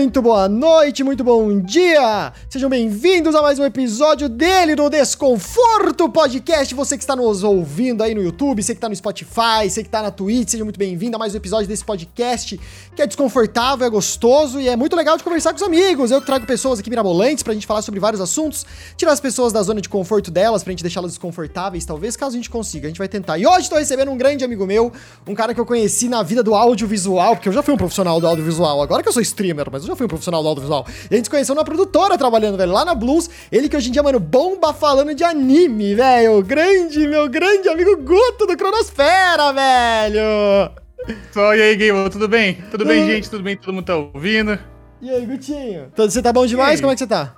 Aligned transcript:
Muito 0.00 0.22
boa 0.22 0.48
noite, 0.48 1.04
muito 1.04 1.22
bom 1.22 1.60
dia! 1.60 2.32
Sejam 2.48 2.70
bem-vindos 2.70 3.34
a 3.34 3.42
mais 3.42 3.58
um 3.58 3.64
episódio 3.66 4.30
dele 4.30 4.74
do 4.74 4.88
Desconforto 4.88 6.08
Podcast. 6.08 6.74
Você 6.74 6.96
que 6.96 7.02
está 7.02 7.14
nos 7.14 7.44
ouvindo 7.44 8.02
aí 8.02 8.14
no 8.14 8.22
YouTube, 8.22 8.62
você 8.62 8.72
que 8.72 8.78
está 8.78 8.88
no 8.88 8.96
Spotify, 8.96 9.68
você 9.68 9.82
que 9.82 9.88
está 9.88 10.00
na 10.00 10.10
Twitch, 10.10 10.48
seja 10.48 10.64
muito 10.64 10.78
bem-vindo 10.78 11.16
a 11.16 11.18
mais 11.18 11.34
um 11.34 11.36
episódio 11.36 11.68
desse 11.68 11.84
podcast 11.84 12.58
que 12.96 13.02
é 13.02 13.06
desconfortável, 13.06 13.86
é 13.86 13.90
gostoso 13.90 14.58
e 14.58 14.70
é 14.70 14.74
muito 14.74 14.96
legal 14.96 15.18
de 15.18 15.22
conversar 15.22 15.50
com 15.50 15.56
os 15.56 15.62
amigos. 15.62 16.10
Eu 16.10 16.22
trago 16.22 16.46
pessoas 16.46 16.78
aqui 16.78 16.88
mirabolantes 16.88 17.42
pra 17.42 17.52
gente 17.52 17.66
falar 17.66 17.82
sobre 17.82 18.00
vários 18.00 18.22
assuntos, 18.22 18.64
tirar 18.96 19.12
as 19.12 19.20
pessoas 19.20 19.52
da 19.52 19.62
zona 19.62 19.82
de 19.82 19.88
conforto 19.90 20.30
delas, 20.30 20.64
pra 20.64 20.70
gente 20.70 20.82
deixá-las 20.82 21.10
desconfortáveis, 21.10 21.84
talvez, 21.84 22.16
caso 22.16 22.32
a 22.32 22.36
gente 22.38 22.48
consiga. 22.48 22.86
A 22.86 22.88
gente 22.88 22.98
vai 22.98 23.08
tentar. 23.08 23.36
E 23.36 23.46
hoje 23.46 23.64
estou 23.64 23.78
recebendo 23.78 24.10
um 24.10 24.16
grande 24.16 24.46
amigo 24.46 24.66
meu, 24.66 24.90
um 25.26 25.34
cara 25.34 25.52
que 25.52 25.60
eu 25.60 25.66
conheci 25.66 26.08
na 26.08 26.22
vida 26.22 26.42
do 26.42 26.54
audiovisual, 26.54 27.36
porque 27.36 27.50
eu 27.50 27.52
já 27.52 27.62
fui 27.62 27.74
um 27.74 27.76
profissional 27.76 28.18
do 28.18 28.26
audiovisual, 28.26 28.80
agora 28.80 29.02
que 29.02 29.08
eu 29.10 29.12
sou 29.12 29.20
streamer, 29.20 29.68
mas 29.70 29.89
eu 29.89 29.89
já 29.90 29.96
fui 29.96 30.06
um 30.06 30.08
profissional 30.08 30.42
do 30.42 30.48
audiovisual. 30.48 30.86
E 31.10 31.14
a 31.14 31.16
gente 31.16 31.26
se 31.26 31.30
conheceu 31.30 31.54
na 31.54 31.64
produtora 31.64 32.16
trabalhando, 32.16 32.56
velho, 32.56 32.72
lá 32.72 32.84
na 32.84 32.94
Blues. 32.94 33.28
Ele 33.50 33.68
que 33.68 33.76
hoje 33.76 33.88
em 33.88 33.92
dia, 33.92 34.02
mano, 34.02 34.18
bomba 34.18 34.72
falando 34.72 35.14
de 35.14 35.22
anime, 35.24 35.94
velho. 35.94 36.42
Grande, 36.42 37.06
meu 37.06 37.28
grande 37.28 37.68
amigo 37.68 37.96
Guto 37.98 38.46
do 38.46 38.56
Cronosfera, 38.56 39.52
velho. 39.52 40.70
Só, 41.32 41.54
e 41.54 41.62
aí, 41.62 41.76
Game, 41.76 42.10
tudo 42.10 42.28
bem? 42.28 42.62
Tudo 42.70 42.84
bem, 42.84 43.06
gente? 43.06 43.30
Tudo 43.30 43.42
bem? 43.42 43.56
Todo 43.56 43.72
mundo 43.72 43.84
tá 43.84 43.96
ouvindo? 43.96 44.58
E 45.00 45.10
aí, 45.10 45.24
Gutinho? 45.24 45.90
Você 45.96 46.20
tá 46.22 46.32
bom 46.32 46.46
demais? 46.46 46.80
Como 46.80 46.92
é 46.92 46.94
que 46.94 46.98
você 46.98 47.06
tá? 47.06 47.34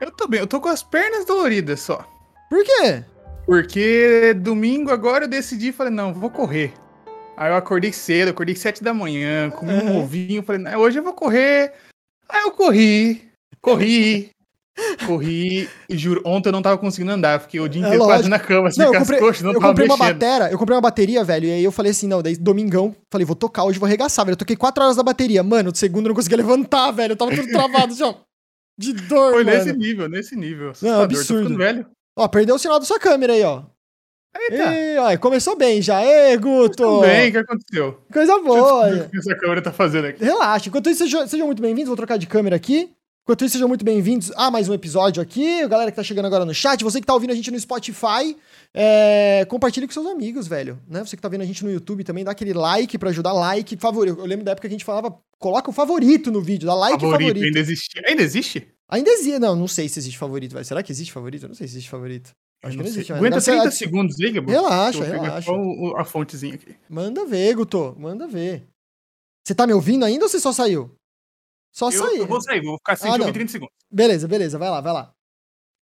Eu 0.00 0.10
tô 0.10 0.26
bem, 0.26 0.40
eu 0.40 0.46
tô 0.46 0.60
com 0.60 0.68
as 0.68 0.82
pernas 0.82 1.24
doloridas 1.24 1.80
só. 1.80 2.04
Por 2.50 2.64
quê? 2.64 3.04
Porque 3.46 4.34
domingo 4.34 4.90
agora 4.90 5.24
eu 5.24 5.28
decidi, 5.28 5.72
falei, 5.72 5.92
não, 5.92 6.12
vou 6.12 6.30
correr. 6.30 6.72
Aí 7.36 7.50
eu 7.50 7.56
acordei 7.56 7.92
cedo, 7.92 8.30
acordei 8.30 8.54
sete 8.54 8.82
da 8.82 8.92
manhã, 8.92 9.50
comi 9.50 9.72
um 9.72 10.00
ovinho, 10.02 10.42
falei, 10.42 10.74
hoje 10.76 10.98
eu 10.98 11.02
vou 11.02 11.12
correr. 11.12 11.72
Aí 12.28 12.42
eu 12.42 12.50
corri, 12.52 13.22
corri, 13.60 14.30
corri, 15.06 15.68
e 15.88 15.98
juro, 15.98 16.22
ontem 16.24 16.48
eu 16.48 16.52
não 16.52 16.62
tava 16.62 16.78
conseguindo 16.78 17.12
andar, 17.12 17.40
fiquei 17.40 17.60
o 17.60 17.68
dia 17.68 17.82
É 17.82 17.84
inteiro 17.84 17.98
lógico. 18.04 18.18
quase 18.18 18.28
na 18.30 18.38
cama, 18.38 18.68
assim, 18.68 18.80
Não, 18.80 18.86
eu 18.86 18.92
com 18.92 18.98
comprei, 19.00 19.18
as 19.18 19.24
coxas, 19.24 19.42
não 19.42 19.50
eu 19.52 19.60
tava 19.60 19.68
comprei 19.68 19.86
uma 19.86 19.96
mexendo. 19.98 20.18
bateria, 20.18 20.50
eu 20.52 20.58
comprei 20.58 20.74
uma 20.76 20.80
bateria, 20.80 21.24
velho, 21.24 21.46
e 21.46 21.50
aí 21.52 21.64
eu 21.64 21.72
falei 21.72 21.92
assim, 21.92 22.08
não, 22.08 22.22
daí 22.22 22.36
domingão, 22.36 22.96
falei, 23.10 23.24
vou 23.26 23.36
tocar 23.36 23.64
hoje, 23.64 23.78
vou 23.78 23.86
arregaçar, 23.86 24.24
velho. 24.24 24.32
Eu 24.34 24.38
toquei 24.38 24.56
4 24.56 24.82
horas 24.82 24.96
da 24.96 25.02
bateria. 25.02 25.42
Mano, 25.42 25.70
de 25.72 25.78
segundo 25.78 26.06
eu 26.06 26.08
não 26.10 26.14
conseguia 26.16 26.38
levantar, 26.38 26.90
velho. 26.90 27.12
Eu 27.12 27.16
tava 27.16 27.34
tudo 27.34 27.48
travado, 27.48 27.92
assim, 27.92 28.02
ó. 28.02 28.14
De 28.78 28.94
dor, 28.94 29.32
Foi 29.32 29.44
mano. 29.44 29.58
nesse 29.58 29.72
nível, 29.76 30.08
nesse 30.08 30.34
nível. 30.36 30.66
Não, 30.66 30.70
Assustador, 30.70 31.02
absurdo. 31.04 31.42
Tô 31.42 31.48
ficando 31.50 31.58
velho. 31.58 31.86
Ó, 32.18 32.28
perdeu 32.28 32.54
o 32.54 32.58
sinal 32.58 32.78
da 32.80 32.86
sua 32.86 32.98
câmera 32.98 33.34
aí, 33.34 33.42
ó. 33.42 33.62
Eita, 34.34 35.02
ó, 35.02 35.18
começou 35.18 35.56
bem 35.56 35.82
já. 35.82 36.02
Ê, 36.04 36.36
Guto! 36.36 36.76
tudo 36.76 37.00
bem, 37.02 37.28
o 37.28 37.32
que 37.32 37.38
aconteceu? 37.38 37.98
Coisa 38.12 38.38
boa. 38.40 39.04
o 39.04 39.10
que 39.10 39.18
essa 39.18 39.34
câmera 39.36 39.60
tá 39.60 39.72
fazendo 39.72 40.06
aqui. 40.06 40.24
Relaxa. 40.24 40.68
Enquanto 40.68 40.88
isso, 40.88 41.04
sejam, 41.04 41.26
sejam 41.28 41.46
muito 41.46 41.60
bem-vindos. 41.60 41.88
Vou 41.88 41.96
trocar 41.96 42.16
de 42.16 42.26
câmera 42.26 42.56
aqui. 42.56 42.90
Enquanto 43.24 43.44
isso, 43.44 43.52
sejam 43.52 43.68
muito 43.68 43.84
bem-vindos 43.84 44.32
a 44.34 44.50
mais 44.50 44.68
um 44.68 44.74
episódio 44.74 45.22
aqui. 45.22 45.62
A 45.62 45.68
galera 45.68 45.92
que 45.92 45.96
tá 45.96 46.02
chegando 46.02 46.26
agora 46.26 46.44
no 46.44 46.52
chat, 46.52 46.82
você 46.82 47.00
que 47.00 47.06
tá 47.06 47.14
ouvindo 47.14 47.30
a 47.30 47.34
gente 47.36 47.52
no 47.52 47.60
Spotify, 47.60 48.36
é, 48.74 49.44
compartilhe 49.48 49.86
com 49.86 49.92
seus 49.92 50.06
amigos, 50.06 50.48
velho. 50.48 50.76
Né? 50.88 51.04
Você 51.04 51.14
que 51.14 51.22
tá 51.22 51.28
vendo 51.28 51.42
a 51.42 51.44
gente 51.44 51.62
no 51.64 51.70
YouTube 51.70 52.02
também, 52.02 52.24
dá 52.24 52.32
aquele 52.32 52.52
like 52.52 52.98
pra 52.98 53.10
ajudar. 53.10 53.32
Like, 53.32 53.76
favorito. 53.76 54.18
Eu 54.18 54.26
lembro 54.26 54.44
da 54.44 54.52
época 54.52 54.66
que 54.66 54.74
a 54.74 54.76
gente 54.76 54.84
falava, 54.84 55.16
coloca 55.38 55.70
o 55.70 55.72
favorito 55.72 56.32
no 56.32 56.40
vídeo, 56.42 56.66
dá 56.66 56.74
like 56.74 56.96
e 56.96 57.00
favorito, 57.00 57.28
favorito. 57.28 57.44
ainda 57.44 57.60
existe. 57.60 58.02
Ainda 58.04 58.22
existe? 58.22 58.68
Ainda 58.88 59.10
existe. 59.10 59.38
Não, 59.38 59.54
não 59.54 59.68
sei 59.68 59.88
se 59.88 60.00
existe 60.00 60.18
favorito, 60.18 60.54
velho. 60.54 60.64
Será 60.64 60.82
que 60.82 60.90
existe 60.90 61.12
favorito? 61.12 61.44
Eu 61.44 61.48
não 61.48 61.54
sei 61.54 61.68
se 61.68 61.74
existe 61.74 61.90
favorito. 61.90 62.32
Acho 62.62 62.76
que 62.76 62.82
não 62.82 62.88
existe. 62.88 63.12
Aguenta 63.12 63.30
deve 63.36 63.40
ser- 63.44 63.52
30 63.52 63.70
segundos 63.72 64.20
aí, 64.20 64.30
Gabo. 64.32 64.50
Relaxa, 64.50 65.00
pegar 65.04 65.20
relaxa. 65.22 65.46
só 65.46 65.56
o- 65.56 65.96
a 65.96 66.04
fontezinha 66.04 66.54
aqui. 66.54 66.76
Manda 66.88 67.24
ver, 67.26 67.54
Guto. 67.56 67.94
Manda 67.98 68.26
ver. 68.28 68.68
Você 69.44 69.54
tá 69.54 69.66
me 69.66 69.72
ouvindo 69.72 70.04
ainda 70.04 70.24
ou 70.24 70.28
você 70.28 70.38
só 70.38 70.52
saiu? 70.52 70.94
Só 71.74 71.88
Eu, 71.88 71.92
saiu. 71.98 72.16
eu 72.18 72.26
vou 72.26 72.40
sair, 72.40 72.60
vou 72.62 72.76
ficar 72.78 72.96
sem 72.96 73.10
Ah, 73.10 73.14
te 73.14 73.18
não. 73.18 73.26
ouvir 73.26 73.38
30 73.38 73.50
segundos. 73.52 73.74
Beleza, 73.90 74.28
beleza, 74.28 74.58
vai 74.58 74.70
lá, 74.70 74.80
vai 74.80 74.92
lá. 74.92 75.12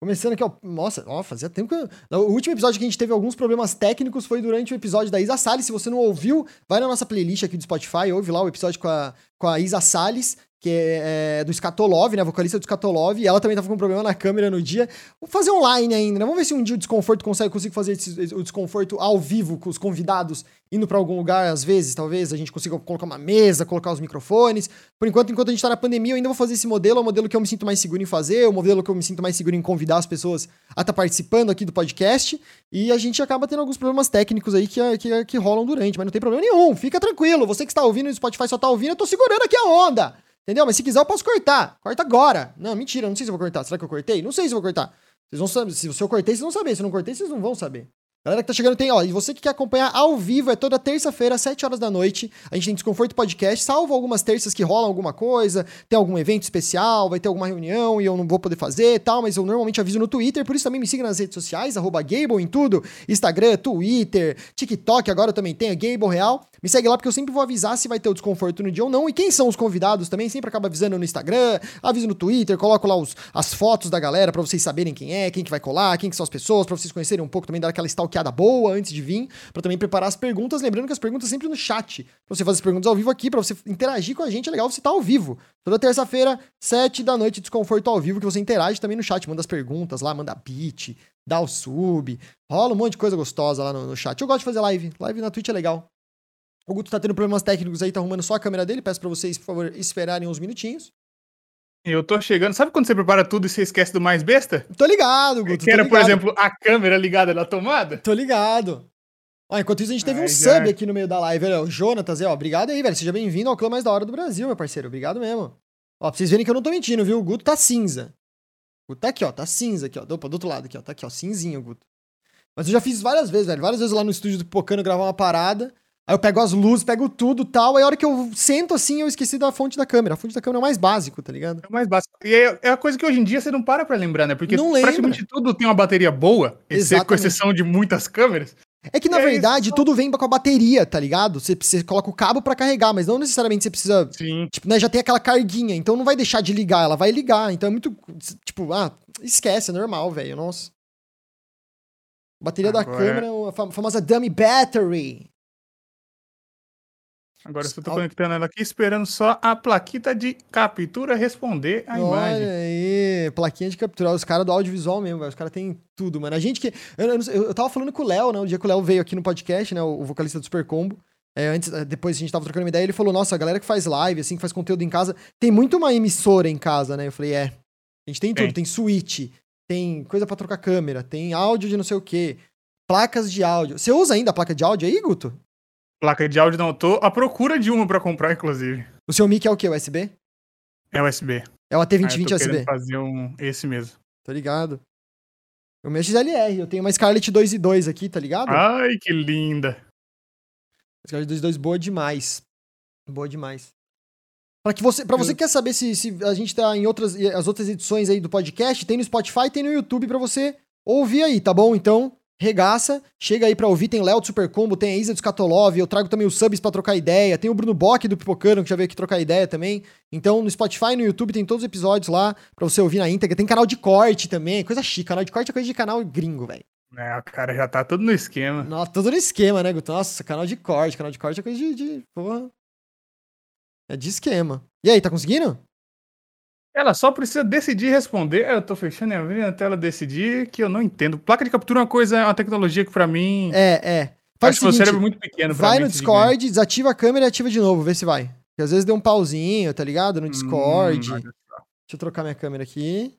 Começando 0.01 0.33
aqui, 0.33 0.43
ó. 0.43 0.51
Nossa, 0.63 1.05
ó, 1.07 1.23
fazia 1.23 1.49
tempo 1.49 1.69
que. 1.69 1.75
eu- 2.11 2.19
O 2.21 2.33
último 2.33 2.53
episódio 2.55 2.79
que 2.79 2.85
a 2.85 2.89
gente 2.89 2.99
teve 2.99 3.13
alguns 3.13 3.35
problemas 3.37 3.73
técnicos 3.73 4.27
foi 4.27 4.43
durante 4.43 4.73
o 4.73 4.77
episódio 4.77 5.11
da 5.13 5.21
Isa 5.21 5.37
Salles. 5.37 5.65
Se 5.67 5.71
você 5.73 5.89
não 5.91 5.99
ouviu, 5.99 6.47
vai 6.69 6.81
na 6.81 6.89
nossa 6.89 7.07
playlist 7.07 7.45
aqui 7.45 7.57
do 7.57 7.63
Spotify, 7.63 8.11
ouve 8.13 8.31
lá 8.33 8.43
o 8.43 8.49
episódio 8.49 8.81
com 8.81 8.89
a, 8.89 9.15
com 9.39 9.47
a 9.47 9.61
Isa 9.61 9.81
Salles, 9.81 10.37
que 10.63 10.71
é, 10.71 11.41
é 11.41 11.45
do 11.45 11.53
Scatolov, 11.53 12.15
né? 12.15 12.23
Vocalista 12.23 12.57
do 12.57 12.63
Scatolov. 12.63 13.19
E 13.19 13.27
ela 13.27 13.41
também 13.41 13.57
tava 13.57 13.67
com 13.67 13.75
um 13.75 13.77
problema 13.77 14.01
na 14.01 14.15
câmera 14.15 14.49
no 14.49 14.63
dia. 14.63 14.89
Vou 15.21 15.29
fazer 15.29 15.51
online 15.51 15.93
ainda, 15.93 16.21
né? 16.21 16.25
Vamos 16.25 16.39
ver 16.39 16.45
se 16.45 16.55
um 16.55 16.63
dia 16.63 16.77
o 16.77 16.79
desconforto 16.79 17.25
consegue, 17.25 17.51
consigo 17.51 17.75
fazer 17.75 17.93
esse- 17.93 18.33
o 18.33 18.43
desconforto 18.45 18.97
ao 19.01 19.19
vivo 19.19 19.59
com 19.59 19.69
os 19.69 19.77
convidados 19.77 20.45
indo 20.71 20.87
pra 20.87 20.97
algum 20.97 21.17
lugar, 21.17 21.53
às 21.53 21.63
vezes, 21.63 21.95
talvez 21.95 22.33
a 22.33 22.37
gente 22.37 22.51
consiga 22.51 22.79
colocar 22.79 23.05
uma 23.05 23.19
mesa, 23.19 23.67
colocar 23.67 23.93
os 23.93 24.01
microfones. 24.01 24.71
Por 24.99 25.07
enquanto, 25.07 25.31
enquanto 25.31 25.49
a 25.49 25.51
gente 25.51 25.61
tá 25.61 25.69
na 25.69 25.77
pandemia, 25.77 26.13
eu 26.13 26.17
ainda 26.17 26.29
vou 26.29 26.35
fazer 26.35 26.55
esse 26.55 26.67
modelo, 26.67 26.99
é 26.99 27.01
o 27.03 27.05
modelo 27.05 27.29
que 27.29 27.37
eu 27.37 27.41
me 27.41 27.47
sinto 27.47 27.67
mais 27.67 27.79
seguro 27.81 28.01
em 28.01 28.07
fazer, 28.07 28.45
é 28.45 28.49
o 28.49 28.53
modelo 28.53 28.83
que 28.83 28.91
eu 28.91 28.95
me 28.95 29.03
sinto 29.03 29.21
mais 29.21 29.37
seguro 29.37 29.55
em 29.55 29.61
convidar 29.61 29.99
as 29.99 30.07
pessoas 30.07 30.49
a 30.75 30.81
estar 30.81 30.93
participando 30.95 31.51
aqui 31.51 31.65
do 31.67 31.73
podcast. 31.73 32.41
E 32.71 32.91
a 32.91 32.97
gente 32.97 33.21
acaba 33.21 33.47
tendo 33.49 33.59
alguns 33.61 33.77
problemas 33.77 34.09
técnicos 34.09 34.55
aí 34.55 34.67
que, 34.67 34.81
que, 34.97 35.25
que 35.27 35.37
rolam 35.39 35.67
durante, 35.67 35.99
mas 35.99 36.07
não 36.07 36.13
tem 36.13 36.21
problema 36.21 36.41
nenhum. 36.43 36.75
Fica 36.75 36.99
tranquilo. 36.99 37.47
Você 37.47 37.67
que 37.67 37.73
está 37.73 37.83
ouvindo 37.85 38.07
no 38.07 38.15
Spotify 38.15 38.49
só 38.49 38.57
tá 38.57 38.71
ouvindo, 38.71 38.91
eu 38.93 38.97
tô 38.97 39.05
segurando 39.05 39.43
aqui 39.43 39.57
a 39.57 39.65
onda. 39.65 40.15
Entendeu? 40.43 40.67
Mas 40.67 40.77
se 40.77 40.83
quiser, 40.83 40.99
eu 40.99 41.07
posso 41.07 41.25
cortar. 41.25 41.79
Corta 41.81 42.03
agora. 42.03 42.55
Não, 42.57 42.75
mentira, 42.75 43.09
não 43.09 43.15
sei 43.15 43.25
se 43.25 43.31
eu 43.31 43.33
vou 43.33 43.39
cortar. 43.39 43.63
Será 43.65 43.79
que 43.79 43.85
eu 43.85 43.89
cortei? 43.89 44.23
Não 44.23 44.33
sei 44.33 44.49
se 44.49 44.55
eu 44.55 44.57
vou 44.57 44.63
cortar. 44.63 44.93
Vocês 45.31 45.39
vão 45.39 45.49
saber. 45.49 45.73
Se 45.73 45.87
eu 45.87 46.09
cortei, 46.09 46.35
vocês 46.35 46.41
vão 46.41 46.51
saber. 46.51 46.75
Se 46.75 46.83
eu 46.83 46.85
não 46.85 46.91
cortei, 46.91 47.15
vocês 47.15 47.31
não 47.31 47.41
vão 47.41 47.55
saber. 47.55 47.89
Galera 48.25 48.41
que 48.41 48.47
tá 48.47 48.53
chegando 48.53 48.77
tem, 48.77 48.89
ó, 48.93 49.03
e 49.03 49.11
você 49.11 49.35
que 49.35 49.41
quer 49.41 49.49
acompanhar 49.49 49.91
ao 49.93 50.17
vivo, 50.17 50.49
é 50.49 50.55
toda 50.55 50.79
terça-feira, 50.79 51.35
às 51.35 51.41
7 51.41 51.67
horas 51.67 51.81
da 51.81 51.91
noite. 51.91 52.31
A 52.53 52.55
gente 52.55 52.67
tem 52.67 52.75
Desconforto 52.77 53.17
Podcast, 53.17 53.65
salvo 53.65 53.93
algumas 53.93 54.23
terças 54.23 54.55
que 54.55 54.63
rolam 54.63 54.87
alguma 54.87 55.13
coisa, 55.13 55.67
tem 55.89 55.97
algum 55.97 56.17
evento 56.17 56.45
especial, 56.45 57.11
vai 57.11 57.19
ter 57.19 57.27
alguma 57.27 57.49
reunião 57.49 58.01
e 58.01 58.05
eu 58.05 58.17
não 58.17 58.25
vou 58.25 58.39
poder 58.39 58.55
fazer 58.55 59.01
tal, 59.01 59.23
mas 59.23 59.37
eu 59.37 59.45
normalmente 59.45 59.81
aviso 59.81 59.99
no 59.99 60.07
Twitter, 60.07 60.45
por 60.45 60.55
isso 60.55 60.63
também 60.63 60.81
me 60.81 60.87
siga 60.87 61.03
nas 61.03 61.19
redes 61.19 61.35
sociais, 61.35 61.77
arroba 61.77 62.01
Gable 62.01 62.41
em 62.41 62.47
tudo, 62.47 62.85
Instagram, 63.09 63.57
Twitter, 63.57 64.37
TikTok, 64.55 65.11
agora 65.11 65.31
eu 65.31 65.35
também 65.35 65.53
tenho, 65.53 65.77
Gable 65.77 66.15
Real. 66.15 66.47
Me 66.63 66.69
segue 66.69 66.87
lá 66.87 66.97
porque 66.97 67.09
eu 67.09 67.13
sempre 67.13 67.35
vou 67.35 67.43
avisar 67.43 67.77
se 67.77 67.89
vai 67.89 67.99
ter 67.99 68.09
o 68.09 68.15
desconforto 68.15 68.63
no 68.63 68.71
dia 68.71 68.85
ou 68.85 68.89
não. 68.89 69.09
E 69.09 69.13
quem 69.13 69.33
são 69.33 69.49
os 69.49 69.57
convidados 69.57 70.09
também, 70.09 70.29
sempre 70.29 70.49
acaba 70.49 70.69
avisando 70.69 70.97
no 70.97 71.05
Instagram, 71.05 71.59
aviso 71.83 72.07
no 72.07 72.15
Twitter, 72.15 72.57
coloco 72.57 72.87
lá 72.87 72.95
os, 72.95 73.17
as 73.35 73.53
fotos 73.53 73.91
da 73.91 73.99
galera 73.99 74.31
pra 74.31 74.41
vocês 74.41 74.63
saberem 74.63 74.95
quem 74.95 75.13
é, 75.13 75.29
quem 75.29 75.43
que 75.43 75.51
vai 75.51 75.59
colar, 75.59 75.99
quem 75.99 76.09
que 76.09 76.15
são 76.15 76.23
as 76.23 76.31
pessoas, 76.31 76.65
pra 76.65 76.77
vocês 76.77 76.93
conhecerem 76.93 77.25
um 77.25 77.27
pouco 77.27 77.49
também, 77.49 77.61
dar 77.61 77.67
aquela 77.67 77.89
stalkeada 78.13 78.31
boa 78.31 78.75
antes 78.75 78.93
de 78.93 79.01
vir, 79.01 79.29
pra 79.53 79.63
também 79.63 79.79
preparar 79.79 80.09
as 80.09 80.17
perguntas. 80.17 80.61
Lembrando 80.61 80.87
que 80.87 80.93
as 80.93 80.99
perguntas 80.99 81.29
sempre 81.29 81.49
no 81.49 81.57
chat, 81.57 82.05
pra 82.05 82.37
você 82.37 82.45
fazer 82.45 82.57
as 82.57 82.61
perguntas 82.61 82.87
ao 82.87 82.95
vivo 82.95 83.11
aqui, 83.11 83.31
pra 83.31 83.43
você 83.43 83.57
interagir 83.67 84.15
com 84.15 84.23
a 84.23 84.31
gente, 84.31 84.49
é 84.49 84.53
legal 84.53 84.71
você 84.71 84.81
estar 84.81 84.91
ao 84.91 85.01
vivo. 85.01 85.39
Toda 85.65 85.79
terça-feira, 85.79 86.39
sete 86.63 87.03
da 87.03 87.17
noite, 87.17 87.41
desconforto 87.41 87.89
ao 87.89 88.01
vivo, 88.01 88.21
que 88.21 88.27
você 88.27 88.39
interage 88.39 88.81
também 88.81 88.97
no 88.97 89.03
chat, 89.03 89.27
manda 89.29 89.41
as 89.41 89.47
perguntas 89.47 90.03
lá, 90.03 90.13
manda 90.13 90.35
beat, 90.35 90.97
dá 91.27 91.41
o 91.41 91.49
sub, 91.49 92.19
rola 92.51 92.75
um 92.75 92.77
monte 92.77 92.93
de 92.93 92.99
coisa 92.99 93.17
gostosa 93.17 93.65
lá 93.65 93.73
no, 93.73 93.87
no 93.87 93.97
chat. 93.97 94.21
Eu 94.21 94.27
gosto 94.27 94.41
de 94.41 94.45
fazer 94.45 94.61
live, 94.61 94.93
live 95.01 95.21
na 95.21 95.31
Twitch 95.31 95.49
é 95.49 95.53
legal. 95.53 95.87
O 96.67 96.75
Guto 96.75 96.91
tá 96.91 97.01
tendo 97.01 97.15
problemas 97.15 97.43
técnicos 97.43 97.83
aí, 97.83 97.91
tá 97.91 97.99
arrumando 97.99 98.23
só 98.23 98.35
a 98.35 98.39
câmera 98.39 98.65
dele. 98.65 98.81
Peço 98.81 99.01
pra 99.01 99.09
vocês, 99.09 99.37
por 99.37 99.47
favor, 99.47 99.77
esperarem 99.77 100.29
uns 100.29 100.39
minutinhos. 100.39 100.93
Eu 101.85 102.05
tô 102.05 102.21
chegando. 102.21 102.55
Sabe 102.55 102.71
quando 102.71 102.87
você 102.87 102.95
prepara 102.95 103.25
tudo 103.25 103.47
e 103.47 103.49
você 103.49 103.63
esquece 103.63 103.93
do 103.93 104.01
mais 104.01 104.23
besta? 104.23 104.65
Tô 104.77 104.87
ligado, 104.87 105.45
Guto. 105.45 105.65
que 105.65 105.71
era, 105.71 105.89
por 105.89 105.99
exemplo, 105.99 106.33
a 106.37 106.49
câmera 106.51 106.97
ligada 106.97 107.35
na 107.35 107.45
tomada? 107.45 107.99
Tô 107.99 108.13
ligado. 108.13 108.89
Ó, 109.51 109.59
enquanto 109.59 109.81
isso, 109.83 109.91
a 109.91 109.95
gente 109.95 110.05
teve 110.05 110.21
um 110.21 110.23
Ai, 110.23 110.29
já. 110.29 110.55
sub 110.59 110.71
aqui 110.71 110.87
no 110.87 110.95
meio 110.95 111.09
da 111.09 111.19
live. 111.19 111.45
Olha, 111.47 111.61
o 111.61 111.67
Jonatas, 111.71 112.21
aí, 112.21 112.27
ó. 112.27 112.33
Obrigado 112.33 112.71
aí, 112.71 112.83
velho. 112.83 112.95
Seja 112.95 113.13
bem-vindo 113.13 113.51
ao 113.51 113.57
clã 113.57 113.69
mais 113.69 113.83
da 113.85 113.91
hora 113.91 114.05
do 114.07 114.13
Brasil, 114.13 114.47
meu 114.47 114.57
parceiro. 114.57 114.87
Obrigado 114.89 115.19
mesmo. 115.19 115.57
Ó, 116.01 116.09
pra 116.11 116.17
vocês 116.17 116.31
verem 116.31 116.45
que 116.45 116.51
eu 116.51 116.55
não 116.55 116.63
tô 116.63 116.71
mentindo, 116.71 117.05
viu? 117.05 117.19
O 117.19 117.23
Guto 117.23 117.45
tá 117.45 117.57
cinza. 117.57 118.15
O 118.89 118.93
Guto 118.93 119.01
tá 119.01 119.09
aqui, 119.09 119.25
ó. 119.25 119.33
Tá 119.33 119.45
cinza 119.45 119.87
aqui, 119.87 119.99
ó. 119.99 120.03
Opa, 120.09 120.29
do 120.29 120.35
outro 120.35 120.49
lado 120.49 120.67
aqui, 120.67 120.79
ó. 120.79 120.83
Tá 120.83 120.93
aqui, 120.93 121.05
ó. 121.05 121.11
Cinzinho, 121.11 121.59
o 121.59 121.63
Guto. 121.63 121.85
Mas 122.57 122.67
eu 122.69 122.73
já 122.73 122.81
fiz 122.81 123.03
várias 123.03 123.29
vezes, 123.29 123.49
velho. 123.49 123.61
Várias 123.61 123.81
vezes 123.81 123.95
lá 123.95 124.05
no 124.05 124.11
estúdio 124.11 124.39
do 124.39 124.47
Pocano 124.47 124.83
gravar 124.85 125.03
uma 125.05 125.15
parada. 125.15 125.75
Aí 126.07 126.15
eu 126.15 126.19
pego 126.19 126.41
as 126.41 126.53
luzes, 126.53 126.83
pego 126.85 127.09
tudo 127.09 127.43
e 127.43 127.47
tal. 127.47 127.77
Aí 127.77 127.83
a 127.83 127.87
hora 127.87 127.97
que 127.97 128.05
eu 128.05 128.31
sento 128.35 128.75
assim, 128.75 129.01
eu 129.03 129.07
esqueci 129.07 129.39
da 129.39 129.53
fonte 129.53 129.77
da 129.77 129.87
câmera. 129.87 130.15
A 130.15 130.17
fonte 130.17 130.35
da 130.35 130.41
câmera 130.41 130.59
é 130.59 130.61
o 130.61 130.63
mais 130.63 130.77
básico, 130.77 131.23
tá 131.23 131.33
ligado? 131.33 131.61
É 131.65 131.69
o 131.69 131.73
mais 131.73 131.87
básico. 131.87 132.13
E 132.25 132.35
é, 132.35 132.59
é 132.63 132.71
a 132.71 132.77
coisa 132.77 132.99
que 132.99 133.07
hoje 133.07 133.21
em 133.21 133.25
dia 133.25 133.41
você 133.41 133.51
não 133.53 133.63
para 133.63 133.85
pra 133.85 133.97
lembrar, 133.97 134.27
né? 134.27 134.35
Porque 134.35 134.57
praticamente 134.57 135.25
tudo 135.25 135.55
tem 135.55 135.67
uma 135.67 135.75
bateria 135.75 136.11
boa, 136.11 136.59
exceto 136.69 137.07
com 137.07 137.15
exceção 137.15 137.53
de 137.53 137.63
muitas 137.63 138.09
câmeras. 138.09 138.57
É 138.93 138.99
que, 138.99 139.09
na 139.09 139.21
É 139.21 139.25
verdade, 139.25 139.69
isso. 139.69 139.77
tudo 139.77 139.95
vem 139.95 140.11
com 140.11 140.25
a 140.25 140.29
bateria, 140.29 140.85
tá 140.85 140.99
ligado? 140.99 141.39
Você, 141.39 141.55
você 141.55 141.85
coloca 141.85 142.11
o 142.11 142.13
cabo 142.13 142.43
pra 142.43 142.57
carregar, 142.57 142.93
mas 142.93 143.07
não 143.07 143.17
necessariamente 143.17 143.63
você 143.63 143.71
precisa. 143.71 144.11
Sim. 144.11 144.49
Tipo, 144.51 144.69
né, 144.69 144.81
já 144.81 144.89
tem 144.89 145.01
aquela 145.01 145.21
carguinha, 145.21 145.77
então 145.77 145.95
não 145.97 146.05
vai 146.05 146.17
deixar 146.17 146.41
de 146.41 146.53
ligar, 146.53 146.83
ela 146.83 146.97
vai 146.97 147.13
ligar. 147.13 147.53
Então 147.53 147.69
é 147.69 147.71
muito. 147.71 147.97
Tipo, 148.45 148.73
ah, 148.73 148.91
esquece, 149.23 149.71
é 149.71 149.73
normal, 149.75 150.11
velho. 150.11 150.35
Nossa. 150.35 150.73
Bateria 152.43 152.73
da 152.73 152.81
Agora- 152.81 152.99
câmera, 152.99 153.27
a 153.49 153.53
fam- 153.53 153.71
famosa 153.71 154.01
dummy 154.01 154.29
battery. 154.29 155.31
Agora 157.45 157.67
eu 157.67 157.71
só 157.71 157.83
tô 157.83 157.91
Al- 157.91 157.97
conectando 157.97 158.35
ela 158.35 158.47
aqui, 158.47 158.63
esperando 158.63 159.05
só 159.05 159.39
a 159.43 159.57
plaquita 159.57 160.15
de 160.15 160.35
captura 160.51 161.15
responder 161.17 161.85
a 161.89 161.95
Olha 161.95 162.01
imagem. 162.07 162.47
aí, 162.49 163.31
plaquinha 163.35 163.69
de 163.71 163.77
capturar. 163.77 164.15
Os 164.15 164.23
caras 164.25 164.47
do 164.47 164.53
audiovisual 164.53 165.01
mesmo, 165.01 165.19
velho. 165.19 165.29
Os 165.29 165.35
caras 165.35 165.53
têm 165.53 165.77
tudo, 165.97 166.21
mano. 166.21 166.37
A 166.37 166.39
gente 166.39 166.61
que. 166.61 166.73
Eu, 166.97 167.07
eu, 167.09 167.21
eu- 167.47 167.55
tava 167.55 167.69
falando 167.69 167.93
com 167.93 168.03
o 168.03 168.07
Léo, 168.07 168.33
né? 168.33 168.39
O 168.41 168.47
dia 168.47 168.59
que 168.59 168.65
o 168.65 168.69
Léo 168.69 168.83
veio 168.83 169.01
aqui 169.03 169.17
no 169.17 169.23
podcast, 169.23 169.75
né? 169.75 169.83
O, 169.83 170.05
vocalista 170.05 170.39
do 170.39 170.45
Super 170.45 170.65
Combo. 170.65 170.99
É, 171.37 171.49
antes, 171.49 171.73
é, 171.73 171.85
depois 171.85 172.17
a 172.17 172.21
gente 172.21 172.31
tava 172.31 172.45
trocando 172.45 172.65
uma 172.65 172.69
ideia, 172.69 172.83
ele 172.85 172.93
falou, 172.93 173.11
nossa, 173.13 173.35
a 173.35 173.39
galera 173.39 173.59
que 173.59 173.65
faz 173.65 173.87
live, 173.87 174.21
assim, 174.21 174.37
que 174.37 174.41
faz 174.43 174.53
conteúdo 174.53 174.83
em 174.83 174.89
casa, 174.91 175.17
tem 175.41 175.51
muito 175.51 175.79
uma 175.79 175.93
emissora 175.93 176.47
em 176.49 176.59
casa, 176.59 176.95
né? 176.97 177.07
Eu 177.07 177.13
falei, 177.13 177.33
é. 177.33 177.45
A 178.07 178.11
gente 178.11 178.21
tem 178.21 178.35
tudo, 178.35 178.45
Tem. 178.47 178.53
tem 178.55 178.65
switch, 178.67 179.31
tem 179.67 180.05
coisa 180.05 180.27
pra 180.27 180.37
trocar 180.37 180.59
câmera, 180.59 181.03
tem 181.03 181.33
áudio 181.33 181.69
de 181.71 181.77
não 181.77 181.85
sei 181.85 181.97
o 181.97 182.01
quê, 182.03 182.37
placas 182.87 183.33
de 183.33 183.43
áudio. 183.43 183.79
Você 183.79 183.91
usa 183.91 184.13
ainda 184.15 184.31
a 184.31 184.35
placa 184.35 184.55
de 184.55 184.63
áudio 184.63 184.87
aí, 184.87 185.01
Guto? 185.01 185.33
Placa 186.03 186.29
de 186.29 186.37
áudio 186.41 186.59
não, 186.59 186.67
eu 186.69 186.75
tô 186.75 186.95
à 186.95 187.13
procura 187.13 187.61
de 187.61 187.71
uma 187.71 187.87
pra 187.87 188.01
comprar, 188.01 188.33
inclusive. 188.33 188.85
O 189.09 189.13
seu 189.13 189.29
mic 189.29 189.47
é 189.47 189.51
o 189.53 189.57
quê? 189.57 189.69
USB? 189.69 190.11
É 190.93 191.01
USB. 191.01 191.45
É 191.71 191.77
o 191.77 191.81
Ah, 191.81 191.85
eu 191.85 191.87
AT2020 191.87 192.29
tô 192.29 192.35
USB. 192.35 192.65
fazer 192.65 192.99
um, 192.99 193.33
esse 193.39 193.69
mesmo. 193.69 193.97
Tô 194.25 194.33
ligado. 194.33 194.81
O 195.87 195.91
meu 195.91 196.01
é 196.01 196.03
XLR, 196.03 196.59
eu 196.59 196.67
tenho 196.67 196.83
uma 196.83 196.91
Scarlett 196.91 197.31
2 197.31 197.53
e 197.53 197.59
2 197.59 197.87
aqui, 197.87 198.09
tá 198.09 198.19
ligado? 198.19 198.49
Ai, 198.51 198.99
que 199.01 199.13
linda. 199.13 199.81
Scarlett 201.07 201.29
2 201.29 201.39
e 201.39 201.43
2 201.43 201.57
boa 201.57 201.79
demais. 201.79 202.43
Boa 203.09 203.29
demais. 203.29 203.69
Pra, 204.65 204.75
que 204.75 204.83
você, 204.83 205.07
pra 205.07 205.17
você 205.17 205.35
que 205.35 205.39
quer 205.39 205.49
saber 205.49 205.73
se, 205.73 205.95
se 205.95 206.19
a 206.25 206.35
gente 206.35 206.53
tá 206.53 206.77
em 206.77 206.85
outras, 206.85 207.15
as 207.15 207.47
outras 207.47 207.69
edições 207.69 208.11
aí 208.11 208.21
do 208.21 208.29
podcast, 208.29 208.85
tem 208.85 208.97
no 208.97 209.05
Spotify, 209.05 209.49
tem 209.53 209.63
no 209.63 209.73
YouTube 209.73 210.09
pra 210.09 210.19
você 210.19 210.57
ouvir 210.85 211.23
aí, 211.23 211.41
tá 211.41 211.55
bom? 211.55 211.77
Então, 211.77 212.17
regaça, 212.43 213.03
chega 213.19 213.47
aí 213.47 213.55
pra 213.55 213.67
ouvir. 213.67 213.89
Tem 213.89 214.03
Léo 214.03 214.21
do 214.21 214.27
Super 214.27 214.49
Combo, 214.49 214.77
tem 214.77 214.95
a 214.95 214.97
Isa 214.97 215.15
do 215.15 215.19
Scatolov, 215.19 215.79
eu 215.79 215.87
trago 215.87 216.09
também 216.09 216.27
os 216.27 216.37
subs 216.37 216.61
pra 216.61 216.71
trocar 216.71 216.97
ideia, 216.97 217.39
tem 217.39 217.51
o 217.51 217.55
Bruno 217.55 217.73
Bock 217.73 218.07
do 218.07 218.17
Pipocano, 218.17 218.63
que 218.63 218.71
já 218.71 218.77
veio 218.77 218.87
aqui 218.87 218.97
trocar 218.97 219.21
ideia 219.21 219.47
também. 219.47 219.83
Então, 220.11 220.43
no 220.43 220.51
Spotify 220.51 220.93
e 220.93 220.97
no 220.97 221.05
YouTube 221.05 221.33
tem 221.33 221.45
todos 221.45 221.63
os 221.63 221.67
episódios 221.67 222.09
lá 222.09 222.35
pra 222.55 222.69
você 222.69 222.81
ouvir 222.81 222.99
na 222.99 223.09
íntegra. 223.09 223.37
Tem 223.37 223.47
canal 223.47 223.65
de 223.65 223.77
corte 223.77 224.29
também, 224.29 224.65
coisa 224.65 224.83
chique. 224.83 225.09
Canal 225.09 225.25
de 225.25 225.33
corte 225.33 225.51
é 225.51 225.53
coisa 225.53 225.67
de 225.67 225.75
canal 225.75 226.05
gringo, 226.05 226.47
velho. 226.47 226.65
É, 226.97 227.17
o 227.17 227.23
cara 227.23 227.55
já 227.55 227.67
tá 227.67 227.83
tudo 227.83 228.05
no 228.05 228.13
esquema. 228.13 228.63
Nossa, 228.65 228.93
tudo 228.93 229.11
no 229.11 229.17
esquema, 229.17 229.63
né, 229.63 229.73
Guto? 229.73 229.93
Nossa, 229.93 230.23
canal 230.23 230.45
de 230.45 230.57
corte. 230.57 230.97
Canal 230.97 231.11
de 231.11 231.19
corte 231.19 231.41
é 231.41 231.43
coisa 231.43 231.59
de, 231.59 231.75
de. 231.75 232.03
Porra. 232.15 232.51
É 233.89 233.97
de 233.97 234.09
esquema. 234.09 234.63
E 234.85 234.91
aí, 234.91 235.01
tá 235.01 235.09
conseguindo? 235.09 235.59
Ela 236.75 236.95
só 236.95 237.11
precisa 237.13 237.45
decidir 237.45 237.91
responder. 237.91 238.49
Eu 238.49 238.63
tô 238.63 238.75
fechando 238.75 239.13
e 239.13 239.17
abrindo 239.17 239.45
a 239.45 239.53
tela 239.53 239.77
decidir 239.77 240.49
que 240.49 240.63
eu 240.63 240.69
não 240.69 240.81
entendo. 240.81 241.19
Placa 241.19 241.45
de 241.45 241.51
captura 241.51 241.81
é 241.81 241.83
uma 241.83 241.87
coisa, 241.89 242.19
é 242.19 242.25
uma 242.25 242.35
tecnologia 242.35 242.85
que 242.85 242.91
pra 242.91 243.07
mim. 243.07 243.51
É, 243.53 243.81
é. 244.01 244.15
Faz 244.41 244.57
acho 244.57 244.63
o 244.63 244.65
meu 244.65 244.73
seguinte, 244.73 244.87
cérebro 244.87 245.01
muito 245.01 245.19
pequeno 245.19 245.55
vai 245.55 245.79
no 245.79 245.87
Discord, 245.89 246.49
desativa 246.49 246.91
a 246.91 246.95
câmera 246.95 247.27
e 247.27 247.29
ativa 247.29 247.49
de 247.49 247.61
novo, 247.61 247.83
vê 247.83 247.95
se 247.95 248.05
vai. 248.05 248.25
Porque 248.25 248.63
às 248.63 248.71
vezes 248.71 248.85
deu 248.85 248.95
um 248.95 249.01
pauzinho, 249.01 249.73
tá 249.73 249.85
ligado? 249.85 250.21
No 250.21 250.29
Discord. 250.29 251.13
Hum, 251.13 251.21
Deixa 251.21 251.33
eu 251.93 251.99
trocar 251.99 252.23
minha 252.23 252.35
câmera 252.35 252.63
aqui. 252.65 253.17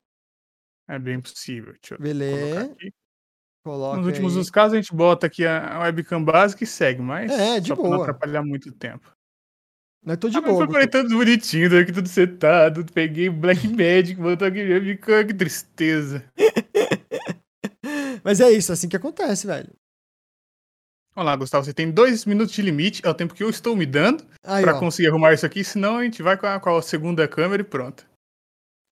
é 0.88 0.98
bem 0.98 1.20
possível. 1.20 1.72
Deixa 1.80 1.94
eu 1.94 1.98
Beleza. 1.98 2.64
aqui. 2.72 2.92
Coloca 3.64 3.96
Nos 3.96 4.06
últimos 4.06 4.36
aí. 4.36 4.50
casos, 4.52 4.74
a 4.74 4.76
gente 4.76 4.94
bota 4.94 5.26
aqui 5.26 5.46
a 5.46 5.76
a 5.76 5.78
webcam 5.84 6.22
básica 6.22 6.64
e 6.64 6.66
segue, 6.66 7.00
mas 7.00 7.30
É, 7.32 7.60
de 7.60 7.68
só 7.68 7.74
pra 7.74 7.84
não 7.84 7.90
boa. 7.92 8.02
atrapalhar 8.02 8.42
muito 8.42 8.70
tempo. 8.72 9.10
Não, 10.04 10.12
eu 10.12 10.18
tô 10.18 10.28
de 10.28 10.36
ah, 10.36 10.40
mas 10.42 10.50
boa. 10.50 10.66
Guto. 10.66 10.88
tudo 10.88 11.16
bonitinho, 11.16 11.78
aqui 11.78 11.92
tudo 11.92 12.08
setado. 12.08 12.84
Peguei 12.92 13.30
Black 13.30 13.66
Magic, 13.66 14.14
botou 14.16 14.46
aqui 14.46 14.62
webcam, 14.62 15.26
que 15.26 15.34
tristeza. 15.34 16.22
Mas 18.22 18.40
é 18.40 18.50
isso, 18.50 18.72
assim 18.72 18.88
que 18.88 18.96
acontece, 18.96 19.46
velho. 19.46 19.70
Vamos 21.14 21.30
lá, 21.30 21.36
Gustavo, 21.36 21.64
você 21.64 21.72
tem 21.72 21.90
dois 21.90 22.24
minutos 22.24 22.54
de 22.54 22.62
limite, 22.62 23.02
é 23.04 23.08
o 23.08 23.14
tempo 23.14 23.34
que 23.34 23.44
eu 23.44 23.50
estou 23.50 23.76
me 23.76 23.86
dando 23.86 24.24
ó. 24.74 24.80
conseguir 24.80 25.08
arrumar 25.08 25.32
isso 25.32 25.46
aqui, 25.46 25.62
senão 25.62 25.98
a 25.98 26.04
gente 26.04 26.22
vai 26.22 26.36
com 26.36 26.46
a, 26.46 26.58
com 26.58 26.76
a 26.76 26.82
segunda 26.82 27.28
câmera 27.28 27.62
e 27.62 27.64
pronto. 27.64 28.04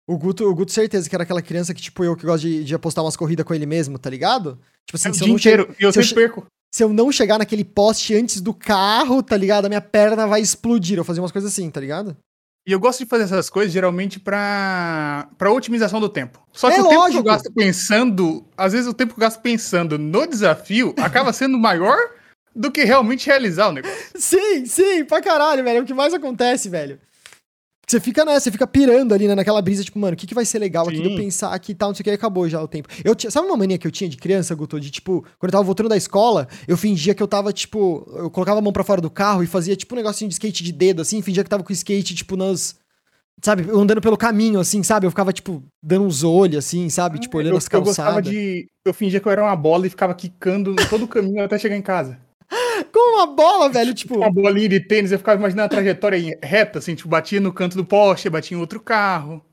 O 0.06 0.18
Guto, 0.18 0.44
o 0.44 0.54
Guto, 0.54 0.72
certeza 0.72 1.08
que 1.08 1.14
era 1.14 1.22
aquela 1.22 1.40
criança 1.40 1.72
que, 1.72 1.80
tipo, 1.80 2.04
eu 2.04 2.16
que 2.16 2.26
gosto 2.26 2.42
de, 2.42 2.64
de 2.64 2.74
apostar 2.74 3.04
umas 3.04 3.16
corridas 3.16 3.46
com 3.46 3.54
ele 3.54 3.64
mesmo, 3.64 3.98
tá 3.98 4.10
ligado? 4.10 4.58
Tipo 4.84 4.96
assim, 4.96 5.08
É 5.08 5.12
o 5.12 5.14
se 5.14 5.20
eu, 5.20 5.24
dia 5.24 5.28
não 5.28 5.38
inteiro, 5.38 5.76
e 5.78 5.84
eu 5.84 5.88
eu 5.88 5.92
sempre 5.92 6.14
perco. 6.14 6.46
Se 6.72 6.84
eu 6.84 6.92
não 6.92 7.10
chegar 7.10 7.38
naquele 7.38 7.64
poste 7.64 8.14
antes 8.14 8.40
do 8.40 8.54
carro, 8.54 9.22
tá 9.22 9.36
ligado? 9.36 9.64
A 9.66 9.68
minha 9.68 9.80
perna 9.80 10.26
vai 10.26 10.40
explodir. 10.40 10.98
Eu 10.98 11.04
fazia 11.04 11.22
umas 11.22 11.32
coisas 11.32 11.52
assim, 11.52 11.68
tá 11.70 11.80
ligado? 11.80 12.16
E 12.66 12.72
eu 12.72 12.78
gosto 12.78 13.00
de 13.00 13.06
fazer 13.06 13.24
essas 13.24 13.48
coisas 13.50 13.72
geralmente 13.72 14.20
pra, 14.20 15.28
pra 15.38 15.50
otimização 15.50 15.98
do 15.98 16.08
tempo. 16.08 16.40
Só 16.52 16.68
que 16.68 16.74
É 16.76 16.80
o 16.80 16.82
tempo 16.84 16.90
que 16.90 16.96
lógico. 16.98 17.18
eu 17.18 17.24
gasto 17.24 17.52
pensando, 17.52 18.44
às 18.56 18.72
vezes 18.72 18.86
o 18.86 18.94
tempo 18.94 19.14
que 19.14 19.18
eu 19.20 19.22
gasto 19.22 19.40
pensando 19.40 19.98
no 19.98 20.26
desafio 20.26 20.94
acaba 21.00 21.32
sendo 21.32 21.58
maior 21.58 21.96
do 22.54 22.70
que 22.70 22.84
realmente 22.84 23.26
realizar 23.26 23.68
o 23.68 23.72
negócio. 23.72 23.96
Sim, 24.14 24.66
sim, 24.66 25.04
pra 25.04 25.22
caralho, 25.22 25.64
velho. 25.64 25.78
É 25.78 25.82
o 25.82 25.86
que 25.86 25.94
mais 25.94 26.12
acontece, 26.12 26.68
velho. 26.68 27.00
Você 27.90 27.98
fica 27.98 28.24
nessa, 28.24 28.44
você 28.44 28.52
fica 28.52 28.68
pirando 28.68 29.12
ali 29.12 29.26
né, 29.26 29.34
naquela 29.34 29.60
brisa, 29.60 29.82
tipo, 29.82 29.98
mano, 29.98 30.14
o 30.14 30.16
que, 30.16 30.24
que 30.24 30.32
vai 30.32 30.44
ser 30.44 30.60
legal 30.60 30.86
aqui 30.86 31.00
de 31.00 31.02
eu 31.02 31.10
Sim. 31.10 31.16
pensar 31.16 31.52
aqui 31.52 31.72
e 31.72 31.74
tal, 31.74 31.88
não 31.88 31.94
sei 31.96 32.02
o 32.02 32.04
que, 32.04 32.10
acabou 32.10 32.48
já 32.48 32.62
o 32.62 32.68
tempo. 32.68 32.88
Eu 33.04 33.16
tinha, 33.16 33.32
sabe 33.32 33.48
uma 33.48 33.56
mania 33.56 33.78
que 33.78 33.86
eu 33.86 33.90
tinha 33.90 34.08
de 34.08 34.16
criança, 34.16 34.54
Guto? 34.54 34.78
De 34.78 34.92
tipo, 34.92 35.22
quando 35.40 35.48
eu 35.48 35.52
tava 35.54 35.64
voltando 35.64 35.88
da 35.88 35.96
escola, 35.96 36.46
eu 36.68 36.76
fingia 36.76 37.16
que 37.16 37.22
eu 37.22 37.26
tava, 37.26 37.52
tipo, 37.52 38.08
eu 38.16 38.30
colocava 38.30 38.60
a 38.60 38.62
mão 38.62 38.72
pra 38.72 38.84
fora 38.84 39.00
do 39.00 39.10
carro 39.10 39.42
e 39.42 39.46
fazia, 39.48 39.74
tipo, 39.74 39.92
um 39.92 39.98
negocinho 39.98 40.28
de 40.28 40.34
skate 40.34 40.62
de 40.62 40.70
dedo, 40.70 41.02
assim, 41.02 41.20
fingia 41.20 41.42
que 41.42 41.50
tava 41.50 41.64
com 41.64 41.70
o 41.70 41.72
skate, 41.72 42.14
tipo, 42.14 42.36
nas. 42.36 42.78
Sabe, 43.42 43.68
andando 43.72 44.00
pelo 44.00 44.16
caminho, 44.16 44.60
assim, 44.60 44.84
sabe? 44.84 45.06
Eu 45.06 45.10
ficava, 45.10 45.32
tipo, 45.32 45.60
dando 45.82 46.04
uns 46.04 46.22
olhos, 46.22 46.64
assim, 46.64 46.88
sabe? 46.90 47.18
Tipo, 47.18 47.38
olhando 47.38 47.54
eu, 47.54 47.58
as 47.58 47.66
eu 47.72 47.82
gostava 47.82 48.12
calçadas. 48.12 48.30
de. 48.30 48.68
Eu 48.84 48.94
fingia 48.94 49.18
que 49.18 49.26
eu 49.26 49.32
era 49.32 49.42
uma 49.42 49.56
bola 49.56 49.88
e 49.88 49.90
ficava 49.90 50.14
quicando 50.14 50.76
todo 50.88 51.06
o 51.06 51.08
caminho 51.08 51.42
até 51.42 51.58
chegar 51.58 51.76
em 51.76 51.82
casa. 51.82 52.20
Com 52.92 53.16
uma 53.16 53.26
bola, 53.26 53.68
velho, 53.68 53.94
tipo. 53.94 54.16
Uma 54.18 54.30
bolinha 54.32 54.68
de 54.68 54.80
tênis, 54.80 55.12
eu 55.12 55.18
ficava 55.18 55.38
imaginando 55.38 55.66
a 55.66 55.68
trajetória 55.68 56.38
reta, 56.42 56.78
assim, 56.80 56.94
tipo, 56.94 57.08
batia 57.08 57.40
no 57.40 57.52
canto 57.52 57.76
do 57.76 57.84
poste, 57.84 58.28
batia 58.28 58.56
em 58.56 58.60
outro 58.60 58.80
carro. 58.80 59.44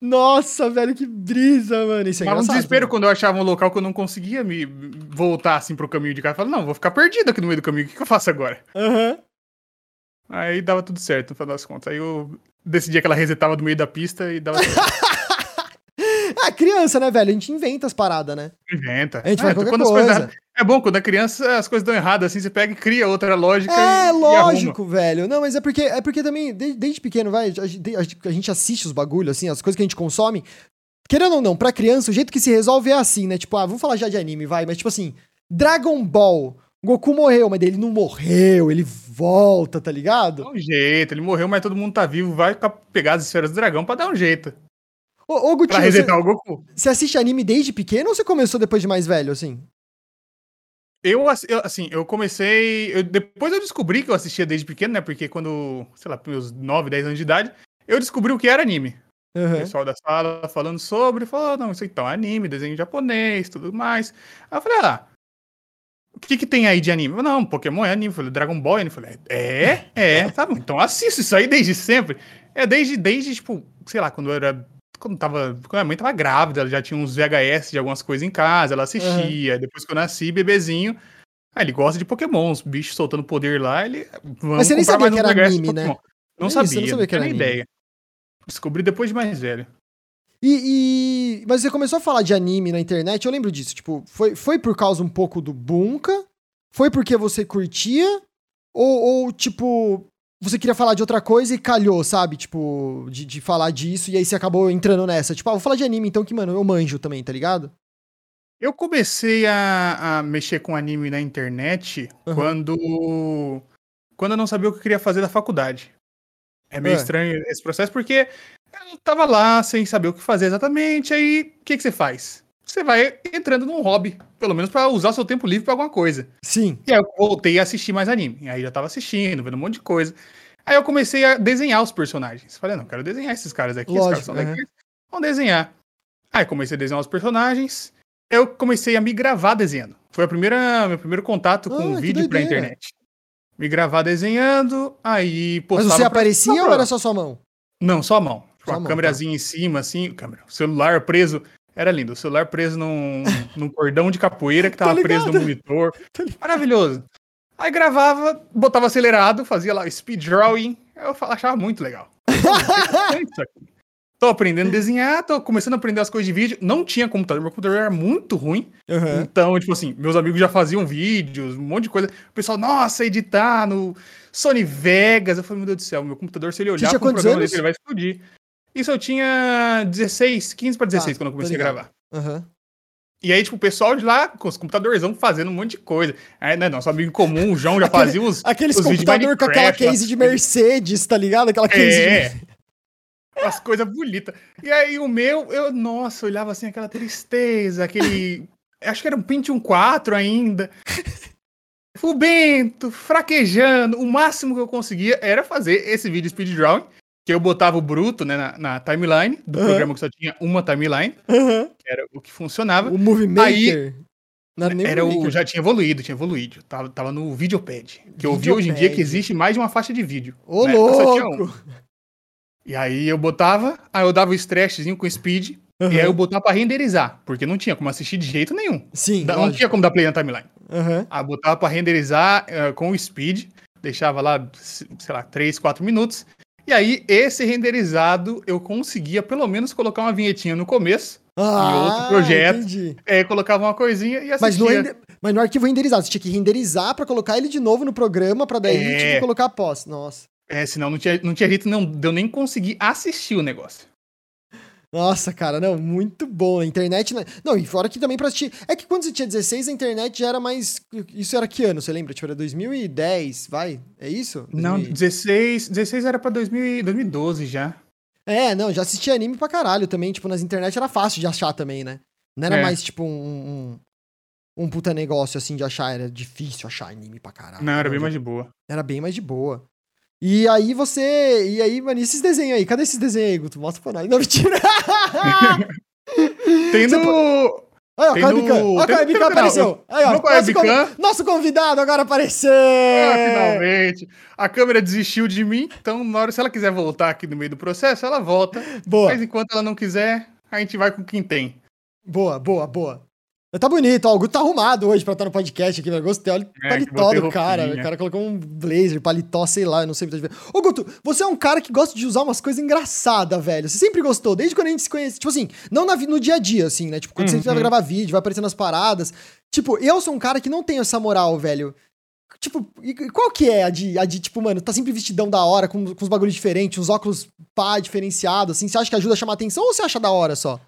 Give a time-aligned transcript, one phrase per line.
[0.00, 2.08] Nossa, velho, que brisa, mano.
[2.08, 2.90] Isso é Mas um desespero né?
[2.90, 4.64] quando eu achava um local que eu não conseguia me
[5.10, 6.32] voltar assim pro caminho de casa.
[6.32, 8.06] Eu falava, não, vou ficar perdido aqui no meio do caminho, o que, que eu
[8.06, 8.62] faço agora?
[8.74, 9.18] Aham.
[10.30, 11.92] Aí dava tudo certo, no final das contas.
[11.92, 14.80] Aí eu decidia que ela resetava do meio da pista e dava certo.
[16.42, 17.28] Ah, criança, né, velho?
[17.28, 18.52] A gente inventa as paradas, né?
[18.72, 19.20] Inventa.
[19.22, 20.14] A gente faz qualquer quando as coisa.
[20.20, 23.08] coisas- É bom, quando a criança as coisas dão errado, assim, você pega e cria
[23.08, 25.26] outra lógica É, e, e lógico, velho.
[25.26, 28.32] Não, mas é porque, é porque também, desde, desde pequeno, vai, a, gente- a a
[28.32, 30.44] gente assiste os bagulhos, assim, as coisas que a gente consome.
[31.08, 33.38] Querendo ou não, pra criança, o jeito que se resolve é assim, né?
[33.38, 35.14] Tipo, ah, vamos falar já de anime, vai, mas tipo assim,
[35.50, 36.56] Dragon Ball.
[36.84, 40.42] Goku morreu, mas ele não morreu, ele volta, tá ligado?
[40.42, 43.50] Dá um jeito, ele morreu, mas todo mundo tá vivo, vai pra pegar as esferas
[43.50, 44.52] do dragão pra dar um jeito.
[45.28, 46.64] Ô, ô Pra Gutinho, você, resetar o Goku.
[46.74, 49.60] você assiste anime desde pequeno ou você começou depois de mais velho, assim?
[51.04, 52.94] Eu, ass- eu, assim, eu comecei.
[52.94, 55.00] eu- depois eu descobri que eu assistia desde pequeno, né?
[55.00, 57.52] Porque quando, sei lá, meus 9, 10 anos de idade,
[57.88, 58.96] eu descobri o que era anime.
[59.34, 59.58] O Aham.
[59.60, 64.12] pessoal da sala falando sobre, falou, não, isso então é anime, desenho japonês, tudo mais.
[64.50, 65.06] Aí eu falei, ah,
[66.14, 67.16] o que que tem aí de anime?
[67.16, 68.90] Falei, não, Pokémon é anime, eu falei, Dragon Ball é anime.
[68.90, 72.18] Eu falei, é, é, tá bom, então assisto isso aí desde sempre.
[72.54, 74.68] É desde, desde, tipo, sei lá, quando eu era,
[75.02, 78.26] quando tava, quando a mãe tava grávida, ela já tinha uns VHS de algumas coisas
[78.26, 80.96] em casa, ela assistia, depois que eu nasci, bebezinho,
[81.54, 84.08] ah, ele gosta de Pokémon, os bichos soltando poder lá, ele,
[84.40, 85.86] Mas você nem sabia que era anime, né?
[86.38, 87.64] Não É isso, você sabia, não sabia não que era tinha nem ideia.
[88.46, 89.66] Descobri depois de mais velho.
[90.40, 93.74] E, e- Mas você começou a falar de anime na internet, eu lembro disso.
[93.74, 96.24] Tipo, foi, foi por causa um pouco do Bunka?
[96.72, 98.22] Foi porque você curtia?
[98.74, 100.06] Ou, ou, tipo,
[100.42, 102.36] você queria falar de outra coisa e calhou, sabe?
[102.36, 105.34] Tipo, de, de falar disso e aí você acabou entrando nessa.
[105.34, 107.70] Tipo, ah, vou falar de anime então que, mano, eu manjo também, tá ligado?
[108.60, 112.34] Eu comecei a, a mexer com anime na internet Uhum.
[112.34, 113.62] quando
[114.16, 115.92] quando eu não sabia o que eu queria fazer da faculdade.
[116.70, 116.96] É meio É.
[116.96, 118.28] estranho esse processo porque
[118.90, 121.12] eu tava lá sem saber o que fazer exatamente.
[121.12, 122.42] Aí o que, que você faz?
[122.64, 126.28] Você vai entrando num hobby, pelo menos para usar seu tempo livre para alguma coisa.
[126.42, 126.78] Sim.
[126.86, 128.48] E aí eu voltei a assistir mais anime.
[128.48, 130.14] Aí já tava assistindo, vendo um monte de coisa.
[130.64, 132.56] Aí eu comecei a desenhar os personagens.
[132.56, 134.68] Falei, não, quero desenhar esses caras aqui, Lógico, esses caras são legais.
[135.10, 135.74] Vamos desenhar.
[136.32, 137.92] Aí comecei a desenhar os personagens.
[138.30, 139.96] Eu comecei a me gravar desenhando.
[140.10, 142.94] Foi a primeira, meu primeiro contato com Ah, o que vídeo pra internet.
[143.58, 147.38] Me gravar desenhando, aí Mas postava você pra- aparecia pra ou era só sua mão?
[147.80, 148.44] Não, só a mão.
[148.58, 150.42] Tipo, Só a mão, câmerazinha em cima, assim, câmera.
[150.48, 151.42] Celular preso.
[151.74, 152.12] Era lindo.
[152.12, 153.24] O celular preso num,
[153.56, 155.92] num cordão de capoeira que Tô tava preso no monitor.
[156.18, 156.38] Ligado.
[156.40, 157.04] Maravilhoso.
[157.58, 160.76] Aí gravava, botava acelerado, fazia lá speed drawing.
[160.96, 162.10] Eu achava muito legal.
[164.22, 166.56] Tô aprendendo a desenhar, tô começando a aprender as coisas de vídeo.
[166.60, 168.70] Não tinha computador, meu computador era muito ruim.
[168.88, 169.22] Aham.
[169.22, 172.06] Então, tipo assim, meus amigos já faziam vídeos, um monte de coisa.
[172.06, 173.96] O pessoal, nossa, editar no
[174.30, 175.38] Sony Vegas.
[175.38, 177.56] Eu falei, meu Deus do céu, meu computador, se ele olhar um quantos programa desse,
[177.56, 178.20] ele vai explodir.
[178.74, 181.90] Isso eu tinha 16, 15 para 16 Tá, quando eu comecei a gravar.
[182.12, 182.44] Aham.
[183.24, 186.12] E aí, tipo, o pessoal de lá, com os computadorzão, fazendo um monte de coisa.
[186.40, 188.44] Aí, né, nosso amigo comum, o João, já Aquele- fazia os.
[188.44, 190.16] Aqueles os de computador com aquela case as de.
[190.16, 191.50] Mercedes, tá ligado?
[191.50, 192.34] Aquela case de É.
[193.44, 194.34] As coisas bonitas.
[194.62, 198.48] E aí o meu, eu, nossa, olhava assim aquela tristeza, aquele.
[198.82, 200.68] Acho que era um Pentium 4 ainda.
[201.96, 203.98] Fubento, fraquejando.
[203.98, 206.84] O máximo que eu conseguia era fazer esse vídeo speed drawing,
[207.24, 209.66] que eu botava o bruto né, na, na timeline do Aham.
[209.68, 211.68] programa que só tinha uma timeline, Aham.
[211.78, 212.90] que era o que funcionava.
[212.90, 213.94] O Movie Aí- Maker.
[214.86, 216.62] Era o, já tinha evoluído, tinha evoluído.
[216.64, 218.02] Tava, tava no Videopad.
[218.18, 220.36] Que eu vi hoje em dia que existe mais de uma faixa de vídeo.
[220.46, 221.36] Ô, só tinha um.
[221.36, 221.58] louco!
[222.66, 226.42] E aí eu botava, aí eu dava o stretchzinho com speed, e aí eu botava
[226.42, 228.86] pra renderizar, porque não tinha como assistir de jeito nenhum.
[228.92, 230.46] Sim, Da- não tinha como dar play na timeline.
[230.70, 231.06] Aham.
[231.10, 233.48] Aí eu botava pra renderizar eh, com o speed,
[233.80, 236.26] deixava lá, se- sei lá, 3, 4 minutos.
[236.66, 242.08] E aí, esse renderizado, eu conseguia pelo menos colocar uma vinhetinha no começo, Ah, outro
[242.08, 242.58] projeto.
[242.58, 242.96] entendi.
[243.06, 244.82] aí colocava uma coisinha e Mas no, assistia.
[244.92, 247.92] rende- mas no arquivo renderizado, você tinha que renderizar pra colocar ele de novo no
[247.92, 249.08] programa, pra daí É.
[249.08, 249.86] tipo, colocar após.
[249.86, 250.24] Nossa.
[250.48, 253.86] É, senão não tinha, não tinha jeito não, eu nem conseguir assistir o negócio.
[254.92, 256.60] Nossa, cara, não, muito bom.
[256.60, 257.14] A internet.
[257.14, 257.24] né?
[257.42, 258.52] Não, e fora que também pra assistir.
[258.68, 260.80] É que quando você tinha 16, a internet já era mais.
[261.14, 261.80] Isso era que ano?
[261.80, 262.12] Você lembra?
[262.12, 263.80] Tipo, era 2010, vai?
[263.98, 264.46] É isso?
[264.52, 267.74] Não, 2000 16, 16 era pra 2000, e 2012 já.
[268.26, 270.12] É, não, já assistia anime pra caralho também.
[270.12, 272.00] Tipo, nas internet era fácil de achar também, né?
[272.36, 272.62] Não era É.
[272.62, 273.78] mais, tipo, um,
[274.58, 274.64] um.
[274.64, 275.92] um puta negócio assim de achar.
[275.94, 277.64] Era difícil achar anime pra caralho.
[277.64, 278.48] Não, era bem já- mais de boa.
[278.70, 279.64] Era bem mais de boa.
[280.24, 281.48] E aí você.
[281.50, 282.64] E aí, mano, e esses desenhos aí?
[282.64, 283.58] Cadê esses desenhos aí, Guto?
[283.58, 284.08] Mostra pra nós.
[284.08, 284.56] Não, mentira!
[286.70, 287.62] Tem no.
[287.98, 288.64] Aí, ó, o Tem Caio no- Bican.
[288.64, 289.84] Ó, apareceu.
[289.88, 290.12] Aí, ó.
[290.12, 292.52] Nosso, nosso convidado agora apareceu.
[292.52, 294.08] Ah, finalmente.
[294.36, 297.50] A câmera desistiu de mim, então na hora, se ela quiser voltar aqui no meio
[297.50, 298.62] do processo, ela volta.
[298.86, 301.60] Boa, Mas enquanto ela não quiser, a gente vai com quem tem.
[302.06, 303.02] boa, boa, boa.
[303.60, 304.14] Tá bonito, ó.
[304.14, 306.02] O Guto tá arrumado hoje pra estar no podcast aqui, velho.
[306.02, 306.32] Gostei.
[306.32, 307.62] Olha o É, paletó do cara.
[307.64, 307.80] roupinha.
[307.80, 310.30] O cara colocou um blazer, paletó, sei lá, eu não sei muito.
[310.54, 313.68] Ô, Guto, você é um cara que gosta de usar umas coisas engraçadas, velho.
[313.68, 315.18] Você sempre gostou, desde quando a gente se conhece.
[315.18, 316.98] Tipo assim, não na no dia a dia, assim, né?
[316.98, 317.42] Tipo, quando você Uhum.
[317.42, 319.12] vai gravar vídeo, vai aparecendo as paradas.
[319.52, 321.74] Tipo, eu sou um cara que não tem essa moral, velho.
[322.40, 322.66] Tipo,
[323.12, 325.94] qual que é a de, a de, tipo, mano, tá sempre vestidão da hora, com,
[325.94, 328.66] com uns bagulhos diferentes, uns óculos pá, diferenciados, assim.
[328.66, 330.58] Você acha que ajuda a chamar atenção ou você acha da hora só?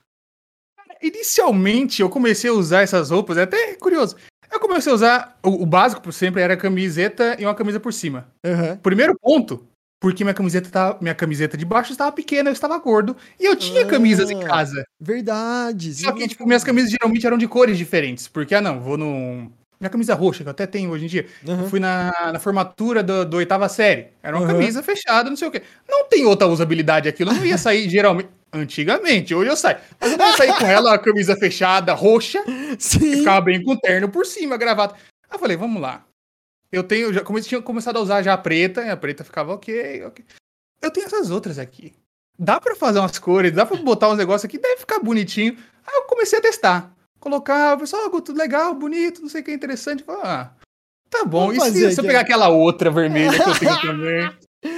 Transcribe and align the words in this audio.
Inicialmente, 1.04 2.00
eu 2.00 2.08
comecei 2.08 2.48
a 2.48 2.52
usar 2.54 2.82
essas 2.82 3.10
roupas, 3.10 3.36
é 3.36 3.42
até 3.42 3.74
curioso. 3.74 4.16
Eu 4.50 4.58
comecei 4.60 4.90
a 4.90 4.94
usar. 4.94 5.38
O, 5.42 5.62
o 5.62 5.66
básico 5.66 6.00
por 6.00 6.12
sempre 6.12 6.40
era 6.40 6.56
camiseta 6.56 7.36
e 7.38 7.44
uma 7.44 7.54
camisa 7.54 7.78
por 7.78 7.92
cima. 7.92 8.26
Aham. 8.44 8.76
Primeiro 8.82 9.14
ponto, 9.20 9.66
porque 10.00 10.24
minha 10.24 10.34
camiseta 10.34 10.70
tava, 10.70 10.98
minha 11.00 11.14
camiseta 11.14 11.56
de 11.56 11.64
baixo 11.64 11.92
estava 11.92 12.12
pequena, 12.12 12.48
eu 12.48 12.52
estava 12.52 12.78
gordo. 12.78 13.16
E 13.38 13.44
eu 13.44 13.56
tinha 13.56 13.82
Ah. 13.82 13.86
camisas 13.86 14.30
em 14.30 14.40
casa. 14.40 14.84
Verdade. 15.00 15.94
Só 15.94 16.12
que, 16.12 16.26
tipo, 16.28 16.46
minhas 16.46 16.64
camisas 16.64 16.90
geralmente 16.90 17.26
eram 17.26 17.36
de 17.38 17.48
cores 17.48 17.76
diferentes. 17.76 18.28
Porque, 18.28 18.54
ah, 18.54 18.60
não, 18.60 18.80
vou 18.80 18.96
no. 18.96 19.50
Minha 19.84 19.90
camisa 19.90 20.14
roxa, 20.14 20.42
que 20.42 20.48
eu 20.48 20.52
até 20.52 20.66
tenho 20.66 20.90
hoje 20.90 21.04
em 21.04 21.08
dia. 21.08 21.26
Aham. 21.46 21.62
Eu 21.62 21.68
fui 21.68 21.78
na, 21.78 22.32
na 22.32 22.38
formatura 22.38 23.02
do, 23.02 23.22
do 23.26 23.36
oitava 23.36 23.68
série. 23.68 24.08
Era 24.22 24.34
uma 24.34 24.46
Aham. 24.46 24.54
camisa 24.54 24.82
fechada, 24.82 25.28
não 25.28 25.36
sei 25.36 25.46
o 25.46 25.50
quê. 25.50 25.60
Não 25.86 26.08
tem 26.08 26.24
outra 26.24 26.46
usabilidade 26.46 27.06
aquilo. 27.06 27.30
Eu 27.30 27.34
não 27.34 27.44
ia 27.44 27.58
sair 27.58 27.86
geralmente. 27.90 28.30
Antigamente, 28.50 29.34
hoje 29.34 29.50
eu 29.50 29.56
saio. 29.56 29.76
Mas 30.00 30.12
eu 30.12 30.16
não 30.16 30.26
ia 30.26 30.36
sair 30.38 30.56
com 30.56 30.64
ela, 30.64 30.94
a 30.94 30.98
camisa 30.98 31.36
fechada, 31.36 31.92
roxa, 31.92 32.42
Sim. 32.78 33.18
ficava 33.18 33.42
bem 33.42 33.62
com 33.62 33.72
o 33.72 33.76
terno 33.76 34.08
por 34.08 34.24
cima, 34.24 34.56
gravata. 34.56 34.94
Aí 34.94 35.34
eu 35.34 35.38
falei, 35.38 35.56
vamos 35.56 35.82
lá. 35.82 36.02
Eu 36.72 36.82
tenho, 36.82 37.12
já 37.12 37.20
comecei, 37.20 37.48
tinha 37.48 37.60
começado 37.60 37.98
a 37.98 38.00
usar 38.00 38.22
já 38.22 38.32
a 38.32 38.38
preta, 38.38 38.80
e 38.80 38.88
a 38.88 38.96
preta 38.96 39.22
ficava 39.22 39.52
ok, 39.52 40.04
ok. 40.04 40.24
Eu 40.80 40.90
tenho 40.90 41.06
essas 41.06 41.30
outras 41.30 41.58
aqui. 41.58 41.92
Dá 42.38 42.58
pra 42.60 42.74
fazer 42.74 43.00
umas 43.00 43.18
cores, 43.18 43.52
dá 43.52 43.66
pra 43.66 43.76
botar 43.76 44.08
uns 44.08 44.18
negócios 44.18 44.44
aqui, 44.44 44.56
deve 44.56 44.78
ficar 44.78 45.00
bonitinho. 45.00 45.58
Aí 45.86 45.96
eu 45.96 46.02
comecei 46.04 46.38
a 46.38 46.42
testar. 46.42 46.94
Colocar, 47.24 47.74
o 47.74 47.78
pessoal, 47.80 48.02
ah, 48.14 48.20
tudo 48.20 48.38
legal, 48.38 48.74
bonito, 48.74 49.22
não 49.22 49.30
sei 49.30 49.40
o 49.40 49.44
que, 49.44 49.50
interessante. 49.50 50.00
Eu 50.00 50.06
falei, 50.06 50.20
ah, 50.24 50.50
tá 51.08 51.24
bom. 51.24 51.46
Vamos 51.48 51.56
E 51.56 51.72
se, 51.72 51.92
se 51.94 51.98
eu 52.00 52.04
pegar 52.04 52.20
aquela 52.20 52.50
outra 52.50 52.90
vermelha 52.90 53.32
que 53.32 53.48
eu 53.48 53.58
tenho 53.58 53.80
também? 53.80 54.30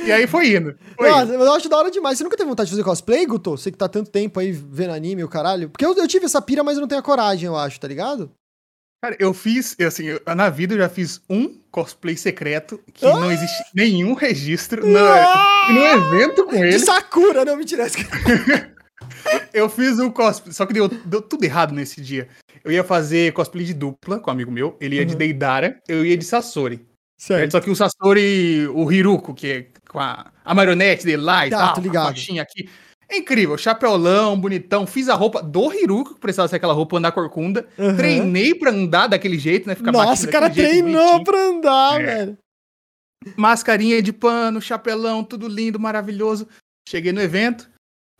E 0.06 0.12
aí 0.12 0.28
foi 0.28 0.54
indo. 0.54 0.76
Foi 0.96 1.10
Nossa, 1.10 1.34
indo. 1.34 1.42
eu 1.42 1.52
acho 1.52 1.68
da 1.68 1.76
hora 1.76 1.90
demais. 1.90 2.16
Você 2.16 2.22
nunca 2.22 2.36
teve 2.36 2.48
vontade 2.48 2.68
de 2.68 2.72
fazer 2.76 2.84
cosplay, 2.84 3.26
Guto? 3.26 3.50
Você 3.56 3.72
que 3.72 3.76
tá 3.76 3.88
tanto 3.88 4.12
tempo 4.12 4.38
aí 4.38 4.52
vendo 4.52 4.92
anime, 4.92 5.24
o 5.24 5.28
caralho. 5.28 5.68
Porque 5.68 5.84
eu, 5.84 5.92
eu 5.96 6.06
tive 6.06 6.26
essa 6.26 6.40
pira, 6.40 6.62
mas 6.62 6.76
eu 6.76 6.82
não 6.82 6.88
tenho 6.88 7.00
a 7.00 7.04
coragem, 7.04 7.46
eu 7.46 7.56
acho, 7.56 7.80
tá 7.80 7.88
ligado? 7.88 8.30
Cara, 9.04 9.16
eu 9.18 9.34
fiz, 9.34 9.76
assim, 9.80 10.04
eu- 10.06 10.20
na 10.36 10.48
vida 10.48 10.74
eu 10.74 10.78
já 10.78 10.88
fiz 10.88 11.20
um 11.28 11.52
cosplay 11.70 12.16
secreto 12.16 12.80
que 12.94 13.04
Ah! 13.04 13.14
não 13.14 13.30
existe 13.32 13.64
nenhum 13.74 14.14
registro. 14.14 14.86
No, 14.86 14.98
Ah! 14.98 15.66
no 15.68 15.84
evento 15.84 16.44
com 16.44 16.52
De 16.52 16.58
ele, 16.62 16.78
Sakura, 16.78 17.44
não, 17.44 17.56
mentira. 17.56 17.86
eu 19.52 19.68
fiz 19.68 19.98
um 19.98 20.10
cosplay. 20.10 20.52
Só 20.52 20.64
que 20.66 20.72
deu, 20.72 20.88
deu 20.88 21.20
tudo 21.22 21.44
errado 21.44 21.72
nesse 21.74 22.00
dia. 22.00 22.28
Eu 22.64 22.72
ia 22.72 22.82
fazer 22.84 23.32
cosplay 23.32 23.64
de 23.64 23.74
dupla 23.74 24.18
com 24.18 24.30
um 24.30 24.32
amigo 24.32 24.50
meu. 24.50 24.76
Ele 24.80 24.96
ia 24.96 25.04
de 25.06 25.12
Uhum. 25.12 25.18
Deidara, 25.18 25.80
eu 25.88 26.04
ia 26.04 26.16
de 26.16 26.24
Sasori. 26.24 26.84
Certo. 27.18 27.52
Só 27.52 27.60
que 27.60 27.70
o 27.70 27.76
Sasori, 27.76 28.66
o 28.68 28.90
Hiruko, 28.92 29.32
que 29.34 29.46
é 29.46 29.66
com 29.88 29.98
a, 29.98 30.30
a 30.44 30.54
marionete 30.54 31.04
dele 31.04 31.22
lá 31.22 31.46
e 31.46 31.50
Tá, 31.50 31.58
tal, 31.58 31.74
tô 31.74 31.80
a 31.80 31.82
ligado. 31.82 32.06
faixinha 32.06 32.42
aqui. 32.42 32.68
É 33.08 33.18
incrível, 33.18 33.56
chapéulão, 33.56 34.38
bonitão. 34.38 34.84
Fiz 34.86 35.08
a 35.08 35.14
roupa 35.14 35.40
do 35.40 35.72
Hiruko, 35.72 36.14
que 36.14 36.20
precisava 36.20 36.48
ser 36.48 36.56
aquela 36.56 36.72
roupa 36.74 36.98
andar 36.98 37.12
corcunda. 37.12 37.66
Uhum. 37.78 37.96
Treinei 37.96 38.52
pra 38.54 38.70
andar 38.72 39.06
daquele 39.06 39.38
jeito, 39.38 39.68
né? 39.68 39.76
Ficar 39.76 39.92
Nossa, 39.92 40.26
o 40.26 40.30
cara 40.30 40.50
jeito 40.50 40.68
treinou 40.68 41.00
bonitinho. 41.04 41.24
pra 41.24 41.38
andar, 41.40 42.00
É. 42.00 42.04
velho. 42.04 42.38
Mascarinha 43.36 44.00
de 44.02 44.12
pano, 44.12 44.60
chapelão, 44.60 45.24
tudo 45.24 45.48
lindo, 45.48 45.80
maravilhoso. 45.80 46.46
Cheguei 46.88 47.12
no 47.12 47.20
evento, 47.20 47.68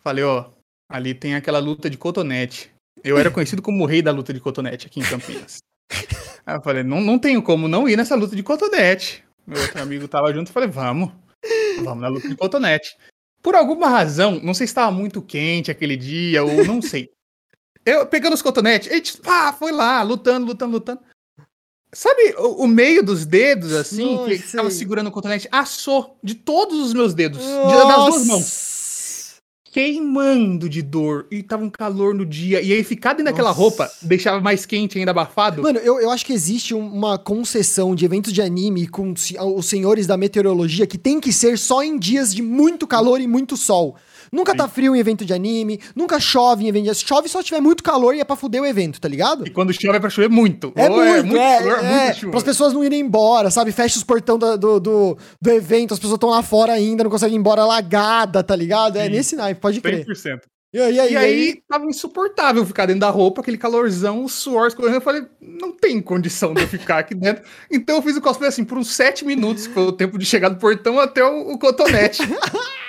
falei, 0.03 0.25
ó, 0.25 0.47
ali 0.89 1.15
tem 1.15 1.35
aquela 1.35 1.59
luta 1.59 1.89
de 1.91 1.97
cotonete. 1.97 2.71
Eu 3.05 3.19
era 3.19 3.31
conhecido 3.31 3.63
como 3.63 3.83
o 3.85 3.87
rei 3.87 4.03
da 4.03 4.11
luta 4.11 4.33
de 4.33 4.41
cotonete 4.41 4.87
aqui 4.87 5.01
em 5.01 5.05
Campinas. 5.05 5.59
Aí 6.47 6.57
eu 6.57 6.63
falei, 6.63 6.83
não, 6.83 7.01
não 7.01 7.19
tenho 7.19 7.43
como 7.43 7.69
não 7.69 7.89
ir 7.89 7.97
nessa 7.97 8.15
luta 8.15 8.35
de 8.37 8.43
cotonete. 8.43 9.25
Meu 9.47 9.61
outro 9.61 9.81
amigo 9.83 10.09
tava 10.09 10.33
junto, 10.33 10.49
eu 10.49 10.53
falei, 10.55 10.69
vamos, 10.69 11.11
vamos 11.83 12.01
na 12.01 12.09
luta 12.09 12.29
de 12.29 12.37
cotonete. 12.37 12.97
Por 13.43 13.55
alguma 13.55 13.89
razão, 13.89 14.41
não 14.43 14.55
sei 14.55 14.67
se 14.67 14.73
estava 14.73 14.91
muito 14.91 15.23
quente 15.23 15.71
aquele 15.71 15.97
dia, 15.97 16.43
ou 16.43 16.65
não 16.65 16.81
sei. 16.83 17.11
Eu 17.85 18.07
pegando 18.07 18.33
os 18.35 18.43
cotonetes, 18.43 18.91
a 18.91 18.95
gente, 18.95 19.19
pá, 19.19 19.53
foi 19.53 19.71
lá, 19.71 20.03
lutando, 20.03 20.47
lutando, 20.47 20.73
lutando. 20.73 21.01
Sabe 21.93 22.35
o, 22.39 22.65
o 22.65 22.67
meio 22.69 23.03
dos 23.05 23.25
dedos, 23.25 23.73
assim, 23.73 24.17
Nossa, 24.17 24.31
que 24.37 24.53
tava 24.53 24.71
segurando 24.71 25.07
o 25.07 25.13
cotonete, 25.13 25.49
assou 25.53 26.19
de 26.23 26.35
todos 26.35 26.79
os 26.81 26.93
meus 26.93 27.15
dedos, 27.15 27.39
de- 27.41 27.47
das 27.89 28.05
duas 28.07 28.27
mãos. 28.27 28.43
Queimando 29.87 30.71
de 30.71 30.81
dor. 30.81 31.27
E 31.31 31.43
tava 31.43 31.63
um 31.63 31.69
calor 31.69 32.15
no 32.15 32.25
dia. 32.25 32.63
E 32.63 32.73
aí 32.73 32.83
ficar 32.83 33.11
dentro 33.13 33.27
daquela 33.27 33.51
roupa 33.51 33.91
deixava 34.01 34.41
mais 34.41 34.65
quente, 34.65 34.99
ainda 34.99 35.11
abafado. 35.11 35.61
Mano, 35.61 35.79
eu, 35.81 36.01
eu 36.01 36.11
acho 36.11 36.25
que 36.25 36.33
existe 36.33 36.75
um- 36.75 36.89
uma 36.91 37.19
concessão 37.19 37.95
de 37.95 38.03
eventos 38.07 38.33
de 38.33 38.41
anime 38.41 38.87
com 38.89 39.13
os 39.13 39.67
senhores 39.67 40.07
da 40.07 40.17
meteorologia 40.17 40.87
que 40.87 40.97
tem 40.97 41.21
que 41.21 41.31
ser 41.31 41.59
só 41.59 41.83
em 41.83 41.99
dias 41.99 42.35
de 42.35 42.41
muito 42.41 42.87
calor 42.87 43.21
e 43.21 43.27
muito 43.27 43.55
sol. 43.55 43.97
Nunca 44.33 44.55
tá 44.55 44.69
frio 44.69 44.95
em 44.95 44.99
evento 44.99 45.25
de 45.25 45.33
anime, 45.33 45.81
nunca 45.95 46.19
chove 46.21 46.65
em 46.65 46.69
evento 46.69 46.85
de 46.85 46.95
Chove 46.95 47.29
só 47.29 47.39
se 47.41 47.47
tiver 47.47 47.61
muito 47.61 47.83
calor 47.83 48.15
e 48.15 48.21
é 48.21 48.25
pra 48.25 48.37
fuder 48.37 48.63
o 48.63 48.67
evento, 48.67 49.01
tá 49.01 49.09
ligado? 49.09 49.47
E 49.47 49.51
quando 49.51 49.73
chove 49.73 49.97
é 49.97 50.01
pra 50.01 50.11
chover 50.11 50.29
muito. 50.29 50.73
É 50.75 50.89
Ou 50.89 50.97
muito, 50.97 51.37
é, 51.37 51.59
calor, 51.59 51.79
é, 51.79 51.83
muita 51.83 52.15
chuva. 52.15 52.31
Para 52.31 52.39
as 52.39 52.45
pessoas 52.45 52.73
não 52.73 52.85
irem 52.85 53.01
embora, 53.01 53.51
sabe? 53.51 53.73
Fecha 53.73 53.97
os 53.97 54.05
portão 54.05 54.39
da- 54.39 54.57
do, 54.57 54.81
do, 54.81 55.19
do 55.41 55.51
evento, 55.51 55.95
as 55.95 55.99
pessoas 56.01 56.17
estão 56.17 56.31
lá 56.31 56.43
fora 56.43 56.73
ainda, 56.73 57.05
não 57.05 57.11
conseguem 57.11 57.37
ir 57.37 57.39
embora 57.39 57.65
lagada, 57.65 58.43
tá 58.43 58.57
ligado? 58.57 58.97
É 58.97 59.05
Sim. 59.05 59.11
nesse 59.11 59.37
naipe, 59.37 59.61
pode 59.61 59.81
crer. 59.81 60.05
100%. 60.07 60.41
E 60.75 60.81
aí, 60.81 60.95
e 60.97 61.01
aí, 61.01 61.13
E 61.13 61.17
aí, 61.17 61.63
tava 61.69 61.87
insuportável 61.87 62.67
ficar 62.67 62.85
dentro 62.87 63.01
da 63.01 63.09
roupa, 63.09 63.41
aquele 63.41 63.57
calorzão, 63.57 64.25
o 64.25 64.29
suor 64.29 64.67
escorrendo. 64.67 64.97
Eu 64.97 65.01
falei, 65.01 65.23
não 65.41 65.73
tem 65.73 66.01
condição 66.03 66.53
de 66.53 66.61
eu 66.63 66.69
ficar 66.69 66.99
aqui 66.99 67.15
dentro. 67.15 67.43
Então 67.71 67.97
eu 67.97 68.03
fiz 68.03 68.17
o 68.17 68.21
cosplay 68.21 68.49
assim, 68.49 68.65
por 68.65 68.77
uns 68.77 68.95
sete 68.95 69.25
minutos, 69.25 69.67
que 69.67 69.73
foi 69.73 69.85
o 69.85 69.93
tempo 69.93 70.19
de 70.19 70.27
chegar 70.27 70.49
do 70.51 70.57
portão 70.59 70.99
até 71.01 71.25
o, 71.25 71.53
o 71.53 71.59
cotonete. 71.59 72.21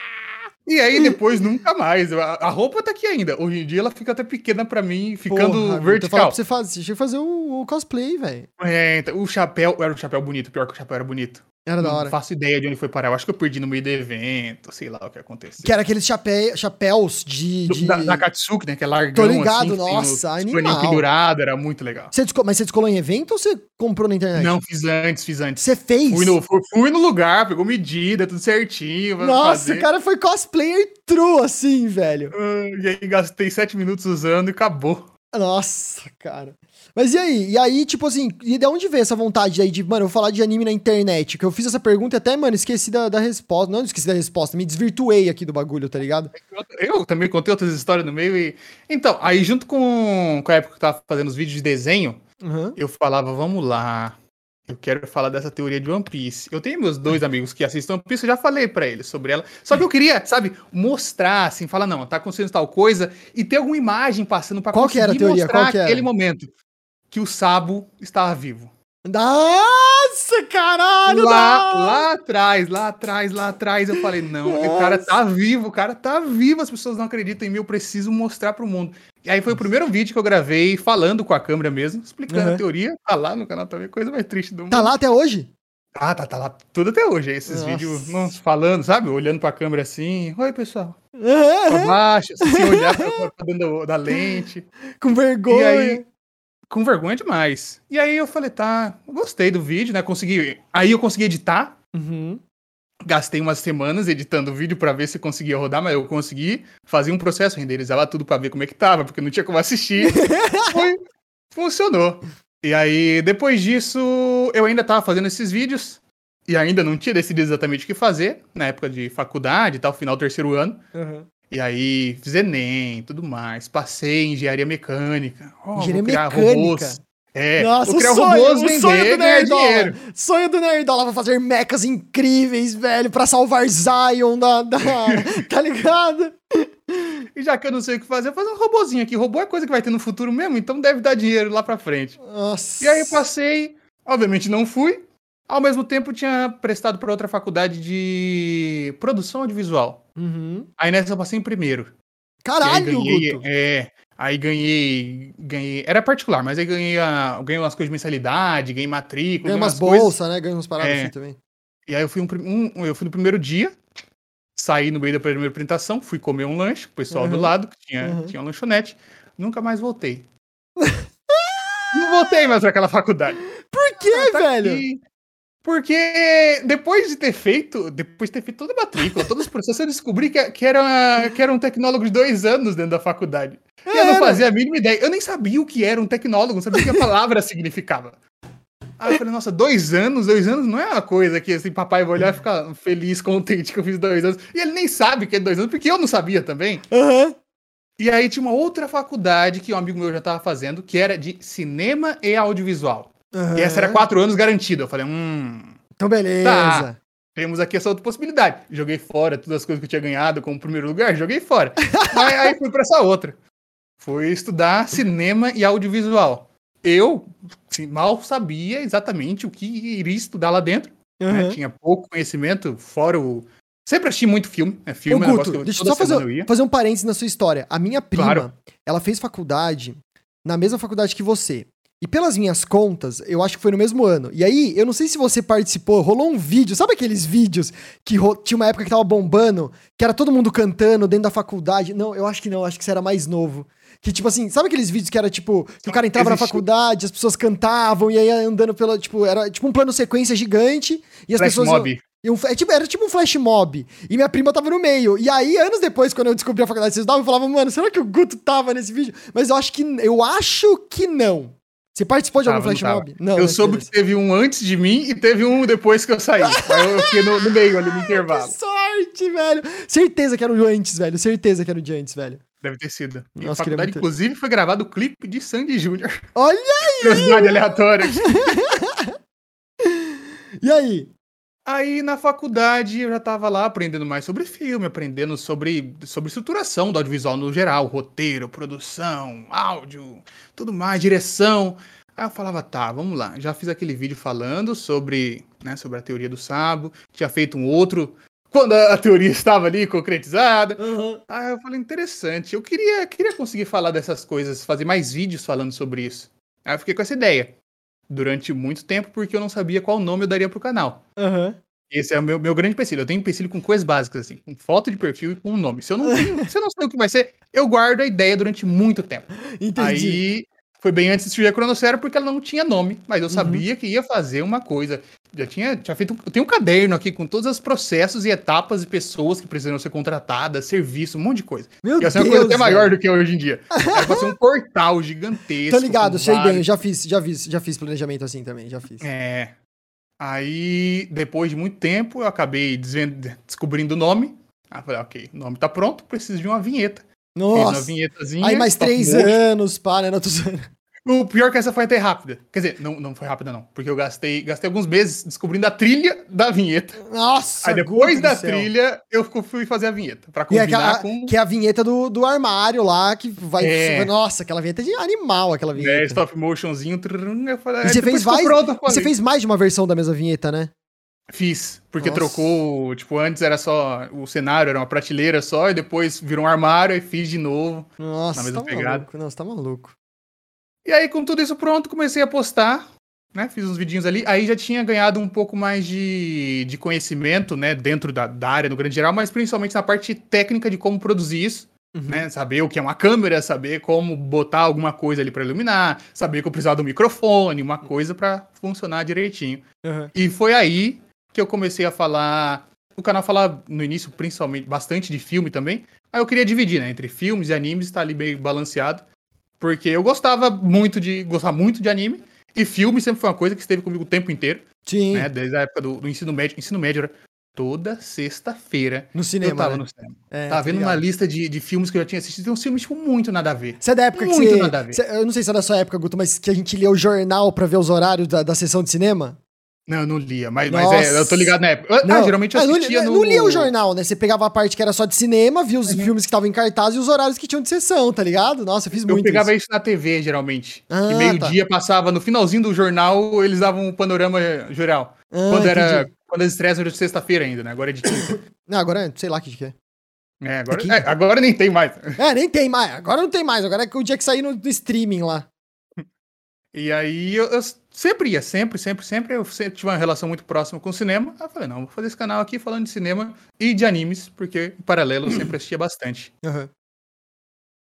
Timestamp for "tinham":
437.48-437.62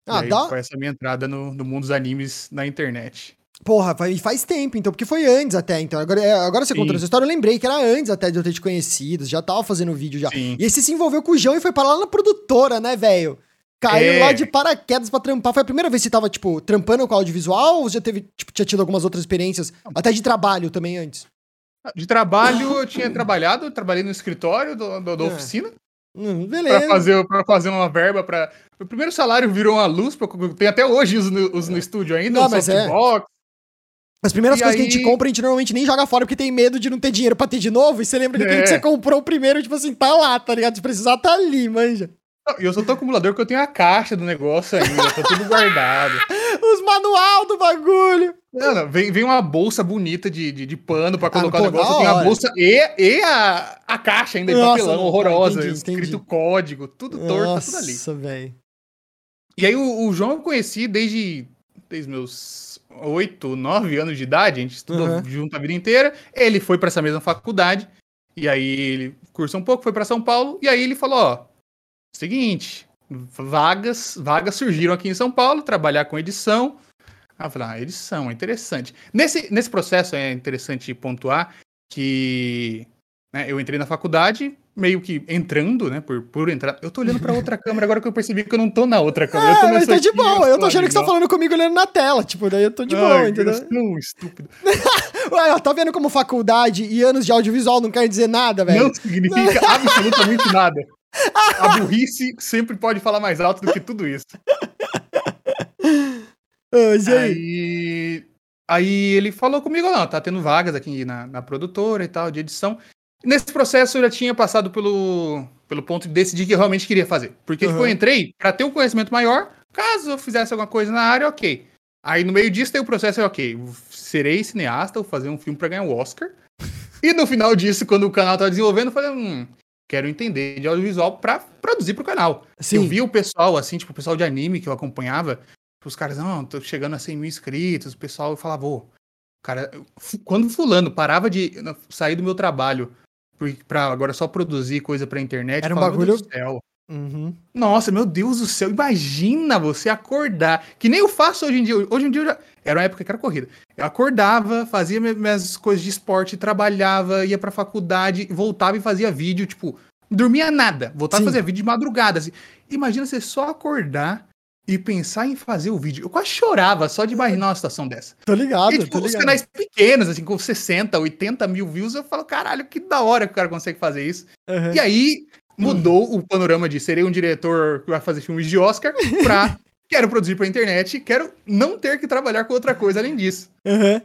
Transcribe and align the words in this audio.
E 0.08 0.10
Ah, 0.10 0.20
aí 0.20 0.28
dá. 0.30 0.48
Foi 0.48 0.58
essa 0.58 0.76
minha 0.78 0.90
entrada 0.90 1.28
no, 1.28 1.52
no 1.52 1.64
mundo 1.64 1.82
dos 1.82 1.90
animes 1.90 2.48
na 2.50 2.66
internet. 2.66 3.36
Porra, 3.64 3.94
faz, 3.94 4.20
faz 4.20 4.44
tempo, 4.44 4.78
então, 4.78 4.92
porque 4.92 5.04
foi 5.04 5.26
antes 5.26 5.54
até. 5.56 5.80
Então, 5.80 6.00
agora, 6.00 6.20
é, 6.20 6.32
agora 6.32 6.64
você 6.64 6.72
Sim. 6.72 6.80
contando 6.80 6.96
essa 6.96 7.04
história, 7.04 7.24
eu 7.24 7.28
lembrei 7.28 7.58
que 7.58 7.66
era 7.66 7.76
antes 7.76 8.08
até 8.08 8.30
de 8.30 8.38
eu 8.38 8.42
ter 8.42 8.52
te 8.52 8.60
conhecido. 8.60 9.26
Já 9.26 9.42
tava 9.42 9.62
fazendo 9.64 9.92
vídeo 9.92 10.18
já. 10.18 10.30
Sim. 10.30 10.56
E 10.58 10.64
aí 10.64 10.70
você 10.70 10.80
se 10.80 10.92
envolveu 10.92 11.22
com 11.22 11.32
o 11.32 11.38
João 11.38 11.56
e 11.56 11.60
foi 11.60 11.72
para 11.72 11.82
lá 11.82 11.98
na 11.98 12.06
produtora, 12.06 12.80
né, 12.80 12.96
velho? 12.96 13.38
Caiu 13.80 14.12
É. 14.14 14.18
lá 14.20 14.32
de 14.32 14.44
paraquedas 14.44 15.08
pra 15.08 15.20
trampar. 15.20 15.52
Foi 15.54 15.62
a 15.62 15.64
primeira 15.64 15.88
vez 15.88 16.02
que 16.02 16.04
você 16.06 16.10
tava, 16.10 16.28
tipo, 16.28 16.60
trampando 16.60 17.06
com 17.06 17.14
audiovisual 17.14 17.82
ou 17.82 17.88
já 17.88 18.00
teve, 18.00 18.26
tipo, 18.36 18.50
tinha 18.52 18.66
tido 18.66 18.80
algumas 18.80 19.04
outras 19.04 19.20
experiências? 19.22 19.72
Até 19.94 20.10
de 20.10 20.20
trabalho 20.22 20.68
também 20.70 20.98
antes. 20.98 21.26
De 21.94 22.06
trabalho, 22.06 22.78
eu 22.78 22.86
tinha 22.86 23.08
trabalhado, 23.08 23.66
eu 23.66 23.70
trabalhei 23.70 24.02
no 24.02 24.10
escritório 24.10 24.74
do, 24.76 25.00
do- 25.00 25.16
da 25.16 25.24
É. 25.24 25.26
oficina. 25.28 25.70
Hum, 26.16 26.48
Pra 26.48 26.58
beleza. 26.62 26.88
fazer, 26.88 27.26
pra 27.28 27.44
fazer 27.44 27.68
uma 27.68 27.88
verba 27.88 28.24
pra. 28.24 28.50
O 28.80 28.84
primeiro 28.84 29.12
salário 29.12 29.48
virou 29.52 29.74
uma 29.76 29.86
luz, 29.86 30.16
pra- 30.16 30.26
tem 30.56 30.66
até 30.66 30.84
hoje 30.84 31.16
os 31.16 31.30
no, 31.30 31.56
os 31.56 31.68
no 31.68 31.78
estúdio 31.78 32.16
ainda, 32.16 32.40
Não, 32.40 32.48
o 32.48 32.50
mas 32.50 32.68
é. 32.68 32.80
softbox. 32.88 33.26
As 34.24 34.32
primeiras 34.32 34.58
E 34.58 34.62
coisas 34.64 34.74
que 34.76 34.82
a 34.82 34.84
aí- 34.86 34.90
gente 34.90 35.04
compra, 35.04 35.26
a 35.26 35.28
gente 35.28 35.40
normalmente 35.40 35.72
nem 35.72 35.86
joga 35.86 36.04
fora 36.04 36.24
porque 36.26 36.34
tem 36.34 36.50
medo 36.50 36.80
de 36.80 36.90
não 36.90 36.98
ter 36.98 37.12
dinheiro 37.12 37.36
pra 37.36 37.46
ter 37.46 37.60
de 37.60 37.70
novo. 37.70 38.02
E 38.02 38.04
você 38.04 38.18
lembra 38.18 38.42
É. 38.42 38.62
que 38.62 38.66
você 38.66 38.80
comprou 38.80 39.22
primeiro, 39.22 39.62
tipo 39.62 39.74
assim, 39.76 39.94
tá 39.94 40.12
lá, 40.12 40.40
tá 40.40 40.52
ligado? 40.56 40.74
Se 40.74 40.82
precisar, 40.82 41.16
tá 41.18 41.32
ali, 41.34 41.68
manja. 41.68 42.10
E 42.58 42.64
eu 42.64 42.72
sou 42.72 42.84
tão 42.84 42.94
acumulador 42.94 43.34
que 43.34 43.40
eu 43.40 43.46
tenho 43.46 43.60
a 43.60 43.66
caixa 43.66 44.16
do 44.16 44.24
negócio 44.24 44.78
ainda, 44.78 45.10
tá 45.12 45.22
tudo 45.22 45.44
guardado. 45.44 46.14
Os 46.62 46.80
manual 46.82 47.46
do 47.46 47.58
bagulho. 47.58 48.34
Não, 48.52 48.74
não, 48.74 48.90
vem, 48.90 49.12
vem 49.12 49.22
uma 49.24 49.42
bolsa 49.42 49.84
bonita 49.84 50.30
de, 50.30 50.50
de, 50.50 50.64
de 50.66 50.76
pano 50.76 51.18
pra 51.18 51.28
Ah, 51.28 51.30
colocar 51.30 51.58
pô, 51.58 51.64
o 51.64 51.70
negócio. 51.70 51.96
Tem 51.98 52.06
a 52.06 52.14
bolsa 52.24 52.52
e, 52.56 52.90
e 52.98 53.22
a, 53.22 53.78
a 53.86 53.98
caixa 53.98 54.38
ainda 54.38 54.52
de 54.54 54.58
Nossa, 54.60 54.82
papelão 54.82 55.04
horrorosa, 55.04 55.60
entendi, 55.60 55.74
escrito 55.76 55.98
entendi. 56.16 56.24
código, 56.26 56.88
tudo 56.88 57.18
torto, 57.18 57.54
tá 57.54 57.60
tudo 57.60 57.76
ali. 57.76 57.92
Nossa, 57.92 58.14
velho. 58.14 58.54
E 59.56 59.66
aí 59.66 59.76
o, 59.76 60.06
o 60.08 60.12
João 60.12 60.32
eu 60.32 60.38
conheci 60.38 60.86
desde, 60.88 61.46
desde 61.88 62.08
meus 62.10 62.78
8, 62.90 63.54
9 63.56 63.96
anos 63.98 64.16
de 64.16 64.22
idade, 64.22 64.60
a 64.60 64.62
gente 64.62 64.76
estudou 64.76 65.06
Uhum. 65.08 65.24
junto 65.24 65.54
a 65.56 65.58
vida 65.58 65.72
inteira. 65.74 66.14
Ele 66.34 66.58
foi 66.60 66.78
pra 66.78 66.88
essa 66.88 67.02
mesma 67.02 67.20
faculdade, 67.20 67.88
e 68.36 68.48
aí 68.48 68.64
ele 68.80 69.14
cursou 69.32 69.60
um 69.60 69.64
pouco, 69.64 69.82
foi 69.82 69.92
pra 69.92 70.04
São 70.04 70.20
Paulo, 70.22 70.58
e 70.62 70.68
aí 70.68 70.82
ele 70.82 70.94
falou, 70.94 71.18
ó, 71.18 71.44
seguinte, 72.18 72.88
vagas, 73.08 74.16
vagas 74.20 74.54
surgiram 74.54 74.92
aqui 74.92 75.08
em 75.08 75.14
São 75.14 75.30
Paulo, 75.30 75.62
trabalhar 75.62 76.04
com 76.06 76.18
edição. 76.18 76.76
Eu 77.38 77.50
falei, 77.50 77.68
ah, 77.68 77.80
edição, 77.80 78.28
é 78.28 78.32
interessante. 78.32 78.94
Nesse, 79.12 79.52
nesse 79.52 79.70
processo 79.70 80.16
é 80.16 80.32
interessante 80.32 80.92
pontuar 80.92 81.54
que 81.90 82.86
né, 83.32 83.46
eu 83.48 83.60
entrei 83.60 83.78
na 83.78 83.86
faculdade, 83.86 84.58
meio 84.74 85.00
que 85.00 85.22
entrando, 85.28 85.88
né, 85.88 86.00
por, 86.00 86.20
por 86.22 86.48
entrar. 86.48 86.76
Eu 86.82 86.90
tô 86.90 87.00
olhando 87.00 87.20
pra 87.20 87.32
outra 87.32 87.56
câmera 87.62 87.86
agora 87.86 88.00
que 88.00 88.08
eu 88.08 88.12
percebi 88.12 88.42
que 88.42 88.52
eu 88.52 88.58
não 88.58 88.68
tô 88.68 88.86
na 88.86 88.98
outra 89.00 89.28
câmera. 89.28 89.52
eu 89.52 89.60
tô 89.60 89.66
Ah, 89.66 89.72
mas 89.72 89.86
tá 89.86 89.98
de 89.98 90.10
boa. 90.10 90.48
Eu 90.48 90.58
tô 90.58 90.66
achando 90.66 90.86
que 90.86 90.92
você 90.92 90.98
tá 90.98 91.06
falando 91.06 91.28
comigo 91.28 91.54
olhando 91.54 91.74
na 91.74 91.86
tela. 91.86 92.24
Tipo, 92.24 92.50
daí 92.50 92.64
eu 92.64 92.72
tô 92.72 92.84
de 92.84 92.96
boa, 92.96 93.20
eu 93.20 93.28
entendeu? 93.28 93.54
um 93.72 93.96
estúpido. 93.96 94.48
Ué, 95.30 95.52
ó, 95.52 95.58
tá 95.60 95.72
vendo 95.72 95.92
como 95.92 96.08
faculdade 96.08 96.84
e 96.84 97.02
anos 97.02 97.24
de 97.24 97.30
audiovisual 97.30 97.80
não 97.80 97.90
quer 97.90 98.08
dizer 98.08 98.26
nada, 98.26 98.64
velho? 98.64 98.88
Não 98.88 98.94
significa 98.94 99.60
absolutamente 99.64 100.52
nada. 100.52 100.80
A 101.58 101.78
burrice 101.78 102.34
sempre 102.38 102.76
pode 102.76 103.00
falar 103.00 103.20
mais 103.20 103.40
alto 103.40 103.64
do 103.64 103.72
que 103.72 103.80
tudo 103.80 104.06
isso. 104.06 104.26
Ah, 106.70 106.96
e 106.96 107.08
aí? 107.08 107.18
Aí, 107.18 108.24
aí 108.68 108.86
ele 109.14 109.32
falou 109.32 109.62
comigo, 109.62 109.90
não, 109.90 110.06
tá 110.06 110.20
tendo 110.20 110.42
vagas 110.42 110.74
aqui 110.74 111.02
na, 111.02 111.26
na 111.26 111.40
produtora 111.40 112.04
e 112.04 112.08
tal, 112.08 112.30
de 112.30 112.40
edição. 112.40 112.78
Nesse 113.24 113.46
processo 113.46 113.96
eu 113.96 114.02
já 114.02 114.10
tinha 114.10 114.34
passado 114.34 114.70
pelo, 114.70 115.48
pelo 115.66 115.82
ponto 115.82 116.06
de 116.06 116.12
decidir 116.12 116.44
que 116.46 116.52
eu 116.52 116.58
realmente 116.58 116.86
queria 116.86 117.06
fazer. 117.06 117.32
Porque 117.46 117.66
tipo, 117.66 117.78
Uhum. 117.78 117.86
eu 117.86 117.90
entrei 117.90 118.32
pra 118.38 118.52
ter 118.52 118.64
um 118.64 118.70
conhecimento 118.70 119.10
maior, 119.10 119.50
caso 119.72 120.10
eu 120.10 120.18
fizesse 120.18 120.52
alguma 120.52 120.66
coisa 120.66 120.92
na 120.92 121.00
área, 121.00 121.26
ok. 121.26 121.66
Aí 122.04 122.22
no 122.22 122.34
meio 122.34 122.50
disso 122.50 122.70
tem 122.70 122.80
o 122.82 122.84
processo, 122.84 123.20
é 123.20 123.24
ok, 123.24 123.58
serei 123.90 124.44
cineasta, 124.44 125.00
vou 125.00 125.08
fazer 125.08 125.30
um 125.30 125.38
filme 125.38 125.58
pra 125.58 125.68
ganhar 125.68 125.84
o 125.84 125.96
Oscar. 125.96 126.28
E 127.02 127.14
no 127.14 127.26
final 127.26 127.56
disso, 127.56 127.86
quando 127.86 128.04
o 128.04 128.10
canal 128.10 128.36
tava 128.36 128.50
desenvolvendo, 128.50 128.88
eu 128.88 128.92
falei, 128.92 129.10
hum, 129.10 129.46
quero 129.88 130.06
entender 130.06 130.60
de 130.60 130.68
audiovisual 130.68 131.18
pra 131.18 131.38
produzir 131.40 131.94
pro 131.94 132.04
canal. 132.04 132.46
Sim. 132.60 132.76
Eu 132.76 132.82
vi 132.84 133.00
o 133.00 133.08
pessoal, 133.08 133.56
assim, 133.56 133.78
tipo, 133.78 133.92
o 133.92 133.94
pessoal 133.94 134.14
de 134.16 134.22
anime 134.22 134.60
que 134.60 134.68
eu 134.68 134.72
acompanhava, 134.72 135.40
os 135.84 135.96
caras, 135.96 136.18
não, 136.18 136.44
tô 136.44 136.60
chegando 136.60 136.94
a 136.94 136.98
100 136.98 137.16
mil 137.16 137.24
inscritos, 137.28 137.94
o 137.94 137.98
pessoal 137.98 138.36
falava, 138.36 138.66
ô, 138.66 138.86
cara, 139.42 139.70
quando 140.24 140.50
fulano 140.50 140.90
parava 140.90 141.30
de 141.30 141.52
sair 141.88 142.14
do 142.16 142.22
meu 142.22 142.34
trabalho 142.34 142.92
pra 143.66 143.86
agora 143.86 144.12
só 144.12 144.28
produzir 144.28 144.80
coisa 144.80 145.06
pra 145.06 145.20
internet, 145.20 145.64
Era 145.64 145.74
um 145.74 145.78
falava, 145.78 145.96
meu 145.96 146.06
bagulho- 146.06 146.18
Deus 146.18 146.28
do 146.28 146.32
céu. 146.32 146.58
Uhum. 146.90 147.34
Nossa, 147.52 147.92
meu 147.92 148.06
Deus 148.06 148.40
do 148.40 148.46
céu, 148.46 148.70
imagina 148.70 149.58
você 149.58 149.90
acordar, 149.90 150.64
que 150.78 150.88
nem 150.88 151.00
eu 151.00 151.08
faço 151.08 151.44
hoje 151.44 151.58
em 151.58 151.62
dia, 151.62 151.74
hoje 151.90 152.06
em 152.06 152.10
dia 152.10 152.22
eu 152.22 152.26
já, 152.26 152.38
era 152.64 152.78
uma 152.80 152.84
época 152.84 153.04
que 153.04 153.10
era 153.10 153.18
corrida, 153.18 153.46
eu 153.76 153.84
acordava, 153.84 154.64
fazia 154.64 154.98
mi- 154.98 155.12
minhas 155.14 155.56
coisas 155.56 155.84
de 155.84 155.90
esporte, 155.90 156.36
trabalhava, 156.36 157.26
ia 157.26 157.36
pra 157.36 157.50
faculdade, 157.50 158.26
voltava 158.30 158.78
e 158.78 158.80
fazia 158.80 159.10
vídeo, 159.12 159.44
tipo, 159.46 159.78
dormia 160.10 160.50
nada, 160.50 160.90
voltava 160.96 161.22
Sim. 161.22 161.28
a 161.28 161.30
fazer 161.32 161.42
vídeo 161.42 161.58
de 161.58 161.62
madrugada, 161.66 162.20
assim. 162.20 162.32
imagina 162.70 163.04
você 163.04 163.20
só 163.20 163.50
acordar 163.50 164.26
e 164.66 164.78
pensar 164.78 165.26
em 165.26 165.36
fazer 165.36 165.70
o 165.70 165.78
vídeo, 165.78 166.04
eu 166.06 166.08
quase 166.10 166.28
chorava 166.28 166.88
só 166.88 167.04
de 167.04 167.12
imaginar 167.12 167.48
uma 167.48 167.54
situação 167.54 167.86
dessa. 167.86 168.14
Tô 168.24 168.32
ligado, 168.32 168.72
E, 168.72 168.78
tipo, 168.78 168.90
tô 168.92 168.98
os 168.98 169.04
ligado. 169.08 169.20
canais 169.20 169.46
pequenos, 169.52 170.08
assim, 170.08 170.24
com 170.24 170.38
60, 170.38 170.98
80 170.98 171.46
mil 171.46 171.68
views, 171.68 171.94
eu 171.94 172.04
falo, 172.04 172.24
caralho, 172.24 172.64
que 172.66 172.80
da 172.80 173.02
hora 173.02 173.26
que 173.26 173.32
o 173.32 173.36
cara 173.36 173.48
consegue 173.48 173.78
fazer 173.78 174.06
isso. 174.06 174.26
Uhum. 174.48 174.72
E 174.74 174.80
aí 174.80 175.26
mudou 175.58 176.14
o 176.14 176.26
panorama 176.26 176.68
de 176.68 176.78
serei 176.78 177.04
um 177.04 177.10
diretor 177.10 177.82
que 177.82 177.90
vai 177.90 178.00
fazer 178.00 178.20
filmes 178.20 178.46
de 178.46 178.56
Oscar 178.56 178.94
pra 179.22 179.58
quero 179.88 180.08
produzir 180.08 180.36
pra 180.36 180.46
internet, 180.46 181.00
quero 181.00 181.32
não 181.46 181.78
ter 181.78 181.98
que 181.98 182.06
trabalhar 182.06 182.44
com 182.44 182.54
outra 182.54 182.74
coisa 182.74 183.00
além 183.00 183.16
disso. 183.16 183.50
Uhum. 183.64 184.00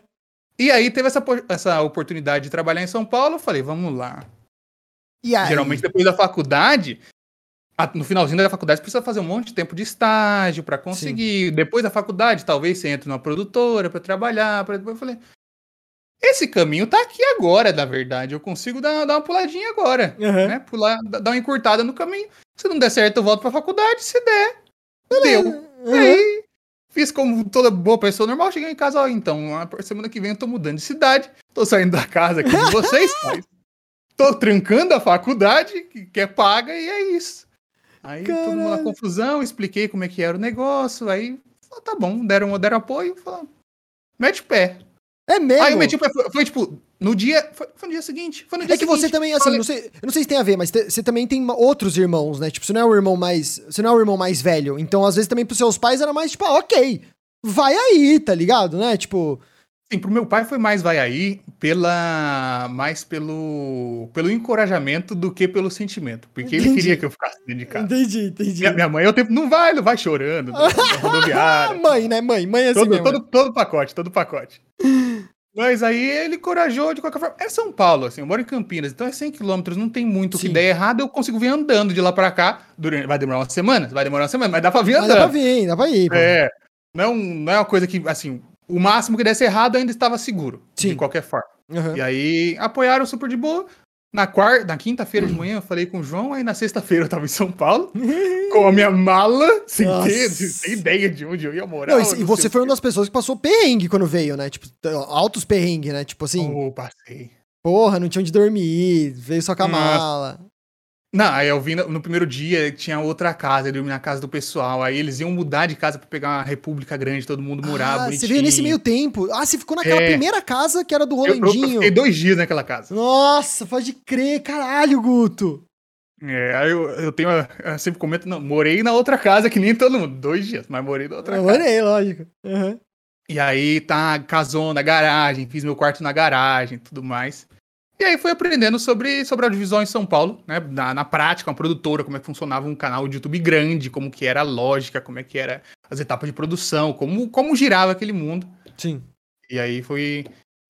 E 0.57 0.71
aí 0.71 0.89
teve 0.89 1.07
essa, 1.07 1.23
essa 1.49 1.81
oportunidade 1.81 2.45
de 2.45 2.49
trabalhar 2.49 2.81
em 2.81 2.87
São 2.87 3.05
Paulo, 3.05 3.35
eu 3.35 3.39
falei, 3.39 3.61
vamos 3.61 3.93
lá. 3.95 4.25
Geralmente 5.47 5.81
depois 5.81 6.03
da 6.03 6.13
faculdade, 6.13 6.99
no 7.93 8.03
finalzinho 8.03 8.37
da 8.37 8.49
faculdade 8.49 8.79
você 8.79 8.83
precisa 8.83 9.03
fazer 9.03 9.19
um 9.19 9.23
monte 9.23 9.47
de 9.47 9.53
tempo 9.53 9.75
de 9.75 9.83
estágio 9.83 10.63
pra 10.63 10.77
conseguir. 10.77 11.51
Depois 11.51 11.83
da 11.83 11.89
faculdade, 11.89 12.45
talvez 12.45 12.77
você 12.77 12.89
entre 12.89 13.09
numa 13.09 13.19
produtora 13.19 13.89
pra 13.89 13.99
trabalhar, 13.99 14.63
pra... 14.65 14.75
eu 14.75 14.95
falei, 14.95 15.17
esse 16.21 16.47
caminho 16.47 16.87
tá 16.87 17.01
aqui 17.01 17.21
agora, 17.35 17.71
na 17.71 17.85
verdade. 17.85 18.33
Eu 18.33 18.39
consigo 18.39 18.79
dar, 18.81 19.05
dar 19.05 19.15
uma 19.15 19.21
puladinha 19.21 19.69
agora 19.69 20.15
Uhum. 20.19 20.47
né? 20.47 20.59
Pular, 20.59 20.97
da- 21.03 21.19
dar 21.19 21.31
uma 21.31 21.37
encurtada 21.37 21.83
no 21.83 21.93
caminho. 21.93 22.27
Se 22.55 22.67
não 22.67 22.79
der 22.79 22.89
certo, 22.89 23.17
eu 23.17 23.23
volto 23.23 23.41
pra 23.41 23.51
faculdade. 23.51 24.03
Se 24.03 24.19
der, 24.23 24.55
deu. 25.21 25.41
Uhum. 25.45 25.93
Aí, 25.93 26.43
fiz 26.89 27.11
como 27.11 27.43
toda 27.49 27.69
boa 27.69 27.97
pessoa 27.97 28.25
normal. 28.27 28.51
Cheguei 28.51 28.69
em 28.71 28.75
casa, 28.75 29.01
ó, 29.01 29.07
então, 29.07 29.55
a 29.57 29.81
semana 29.83 30.07
que 30.09 30.19
vem 30.21 30.31
eu 30.31 30.37
tô 30.37 30.47
mudando 30.47 30.77
de 30.77 30.81
cidade. 30.83 31.29
Tô 31.53 31.65
saindo 31.65 31.91
da 31.91 32.05
casa 32.07 32.41
aqui 32.41 32.49
de 32.51 32.71
vocês, 32.71 33.11
pais. 33.21 33.45
Tô 34.15 34.33
trancando 34.35 34.93
a 34.93 34.99
faculdade, 35.01 35.81
que, 36.13 36.19
é 36.19 36.27
paga, 36.27 36.73
e 36.73 36.87
é 36.89 37.01
isso. 37.17 37.47
Aí, 38.03 38.23
todo 38.23 38.35
mundo 38.51 38.57
na 38.57 38.63
Caralho. 38.69 38.83
confusão, 38.83 39.41
expliquei 39.41 39.87
como 39.87 40.03
é 40.03 40.07
que 40.07 40.21
era 40.21 40.37
o 40.37 40.39
negócio. 40.39 41.09
Aí, 41.09 41.39
falou, 41.67 41.83
tá 41.83 41.95
bom, 41.95 42.23
deram, 42.25 42.57
deram 42.59 42.77
apoio. 42.77 43.15
Falaram, 43.15 43.47
mete 44.19 44.41
o 44.41 44.45
pé. 44.45 44.77
É 45.27 45.39
mesmo? 45.39 45.63
Aí 45.63 45.73
o 45.75 45.79
pé, 45.99 46.09
foi, 46.11 46.29
foi, 46.31 46.45
tipo, 46.45 46.81
no 46.99 47.15
dia, 47.15 47.49
foi, 47.53 47.67
foi 47.75 47.87
no 47.87 47.93
dia 47.93 48.01
seguinte. 48.01 48.45
Foi 48.49 48.59
no 48.59 48.65
dia 48.65 48.75
É 48.75 48.77
que 48.77 48.85
você 48.85 48.97
seguinte. 49.03 49.11
também, 49.13 49.33
assim, 49.33 49.43
Falei, 49.45 49.57
não 49.57 49.63
sei, 49.63 49.77
eu 49.85 49.91
não 50.05 50.11
sei 50.11 50.23
se 50.23 50.27
tem 50.27 50.37
a 50.37 50.43
ver, 50.43 50.57
mas 50.57 50.69
te- 50.69 50.89
você 50.89 51.01
também 51.01 51.25
tem 51.25 51.45
outros 51.49 51.97
irmãos, 51.97 52.39
né? 52.41 52.51
Tipo, 52.51 52.65
você 52.65 52.73
não 52.73 52.81
é 52.81 52.85
o 52.85 52.93
irmão 52.95 53.15
mais. 53.15 53.61
Você 53.69 53.81
não 53.81 53.91
é 53.91 53.93
o 53.93 53.99
irmão 53.99 54.17
mais 54.17 54.41
velho. 54.41 54.77
Então, 54.77 55.05
às 55.05 55.15
vezes, 55.15 55.27
também 55.29 55.45
pros 55.45 55.57
seus 55.57 55.77
pais 55.77 56.01
era 56.01 56.11
mais, 56.11 56.31
tipo, 56.31 56.43
ah, 56.45 56.55
ok. 56.57 57.01
Vai 57.45 57.73
aí, 57.73 58.19
tá 58.19 58.35
ligado, 58.35 58.77
né? 58.77 58.97
Tipo. 58.97 59.39
Sim, 59.91 59.99
pro 59.99 60.09
meu 60.09 60.25
pai 60.25 60.43
foi 60.43 60.57
mais 60.57 60.81
vai 60.81 60.97
aí 60.97 61.39
pela 61.59 62.67
mais 62.71 63.03
pelo 63.03 64.09
pelo 64.13 64.31
encorajamento 64.31 65.13
do 65.13 65.31
que 65.31 65.47
pelo 65.47 65.69
sentimento, 65.69 66.27
porque 66.33 66.55
ele 66.55 66.65
Entendi. 66.65 66.81
queria 66.81 66.97
que 66.97 67.05
eu 67.05 67.11
ficasse 67.11 67.37
dentro 67.45 67.59
de 67.59 67.65
casa. 67.67 67.85
Entendi, 67.85 68.25
entendi. 68.27 68.59
Minha, 68.61 68.73
minha 68.73 68.89
mãe, 68.89 69.05
eu 69.05 69.13
tempo 69.13 69.31
não 69.31 69.47
vai, 69.49 69.71
não 69.73 69.83
vai 69.83 69.95
chorando, 69.97 70.51
Ah, 70.55 70.67
rodoviária. 70.99 71.79
mãe, 71.79 72.07
né? 72.07 72.21
Mãe, 72.21 72.47
mãe 72.47 72.63
é 72.63 72.69
assim 72.69 72.79
todo, 72.79 72.89
mesmo. 72.89 73.03
todo, 73.03 73.19
todo 73.21 73.53
pacote, 73.53 73.93
todo 73.93 74.09
pacote. 74.09 74.61
Mas 75.55 75.83
aí 75.83 76.03
ele 76.09 76.37
corajou 76.37 76.93
de 76.95 77.01
qualquer 77.01 77.19
forma. 77.19 77.35
É 77.39 77.47
São 77.47 77.71
Paulo, 77.71 78.05
assim, 78.07 78.21
eu 78.21 78.27
moro 78.27 78.41
em 78.41 78.45
Campinas, 78.45 78.91
então 78.91 79.05
é 79.05 79.11
100 79.11 79.31
quilômetros, 79.31 79.77
não 79.77 79.87
tem 79.87 80.03
muito 80.05 80.35
o 80.35 80.39
que 80.39 80.47
Sim. 80.47 80.53
der 80.53 80.63
errado, 80.69 81.01
eu 81.01 81.07
consigo 81.09 81.37
vir 81.37 81.47
andando 81.49 81.93
de 81.93 82.01
lá 82.01 82.11
pra 82.11 82.31
cá. 82.31 82.61
Durante, 82.77 83.05
vai 83.05 83.19
demorar 83.19 83.39
uma 83.39 83.49
semana? 83.49 83.87
Vai 83.87 84.03
demorar 84.03 84.23
uma 84.23 84.29
semana, 84.29 84.51
mas 84.51 84.61
dá 84.63 84.71
pra 84.71 84.81
vir 84.81 84.93
Mas 84.93 85.01
dá 85.07 85.13
andando. 85.13 85.17
pra 85.17 85.27
vir, 85.39 85.67
dá 85.67 85.77
pra 85.77 85.89
ir. 85.89 86.09
pô. 86.09 86.15
É. 86.15 86.49
Não, 86.95 87.15
não 87.15 87.53
é 87.53 87.57
uma 87.59 87.65
coisa 87.65 87.85
que, 87.85 88.01
assim, 88.07 88.41
o 88.67 88.79
máximo 88.79 89.15
que 89.17 89.23
desse 89.23 89.43
errado 89.43 89.75
ainda 89.75 89.91
estava 89.91 90.17
seguro. 90.17 90.63
Sim. 90.75 90.89
De 90.89 90.95
qualquer 90.95 91.21
forma. 91.21 91.45
Aham. 91.71 91.97
E 91.97 92.01
aí 92.01 92.57
apoiaram 92.59 93.05
super 93.05 93.29
de 93.29 93.37
boa. 93.37 93.65
Na, 94.13 94.27
quarta, 94.27 94.65
na 94.65 94.77
quinta-feira 94.77 95.25
de 95.25 95.33
manhã 95.33 95.55
eu 95.55 95.61
falei 95.61 95.87
com 95.87 95.99
o 95.99 96.03
João, 96.03 96.33
aí 96.33 96.43
na 96.43 96.53
sexta-feira 96.53 97.05
eu 97.05 97.09
tava 97.09 97.25
em 97.25 97.29
São 97.29 97.51
Paulo, 97.51 97.91
com 98.53 98.67
a 98.67 98.71
minha 98.71 98.91
mala, 98.91 99.63
sem 99.65 99.87
ter, 100.03 100.29
sem 100.29 100.73
ideia 100.73 101.09
de 101.09 101.25
onde 101.25 101.45
eu 101.47 101.53
ia 101.55 101.65
morar. 101.65 101.95
Não, 101.95 101.99
e, 101.99 102.21
e 102.21 102.23
você 102.23 102.47
foi 102.49 102.61
uma 102.61 102.67
das 102.67 102.79
pessoas 102.79 103.07
que 103.07 103.13
passou 103.13 103.35
perrengue 103.35 103.89
quando 103.89 104.05
veio, 104.05 104.37
né? 104.37 104.49
Tipo, 104.51 104.67
altos 105.07 105.43
perrengue, 105.43 105.91
né? 105.91 106.03
Tipo 106.05 106.25
assim, 106.25 106.47
Oh, 106.53 106.71
passei. 106.71 107.31
porra, 107.63 107.99
não 107.99 108.07
tinha 108.07 108.21
onde 108.21 108.31
dormir, 108.31 109.11
veio 109.17 109.41
só 109.41 109.55
com 109.55 109.63
a 109.63 109.67
Nossa. 109.67 109.81
mala. 109.97 110.45
Não, 111.13 111.31
aí 111.31 111.47
eu 111.47 111.61
vim 111.61 111.75
no, 111.75 111.87
no 111.87 112.01
primeiro 112.01 112.25
dia, 112.25 112.71
tinha 112.71 112.99
outra 112.99 113.33
casa, 113.35 113.67
eu 113.69 113.73
dormi 113.73 113.87
na 113.89 113.99
casa 113.99 114.19
do 114.19 114.27
pessoal, 114.27 114.81
aí 114.81 114.97
eles 114.97 115.19
iam 115.19 115.31
mudar 115.31 115.67
de 115.67 115.75
casa 115.75 115.99
pra 115.99 116.07
pegar 116.07 116.29
uma 116.37 116.43
república 116.43 116.97
grande, 116.97 117.27
todo 117.27 117.39
mundo 117.41 117.63
morar, 117.67 117.93
ah, 117.93 117.97
bonitinho. 118.05 118.19
você 118.21 118.27
veio 118.27 118.41
nesse 118.41 118.63
meio 118.63 118.79
tempo. 118.79 119.31
Ah, 119.31 119.45
você 119.45 119.57
ficou 119.59 119.77
naquela 119.77 120.01
É. 120.01 120.07
primeira 120.09 120.41
casa 120.41 120.83
que 120.83 120.93
era 120.95 121.05
do 121.05 121.15
Eu, 121.17 121.25
eu- 121.25 121.33
eu 121.35 121.39
Rolandinho. 121.41 121.69
fiquei 121.73 121.91
dois 121.91 122.15
dias 122.15 122.35
naquela 122.37 122.63
casa. 122.63 122.95
Nossa, 122.95 123.63
pode 123.67 123.93
crer, 123.93 124.41
caralho, 124.41 124.99
Guto. 124.99 125.63
É, 126.23 126.55
aí 126.55 126.71
eu, 126.71 126.89
eu 126.91 127.11
tenho, 127.11 127.29
eu 127.29 127.77
sempre 127.77 127.99
comento, 127.99 128.27
não, 128.27 128.39
morei 128.41 128.81
na 128.81 128.93
outra 128.93 129.17
casa 129.17 129.49
que 129.49 129.59
nem 129.59 129.75
todo 129.75 129.99
mundo, 129.99 130.15
dois 130.19 130.47
dias, 130.47 130.65
mas 130.67 130.83
morei 130.83 131.07
na 131.07 131.17
outra 131.17 131.35
Eu 131.35 131.43
casa. 131.45 131.57
morei, 131.59 131.81
lógico. 131.81 132.25
Aham. 132.45 132.79
E 133.29 133.39
aí 133.39 133.79
tá, 133.81 134.17
casou 134.19 134.73
na 134.73 134.81
garagem, 134.81 135.47
fiz 135.47 135.63
meu 135.63 135.75
quarto 135.75 136.01
na 136.01 136.11
garagem 136.11 136.77
tudo 136.79 137.03
mais. 137.03 137.47
E 137.99 138.03
aí 138.03 138.17
fui 138.17 138.31
aprendendo 138.31 138.79
sobre, 138.79 139.23
sobre 139.23 139.45
audiovisual 139.45 139.81
em 139.81 139.85
São 139.85 140.05
Paulo, 140.05 140.41
né? 140.47 140.59
Na, 140.59 140.93
na 140.93 141.05
prática, 141.05 141.49
uma 141.49 141.55
produtora, 141.55 142.03
como 142.03 142.17
é 142.17 142.19
que 142.19 142.25
funcionava 142.25 142.67
um 142.67 142.75
canal 142.75 143.07
de 143.07 143.15
YouTube 143.17 143.37
grande, 143.39 143.89
como 143.89 144.09
que 144.11 144.25
era 144.25 144.39
a 144.41 144.43
lógica, 144.43 144.99
como 144.99 145.19
é 145.19 145.23
que 145.23 145.37
era 145.37 145.61
as 145.89 145.99
etapas 145.99 146.27
de 146.27 146.33
produção, 146.33 146.91
como, 146.91 147.29
como 147.29 147.55
girava 147.55 147.91
aquele 147.91 148.11
mundo. 148.11 148.47
Sim. 148.77 149.01
E 149.49 149.59
aí 149.59 149.81
foi. 149.83 150.25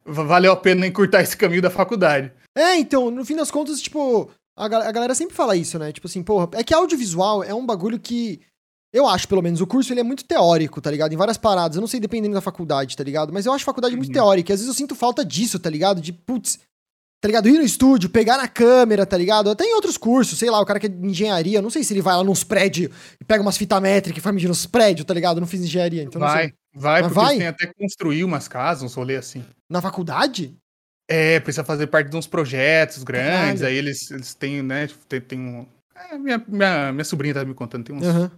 Valeu 0.05 0.51
a 0.51 0.57
pena 0.57 0.85
encurtar 0.85 1.21
esse 1.21 1.35
caminho 1.37 1.61
da 1.61 1.69
faculdade. 1.69 2.31
É, 2.55 2.75
então, 2.75 3.09
no 3.09 3.23
fim 3.23 3.35
das 3.37 3.49
contas, 3.49 3.81
tipo, 3.81 4.29
a, 4.55 4.65
a 4.65 4.91
galera 4.91 5.15
sempre 5.15 5.33
fala 5.33 5.55
isso, 5.55 5.79
né? 5.79 5.91
Tipo 5.93 6.07
assim, 6.07 6.21
porra, 6.21 6.49
é 6.53 6.63
que 6.63 6.73
audiovisual 6.73 7.43
é 7.43 7.53
um 7.53 7.65
bagulho 7.65 7.97
que. 7.99 8.41
Eu 8.93 9.07
acho, 9.07 9.27
pelo 9.27 9.41
menos, 9.41 9.59
o 9.59 9.65
curso 9.65 9.91
ele 9.91 10.01
é 10.01 10.03
muito 10.03 10.23
teórico, 10.25 10.79
tá 10.79 10.91
ligado? 10.91 11.13
Em 11.13 11.17
várias 11.17 11.37
paradas. 11.37 11.77
Eu 11.77 11.81
não 11.81 11.87
sei 11.87 11.99
dependendo 11.99 12.35
da 12.35 12.41
faculdade, 12.41 12.95
tá 12.95 13.03
ligado? 13.03 13.33
Mas 13.33 13.45
eu 13.47 13.53
acho 13.53 13.63
a 13.63 13.65
faculdade 13.65 13.95
muito 13.95 14.09
Uhum. 14.09 14.13
teórica. 14.13 14.51
E 14.51 14.53
às 14.53 14.59
vezes 14.59 14.67
eu 14.67 14.77
sinto 14.77 14.93
falta 14.93 15.25
disso, 15.25 15.57
tá 15.57 15.67
ligado? 15.69 15.99
De, 15.99 16.13
putz, 16.13 16.59
tá 17.23 17.27
ligado? 17.27 17.47
Ir 17.47 17.53
no 17.53 17.63
estúdio, 17.63 18.09
pegar 18.09 18.35
na 18.35 18.49
câmera, 18.49 19.05
tá 19.05 19.17
ligado? 19.17 19.49
Até 19.49 19.63
em 19.63 19.73
outros 19.75 19.95
cursos, 19.95 20.37
sei 20.37 20.49
lá, 20.49 20.59
o 20.59 20.65
cara 20.65 20.77
que 20.77 20.87
é 20.87 20.89
de 20.89 21.07
engenharia, 21.07 21.61
não 21.61 21.69
sei 21.69 21.81
se 21.81 21.93
ele 21.93 22.01
vai 22.01 22.17
lá 22.17 22.21
nos 22.21 22.43
prédios 22.43 22.91
e 23.17 23.23
pega 23.23 23.41
umas 23.41 23.55
fitas 23.55 23.81
métricas 23.81 24.21
e 24.21 24.21
vai 24.21 24.33
medir 24.33 24.49
nos 24.49 24.65
prédios, 24.65 25.05
tá 25.05 25.13
ligado? 25.13 25.37
Eu 25.37 25.39
não 25.39 25.47
fiz 25.47 25.61
engenharia, 25.61 26.03
então 26.03 26.19
não 26.19 26.27
sei. 26.27 26.53
vai, 26.75 27.01
vai, 27.01 27.01
Mas 27.01 27.13
porque 27.13 27.25
vai? 27.25 27.33
eles 27.35 27.37
têm 27.37 27.47
até 27.47 27.67
que 27.67 27.73
construir 27.75 28.25
umas 28.25 28.49
casas, 28.49 28.83
uns 28.83 28.93
rolês 28.93 29.19
assim. 29.19 29.45
Na 29.69 29.81
faculdade? 29.81 30.53
É, 31.09 31.39
precisa 31.39 31.63
fazer 31.63 31.87
parte 31.87 32.09
de 32.09 32.17
uns 32.17 32.27
projetos 32.27 33.01
grandes, 33.03 33.61
Caralho. 33.61 33.67
aí 33.67 33.77
eles, 33.77 34.11
eles 34.11 34.33
têm, 34.33 34.61
né, 34.61 34.87
tipo, 34.87 35.05
tem, 35.05 35.21
tem 35.21 35.39
um... 35.39 35.65
é, 35.95 36.17
minha, 36.17 36.43
minha, 36.45 36.91
minha 36.91 37.05
sobrinha 37.05 37.35
tá 37.35 37.45
me 37.45 37.53
contando, 37.53 37.85
tem 37.85 37.95
uns, 37.95 38.03
Aham. 38.03 38.31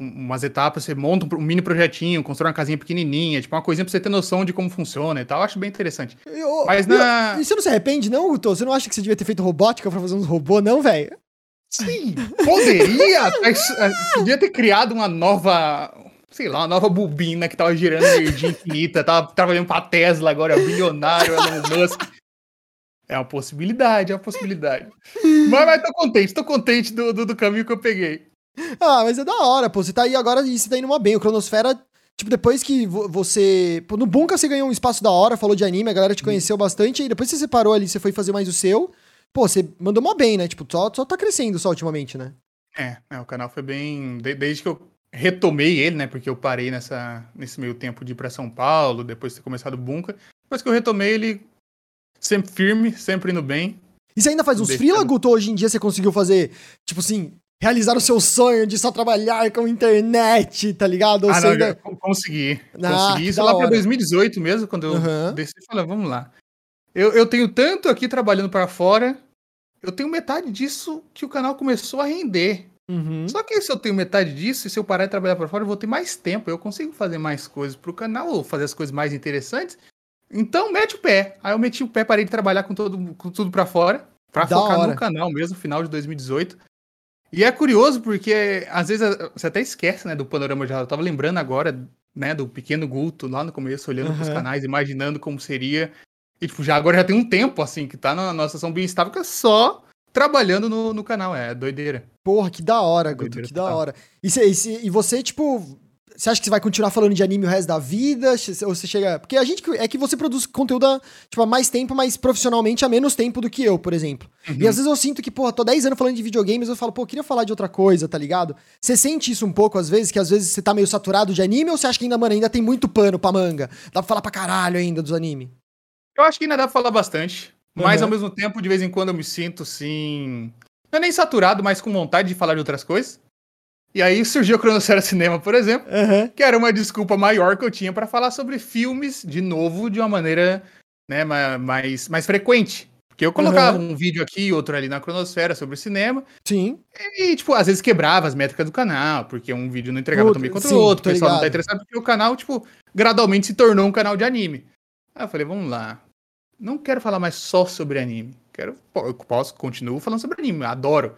Um- 0.00 0.24
umas 0.26 0.42
etapas, 0.42 0.82
você 0.84 0.94
monta 0.94 1.26
um, 1.36 1.40
mini 1.40 1.60
projetinho, 1.62 2.22
constrói 2.22 2.48
uma 2.48 2.54
casinha 2.54 2.78
pequenininha, 2.78 3.40
tipo 3.42 3.54
uma 3.54 3.62
coisinha 3.62 3.84
pra 3.84 3.92
você 3.92 4.00
ter 4.00 4.08
noção 4.08 4.44
de 4.44 4.52
como 4.52 4.70
funciona 4.70 5.20
e 5.20 5.24
tal, 5.24 5.38
eu 5.40 5.44
acho 5.44 5.58
bem 5.58 5.68
interessante. 5.68 6.16
Eu- 6.26 6.64
Mas 6.66 6.88
eu- 6.88 6.96
na- 6.98 7.36
E 7.38 7.44
você 7.44 7.54
não 7.54 7.62
se 7.62 7.68
arrepende, 7.68 8.10
não, 8.10 8.28
Guto? 8.28 8.48
Você 8.48 8.64
não 8.64 8.72
acha 8.72 8.88
que 8.88 8.94
você 8.94 9.02
devia 9.02 9.16
ter 9.16 9.24
feito 9.24 9.42
robótica 9.42 9.90
pra 9.90 10.00
fazer 10.00 10.14
uns 10.14 10.26
robôs, 10.26 10.62
não, 10.64 10.80
velho? 10.82 11.16
Sim, 11.72 12.14
poderia, 12.44 13.28
eh, 13.44 13.92
podia 14.14 14.36
ter 14.38 14.50
criado 14.50 14.92
uma 14.92 15.06
nova, 15.06 15.94
sei 16.30 16.48
lá, 16.48 16.60
uma 16.60 16.66
nova 16.68 16.88
bobina 16.88 17.46
que 17.48 17.56
tava 17.56 17.76
gerando 17.76 18.04
energia 18.06 18.48
infinita, 18.50 19.04
tava 19.04 19.28
trabalhando 19.32 19.66
pra 19.68 19.80
Tesla 19.80 20.30
agora, 20.32 20.56
bilionário, 20.56 21.32
Elon 21.34 21.78
Musk. 21.78 22.00
É 23.08 23.16
uma 23.18 23.24
possibilidade, 23.24 24.12
é 24.12 24.14
uma 24.14 24.20
possibilidade. 24.20 24.86
Mas, 25.48 25.66
mas 25.66 25.82
tô 25.82 25.92
contente, 25.92 26.34
tô 26.34 26.44
contente 26.44 26.92
do, 26.92 27.12
do, 27.12 27.26
do 27.26 27.36
caminho 27.36 27.64
que 27.64 27.72
eu 27.72 27.78
peguei. 27.78 28.29
Ah, 28.80 29.02
mas 29.04 29.18
é 29.18 29.24
da 29.24 29.34
hora, 29.42 29.68
pô. 29.70 29.82
Você 29.82 29.92
tá 29.92 30.02
aí 30.02 30.14
agora 30.16 30.42
e 30.46 30.58
você 30.58 30.68
tá 30.68 30.76
indo 30.78 30.86
uma 30.86 30.98
bem. 30.98 31.16
O 31.16 31.20
Cronosfera, 31.20 31.74
tipo, 32.16 32.30
depois 32.30 32.62
que 32.62 32.86
vo- 32.86 33.08
você. 33.08 33.84
Pô, 33.88 33.96
no 33.96 34.06
Bunka 34.06 34.36
você 34.38 34.48
ganhou 34.48 34.68
um 34.68 34.72
espaço 34.72 35.02
da 35.02 35.10
hora, 35.10 35.36
falou 35.36 35.56
de 35.56 35.64
anime, 35.64 35.90
a 35.90 35.94
galera 35.94 36.14
te 36.14 36.22
conheceu 36.22 36.56
bastante, 36.56 37.02
e 37.02 37.08
depois 37.08 37.28
você 37.30 37.36
separou 37.36 37.72
ali, 37.72 37.88
você 37.88 37.98
foi 38.00 38.12
fazer 38.12 38.32
mais 38.32 38.48
o 38.48 38.52
seu. 38.52 38.90
Pô, 39.32 39.46
você 39.48 39.68
mandou 39.78 40.02
mó 40.02 40.14
bem, 40.14 40.36
né? 40.36 40.48
Tipo, 40.48 40.66
só, 40.70 40.90
só 40.94 41.04
tá 41.04 41.16
crescendo 41.16 41.58
só 41.58 41.68
ultimamente, 41.70 42.18
né? 42.18 42.32
É, 42.76 42.96
é, 43.10 43.20
o 43.20 43.24
canal 43.24 43.48
foi 43.48 43.62
bem. 43.62 44.18
de- 44.18 44.34
desde 44.34 44.62
que 44.62 44.68
eu 44.68 44.80
retomei 45.12 45.78
ele, 45.78 45.96
né? 45.96 46.06
Porque 46.06 46.28
eu 46.28 46.36
parei 46.36 46.70
nessa, 46.70 47.24
nesse 47.34 47.60
meio 47.60 47.74
tempo 47.74 48.04
de 48.04 48.12
ir 48.12 48.14
pra 48.14 48.30
São 48.30 48.48
Paulo, 48.50 49.02
depois 49.04 49.32
de 49.32 49.38
ter 49.38 49.42
começado 49.44 49.74
o 49.74 49.76
Bunka. 49.76 50.16
Depois 50.44 50.62
que 50.62 50.68
eu 50.68 50.72
retomei 50.72 51.12
ele, 51.12 51.40
sempre 52.20 52.50
firme, 52.50 52.92
sempre 52.92 53.32
indo 53.32 53.42
bem. 53.42 53.80
E 54.16 54.20
você 54.22 54.30
ainda 54.30 54.44
faz 54.44 54.60
uns 54.60 54.68
freela, 54.74 55.02
Guto? 55.04 55.28
Hoje 55.30 55.50
em 55.50 55.54
dia 55.54 55.68
você 55.68 55.78
conseguiu 55.78 56.12
fazer, 56.12 56.50
tipo 56.84 57.00
assim, 57.00 57.32
realizar 57.62 57.96
o 57.96 58.00
seu 58.00 58.20
sonho 58.20 58.66
de 58.66 58.78
só 58.78 58.90
trabalhar 58.90 59.50
com 59.50 59.68
internet, 59.68 60.72
tá 60.74 60.86
ligado? 60.86 61.24
Ou 61.24 61.30
ah, 61.30 61.40
não, 61.40 61.50
ainda... 61.50 61.74
consegui. 61.74 62.60
Ah, 62.82 63.08
consegui 63.08 63.28
isso 63.28 63.42
lá 63.42 63.50
pra 63.50 63.66
hora. 63.66 63.70
2018 63.70 64.40
mesmo, 64.40 64.66
quando 64.66 64.86
eu 64.86 64.94
Aham. 64.94 65.32
desci 65.34 65.52
e 65.60 65.64
falei, 65.66 65.84
vamos 65.84 66.08
lá. 66.08 66.30
Eu, 66.94 67.12
eu 67.12 67.26
tenho 67.26 67.48
tanto 67.48 67.88
aqui 67.88 68.08
trabalhando 68.08 68.48
para 68.48 68.66
fora, 68.66 69.16
eu 69.82 69.92
tenho 69.92 70.08
metade 70.08 70.50
disso 70.50 71.02
que 71.12 71.24
o 71.24 71.28
canal 71.28 71.54
começou 71.54 72.00
a 72.00 72.06
render. 72.06 72.66
Uhum. 72.90 73.28
Só 73.28 73.42
que 73.42 73.60
se 73.60 73.70
eu 73.70 73.78
tenho 73.78 73.94
metade 73.94 74.34
disso, 74.34 74.66
e 74.66 74.70
se 74.70 74.78
eu 74.78 74.82
parar 74.82 75.04
de 75.04 75.10
trabalhar 75.10 75.36
para 75.36 75.46
fora, 75.46 75.62
eu 75.62 75.68
vou 75.68 75.76
ter 75.76 75.86
mais 75.86 76.16
tempo. 76.16 76.50
Eu 76.50 76.58
consigo 76.58 76.92
fazer 76.92 77.18
mais 77.18 77.46
coisas 77.46 77.76
pro 77.76 77.94
canal, 77.94 78.28
ou 78.28 78.42
fazer 78.42 78.64
as 78.64 78.74
coisas 78.74 78.92
mais 78.92 79.12
interessantes. 79.12 79.78
Então, 80.32 80.72
mete 80.72 80.96
o 80.96 80.98
pé. 80.98 81.36
Aí 81.42 81.52
eu 81.52 81.58
meti 81.58 81.84
o 81.84 81.88
pé, 81.88 82.04
parei 82.04 82.24
de 82.24 82.30
trabalhar 82.30 82.64
com, 82.64 82.74
todo, 82.74 83.14
com 83.14 83.30
tudo 83.30 83.50
para 83.50 83.66
fora, 83.66 84.08
pra 84.32 84.44
Da 84.44 84.56
focar 84.56 84.80
hora. 84.80 84.92
no 84.92 84.98
canal 84.98 85.30
mesmo, 85.30 85.56
final 85.56 85.82
de 85.82 85.88
2018. 85.88 86.58
E 87.32 87.44
é 87.44 87.52
curioso 87.52 88.00
porque, 88.00 88.66
às 88.70 88.88
vezes, 88.88 89.16
você 89.34 89.46
até 89.46 89.60
esquece, 89.60 90.06
né, 90.06 90.14
do 90.16 90.26
panorama 90.26 90.66
geral. 90.66 90.82
Eu 90.82 90.86
tava 90.86 91.02
lembrando 91.02 91.38
agora, 91.38 91.88
né, 92.14 92.34
do 92.34 92.48
pequeno 92.48 92.88
Guto 92.88 93.28
lá 93.28 93.44
no 93.44 93.52
começo, 93.52 93.90
olhando 93.90 94.12
pros 94.14 94.26
Aham. 94.28 94.34
canais, 94.36 94.64
imaginando 94.64 95.20
como 95.20 95.38
seria. 95.38 95.92
E, 96.40 96.46
tipo, 96.48 96.62
já 96.64 96.74
agora 96.74 96.96
já 96.98 97.04
tem 97.04 97.14
um 97.14 97.28
tempo, 97.28 97.62
assim, 97.62 97.86
que 97.86 97.96
tá 97.96 98.14
na 98.14 98.32
nossa 98.32 98.48
situação 98.48 98.72
bem 98.72 98.84
estável, 98.84 99.12
que 99.12 99.18
é 99.18 99.24
só 99.24 99.84
trabalhando 100.12 100.68
no, 100.68 100.92
no 100.92 101.04
canal. 101.04 101.36
É 101.36 101.54
doideira. 101.54 102.04
Porra, 102.24 102.50
que 102.50 102.62
da 102.62 102.80
hora, 102.80 103.10
Guto, 103.12 103.24
Doideira 103.24 103.46
que 103.48 103.54
da 103.54 103.62
total. 103.62 103.76
hora. 103.78 103.94
E, 104.22 104.28
cê- 104.30 104.44
e 104.46 104.54
cê- 104.54 104.80
e 104.82 104.90
você, 104.90 105.22
tipo, 105.22 105.78
você 106.20 106.28
acha 106.28 106.38
que 106.38 106.44
você 106.44 106.50
vai 106.50 106.60
continuar 106.60 106.90
falando 106.90 107.14
de 107.14 107.22
anime 107.22 107.46
o 107.46 107.48
resto 107.48 107.66
da 107.66 107.78
vida? 107.78 108.32
Ou 108.66 108.74
você 108.74 108.86
chega. 108.86 109.18
Porque 109.18 109.38
a 109.38 109.42
gente. 109.42 109.62
É 109.78 109.88
que 109.88 109.96
você 109.96 110.18
produz 110.18 110.44
conteúdo 110.44 110.84
há, 110.84 111.00
tipo, 111.30 111.40
há 111.40 111.46
mais 111.46 111.70
tempo, 111.70 111.94
mas 111.94 112.18
profissionalmente 112.18 112.84
há 112.84 112.90
menos 112.90 113.14
tempo 113.14 113.40
do 113.40 113.48
que 113.48 113.64
eu, 113.64 113.78
por 113.78 113.94
exemplo. 113.94 114.28
Uhum. 114.46 114.56
E 114.56 114.68
às 114.68 114.76
vezes 114.76 114.84
eu 114.84 114.94
sinto 114.96 115.22
que, 115.22 115.30
porra, 115.30 115.50
tô 115.50 115.64
10 115.64 115.86
anos 115.86 115.98
falando 115.98 116.14
de 116.14 116.22
videogames, 116.22 116.68
eu 116.68 116.76
falo, 116.76 116.92
pô, 116.92 117.02
eu 117.02 117.06
queria 117.06 117.22
falar 117.22 117.44
de 117.44 117.52
outra 117.52 117.70
coisa, 117.70 118.06
tá 118.06 118.18
ligado? 118.18 118.54
Você 118.78 118.98
sente 118.98 119.30
isso 119.30 119.46
um 119.46 119.52
pouco, 119.52 119.78
às 119.78 119.88
vezes, 119.88 120.12
que 120.12 120.18
às 120.18 120.28
vezes 120.28 120.50
você 120.50 120.60
tá 120.60 120.74
meio 120.74 120.86
saturado 120.86 121.32
de 121.32 121.40
anime, 121.40 121.70
ou 121.70 121.78
você 121.78 121.86
acha 121.86 121.98
que 121.98 122.04
ainda, 122.04 122.18
mano, 122.18 122.34
ainda 122.34 122.50
tem 122.50 122.60
muito 122.60 122.86
pano 122.86 123.18
pra 123.18 123.32
manga? 123.32 123.70
Dá 123.86 124.02
pra 124.02 124.02
falar 124.02 124.20
pra 124.20 124.30
caralho 124.30 124.76
ainda 124.76 125.00
dos 125.00 125.14
anime? 125.14 125.50
Eu 126.18 126.24
acho 126.24 126.38
que 126.38 126.44
ainda 126.44 126.58
dá 126.58 126.64
pra 126.64 126.72
falar 126.72 126.90
bastante. 126.90 127.54
Mas 127.74 128.02
Uhum. 128.02 128.08
ao 128.08 128.10
mesmo 128.10 128.28
tempo, 128.28 128.60
de 128.60 128.68
vez 128.68 128.82
em 128.82 128.90
quando 128.90 129.08
eu 129.08 129.14
me 129.14 129.24
sinto 129.24 129.62
assim. 129.62 130.52
Não 130.92 130.98
é 130.98 131.00
nem 131.00 131.12
saturado, 131.12 131.64
mas 131.64 131.80
com 131.80 131.90
vontade 131.90 132.28
de 132.28 132.34
falar 132.34 132.52
de 132.52 132.58
outras 132.58 132.84
coisas. 132.84 133.18
E 133.94 134.00
aí 134.02 134.24
surgiu 134.24 134.56
o 134.56 134.58
Cronosfera 134.58 135.00
Cinema, 135.00 135.40
por 135.40 135.54
exemplo, 135.54 135.88
Aham. 135.92 136.28
que 136.28 136.42
era 136.42 136.56
uma 136.56 136.72
desculpa 136.72 137.16
maior 137.16 137.56
que 137.56 137.64
eu 137.64 137.70
tinha 137.70 137.92
pra 137.92 138.06
falar 138.06 138.30
sobre 138.30 138.58
filmes 138.58 139.24
de 139.26 139.40
novo 139.40 139.90
de 139.90 139.98
uma 139.98 140.08
maneira 140.08 140.62
né, 141.10 141.24
ma- 141.24 141.58
mais, 141.58 142.08
mais 142.08 142.24
frequente. 142.24 142.88
Porque 143.08 143.26
eu 143.26 143.32
colocava 143.32 143.76
um 143.76 143.94
vídeo 143.94 144.22
aqui 144.22 144.42
e 144.46 144.52
outro 144.52 144.74
ali 144.76 144.88
na 144.88 145.00
Cronosfera 145.00 145.54
sobre 145.54 145.76
cinema. 145.76 146.24
Sim. 146.46 146.78
E, 147.18 147.34
tipo, 147.36 147.52
às 147.52 147.66
vezes 147.66 147.82
quebrava 147.82 148.26
as 148.28 148.34
métricas 148.34 148.64
do 148.64 148.72
canal, 148.72 149.24
porque 149.26 149.52
um 149.52 149.68
vídeo 149.68 149.92
não 149.92 150.00
entregava 150.00 150.28
Puta, 150.28 150.34
tão 150.34 150.42
bem 150.42 150.50
quanto 150.50 150.68
sim, 150.68 150.74
o 150.74 150.78
outro, 150.78 151.10
o 151.10 151.12
pessoal 151.12 151.32
não 151.32 151.38
tá 151.38 151.44
ligado. 151.44 151.48
interessado, 151.50 151.78
porque 151.80 151.98
o 151.98 152.02
canal, 152.02 152.34
tipo, 152.36 152.66
gradualmente 152.94 153.48
se 153.48 153.54
tornou 153.54 153.86
um 153.86 153.92
canal 153.92 154.16
de 154.16 154.24
anime. 154.24 154.64
Aí 155.14 155.24
eu 155.24 155.28
falei, 155.28 155.44
vamos 155.44 155.68
lá. 155.68 156.00
Não 156.58 156.78
quero 156.78 157.00
falar 157.00 157.18
mais 157.18 157.34
só 157.34 157.66
sobre 157.66 157.98
anime. 157.98 158.34
Quero, 158.52 158.76
eu 158.94 159.12
posso, 159.14 159.52
continuo 159.54 159.98
falando 160.00 160.20
sobre 160.20 160.40
anime, 160.40 160.64
adoro. 160.64 161.14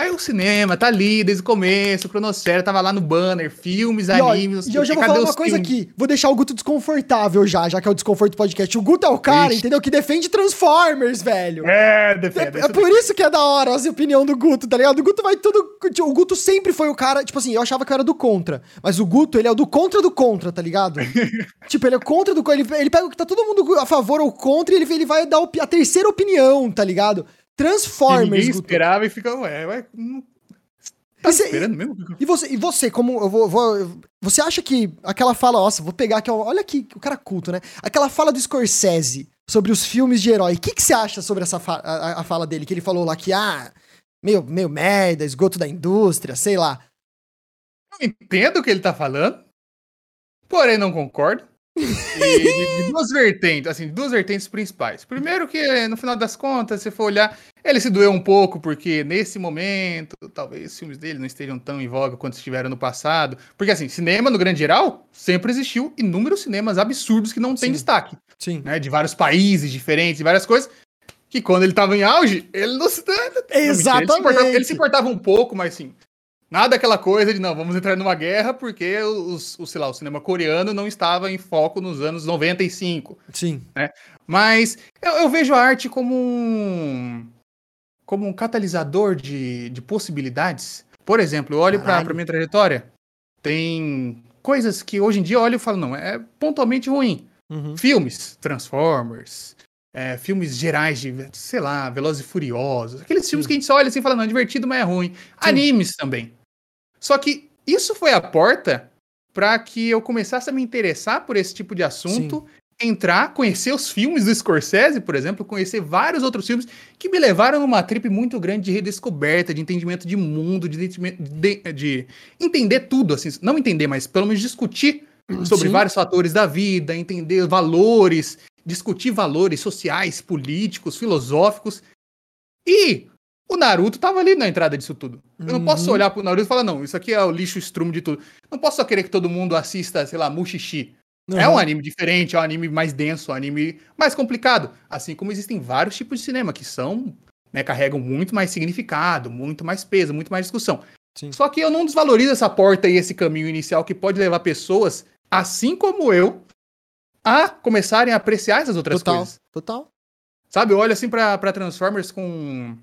Mas 0.00 0.14
o 0.14 0.18
cinema 0.18 0.76
tá 0.76 0.86
ali 0.86 1.22
desde 1.22 1.42
o 1.42 1.44
começo, 1.44 2.06
o 2.06 2.10
Cronosfera 2.10 2.62
tava 2.62 2.80
lá 2.80 2.92
no 2.92 3.00
banner, 3.00 3.50
filmes, 3.50 4.08
E, 4.08 4.12
ó, 4.12 4.30
animes. 4.32 4.66
não 4.66 4.72
e 4.72 4.76
eu 4.76 4.84
já 4.84 4.94
vou 4.94 5.04
falar 5.04 5.20
uma 5.20 5.34
coisa 5.34 5.56
filmes? 5.56 5.70
aqui. 5.84 5.90
Vou 5.96 6.08
deixar 6.08 6.30
o 6.30 6.34
Guto 6.34 6.54
desconfortável 6.54 7.46
já, 7.46 7.68
já 7.68 7.80
que 7.80 7.86
é 7.86 7.90
o 7.90 7.94
Desconforto 7.94 8.36
Podcast. 8.36 8.76
O 8.78 8.82
Guto 8.82 9.06
é 9.06 9.10
o 9.10 9.18
cara, 9.18 9.48
Ixi. 9.50 9.58
entendeu? 9.58 9.80
Que 9.80 9.90
defende 9.90 10.28
Transformers, 10.28 11.20
velho. 11.22 11.66
É, 11.66 12.12
É, 12.12 12.18
defende. 12.18 12.58
é 12.58 12.68
por 12.68 12.88
isso 12.90 13.12
que 13.14 13.22
é 13.22 13.28
da 13.30 13.40
hora 13.42 13.70
a 13.74 13.90
opinião 13.90 14.24
do 14.24 14.36
Guto, 14.36 14.66
tá 14.66 14.76
ligado? 14.76 14.98
O 14.98 15.02
Guto 15.02 15.22
vai 15.22 15.36
tudo. 15.36 15.64
O 16.00 16.12
Guto 16.12 16.34
sempre 16.34 16.72
foi 16.72 16.88
o 16.88 16.94
cara. 16.94 17.22
Tipo 17.24 17.38
assim, 17.38 17.52
eu 17.54 17.62
achava 17.62 17.84
que 17.84 17.92
eu 17.92 17.94
era 17.94 18.04
do 18.04 18.14
contra. 18.14 18.62
Mas 18.82 18.98
o 18.98 19.06
Guto, 19.06 19.38
ele 19.38 19.48
é 19.48 19.50
o 19.50 19.54
do 19.54 19.66
contra 19.66 20.00
do 20.00 20.10
contra, 20.10 20.50
tá 20.50 20.62
ligado? 20.62 20.98
tipo, 21.68 21.86
ele 21.86 21.96
é 21.96 21.98
contra 21.98 22.34
do. 22.34 22.42
Ele, 22.52 22.66
ele 22.78 22.90
pega 22.90 23.04
o 23.06 23.10
que 23.10 23.16
tá 23.16 23.26
todo 23.26 23.44
mundo 23.44 23.78
a 23.78 23.86
favor 23.86 24.20
ou 24.20 24.32
contra 24.32 24.74
e 24.74 24.78
ele, 24.82 24.92
ele 24.94 25.06
vai 25.06 25.26
dar 25.26 25.40
a 25.60 25.66
terceira 25.66 26.08
opinião, 26.08 26.70
tá 26.70 26.84
ligado? 26.84 27.26
Que 27.62 27.68
Transformers, 27.68 28.30
ninguém 28.30 28.46
Guto. 28.52 28.60
esperava 28.60 29.04
e 29.06 29.10
fica, 29.10 29.34
ué, 29.36 29.66
ué, 29.66 29.86
não 29.94 30.22
tá 31.22 31.28
E 31.28 31.32
cê- 31.32 31.44
esperando 31.44 31.76
mesmo? 31.76 31.96
E 32.18 32.24
você, 32.24 32.46
e 32.52 32.56
você, 32.56 32.90
como 32.90 33.20
eu 33.20 33.28
vou, 33.28 33.48
vou- 33.48 34.00
Você 34.22 34.40
acha 34.40 34.62
que 34.62 34.90
aquela 35.02 35.34
fala, 35.34 35.58
nossa, 35.60 35.82
vou 35.82 35.92
pegar 35.92 36.18
aqui, 36.18 36.30
olha 36.30 36.60
aqui, 36.62 36.88
o 36.94 37.00
cara 37.00 37.16
culto, 37.18 37.52
né? 37.52 37.60
Aquela 37.82 38.08
fala 38.08 38.32
do 38.32 38.40
Scorsese 38.40 39.28
sobre 39.48 39.70
os 39.72 39.84
filmes 39.84 40.22
de 40.22 40.30
herói. 40.30 40.54
O 40.54 40.60
que, 40.60 40.74
que 40.74 40.82
você 40.82 40.94
acha 40.94 41.20
sobre 41.20 41.42
essa 41.42 41.58
fa- 41.58 41.80
a, 41.84 42.20
a 42.20 42.24
fala 42.24 42.46
dele? 42.46 42.64
Que 42.64 42.72
ele 42.74 42.80
falou 42.80 43.04
lá 43.04 43.14
que, 43.16 43.32
ah, 43.32 43.70
meio, 44.24 44.42
meio 44.42 44.68
merda, 44.70 45.24
esgoto 45.24 45.58
da 45.58 45.68
indústria, 45.68 46.34
sei 46.36 46.56
lá. 46.56 46.78
Eu 48.00 48.06
entendo 48.08 48.58
o 48.58 48.62
que 48.62 48.70
ele 48.70 48.80
tá 48.80 48.94
falando, 48.94 49.44
porém 50.48 50.78
não 50.78 50.92
concordo. 50.92 51.46
E 51.82 52.84
de, 52.84 52.90
duas 52.90 53.08
vertentes, 53.10 53.70
assim, 53.70 53.88
duas 53.88 54.10
vertentes 54.12 54.46
principais. 54.46 55.04
Primeiro 55.04 55.48
que, 55.48 55.88
no 55.88 55.96
final 55.96 56.16
das 56.16 56.36
contas, 56.36 56.82
se 56.82 56.90
for 56.90 57.04
olhar, 57.04 57.38
ele 57.64 57.80
se 57.80 57.90
doeu 57.90 58.10
um 58.10 58.20
pouco, 58.20 58.60
porque 58.60 59.02
nesse 59.04 59.38
momento, 59.38 60.14
talvez 60.32 60.72
os 60.72 60.78
filmes 60.78 60.98
dele 60.98 61.18
não 61.18 61.26
estejam 61.26 61.58
tão 61.58 61.80
em 61.80 61.88
voga 61.88 62.16
quanto 62.16 62.34
estiveram 62.34 62.68
no 62.70 62.76
passado. 62.76 63.36
Porque, 63.56 63.72
assim, 63.72 63.88
cinema, 63.88 64.30
no 64.30 64.38
grande 64.38 64.58
geral, 64.58 65.06
sempre 65.12 65.50
existiu 65.50 65.92
inúmeros 65.96 66.42
cinemas 66.42 66.78
absurdos 66.78 67.32
que 67.32 67.40
não 67.40 67.54
têm 67.54 67.72
destaque, 67.72 68.16
Sim. 68.38 68.62
né? 68.64 68.78
De 68.78 68.88
vários 68.90 69.14
países 69.14 69.70
diferentes, 69.70 70.20
e 70.20 70.24
várias 70.24 70.46
coisas. 70.46 70.70
Que 71.28 71.40
quando 71.40 71.62
ele 71.62 71.72
tava 71.72 71.96
em 71.96 72.02
auge, 72.02 72.48
ele 72.52 72.76
não 72.76 72.88
se. 72.88 73.04
mentira, 73.06 73.46
Ele 73.50 73.74
se, 73.74 73.80
Exatamente. 73.80 74.56
ele 74.56 74.64
se 74.64 74.72
importava 74.72 75.08
um 75.08 75.16
pouco, 75.16 75.54
mas 75.54 75.74
assim. 75.74 75.94
Nada 76.50 76.74
aquela 76.74 76.98
coisa 76.98 77.32
de 77.32 77.38
não, 77.38 77.54
vamos 77.54 77.76
entrar 77.76 77.96
numa 77.96 78.14
guerra 78.14 78.52
porque 78.52 78.98
os, 78.98 79.56
o, 79.56 79.66
sei 79.66 79.80
lá, 79.80 79.88
o 79.88 79.94
cinema 79.94 80.20
coreano 80.20 80.74
não 80.74 80.86
estava 80.86 81.30
em 81.30 81.38
foco 81.38 81.80
nos 81.80 82.00
anos 82.00 82.26
95. 82.26 83.16
Sim. 83.32 83.62
Mas 84.26 84.76
eu, 85.00 85.12
eu 85.12 85.28
vejo 85.28 85.54
a 85.54 85.60
arte 85.60 85.88
como 85.88 86.12
um, 86.12 87.24
como 88.04 88.26
um 88.26 88.32
catalisador 88.32 89.14
de, 89.14 89.70
de 89.70 89.80
possibilidades. 89.80 90.84
Por 91.04 91.20
exemplo, 91.20 91.54
eu 91.54 91.60
olho 91.60 91.80
para 91.80 91.98
a 91.98 92.14
minha 92.14 92.26
trajetória, 92.26 92.92
tem 93.40 94.20
coisas 94.42 94.82
que 94.82 95.00
hoje 95.00 95.20
em 95.20 95.22
dia 95.22 95.36
eu 95.36 95.42
olho 95.42 95.54
e 95.54 95.58
falo, 95.58 95.76
não, 95.76 95.94
é 95.94 96.20
pontualmente 96.40 96.90
ruim. 96.90 97.28
Uhum. 97.48 97.76
Filmes, 97.76 98.36
Transformers, 98.40 99.56
é, 99.94 100.16
filmes 100.16 100.56
gerais 100.56 101.00
de, 101.00 101.14
sei 101.32 101.60
lá, 101.60 101.88
Velozes 101.90 102.24
e 102.24 102.28
Furiosos, 102.28 103.02
aqueles 103.02 103.24
Sim. 103.24 103.30
filmes 103.30 103.46
que 103.46 103.52
a 103.52 103.54
gente 103.54 103.66
só 103.66 103.76
olha 103.76 103.88
assim 103.88 104.00
e 104.00 104.02
fala, 104.02 104.16
não, 104.16 104.24
é 104.24 104.26
divertido, 104.26 104.66
mas 104.66 104.80
é 104.80 104.82
ruim. 104.82 105.14
Sim. 105.14 105.14
Animes 105.36 105.92
também. 105.96 106.32
Só 107.00 107.16
que 107.16 107.48
isso 107.66 107.94
foi 107.94 108.12
a 108.12 108.20
porta 108.20 108.90
para 109.32 109.58
que 109.58 109.88
eu 109.88 110.02
começasse 110.02 110.50
a 110.50 110.52
me 110.52 110.62
interessar 110.62 111.24
por 111.24 111.36
esse 111.36 111.54
tipo 111.54 111.74
de 111.74 111.82
assunto, 111.82 112.44
Sim. 112.80 112.88
entrar, 112.88 113.32
conhecer 113.32 113.72
os 113.72 113.90
filmes 113.90 114.24
do 114.24 114.34
Scorsese, 114.34 115.00
por 115.00 115.14
exemplo, 115.14 115.44
conhecer 115.44 115.80
vários 115.80 116.22
outros 116.22 116.46
filmes 116.46 116.66
que 116.98 117.08
me 117.08 117.18
levaram 117.18 117.60
numa 117.60 117.82
trip 117.82 118.08
muito 118.08 118.38
grande 118.38 118.66
de 118.66 118.72
redescoberta, 118.72 119.54
de 119.54 119.60
entendimento 119.60 120.06
de 120.06 120.16
mundo, 120.16 120.68
de, 120.68 120.88
de, 120.88 121.72
de 121.72 122.06
entender 122.38 122.80
tudo, 122.80 123.14
assim, 123.14 123.30
não 123.40 123.56
entender, 123.56 123.86
mas 123.86 124.06
pelo 124.06 124.26
menos 124.26 124.42
discutir 124.42 125.06
sobre 125.44 125.68
Sim. 125.68 125.72
vários 125.72 125.94
fatores 125.94 126.32
da 126.32 126.44
vida, 126.44 126.94
entender 126.96 127.46
valores, 127.46 128.38
discutir 128.66 129.10
valores 129.12 129.60
sociais, 129.60 130.20
políticos, 130.20 130.96
filosóficos. 130.96 131.82
E 132.66 133.06
o 133.50 133.56
Naruto 133.56 133.98
tava 133.98 134.20
ali 134.20 134.34
na 134.34 134.48
entrada 134.48 134.78
disso 134.78 134.94
tudo. 134.94 135.20
Eu 135.38 135.52
não 135.52 135.64
posso 135.64 135.86
uhum. 135.86 135.94
olhar 135.94 136.10
pro 136.10 136.22
Naruto 136.22 136.44
e 136.44 136.46
falar, 136.46 136.62
não, 136.62 136.84
isso 136.84 136.96
aqui 136.96 137.12
é 137.12 137.22
o 137.22 137.30
lixo 137.30 137.58
estrumo 137.58 137.90
de 137.90 138.00
tudo. 138.00 138.22
Não 138.50 138.58
posso 138.58 138.76
só 138.76 138.84
querer 138.84 139.02
que 139.02 139.10
todo 139.10 139.28
mundo 139.28 139.56
assista, 139.56 140.06
sei 140.06 140.18
lá, 140.18 140.30
Mushishi. 140.30 140.94
Uhum. 141.28 141.38
É 141.38 141.48
um 141.48 141.58
anime 141.58 141.82
diferente, 141.82 142.36
é 142.36 142.38
um 142.38 142.42
anime 142.42 142.68
mais 142.68 142.92
denso, 142.92 143.30
é 143.30 143.34
um 143.34 143.36
anime 143.36 143.80
mais 143.96 144.14
complicado. 144.14 144.70
Assim 144.88 145.14
como 145.14 145.32
existem 145.32 145.60
vários 145.60 145.96
tipos 145.96 146.20
de 146.20 146.24
cinema 146.24 146.52
que 146.52 146.64
são, 146.64 147.14
né, 147.52 147.62
carregam 147.62 147.98
muito 147.98 148.34
mais 148.34 148.50
significado, 148.50 149.30
muito 149.30 149.64
mais 149.64 149.84
peso, 149.84 150.14
muito 150.14 150.30
mais 150.30 150.46
discussão. 150.46 150.82
Sim. 151.18 151.32
Só 151.32 151.48
que 151.48 151.60
eu 151.60 151.70
não 151.70 151.84
desvalorizo 151.84 152.32
essa 152.32 152.48
porta 152.48 152.88
e 152.88 152.96
esse 152.96 153.14
caminho 153.14 153.48
inicial 153.48 153.84
que 153.84 153.94
pode 153.94 154.18
levar 154.18 154.40
pessoas 154.40 155.04
assim 155.30 155.76
como 155.76 156.12
eu, 156.12 156.42
a 157.22 157.48
começarem 157.48 158.12
a 158.12 158.16
apreciar 158.16 158.62
essas 158.62 158.76
outras 158.76 159.00
total, 159.00 159.16
coisas. 159.16 159.40
Total. 159.52 159.88
Sabe, 160.48 160.72
eu 160.72 160.78
olho 160.78 160.92
assim 160.92 161.08
pra, 161.08 161.38
pra 161.38 161.52
Transformers 161.52 162.10
com. 162.10 162.76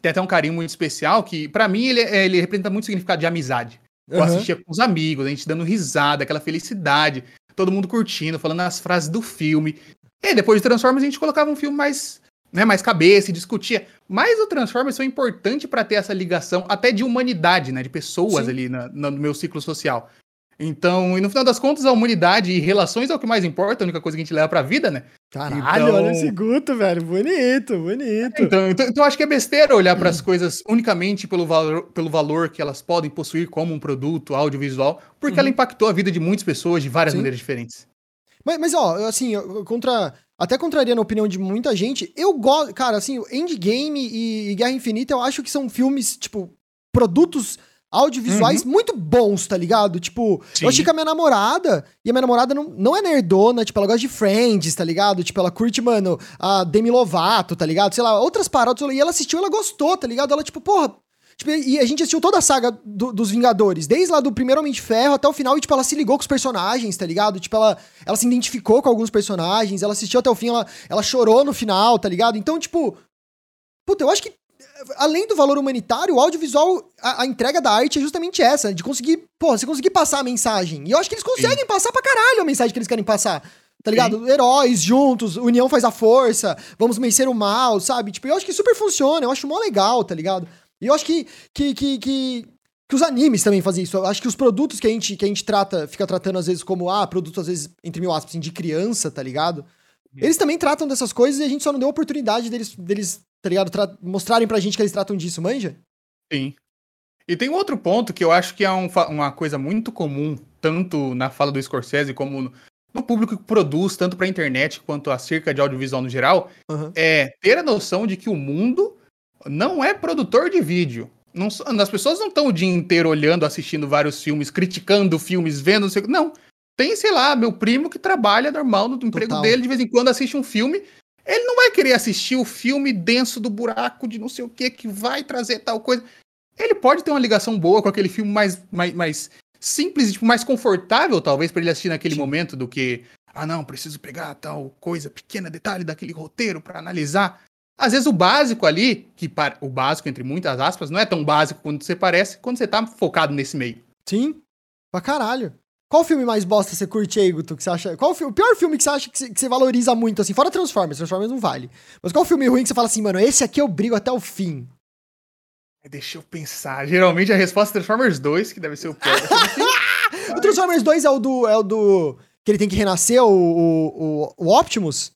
Tem 0.00 0.10
até 0.10 0.20
um 0.20 0.26
carinho 0.26 0.54
muito 0.54 0.70
especial, 0.70 1.22
que 1.22 1.48
para 1.48 1.68
mim 1.68 1.86
ele, 1.86 2.00
é, 2.00 2.24
ele 2.24 2.40
representa 2.40 2.70
muito 2.70 2.86
significado 2.86 3.20
de 3.20 3.26
amizade. 3.26 3.80
Eu 4.10 4.18
uhum. 4.18 4.24
assistia 4.24 4.56
com 4.56 4.70
os 4.70 4.78
amigos, 4.78 5.26
a 5.26 5.28
gente 5.28 5.46
dando 5.46 5.64
risada, 5.64 6.22
aquela 6.22 6.40
felicidade, 6.40 7.24
todo 7.54 7.70
mundo 7.70 7.88
curtindo, 7.88 8.38
falando 8.38 8.60
as 8.60 8.80
frases 8.80 9.08
do 9.08 9.22
filme. 9.22 9.78
E 10.22 10.34
depois 10.34 10.60
de 10.60 10.68
Transformers 10.68 11.02
a 11.02 11.06
gente 11.06 11.18
colocava 11.18 11.50
um 11.50 11.56
filme 11.56 11.76
mais, 11.76 12.20
né, 12.52 12.64
mais 12.64 12.82
cabeça 12.82 13.30
e 13.30 13.34
discutia. 13.34 13.86
Mas 14.08 14.38
o 14.40 14.46
Transformers 14.46 14.96
foi 14.96 15.06
importante 15.06 15.68
para 15.68 15.84
ter 15.84 15.96
essa 15.96 16.12
ligação 16.12 16.64
até 16.68 16.90
de 16.92 17.04
humanidade, 17.04 17.72
né, 17.72 17.82
de 17.82 17.88
pessoas 17.88 18.44
Sim. 18.44 18.50
ali 18.50 18.68
na, 18.68 18.88
no 18.88 19.12
meu 19.12 19.34
ciclo 19.34 19.60
social. 19.60 20.10
Então, 20.58 21.16
e 21.18 21.20
no 21.20 21.28
final 21.28 21.44
das 21.44 21.58
contas, 21.58 21.84
a 21.84 21.92
humanidade 21.92 22.52
e 22.52 22.60
relações 22.60 23.10
é 23.10 23.14
o 23.14 23.18
que 23.18 23.26
mais 23.26 23.44
importa, 23.44 23.82
a 23.82 23.86
única 23.86 24.00
coisa 24.00 24.16
que 24.16 24.22
a 24.22 24.24
gente 24.24 24.34
leva 24.34 24.48
pra 24.48 24.62
vida, 24.62 24.90
né? 24.90 25.04
Caralho, 25.30 25.84
então... 25.88 25.94
olha 25.94 26.12
esse 26.12 26.30
Guto, 26.30 26.76
velho. 26.76 27.02
Bonito, 27.02 27.78
bonito. 27.78 28.42
Então, 28.42 28.70
então, 28.70 28.86
então 28.86 29.04
acho 29.04 29.16
que 29.16 29.22
é 29.22 29.26
besteira 29.26 29.74
olhar 29.74 29.96
para 29.96 30.10
as 30.10 30.20
coisas 30.20 30.62
unicamente 30.68 31.26
pelo 31.26 31.46
valor, 31.46 31.84
pelo 31.92 32.10
valor 32.10 32.48
que 32.50 32.60
elas 32.62 32.82
podem 32.82 33.10
possuir 33.10 33.48
como 33.48 33.74
um 33.74 33.78
produto 33.78 34.34
audiovisual, 34.34 35.00
porque 35.18 35.34
uhum. 35.34 35.40
ela 35.40 35.48
impactou 35.48 35.88
a 35.88 35.92
vida 35.92 36.10
de 36.10 36.20
muitas 36.20 36.44
pessoas 36.44 36.82
de 36.82 36.88
várias 36.88 37.12
Sim. 37.12 37.18
maneiras 37.18 37.38
diferentes. 37.38 37.86
Mas, 38.44 38.58
mas, 38.58 38.74
ó, 38.74 39.06
assim, 39.06 39.32
contra. 39.64 40.14
Até 40.38 40.58
contraria 40.58 40.94
na 40.94 41.02
opinião 41.02 41.28
de 41.28 41.38
muita 41.38 41.74
gente, 41.76 42.12
eu 42.16 42.34
gosto. 42.34 42.74
Cara, 42.74 42.96
assim, 42.96 43.22
Endgame 43.30 44.00
e, 44.00 44.50
e 44.50 44.54
Guerra 44.54 44.72
Infinita 44.72 45.14
eu 45.14 45.20
acho 45.20 45.42
que 45.42 45.50
são 45.50 45.68
filmes, 45.68 46.16
tipo, 46.16 46.52
produtos 46.92 47.58
audiovisuais 47.92 48.64
uhum. 48.64 48.70
muito 48.70 48.96
bons, 48.96 49.46
tá 49.46 49.56
ligado? 49.56 50.00
Tipo, 50.00 50.42
Sim. 50.54 50.64
eu 50.64 50.70
achei 50.70 50.82
que 50.82 50.90
a 50.90 50.94
minha 50.94 51.04
namorada, 51.04 51.84
e 52.02 52.08
a 52.08 52.12
minha 52.12 52.22
namorada 52.22 52.54
não, 52.54 52.64
não 52.64 52.96
é 52.96 53.02
nerdona, 53.02 53.64
tipo, 53.64 53.78
ela 53.78 53.86
gosta 53.86 54.00
de 54.00 54.08
Friends, 54.08 54.74
tá 54.74 54.82
ligado? 54.82 55.22
Tipo, 55.22 55.40
ela 55.40 55.50
curte, 55.50 55.82
mano, 55.82 56.18
a 56.38 56.64
Demi 56.64 56.90
Lovato, 56.90 57.54
tá 57.54 57.66
ligado? 57.66 57.94
Sei 57.94 58.02
lá, 58.02 58.18
outras 58.18 58.48
paradas, 58.48 58.80
e 58.90 58.98
ela 58.98 59.10
assistiu, 59.10 59.38
ela 59.38 59.50
gostou, 59.50 59.96
tá 59.96 60.06
ligado? 60.06 60.32
Ela, 60.32 60.42
tipo, 60.42 60.60
porra. 60.60 60.96
Tipo, 61.36 61.50
e 61.50 61.78
a 61.78 61.84
gente 61.84 62.02
assistiu 62.02 62.20
toda 62.20 62.38
a 62.38 62.42
saga 62.42 62.70
do, 62.84 63.12
dos 63.12 63.30
Vingadores, 63.30 63.86
desde 63.86 64.12
lá 64.12 64.20
do 64.20 64.32
primeiro 64.32 64.60
Homem 64.60 64.72
de 64.72 64.80
Ferro 64.80 65.14
até 65.14 65.28
o 65.28 65.32
final, 65.32 65.56
e, 65.56 65.60
tipo, 65.60 65.74
ela 65.74 65.84
se 65.84 65.94
ligou 65.94 66.16
com 66.16 66.22
os 66.22 66.26
personagens, 66.26 66.96
tá 66.96 67.04
ligado? 67.04 67.40
Tipo, 67.40 67.56
ela, 67.56 67.76
ela 68.06 68.16
se 68.16 68.26
identificou 68.26 68.82
com 68.82 68.88
alguns 68.88 69.10
personagens, 69.10 69.82
ela 69.82 69.92
assistiu 69.92 70.20
até 70.20 70.30
o 70.30 70.34
fim, 70.34 70.48
ela, 70.48 70.66
ela 70.88 71.02
chorou 71.02 71.44
no 71.44 71.52
final, 71.52 71.98
tá 71.98 72.08
ligado? 72.08 72.38
Então, 72.38 72.58
tipo. 72.58 72.96
Puta, 73.84 74.04
eu 74.04 74.10
acho 74.10 74.22
que 74.22 74.32
além 74.96 75.26
do 75.26 75.36
valor 75.36 75.58
humanitário, 75.58 76.14
o 76.14 76.20
audiovisual, 76.20 76.90
a, 77.00 77.22
a, 77.22 77.26
entrega 77.26 77.60
da 77.60 77.70
arte 77.70 77.98
é 77.98 78.02
justamente 78.02 78.42
essa, 78.42 78.74
de 78.74 78.82
conseguir, 78.82 79.24
pô, 79.38 79.56
você 79.56 79.66
conseguir 79.66 79.90
passar 79.90 80.20
a 80.20 80.24
mensagem. 80.24 80.84
E 80.86 80.90
eu 80.90 80.98
acho 80.98 81.08
que 81.08 81.14
eles 81.14 81.24
conseguem 81.24 81.60
Sim. 81.60 81.66
passar 81.66 81.92
pra 81.92 82.02
caralho 82.02 82.42
a 82.42 82.44
mensagem 82.44 82.72
que 82.72 82.78
eles 82.78 82.88
querem 82.88 83.04
passar. 83.04 83.42
Tá 83.82 83.90
ligado? 83.90 84.18
Sim. 84.18 84.30
Heróis 84.30 84.80
juntos, 84.80 85.36
união 85.36 85.68
faz 85.68 85.84
a 85.84 85.90
força, 85.90 86.56
vamos 86.78 86.98
vencer 86.98 87.28
o 87.28 87.34
mal, 87.34 87.80
sabe? 87.80 88.12
Tipo, 88.12 88.28
eu 88.28 88.36
acho 88.36 88.46
que 88.46 88.52
super 88.52 88.76
funciona, 88.76 89.26
eu 89.26 89.30
acho 89.30 89.46
mó 89.46 89.58
legal, 89.58 90.04
tá 90.04 90.14
ligado? 90.14 90.46
E 90.80 90.86
eu 90.86 90.94
acho 90.94 91.04
que, 91.04 91.26
que, 91.52 91.74
que, 91.74 91.98
que, 91.98 92.46
que 92.88 92.94
os 92.94 93.02
animes 93.02 93.42
também 93.42 93.60
fazem 93.60 93.82
isso. 93.82 93.96
Eu 93.96 94.06
acho 94.06 94.22
que 94.22 94.28
os 94.28 94.36
produtos 94.36 94.78
que 94.78 94.86
a 94.86 94.90
gente, 94.90 95.16
que 95.16 95.24
a 95.24 95.28
gente 95.28 95.44
trata, 95.44 95.88
fica 95.88 96.06
tratando 96.06 96.38
às 96.38 96.46
vezes 96.46 96.62
como, 96.62 96.88
ah, 96.88 97.06
produtos 97.06 97.40
às 97.40 97.46
vezes, 97.48 97.70
entre 97.82 98.00
mil 98.00 98.12
aspas, 98.12 98.30
assim, 98.30 98.40
de 98.40 98.52
criança, 98.52 99.10
tá 99.10 99.22
ligado? 99.22 99.64
Eles 100.16 100.36
também 100.36 100.58
tratam 100.58 100.86
dessas 100.86 101.12
coisas 101.12 101.40
e 101.40 101.44
a 101.44 101.48
gente 101.48 101.64
só 101.64 101.72
não 101.72 101.78
deu 101.78 101.88
oportunidade 101.88 102.50
deles, 102.50 102.74
deles 102.76 103.20
tá 103.42 103.48
ligado? 103.48 103.70
Tra 103.70 103.94
mostrarem 104.00 104.46
pra 104.46 104.60
gente 104.60 104.76
que 104.76 104.82
eles 104.82 104.92
tratam 104.92 105.16
disso, 105.16 105.42
manja? 105.42 105.76
Sim. 106.32 106.54
E 107.28 107.36
tem 107.36 107.48
um 107.48 107.54
outro 107.54 107.76
ponto 107.76 108.12
que 108.12 108.24
eu 108.24 108.32
acho 108.32 108.54
que 108.54 108.64
é 108.64 108.70
um, 108.70 108.88
uma 109.08 109.30
coisa 109.32 109.58
muito 109.58 109.92
comum, 109.92 110.36
tanto 110.60 111.14
na 111.14 111.28
fala 111.28 111.52
do 111.52 111.62
Scorsese 111.62 112.14
como 112.14 112.52
no 112.92 113.02
público 113.02 113.36
que 113.36 113.42
produz, 113.42 113.96
tanto 113.96 114.16
pra 114.16 114.26
internet 114.26 114.80
quanto 114.80 115.10
acerca 115.10 115.52
de 115.54 115.60
audiovisual 115.60 116.02
no 116.02 116.08
geral, 116.08 116.50
uhum. 116.70 116.92
é 116.94 117.32
ter 117.40 117.56
a 117.58 117.62
noção 117.62 118.06
de 118.06 118.16
que 118.16 118.28
o 118.28 118.36
mundo 118.36 118.96
não 119.46 119.82
é 119.82 119.94
produtor 119.94 120.50
de 120.50 120.60
vídeo. 120.60 121.10
Não, 121.32 121.48
as 121.80 121.88
pessoas 121.88 122.18
não 122.18 122.28
estão 122.28 122.48
o 122.48 122.52
dia 122.52 122.68
inteiro 122.68 123.08
olhando, 123.08 123.46
assistindo 123.46 123.88
vários 123.88 124.22
filmes, 124.22 124.50
criticando 124.50 125.18
filmes, 125.18 125.60
vendo. 125.60 125.88
Não. 126.06 126.32
Tem, 126.76 126.94
sei 126.94 127.10
lá, 127.10 127.34
meu 127.34 127.52
primo 127.52 127.88
que 127.88 127.98
trabalha 127.98 128.50
normal 128.50 128.88
no 128.88 128.96
emprego 128.96 129.28
Total. 129.28 129.42
dele, 129.42 129.62
de 129.62 129.68
vez 129.68 129.80
em 129.80 129.88
quando 129.88 130.08
assiste 130.08 130.36
um 130.36 130.42
filme 130.42 130.82
ele 131.24 131.44
não 131.44 131.56
vai 131.56 131.70
querer 131.70 131.92
assistir 131.92 132.36
o 132.36 132.44
filme 132.44 132.92
denso 132.92 133.38
do 133.38 133.48
buraco 133.48 134.08
de 134.08 134.18
não 134.18 134.28
sei 134.28 134.44
o 134.44 134.48
que 134.48 134.70
que 134.70 134.88
vai 134.88 135.22
trazer 135.22 135.60
tal 135.60 135.80
coisa. 135.80 136.04
Ele 136.58 136.74
pode 136.74 137.02
ter 137.02 137.10
uma 137.10 137.20
ligação 137.20 137.58
boa 137.58 137.82
com 137.82 137.88
aquele 137.88 138.08
filme 138.08 138.30
mais, 138.30 138.62
mais, 138.70 138.92
mais 138.92 139.30
simples, 139.58 140.12
tipo, 140.12 140.26
mais 140.26 140.44
confortável, 140.44 141.20
talvez, 141.20 141.50
para 141.50 141.62
ele 141.62 141.70
assistir 141.70 141.88
naquele 141.88 142.14
Sim. 142.14 142.20
momento 142.20 142.56
do 142.56 142.68
que, 142.68 143.04
ah, 143.32 143.46
não, 143.46 143.64
preciso 143.64 143.98
pegar 143.98 144.34
tal 144.34 144.74
coisa, 144.80 145.08
pequena 145.08 145.48
detalhe 145.48 145.84
daquele 145.84 146.12
roteiro 146.12 146.60
para 146.60 146.78
analisar. 146.78 147.42
Às 147.78 147.92
vezes 147.92 148.06
o 148.06 148.12
básico 148.12 148.66
ali, 148.66 149.08
que 149.16 149.30
o 149.60 149.68
básico 149.68 150.08
entre 150.08 150.22
muitas 150.22 150.60
aspas, 150.60 150.90
não 150.90 150.98
é 150.98 151.06
tão 151.06 151.24
básico 151.24 151.62
quanto 151.62 151.84
você 151.84 151.96
parece 151.96 152.38
quando 152.38 152.58
você 152.58 152.66
tá 152.66 152.86
focado 152.86 153.32
nesse 153.32 153.56
meio. 153.56 153.82
Sim, 154.06 154.42
pra 154.90 155.00
caralho. 155.00 155.54
Qual 155.92 156.04
filme 156.04 156.24
mais 156.24 156.42
bosta 156.42 156.74
você 156.74 156.86
curte 156.86 157.20
aí, 157.20 157.30
Guto? 157.30 157.54
Que 157.54 157.62
você 157.62 157.68
acha? 157.68 157.94
Qual 157.98 158.16
o, 158.18 158.26
o 158.26 158.32
pior 158.32 158.56
filme 158.56 158.78
que 158.78 158.82
você 158.82 158.88
acha 158.88 159.10
que 159.10 159.18
você, 159.18 159.28
que 159.28 159.38
você, 159.38 159.46
valoriza 159.46 159.94
muito, 159.94 160.22
assim? 160.22 160.32
Fora 160.32 160.50
Transformers, 160.50 160.96
Transformers 160.96 161.30
não 161.30 161.38
vale. 161.38 161.70
Mas 162.02 162.12
qual 162.12 162.24
filme 162.24 162.48
ruim 162.48 162.62
que 162.62 162.68
você 162.68 162.74
fala 162.74 162.86
assim, 162.86 163.02
mano, 163.02 163.20
esse 163.20 163.44
aqui 163.44 163.60
eu 163.60 163.68
brigo 163.68 163.94
até 163.94 164.10
o 164.10 164.18
fim? 164.18 164.66
Deixa 165.90 166.16
eu 166.16 166.22
pensar. 166.22 166.86
Geralmente 166.86 167.30
a 167.30 167.36
resposta 167.36 167.72
é 167.72 167.82
Transformers 167.82 168.18
2, 168.18 168.54
que 168.54 168.58
deve 168.58 168.74
ser 168.74 168.88
o 168.88 168.94
pior. 168.94 169.14
o 170.34 170.40
Transformers 170.40 170.82
2 170.82 171.04
é 171.04 171.10
o 171.10 171.18
do. 171.18 171.46
É 171.46 171.58
o 171.58 171.62
do. 171.62 172.16
Que 172.42 172.52
ele 172.52 172.58
tem 172.58 172.70
que 172.70 172.76
renascer, 172.76 173.22
o, 173.22 173.28
o, 173.28 174.34
o 174.38 174.58
Optimus? 174.58 175.12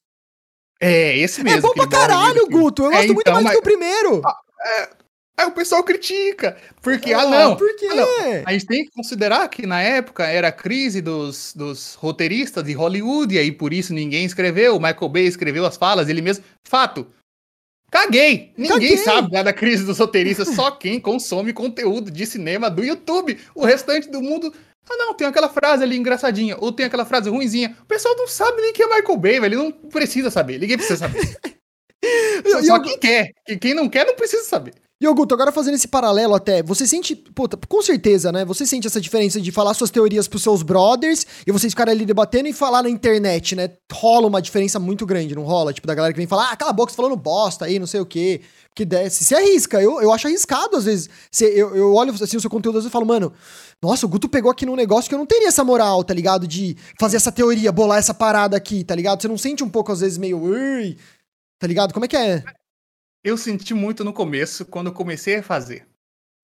É, 0.79 1.17
esse 1.17 1.43
mesmo. 1.43 1.59
É 1.59 1.63
bom 1.63 1.73
pra 1.73 1.89
caralho, 1.89 2.47
Guto. 2.51 2.83
Eu 2.83 2.93
é, 2.93 2.97
gosto 2.97 3.15
muito 3.15 3.21
então, 3.23 3.33
mais 3.33 3.45
mas... 3.45 3.55
do 3.55 3.63
que 3.63 3.67
o 3.67 3.71
primeiro. 3.71 4.21
Ah, 4.23 4.39
é, 4.63 4.91
Aí 5.39 5.47
o 5.47 5.53
pessoal 5.53 5.85
critica. 5.85 6.57
Porque, 6.81 7.13
ah, 7.13 7.21
ah 7.21 7.27
não. 7.27 7.57
Por 7.57 7.77
quê? 7.77 7.89
Ah, 7.91 7.95
não. 7.95 8.07
A 8.47 8.53
gente 8.53 8.67
tem 8.67 8.85
que 8.85 8.91
considerar 8.91 9.47
que 9.49 9.67
na 9.67 9.83
época 9.83 10.25
era 10.25 10.49
a 10.49 10.53
crise 10.53 11.03
dos, 11.03 11.53
dos 11.55 11.95
roteiristas 11.95 12.65
de 12.65 12.73
Hollywood, 12.73 13.35
e 13.35 13.39
aí 13.39 13.53
por 13.53 13.73
isso 13.75 13.93
ninguém 13.93 14.25
escreveu. 14.25 14.77
O 14.77 14.81
Michael 14.81 15.09
Bay 15.11 15.27
escreveu 15.27 15.67
as 15.67 15.77
falas, 15.77 16.09
ele 16.09 16.23
mesmo. 16.23 16.43
Fato. 16.67 17.07
Caguei! 17.91 18.53
Ninguém 18.57 18.69
Caguei. 18.69 18.97
sabe 18.97 19.31
da 19.31 19.53
crise 19.53 19.85
dos 19.85 19.99
roteiristas, 19.99 20.49
só 20.49 20.71
quem 20.71 20.99
consome 20.99 21.53
conteúdo 21.53 22.11
de 22.11 22.27
cinema 22.27 22.71
do 22.71 22.83
YouTube. 22.83 23.39
O 23.55 23.65
restante 23.65 24.11
do 24.11 24.23
mundo. 24.23 24.53
Ah, 24.89 24.97
não, 24.97 25.15
tem 25.15 25.27
aquela 25.27 25.49
frase 25.49 25.83
ali 25.83 25.97
engraçadinha, 25.97 26.57
ou 26.59 26.73
tem 26.73 26.87
aquela 26.87 27.05
frase 27.05 27.29
ruinzinha. 27.29 27.77
O 27.83 27.87
pessoal 27.87 28.17
não 28.17 28.27
sabe 28.27 28.63
nem 28.63 28.73
quem 28.73 28.87
é 28.87 28.97
Michael 28.97 29.19
Bay, 29.19 29.41
velho. 29.41 29.45
Ele 29.47 29.57
não 29.57 29.73
precisa 29.73 30.31
saber. 30.31 30.59
Ninguém 30.59 30.77
precisa 30.77 30.99
saber. 30.99 31.39
só, 32.49 32.63
só 32.63 32.81
quem 32.81 32.99
quer. 32.99 33.33
Quem 33.61 33.75
não 33.75 33.89
quer 33.89 34.07
não 34.07 34.15
precisa 34.15 34.45
saber. 34.45 34.75
E, 34.99 35.07
Guto, 35.13 35.35
agora 35.35 35.53
fazendo 35.53 35.75
esse 35.75 35.89
paralelo 35.89 36.35
até, 36.35 36.63
você 36.63 36.87
sente, 36.87 37.15
puta, 37.15 37.59
com 37.69 37.83
certeza, 37.83 38.33
né? 38.33 38.47
Você 38.47 38.65
sente 38.65 38.87
essa 38.87 38.99
diferença 38.99 39.39
de 39.39 39.53
falar 39.53 39.75
suas 39.75 39.91
teorias 39.91 40.27
pros 40.27 40.43
seus 40.43 40.63
brothers 40.63 41.27
e 41.47 41.53
vocês 41.53 41.75
ficarem 41.75 41.93
ali 41.93 42.07
debatendo 42.07 42.49
e 42.49 42.53
falar 42.55 42.83
na 42.83 42.89
internet, 42.89 43.55
né? 43.55 43.73
Rola 43.93 44.27
uma 44.27 44.41
diferença 44.41 44.79
muito 44.79 45.05
grande, 45.05 45.35
não 45.35 45.43
rola? 45.43 45.75
Tipo, 45.75 45.87
da 45.87 45.95
galera 45.95 46.15
que 46.15 46.19
vem 46.19 46.27
falar, 46.27 46.51
ah, 46.51 46.57
cala 46.57 46.71
a 46.71 46.75
boca, 46.75 46.91
você 46.91 46.97
falando 46.97 47.15
bosta 47.15 47.67
aí, 47.67 47.79
não 47.79 47.87
sei 47.87 48.01
o 48.01 48.07
quê. 48.07 48.41
Que 48.75 48.87
desce, 48.87 49.23
se 49.23 49.35
arrisca. 49.35 49.83
Eu, 49.83 50.01
eu 50.01 50.11
acho 50.13 50.29
arriscado, 50.29 50.77
às 50.77 50.87
vezes. 50.87 51.11
Eu, 51.41 51.77
eu 51.77 51.95
olho 51.95 52.15
assim 52.15 52.39
o 52.39 52.41
seu 52.41 52.51
conteúdo 52.51 52.79
às 52.79 52.85
vezes 52.85 52.91
e 52.91 52.93
falo, 52.93 53.07
mano, 53.07 53.35
nossa, 53.83 54.07
o 54.07 54.09
Guto 54.09 54.31
pegou 54.31 54.51
aqui 54.51 54.65
num 54.65 54.77
negócio 54.77 55.11
que 55.11 55.15
eu 55.15 55.19
não 55.19 55.27
teria 55.27 55.49
essa 55.49 55.63
moral, 55.63 56.03
tá 56.05 56.15
ligado? 56.15 56.47
De 56.47 56.75
fazer 56.99 57.19
essa 57.19 57.31
teoria, 57.31 57.71
bolar 57.71 57.99
essa 57.99 58.15
parada 58.15 58.57
aqui, 58.57 58.83
tá 58.83 58.95
ligado? 58.95 59.21
Você 59.21 59.29
não 59.29 59.37
sente 59.37 59.63
um 59.63 59.69
pouco, 59.69 59.93
às 59.93 60.01
vezes, 60.01 60.17
meio. 60.17 60.39
Ui, 60.39 60.97
tá 61.59 61.67
ligado? 61.67 61.93
Como 61.93 62.07
é 62.07 62.09
que 62.09 62.17
é? 62.17 62.43
Eu 63.27 63.37
senti 63.37 63.75
muito 63.75 64.05
no 64.05 64.13
começo, 64.13 64.65
quando 64.65 64.87
eu 64.87 64.93
comecei 64.93 65.35
a 65.35 65.43
fazer. 65.43 65.85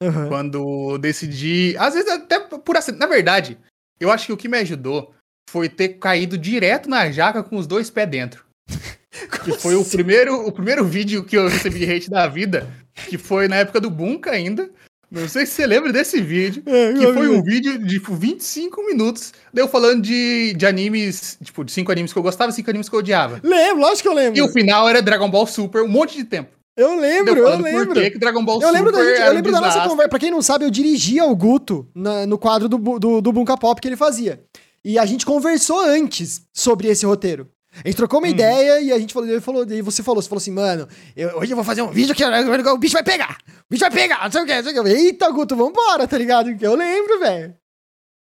Uhum. 0.03 0.27
Quando 0.27 0.99
decidi. 0.99 1.77
Às 1.79 1.95
vezes, 1.95 2.11
até 2.11 2.41
por 2.41 2.77
assim. 2.77 2.91
Na 2.91 3.07
verdade, 3.07 3.57
eu 4.01 4.11
acho 4.11 4.27
que 4.27 4.33
o 4.33 4.37
que 4.37 4.49
me 4.49 4.59
ajudou 4.59 5.15
foi 5.49 5.69
ter 5.69 5.91
caído 5.91 6.37
direto 6.37 6.91
na 6.91 7.09
jaca 7.09 7.41
com 7.41 7.57
os 7.57 7.69
dois 7.69 7.89
pés 7.89 8.11
dentro. 8.11 8.45
que 9.45 9.53
foi 9.61 9.75
assim? 9.75 9.83
o 9.83 9.85
primeiro, 9.85 10.45
o 10.45 10.51
primeiro 10.51 10.85
vídeo 10.85 11.23
que 11.23 11.37
eu 11.37 11.47
recebi 11.47 11.89
hate 11.89 12.11
da 12.11 12.27
vida, 12.27 12.69
que 13.09 13.17
foi 13.17 13.47
na 13.47 13.57
época 13.59 13.81
do 13.81 13.89
Bunka 13.89 14.33
ainda. 14.33 14.69
Não 15.09 15.29
sei 15.29 15.47
se 15.47 15.53
você 15.53 15.67
lembra 15.69 15.93
desse 15.93 16.21
vídeo, 16.21 16.65
é, 16.67 16.95
que 16.95 17.13
foi 17.13 17.29
um 17.29 17.45
vídeo 17.45 17.79
de 17.79 17.95
tipo, 17.95 18.13
25 18.13 18.85
minutos, 18.87 19.33
deu 19.53 19.69
falando 19.69 20.03
de, 20.03 20.53
de 20.55 20.67
animes, 20.67 21.39
tipo, 21.45 21.63
de 21.63 21.71
cinco 21.71 21.93
animes 21.93 22.13
que 22.13 22.19
eu 22.19 22.23
gostava 22.25 22.51
e 22.51 22.55
cinco 22.55 22.71
animes 22.71 22.89
que 22.89 22.95
eu 22.97 23.01
odiava. 23.01 23.39
Lembro, 23.45 23.83
lógico 23.83 24.03
que 24.03 24.09
eu 24.09 24.15
lembro. 24.15 24.37
E 24.37 24.43
o 24.43 24.49
final 24.49 24.89
era 24.89 25.01
Dragon 25.01 25.31
Ball 25.31 25.47
Super, 25.47 25.83
um 25.83 25.89
monte 25.89 26.17
de 26.17 26.25
tempo. 26.25 26.62
Eu 26.77 26.99
lembro, 26.99 27.39
eu 27.39 27.59
lembro. 27.59 27.95
Por 27.95 28.11
que, 28.11 28.19
Dragon 28.19 28.45
Ball 28.45 28.57
eu 28.57 28.69
Super 28.69 28.79
lembro 28.79 28.93
da 28.93 29.05
gente, 29.05 29.21
Eu 29.21 29.33
lembro 29.33 29.53
da 29.53 29.61
nossa 29.61 29.81
conversa. 29.89 30.09
Pra 30.09 30.19
quem 30.19 30.31
não 30.31 30.41
sabe, 30.41 30.65
eu 30.65 30.71
dirigia 30.71 31.25
o 31.25 31.37
Guto 31.37 31.87
na, 31.95 32.27
no 32.27 32.39
quadro 32.39 32.69
do, 32.69 32.79
do, 32.99 33.21
do 33.21 33.33
Bunka 33.33 33.57
Pop 33.57 33.81
que 33.81 33.89
ele 33.89 33.97
fazia. 33.97 34.43
E 34.85 34.99
a 34.99 35.05
gente 35.05 35.27
conversou 35.27 35.81
antes 35.81 36.43
sobre 36.53 36.89
esse 36.89 37.05
roteiro. 37.05 37.49
A 37.85 37.89
gente 37.89 37.97
trocou 37.97 38.19
uma 38.19 38.27
hum. 38.27 38.31
ideia 38.31 38.81
e 38.81 38.93
a 38.93 38.99
gente 38.99 39.13
falou, 39.13 39.29
ele 39.29 39.41
falou, 39.41 39.65
e 39.65 39.81
você 39.81 40.03
falou, 40.03 40.21
você 40.21 40.29
falou 40.29 40.41
assim, 40.41 40.51
mano, 40.51 40.87
eu, 41.17 41.39
hoje 41.39 41.53
eu 41.53 41.57
vou 41.57 41.65
fazer 41.65 41.83
um 41.83 41.91
vídeo 41.91 42.15
que 42.15 42.25
o 42.25 42.79
bicho 42.79 42.93
vai 42.93 43.03
pegar. 43.03 43.39
O 43.49 43.71
bicho 43.71 43.81
vai 43.81 43.91
pegar, 43.91 44.25
não 44.25 44.31
sei 44.31 44.43
o 44.43 44.47
que, 44.47 44.55
não 44.55 44.63
sei 44.63 44.79
o 44.79 44.85
que. 44.85 44.91
Eita, 44.91 45.31
Guto, 45.31 45.57
vambora, 45.57 46.07
tá 46.07 46.19
ligado? 46.19 46.55
Eu 46.61 46.75
lembro, 46.75 47.19
velho. 47.21 47.55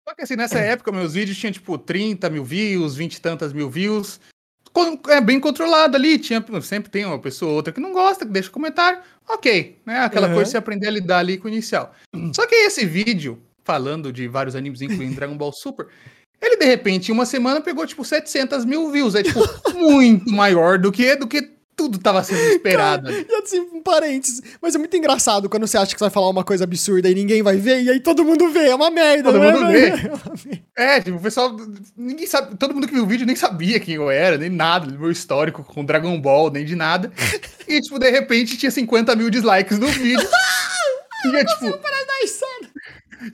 Só 0.07 0.15
que 0.15 0.23
assim, 0.23 0.35
nessa 0.35 0.59
época, 0.59 0.91
meus 0.91 1.13
vídeos 1.13 1.37
tinham, 1.37 1.51
tipo, 1.51 1.77
30 1.77 2.29
mil 2.29 2.43
views, 2.43 2.95
20 2.95 3.15
e 3.15 3.21
tantas 3.21 3.53
mil 3.53 3.69
views 3.69 4.19
é 5.09 5.21
bem 5.21 5.39
controlado 5.39 5.95
ali. 5.97 6.17
Tinha, 6.17 6.43
sempre 6.61 6.89
tem 6.89 7.05
uma 7.05 7.19
pessoa 7.19 7.51
ou 7.51 7.57
outra 7.57 7.73
que 7.73 7.79
não 7.79 7.93
gosta, 7.93 8.25
que 8.25 8.31
deixa 8.31 8.49
comentário. 8.49 8.99
Ok, 9.27 9.79
né? 9.85 9.99
Aquela 9.99 10.27
uhum. 10.27 10.33
coisa 10.33 10.45
de 10.45 10.51
você 10.51 10.57
aprender 10.57 10.87
a 10.87 10.91
lidar 10.91 11.19
ali 11.19 11.37
com 11.37 11.47
o 11.47 11.51
inicial. 11.51 11.93
Só 12.33 12.45
que 12.45 12.55
esse 12.55 12.85
vídeo, 12.85 13.41
falando 13.63 14.11
de 14.11 14.27
vários 14.27 14.55
animes, 14.55 14.81
incluindo 14.81 15.15
Dragon 15.15 15.37
Ball 15.37 15.53
Super, 15.53 15.87
ele 16.41 16.57
de 16.57 16.65
repente, 16.65 17.09
em 17.09 17.13
uma 17.13 17.25
semana, 17.25 17.61
pegou 17.61 17.85
tipo 17.85 18.03
700 18.03 18.65
mil 18.65 18.91
views. 18.91 19.15
É 19.15 19.23
tipo 19.23 19.39
muito 19.75 20.31
maior 20.31 20.79
do 20.79 20.91
que, 20.91 21.15
do 21.15 21.27
que 21.27 21.60
tudo 21.81 21.97
tava 21.97 22.23
sendo 22.23 22.39
esperado. 22.41 23.09
Cara, 23.09 23.25
e 23.27 23.35
assim, 23.35 23.59
um 23.59 23.81
parênteses. 23.81 24.41
Mas 24.61 24.75
é 24.75 24.77
muito 24.77 24.95
engraçado 24.95 25.49
quando 25.49 25.65
você 25.65 25.77
acha 25.77 25.93
que 25.93 25.99
você 25.99 26.05
vai 26.05 26.11
falar 26.11 26.29
uma 26.29 26.43
coisa 26.43 26.63
absurda 26.63 27.09
e 27.09 27.15
ninguém 27.15 27.41
vai 27.41 27.57
ver, 27.57 27.81
e 27.81 27.89
aí 27.89 27.99
todo 27.99 28.23
mundo 28.23 28.49
vê. 28.49 28.67
É 28.69 28.75
uma 28.75 28.91
merda, 28.91 29.31
Todo 29.31 29.41
né? 29.41 29.51
mundo 29.51 29.71
vê. 29.71 30.61
É, 30.77 31.01
tipo, 31.01 31.17
o 31.17 31.21
pessoal. 31.21 31.55
Ninguém 31.97 32.25
sabe. 32.27 32.55
Todo 32.55 32.73
mundo 32.73 32.87
que 32.87 32.93
viu 32.93 33.03
o 33.03 33.07
vídeo 33.07 33.25
nem 33.25 33.35
sabia 33.35 33.79
quem 33.79 33.95
eu 33.95 34.09
era, 34.09 34.37
nem 34.37 34.49
nada, 34.49 34.87
do 34.87 34.99
meu 34.99 35.11
histórico 35.11 35.63
com 35.63 35.83
Dragon 35.83 36.19
Ball, 36.19 36.51
nem 36.51 36.65
de 36.65 36.75
nada. 36.75 37.11
E, 37.67 37.79
tipo, 37.79 37.97
de 37.97 38.09
repente 38.09 38.57
tinha 38.57 38.69
50 38.71 39.15
mil 39.15 39.29
dislikes 39.29 39.79
no 39.79 39.87
vídeo. 39.87 40.27
tinha, 41.21 41.45
tipo. 41.45 41.79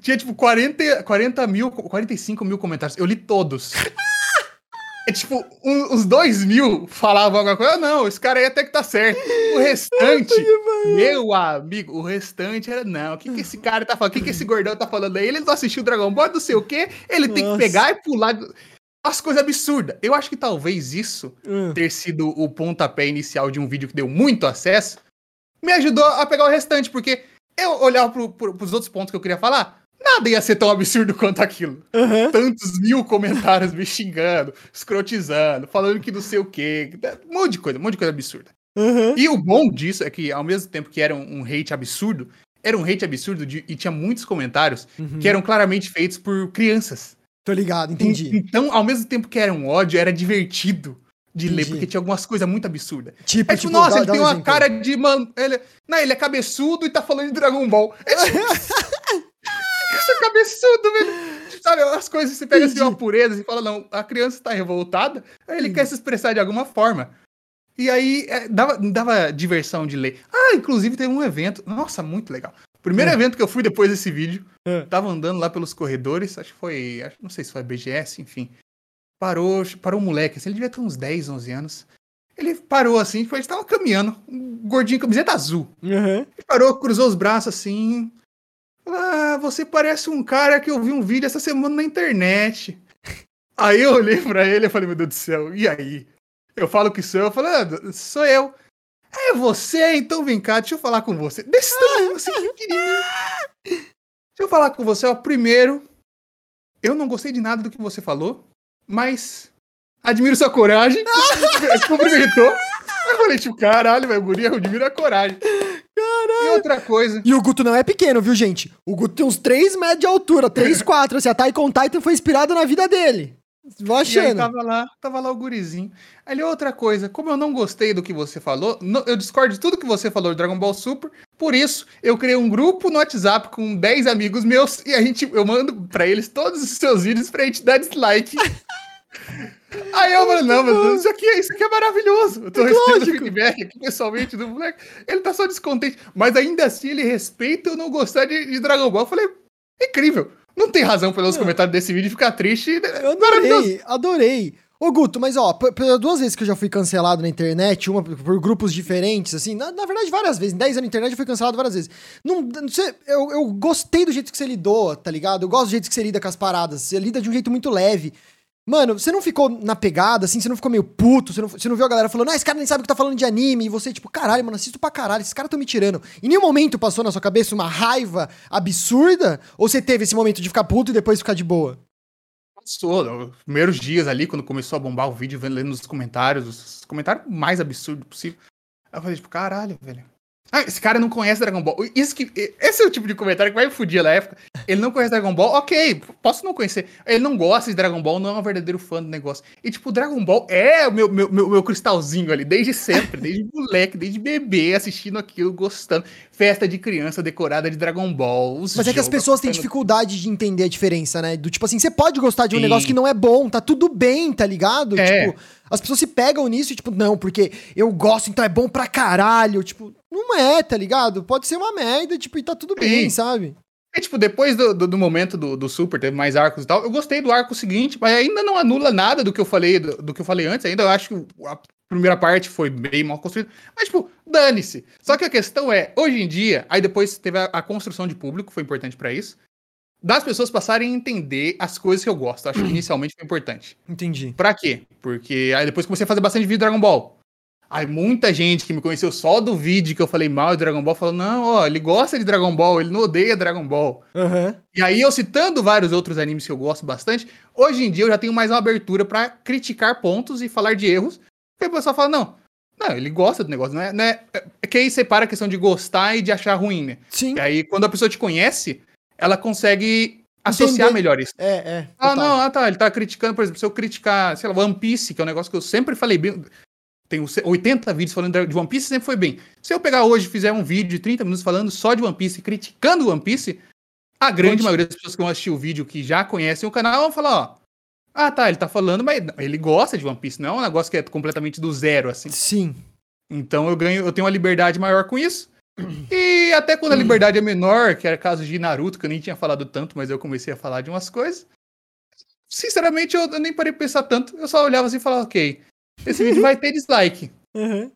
Tinha, 0.01 0.17
tipo, 0.17 0.35
40, 0.35 1.01
40 1.01 1.47
mil, 1.47 1.71
45 1.71 2.45
mil 2.45 2.57
comentários. 2.59 2.95
Eu 2.97 3.05
li 3.05 3.15
todos. 3.15 3.73
É 5.07 5.11
tipo, 5.13 5.45
um, 5.63 5.93
os 5.93 6.03
dois 6.03 6.43
mil 6.43 6.85
falavam 6.85 7.39
alguma 7.39 7.55
coisa. 7.55 7.77
Não, 7.77 8.05
esse 8.05 8.19
cara 8.19 8.39
aí 8.39 8.45
até 8.45 8.61
que 8.63 8.73
tá 8.73 8.83
certo. 8.83 9.17
O 9.55 9.59
restante, 9.59 10.35
meu 10.85 11.33
amigo, 11.33 11.93
o 11.93 12.01
restante 12.01 12.69
era, 12.69 12.83
não, 12.83 13.13
o 13.13 13.17
que, 13.17 13.33
que 13.33 13.39
esse 13.39 13.57
cara 13.57 13.85
tá 13.85 13.95
falando? 13.95 14.11
O 14.11 14.13
que, 14.13 14.21
que 14.21 14.31
esse 14.31 14.43
gordão 14.43 14.75
tá 14.75 14.85
falando 14.85 15.15
aí? 15.15 15.25
Ele 15.25 15.39
não 15.39 15.53
assistiu 15.53 15.81
Dragon 15.81 16.11
Ball, 16.11 16.33
não 16.33 16.41
sei 16.41 16.55
o 16.55 16.61
quê. 16.61 16.89
Ele 17.09 17.27
Nossa. 17.27 17.41
tem 17.41 17.51
que 17.51 17.57
pegar 17.57 17.91
e 17.91 17.95
pular. 18.01 18.37
As 19.01 19.21
coisas 19.21 19.41
absurdas. 19.41 19.97
Eu 20.01 20.13
acho 20.13 20.29
que 20.29 20.35
talvez 20.35 20.93
isso 20.93 21.33
hum. 21.47 21.73
ter 21.73 21.89
sido 21.89 22.27
o 22.27 22.49
pontapé 22.49 23.07
inicial 23.07 23.49
de 23.49 23.61
um 23.61 23.67
vídeo 23.67 23.87
que 23.87 23.95
deu 23.95 24.09
muito 24.09 24.45
acesso 24.45 24.97
me 25.63 25.71
ajudou 25.73 26.03
a 26.03 26.25
pegar 26.25 26.45
o 26.45 26.49
restante, 26.49 26.89
porque 26.89 27.23
eu 27.57 27.81
olhava 27.81 28.11
pro, 28.11 28.29
pro, 28.29 28.53
pros 28.53 28.73
outros 28.73 28.89
pontos 28.89 29.11
que 29.11 29.15
eu 29.15 29.21
queria 29.21 29.37
falar 29.37 29.86
nada 29.99 30.29
ia 30.29 30.41
ser 30.41 30.55
tão 30.55 30.69
absurdo 30.69 31.13
quanto 31.13 31.41
aquilo. 31.41 31.83
Uhum. 31.93 32.31
Tantos 32.31 32.79
mil 32.79 33.03
comentários 33.03 33.73
me 33.73 33.85
xingando, 33.85 34.53
escrotizando, 34.73 35.67
falando 35.67 35.99
que 35.99 36.11
não 36.11 36.21
sei 36.21 36.39
o 36.39 36.45
quê. 36.45 36.91
Um 37.29 37.33
monte 37.33 37.53
de 37.53 37.59
coisa, 37.59 37.79
um 37.79 37.81
monte 37.81 37.93
de 37.93 37.97
coisa 37.97 38.11
absurda. 38.11 38.51
Uhum. 38.77 39.17
E 39.17 39.27
o 39.27 39.37
bom 39.37 39.69
disso 39.71 40.03
é 40.03 40.09
que, 40.09 40.31
ao 40.31 40.43
mesmo 40.43 40.69
tempo 40.69 40.89
que 40.89 41.01
era 41.01 41.15
um, 41.15 41.39
um 41.39 41.43
hate 41.43 41.73
absurdo, 41.73 42.27
era 42.63 42.77
um 42.77 42.83
hate 42.83 43.03
absurdo 43.03 43.45
de, 43.45 43.63
e 43.67 43.75
tinha 43.75 43.91
muitos 43.91 44.23
comentários 44.23 44.87
uhum. 44.99 45.19
que 45.19 45.27
eram 45.27 45.41
claramente 45.41 45.89
feitos 45.89 46.17
por 46.17 46.51
crianças. 46.51 47.17
Tô 47.43 47.53
ligado, 47.53 47.93
entendi. 47.93 48.29
Então, 48.35 48.71
ao 48.71 48.83
mesmo 48.83 49.05
tempo 49.05 49.27
que 49.27 49.39
era 49.39 49.53
um 49.53 49.67
ódio, 49.67 49.99
era 49.99 50.11
divertido 50.11 50.97
de 51.33 51.45
entendi. 51.45 51.63
ler, 51.63 51.69
porque 51.69 51.87
tinha 51.87 51.99
algumas 51.99 52.25
coisas 52.25 52.47
muito 52.47 52.65
absurdas. 52.65 53.13
Tipo, 53.25 53.51
é 53.51 53.55
tipo, 53.55 53.67
tipo 53.67 53.73
nossa, 53.73 53.91
dá, 53.91 53.97
ele 53.97 54.05
dá 54.05 54.11
tem 54.11 54.21
um 54.21 54.23
uma 54.23 54.31
exemplo. 54.31 54.45
cara 54.45 54.67
de. 54.67 54.97
Man... 54.97 55.27
Ele... 55.37 55.59
Não, 55.87 55.97
ele 55.97 56.11
é 56.11 56.15
cabeçudo 56.15 56.85
e 56.85 56.89
tá 56.89 57.01
falando 57.01 57.27
de 57.27 57.33
Dragon 57.33 57.67
Ball. 57.69 57.95
É 58.05 58.15
tipo... 58.25 58.37
É 60.17 60.25
cabeçudo, 60.25 60.93
velho. 60.93 61.61
Sabe, 61.61 61.81
as 61.81 62.09
coisas 62.09 62.37
você 62.37 62.47
pega 62.47 62.65
assim 62.65 62.79
uma 62.81 62.95
pureza 62.95 63.39
e 63.39 63.43
fala, 63.43 63.61
não, 63.61 63.87
a 63.91 64.03
criança 64.03 64.41
tá 64.41 64.51
revoltada, 64.51 65.23
ele 65.47 65.69
quer 65.69 65.85
se 65.85 65.95
expressar 65.95 66.33
de 66.33 66.39
alguma 66.39 66.65
forma. 66.65 67.11
E 67.77 67.89
aí 67.89 68.25
é, 68.27 68.47
dava, 68.47 68.77
dava 68.77 69.31
diversão 69.31 69.85
de 69.85 69.95
ler. 69.95 70.19
Ah, 70.33 70.55
inclusive 70.55 70.97
teve 70.97 71.13
um 71.13 71.23
evento. 71.23 71.63
Nossa, 71.65 72.01
muito 72.01 72.33
legal. 72.33 72.53
Primeiro 72.81 73.11
é. 73.11 73.13
evento 73.13 73.35
que 73.35 73.43
eu 73.43 73.47
fui 73.47 73.61
depois 73.61 73.89
desse 73.89 74.09
vídeo. 74.09 74.45
É. 74.65 74.81
Tava 74.81 75.09
andando 75.09 75.39
lá 75.39 75.49
pelos 75.49 75.73
corredores, 75.73 76.37
acho 76.37 76.53
que 76.53 76.59
foi. 76.59 77.03
Acho, 77.05 77.17
não 77.21 77.29
sei 77.29 77.43
se 77.43 77.51
foi 77.51 77.61
BGS, 77.61 78.21
enfim. 78.21 78.49
Parou, 79.19 79.63
parou 79.81 79.99
um 79.99 80.05
moleque, 80.05 80.37
assim, 80.37 80.49
ele 80.49 80.55
devia 80.55 80.69
ter 80.69 80.79
uns 80.79 80.95
10, 80.95 81.29
11 81.29 81.51
anos. 81.51 81.87
Ele 82.37 82.53
parou 82.53 82.99
assim, 82.99 83.23
tipo, 83.23 83.35
a 83.35 83.39
gente 83.39 83.49
tava 83.49 83.65
caminhando, 83.65 84.15
um 84.27 84.57
gordinho, 84.67 84.99
camiseta 84.99 85.33
azul. 85.33 85.67
Uhum. 85.81 86.19
Ele 86.19 86.45
parou, 86.47 86.77
cruzou 86.77 87.07
os 87.07 87.15
braços 87.15 87.55
assim, 87.55 88.11
ah, 88.87 89.37
você 89.37 89.65
parece 89.65 90.09
um 90.09 90.23
cara 90.23 90.59
que 90.59 90.71
eu 90.71 90.81
vi 90.81 90.91
um 90.91 91.01
vídeo 91.01 91.25
essa 91.25 91.39
semana 91.39 91.75
na 91.75 91.83
internet. 91.83 92.77
Aí 93.55 93.81
eu 93.81 93.93
olhei 93.93 94.21
pra 94.21 94.45
ele 94.45 94.67
e 94.67 94.69
falei, 94.69 94.87
meu 94.87 94.95
Deus 94.95 95.09
do 95.09 95.13
céu, 95.13 95.55
e 95.55 95.67
aí? 95.67 96.07
Eu 96.55 96.67
falo 96.67 96.91
que 96.91 97.01
sou 97.01 97.21
eu, 97.21 97.27
eu 97.27 97.31
falei, 97.31 97.51
ah, 97.51 97.91
sou 97.91 98.25
eu. 98.25 98.53
É 99.15 99.33
você? 99.33 99.95
Então 99.95 100.23
vem 100.23 100.39
cá, 100.39 100.59
deixa 100.59 100.75
eu 100.75 100.79
falar 100.79 101.01
com 101.01 101.15
você. 101.17 101.41
Desse 101.43 101.77
tamanho, 101.79 102.15
assim, 102.15 102.31
pequenininho. 102.31 103.01
Deixa 103.63 103.89
eu 104.39 104.47
falar 104.47 104.71
com 104.71 104.83
você, 104.83 105.07
ó. 105.07 105.15
Primeiro, 105.15 105.83
eu 106.83 106.93
não 106.93 107.07
gostei 107.07 107.31
de 107.31 107.41
nada 107.41 107.63
do 107.63 107.71
que 107.71 107.81
você 107.81 108.01
falou, 108.01 108.47
mas 108.85 109.51
admiro 110.03 110.35
sua 110.35 110.49
coragem. 110.49 111.03
Cumprimentou. 111.87 112.53
Eu 113.09 113.17
falei, 113.17 113.39
tipo, 113.39 113.55
caralho, 113.55 114.07
velho, 114.07 114.21
guri, 114.21 114.43
eu 114.43 114.55
admiro 114.55 114.85
a 114.85 114.91
coragem. 114.91 115.39
E 116.47 116.55
outra 116.55 116.81
coisa. 116.81 117.21
E 117.23 117.33
o 117.33 117.41
Guto 117.41 117.63
não 117.63 117.75
é 117.75 117.83
pequeno, 117.83 118.21
viu, 118.21 118.35
gente? 118.35 118.73
O 118.85 118.95
Guto 118.95 119.15
tem 119.15 119.25
uns 119.25 119.37
3 119.37 119.75
metros 119.75 119.99
de 119.99 120.05
altura, 120.05 120.49
3, 120.49 120.81
4. 120.81 121.17
Assim, 121.17 121.29
a 121.29 121.35
Taikon 121.35 121.71
Titan 121.71 122.01
foi 122.01 122.13
inspirada 122.13 122.53
na 122.53 122.65
vida 122.65 122.87
dele. 122.87 123.37
Vou 123.81 123.97
achando. 123.97 124.23
E 124.23 124.27
aí 124.27 124.35
tava 124.35 124.63
lá, 124.63 124.87
tava 125.01 125.19
lá 125.19 125.29
o 125.29 125.35
gurizinho. 125.35 125.91
Aí 126.25 126.41
outra 126.41 126.71
coisa, 126.71 127.09
como 127.09 127.29
eu 127.29 127.37
não 127.37 127.51
gostei 127.51 127.93
do 127.93 128.01
que 128.01 128.13
você 128.13 128.39
falou, 128.39 128.79
eu 129.05 129.17
discordo 129.17 129.53
de 129.53 129.59
tudo 129.59 129.77
que 129.77 129.85
você 129.85 130.09
falou 130.09 130.31
de 130.31 130.37
Dragon 130.37 130.57
Ball 130.57 130.73
Super, 130.73 131.11
por 131.37 131.53
isso 131.53 131.85
eu 132.01 132.17
criei 132.17 132.37
um 132.37 132.49
grupo 132.49 132.89
no 132.89 132.97
WhatsApp 132.97 133.49
com 133.49 133.75
10 133.75 134.07
amigos 134.07 134.45
meus 134.45 134.81
e 134.85 134.93
a 134.93 135.01
gente, 135.01 135.29
eu 135.31 135.45
mando 135.45 135.73
para 135.89 136.07
eles 136.07 136.29
todos 136.29 136.63
os 136.63 136.69
seus 136.69 137.03
vídeos 137.03 137.29
pra 137.29 137.43
gente 137.43 137.63
dar 137.63 137.77
dislike. 137.77 138.37
Aí 139.93 140.13
eu 140.13 140.25
falei, 140.25 140.43
não, 140.43 140.63
mas 140.63 140.99
isso 140.99 141.09
aqui, 141.09 141.25
isso 141.25 141.53
aqui 141.53 141.63
é 141.63 141.69
maravilhoso. 141.69 142.43
Eu 142.45 142.51
tô 142.51 142.61
é 142.61 142.69
recebendo 142.69 143.05
feedback 143.05 143.63
aqui 143.63 143.79
pessoalmente 143.79 144.37
do 144.37 144.47
moleque. 144.47 144.83
Ele 145.07 145.21
tá 145.21 145.33
só 145.33 145.45
descontente. 145.45 145.97
Mas 146.15 146.35
ainda 146.35 146.65
assim 146.65 146.89
ele 146.89 147.03
respeita 147.03 147.71
eu 147.71 147.77
não 147.77 147.89
gostar 147.89 148.25
de, 148.25 148.45
de 148.45 148.59
Dragon 148.59 148.89
Ball. 148.89 149.03
Eu 149.03 149.07
falei, 149.07 149.27
incrível. 149.81 150.31
Não 150.55 150.71
tem 150.71 150.83
razão 150.83 151.13
pelos 151.13 151.35
é. 151.35 151.39
comentários 151.39 151.71
desse 151.71 151.93
vídeo 151.93 152.09
ficar 152.09 152.31
triste. 152.31 152.81
Eu 153.01 153.11
adorei, 153.11 153.81
adorei. 153.85 154.55
Ô, 154.79 154.91
Guto, 154.91 155.19
mas 155.19 155.35
ó, 155.35 155.53
pelas 155.53 155.99
duas 155.99 156.19
vezes 156.19 156.35
que 156.35 156.43
eu 156.43 156.47
já 156.47 156.55
fui 156.55 156.69
cancelado 156.69 157.23
na 157.23 157.27
internet, 157.27 157.89
uma 157.89 158.03
por 158.03 158.39
grupos 158.39 158.71
diferentes, 158.71 159.33
assim, 159.33 159.55
na, 159.55 159.71
na 159.71 159.85
verdade, 159.87 160.09
várias 160.11 160.37
vezes. 160.37 160.53
Em 160.53 160.57
10 160.57 160.77
anos 160.77 160.81
na 160.81 160.87
internet 160.87 161.11
eu 161.11 161.17
fui 161.17 161.25
cancelado 161.25 161.57
várias 161.57 161.73
vezes. 161.73 161.89
Não, 162.23 162.43
não 162.43 162.67
sei, 162.67 162.93
eu, 163.07 163.31
eu 163.31 163.45
gostei 163.53 164.05
do 164.05 164.11
jeito 164.11 164.31
que 164.31 164.37
você 164.37 164.45
lidou, 164.45 164.95
tá 164.95 165.09
ligado? 165.09 165.43
Eu 165.43 165.49
gosto 165.49 165.65
do 165.65 165.71
jeito 165.71 165.89
que 165.89 165.95
você 165.95 166.03
lida 166.03 166.19
com 166.19 166.27
as 166.27 166.35
paradas. 166.35 166.81
Você 166.81 166.99
lida 166.99 167.19
de 167.19 167.27
um 167.27 167.33
jeito 167.33 167.49
muito 167.49 167.71
leve. 167.71 168.13
Mano, 168.69 168.99
você 168.99 169.13
não 169.13 169.21
ficou 169.21 169.47
na 169.47 169.77
pegada, 169.77 170.25
assim, 170.25 170.41
você 170.41 170.49
não 170.49 170.57
ficou 170.57 170.69
meio 170.69 170.83
puto, 170.83 171.31
você 171.31 171.41
não, 171.41 171.47
você 171.47 171.69
não 171.69 171.75
viu 171.77 171.85
a 171.85 171.89
galera 171.89 172.09
falando, 172.09 172.31
ah, 172.31 172.35
esse 172.35 172.43
cara 172.43 172.57
nem 172.57 172.67
sabe 172.67 172.81
o 172.81 172.83
que 172.83 172.87
tá 172.89 172.95
falando 172.95 173.15
de 173.15 173.23
anime, 173.23 173.65
e 173.65 173.69
você, 173.69 173.93
tipo, 173.93 174.09
caralho, 174.09 174.43
mano, 174.43 174.57
assisto 174.57 174.77
pra 174.77 174.91
caralho, 174.91 175.21
esses 175.21 175.33
caras 175.33 175.49
tão 175.49 175.57
me 175.57 175.65
tirando. 175.65 176.01
Em 176.21 176.27
nenhum 176.27 176.41
momento 176.41 176.77
passou 176.77 177.01
na 177.01 177.09
sua 177.09 177.21
cabeça 177.21 177.55
uma 177.55 177.65
raiva 177.65 178.29
absurda? 178.49 179.39
Ou 179.57 179.69
você 179.69 179.81
teve 179.81 180.03
esse 180.03 180.13
momento 180.13 180.41
de 180.41 180.49
ficar 180.49 180.65
puto 180.65 180.91
e 180.91 180.93
depois 180.93 181.19
ficar 181.19 181.33
de 181.33 181.45
boa? 181.45 181.79
Passou, 182.53 183.05
nos 183.05 183.37
primeiros 183.45 183.79
dias 183.79 184.05
ali, 184.05 184.27
quando 184.27 184.43
começou 184.43 184.75
a 184.75 184.79
bombar 184.81 185.07
o 185.07 185.13
vídeo, 185.13 185.39
vendo 185.39 185.53
lendo 185.55 185.69
nos 185.69 185.85
comentários, 185.85 186.45
os 186.45 186.83
comentários 186.83 187.25
mais 187.25 187.61
absurdos 187.61 188.05
possível. 188.05 188.37
Eu 188.91 189.01
falei, 189.01 189.15
tipo, 189.15 189.29
caralho, 189.29 189.77
velho. 189.81 190.03
Ah, 190.51 190.61
esse 190.61 190.79
cara 190.79 190.97
não 190.97 191.09
conhece 191.09 191.41
Dragon 191.41 191.61
Ball. 191.61 191.77
Isso 191.93 192.15
que, 192.15 192.31
esse 192.59 192.81
é 192.81 192.85
o 192.85 192.89
tipo 192.89 193.07
de 193.07 193.13
comentário 193.13 193.51
que 193.51 193.55
vai 193.55 193.65
me 193.65 193.71
fudir 193.71 194.01
na 194.01 194.11
época. 194.11 194.37
Ele 194.67 194.79
não 194.79 194.91
conhece 194.91 195.11
Dragon 195.11 195.33
Ball, 195.33 195.53
ok, 195.55 196.01
posso 196.21 196.45
não 196.45 196.53
conhecer. 196.53 196.87
Ele 197.05 197.19
não 197.19 197.35
gosta 197.35 197.69
de 197.69 197.75
Dragon 197.75 198.01
Ball, 198.01 198.19
não 198.19 198.29
é 198.35 198.39
um 198.39 198.41
verdadeiro 198.41 198.79
fã 198.79 199.03
do 199.03 199.09
negócio. 199.09 199.43
E, 199.63 199.69
tipo, 199.69 199.91
Dragon 199.91 200.23
Ball 200.23 200.47
é 200.49 200.87
o 200.87 200.91
meu, 200.91 201.11
meu, 201.11 201.31
meu, 201.31 201.49
meu 201.49 201.63
cristalzinho 201.63 202.31
ali, 202.31 202.45
desde 202.45 202.73
sempre, 202.73 203.19
desde 203.19 203.47
moleque, 203.53 203.97
desde 203.97 204.19
bebê, 204.19 204.73
assistindo 204.73 205.17
aquilo, 205.17 205.51
gostando. 205.51 206.05
Festa 206.31 206.67
de 206.67 206.77
criança 206.77 207.21
decorada 207.21 207.69
de 207.69 207.75
Dragon 207.75 208.13
Ball. 208.13 208.59
Mas 208.61 208.87
é 208.87 208.93
que 208.93 208.99
as 208.99 209.09
pessoas 209.09 209.41
têm 209.41 209.51
dificuldade 209.51 210.19
de 210.21 210.29
entender 210.29 210.63
a 210.63 210.69
diferença, 210.69 211.21
né? 211.21 211.35
Do 211.35 211.49
tipo 211.49 211.65
assim, 211.65 211.79
você 211.79 211.91
pode 211.91 212.19
gostar 212.19 212.47
de 212.47 212.55
um 212.55 212.59
Sim. 212.59 212.63
negócio 212.63 212.87
que 212.87 212.93
não 212.93 213.07
é 213.07 213.13
bom, 213.13 213.49
tá 213.49 213.59
tudo 213.59 213.89
bem, 213.89 214.31
tá 214.31 214.45
ligado? 214.45 214.97
É. 214.97 215.27
Tipo, 215.27 215.39
as 215.69 215.81
pessoas 215.81 215.99
se 215.99 216.07
pegam 216.07 216.47
nisso 216.47 216.71
e, 216.71 216.75
tipo, 216.75 216.91
não, 216.91 217.17
porque 217.17 217.51
eu 217.75 217.91
gosto, 217.91 218.29
então 218.29 218.45
é 218.45 218.49
bom 218.49 218.69
pra 218.69 218.87
caralho. 218.87 219.63
Tipo, 219.63 219.93
não 220.11 220.35
é, 220.35 220.63
tá 220.63 220.77
ligado? 220.77 221.23
Pode 221.23 221.47
ser 221.47 221.57
uma 221.57 221.73
merda, 221.73 222.17
tipo, 222.17 222.37
e 222.37 222.43
tá 222.43 222.55
tudo 222.55 222.75
bem, 222.75 223.03
Sim. 223.03 223.09
sabe? 223.09 223.55
É, 223.95 223.99
tipo, 223.99 224.17
depois 224.17 224.55
do, 224.55 224.73
do, 224.73 224.87
do 224.87 224.97
momento 224.97 225.37
do, 225.37 225.57
do, 225.57 225.67
Super, 225.67 225.99
teve 225.99 226.15
mais 226.15 226.35
arcos 226.35 226.63
e 226.63 226.67
tal, 226.67 226.83
eu 226.83 226.89
gostei 226.91 227.21
do 227.21 227.31
arco 227.31 227.55
seguinte, 227.55 227.97
mas 227.99 228.15
ainda 228.15 228.43
não 228.43 228.57
anula 228.57 228.91
nada 228.91 229.23
do 229.23 229.33
que 229.33 229.41
eu 229.41 229.45
falei, 229.45 229.79
do, 229.79 229.97
do 229.97 230.13
que 230.13 230.21
eu 230.21 230.25
falei 230.25 230.45
antes, 230.45 230.65
ainda 230.65 230.83
eu 230.83 230.89
acho 230.89 231.09
que 231.09 231.25
a 231.45 231.59
primeira 231.89 232.15
parte 232.15 232.49
foi 232.49 232.69
bem 232.69 233.03
mal 233.03 233.17
construída, 233.19 233.49
mas, 233.75 233.85
tipo, 233.85 234.09
dane-se. 234.25 234.85
Só 235.01 235.17
que 235.17 235.25
a 235.25 235.29
questão 235.29 235.71
é, 235.71 235.93
hoje 235.97 236.21
em 236.21 236.27
dia, 236.27 236.65
aí 236.69 236.81
depois 236.81 237.17
teve 237.17 237.39
a, 237.39 237.45
a 237.45 237.61
construção 237.61 238.07
de 238.07 238.15
público, 238.15 238.51
foi 238.51 238.63
importante 238.63 238.95
para 238.95 239.11
isso, 239.11 239.37
das 240.01 240.23
pessoas 240.23 240.51
passarem 240.51 240.93
a 240.93 240.95
entender 240.95 241.55
as 241.57 241.77
coisas 241.77 242.03
que 242.03 242.09
eu 242.09 242.15
gosto. 242.15 242.47
Acho 242.47 242.63
que 242.63 242.69
inicialmente 242.69 243.15
foi 243.15 243.25
importante. 243.25 243.77
Entendi. 243.89 244.33
Pra 244.37 244.53
quê? 244.53 244.83
Porque 245.01 245.53
aí 245.57 245.65
depois 245.65 245.85
comecei 245.85 246.03
a 246.03 246.07
fazer 246.07 246.21
bastante 246.21 246.45
vídeo 246.45 246.59
Dragon 246.59 246.79
Ball. 246.79 247.16
Aí 247.69 247.85
muita 247.85 248.33
gente 248.33 248.65
que 248.65 248.71
me 248.71 248.81
conheceu 248.81 249.11
só 249.11 249.41
do 249.41 249.55
vídeo 249.55 249.95
que 249.95 250.01
eu 250.01 250.07
falei 250.07 250.29
mal 250.29 250.51
de 250.51 250.59
Dragon 250.59 250.81
Ball 250.81 250.95
falou: 250.95 251.13
não, 251.13 251.43
ó, 251.43 251.67
ele 251.67 251.79
gosta 251.79 252.17
de 252.17 252.23
Dragon 252.23 252.55
Ball, 252.55 252.79
ele 252.79 252.91
não 252.91 253.01
odeia 253.01 253.35
Dragon 253.35 253.67
Ball. 253.67 254.03
Uhum. 254.15 254.55
E 254.73 254.81
aí 254.81 255.01
eu 255.01 255.11
citando 255.11 255.61
vários 255.61 255.91
outros 255.91 256.17
animes 256.17 256.45
que 256.45 256.51
eu 256.51 256.57
gosto 256.57 256.85
bastante, 256.85 257.27
hoje 257.53 257.83
em 257.83 257.91
dia 257.91 258.05
eu 258.05 258.09
já 258.09 258.17
tenho 258.17 258.31
mais 258.31 258.49
uma 258.49 258.57
abertura 258.57 259.03
para 259.03 259.29
criticar 259.29 259.99
pontos 259.99 260.41
e 260.41 260.47
falar 260.47 260.75
de 260.75 260.85
erros. 260.85 261.19
Porque 261.57 261.71
o 261.71 261.75
pessoal 261.75 261.95
fala: 261.95 262.09
não, 262.09 262.35
não, 262.79 262.95
ele 262.95 263.09
gosta 263.09 263.43
do 263.43 263.49
negócio, 263.49 263.75
não 263.75 263.81
é, 263.81 263.91
não 263.91 264.03
é, 264.03 264.23
é 264.61 264.67
que 264.67 264.77
aí 264.77 264.89
separa 264.89 265.25
a 265.25 265.27
questão 265.27 265.47
de 265.47 265.57
gostar 265.57 266.15
e 266.15 266.21
de 266.21 266.31
achar 266.31 266.55
ruim, 266.55 266.85
né? 266.85 266.97
Sim. 267.09 267.35
E 267.35 267.39
aí 267.39 267.63
quando 267.63 267.83
a 267.83 267.89
pessoa 267.89 268.07
te 268.07 268.17
conhece, 268.17 268.81
ela 269.17 269.35
consegue 269.35 270.23
associar 270.43 270.93
melhor 270.93 271.19
isso. 271.19 271.33
É, 271.37 271.55
é. 271.55 271.87
Ah, 271.97 272.15
não, 272.15 272.39
ah, 272.39 272.49
tá. 272.49 272.67
Ele 272.67 272.77
tá 272.77 272.89
criticando, 272.89 273.35
por 273.35 273.43
exemplo, 273.43 273.59
se 273.59 273.65
eu 273.65 273.71
criticar, 273.71 274.37
sei 274.37 274.49
lá, 274.49 274.57
One 274.57 274.75
Piece, 274.75 275.13
que 275.13 275.21
é 275.21 275.23
um 275.23 275.27
negócio 275.27 275.51
que 275.51 275.57
eu 275.57 275.61
sempre 275.61 275.95
falei 275.95 276.17
bem. 276.17 276.43
Tenho 277.09 277.25
80 277.43 277.93
vídeos 277.93 278.13
falando 278.13 278.45
de 278.45 278.57
One 278.57 278.67
Piece, 278.67 278.87
sempre 278.87 279.05
foi 279.05 279.15
bem. 279.15 279.39
Se 279.61 279.73
eu 279.73 279.79
pegar 279.79 280.03
hoje 280.03 280.27
e 280.27 280.29
fizer 280.29 280.51
um 280.51 280.63
vídeo 280.63 280.89
de 280.89 280.99
30 280.99 281.23
minutos 281.23 281.43
falando 281.43 281.71
só 281.71 281.93
de 281.93 282.03
One 282.03 282.15
Piece, 282.15 282.41
criticando 282.41 283.09
One 283.09 283.21
Piece, 283.21 283.59
a 284.19 284.29
grande 284.31 284.61
maioria 284.61 284.85
das 284.85 284.95
pessoas 284.95 285.15
que 285.15 285.21
vão 285.21 285.29
assistir 285.29 285.49
o 285.49 285.57
vídeo, 285.57 285.85
que 285.85 286.03
já 286.03 286.25
conhecem 286.25 286.67
o 286.67 286.71
canal, 286.71 287.03
vão 287.03 287.11
falar, 287.11 287.39
ó. 287.39 287.55
Ah, 288.13 288.31
tá, 288.31 288.49
ele 288.49 288.57
tá 288.57 288.67
falando, 288.67 289.03
mas 289.03 289.23
ele 289.37 289.57
gosta 289.57 289.97
de 289.97 290.05
One 290.05 290.17
Piece, 290.17 290.41
não 290.41 290.55
é 290.55 290.59
um 290.59 290.61
negócio 290.61 290.91
que 290.91 290.97
é 290.97 291.03
completamente 291.03 291.61
do 291.61 291.71
zero, 291.71 292.09
assim. 292.09 292.29
Sim. 292.29 292.75
Então 293.29 293.69
eu 293.69 293.75
ganho, 293.75 294.05
eu 294.05 294.11
tenho 294.11 294.25
uma 294.25 294.31
liberdade 294.31 294.79
maior 294.79 295.05
com 295.05 295.17
isso. 295.17 295.49
E 296.11 296.51
até 296.53 296.75
quando 296.75 296.93
a 296.93 296.95
liberdade 296.95 297.37
é 297.37 297.41
menor, 297.41 297.95
que 297.95 298.07
era 298.07 298.17
caso 298.17 298.43
de 298.43 298.57
Naruto, 298.57 298.97
que 298.97 299.05
eu 299.05 299.09
nem 299.09 299.19
tinha 299.19 299.35
falado 299.35 299.65
tanto, 299.65 299.97
mas 299.97 300.09
eu 300.09 300.17
comecei 300.17 300.53
a 300.53 300.57
falar 300.57 300.81
de 300.81 300.89
umas 300.89 301.09
coisas. 301.09 301.45
Sinceramente, 302.49 303.15
eu, 303.15 303.21
eu 303.21 303.39
nem 303.39 303.53
parei 303.53 303.71
pra 303.71 303.79
pensar 303.79 304.03
tanto. 304.03 304.35
Eu 304.37 304.47
só 304.47 304.65
olhava 304.65 304.87
assim 304.87 304.97
e 304.97 305.01
falava, 305.01 305.23
ok, 305.23 305.61
esse 306.05 306.23
vídeo 306.23 306.41
vai 306.41 306.55
ter 306.55 306.71
dislike. 306.71 307.31
Uhum. 307.55 307.91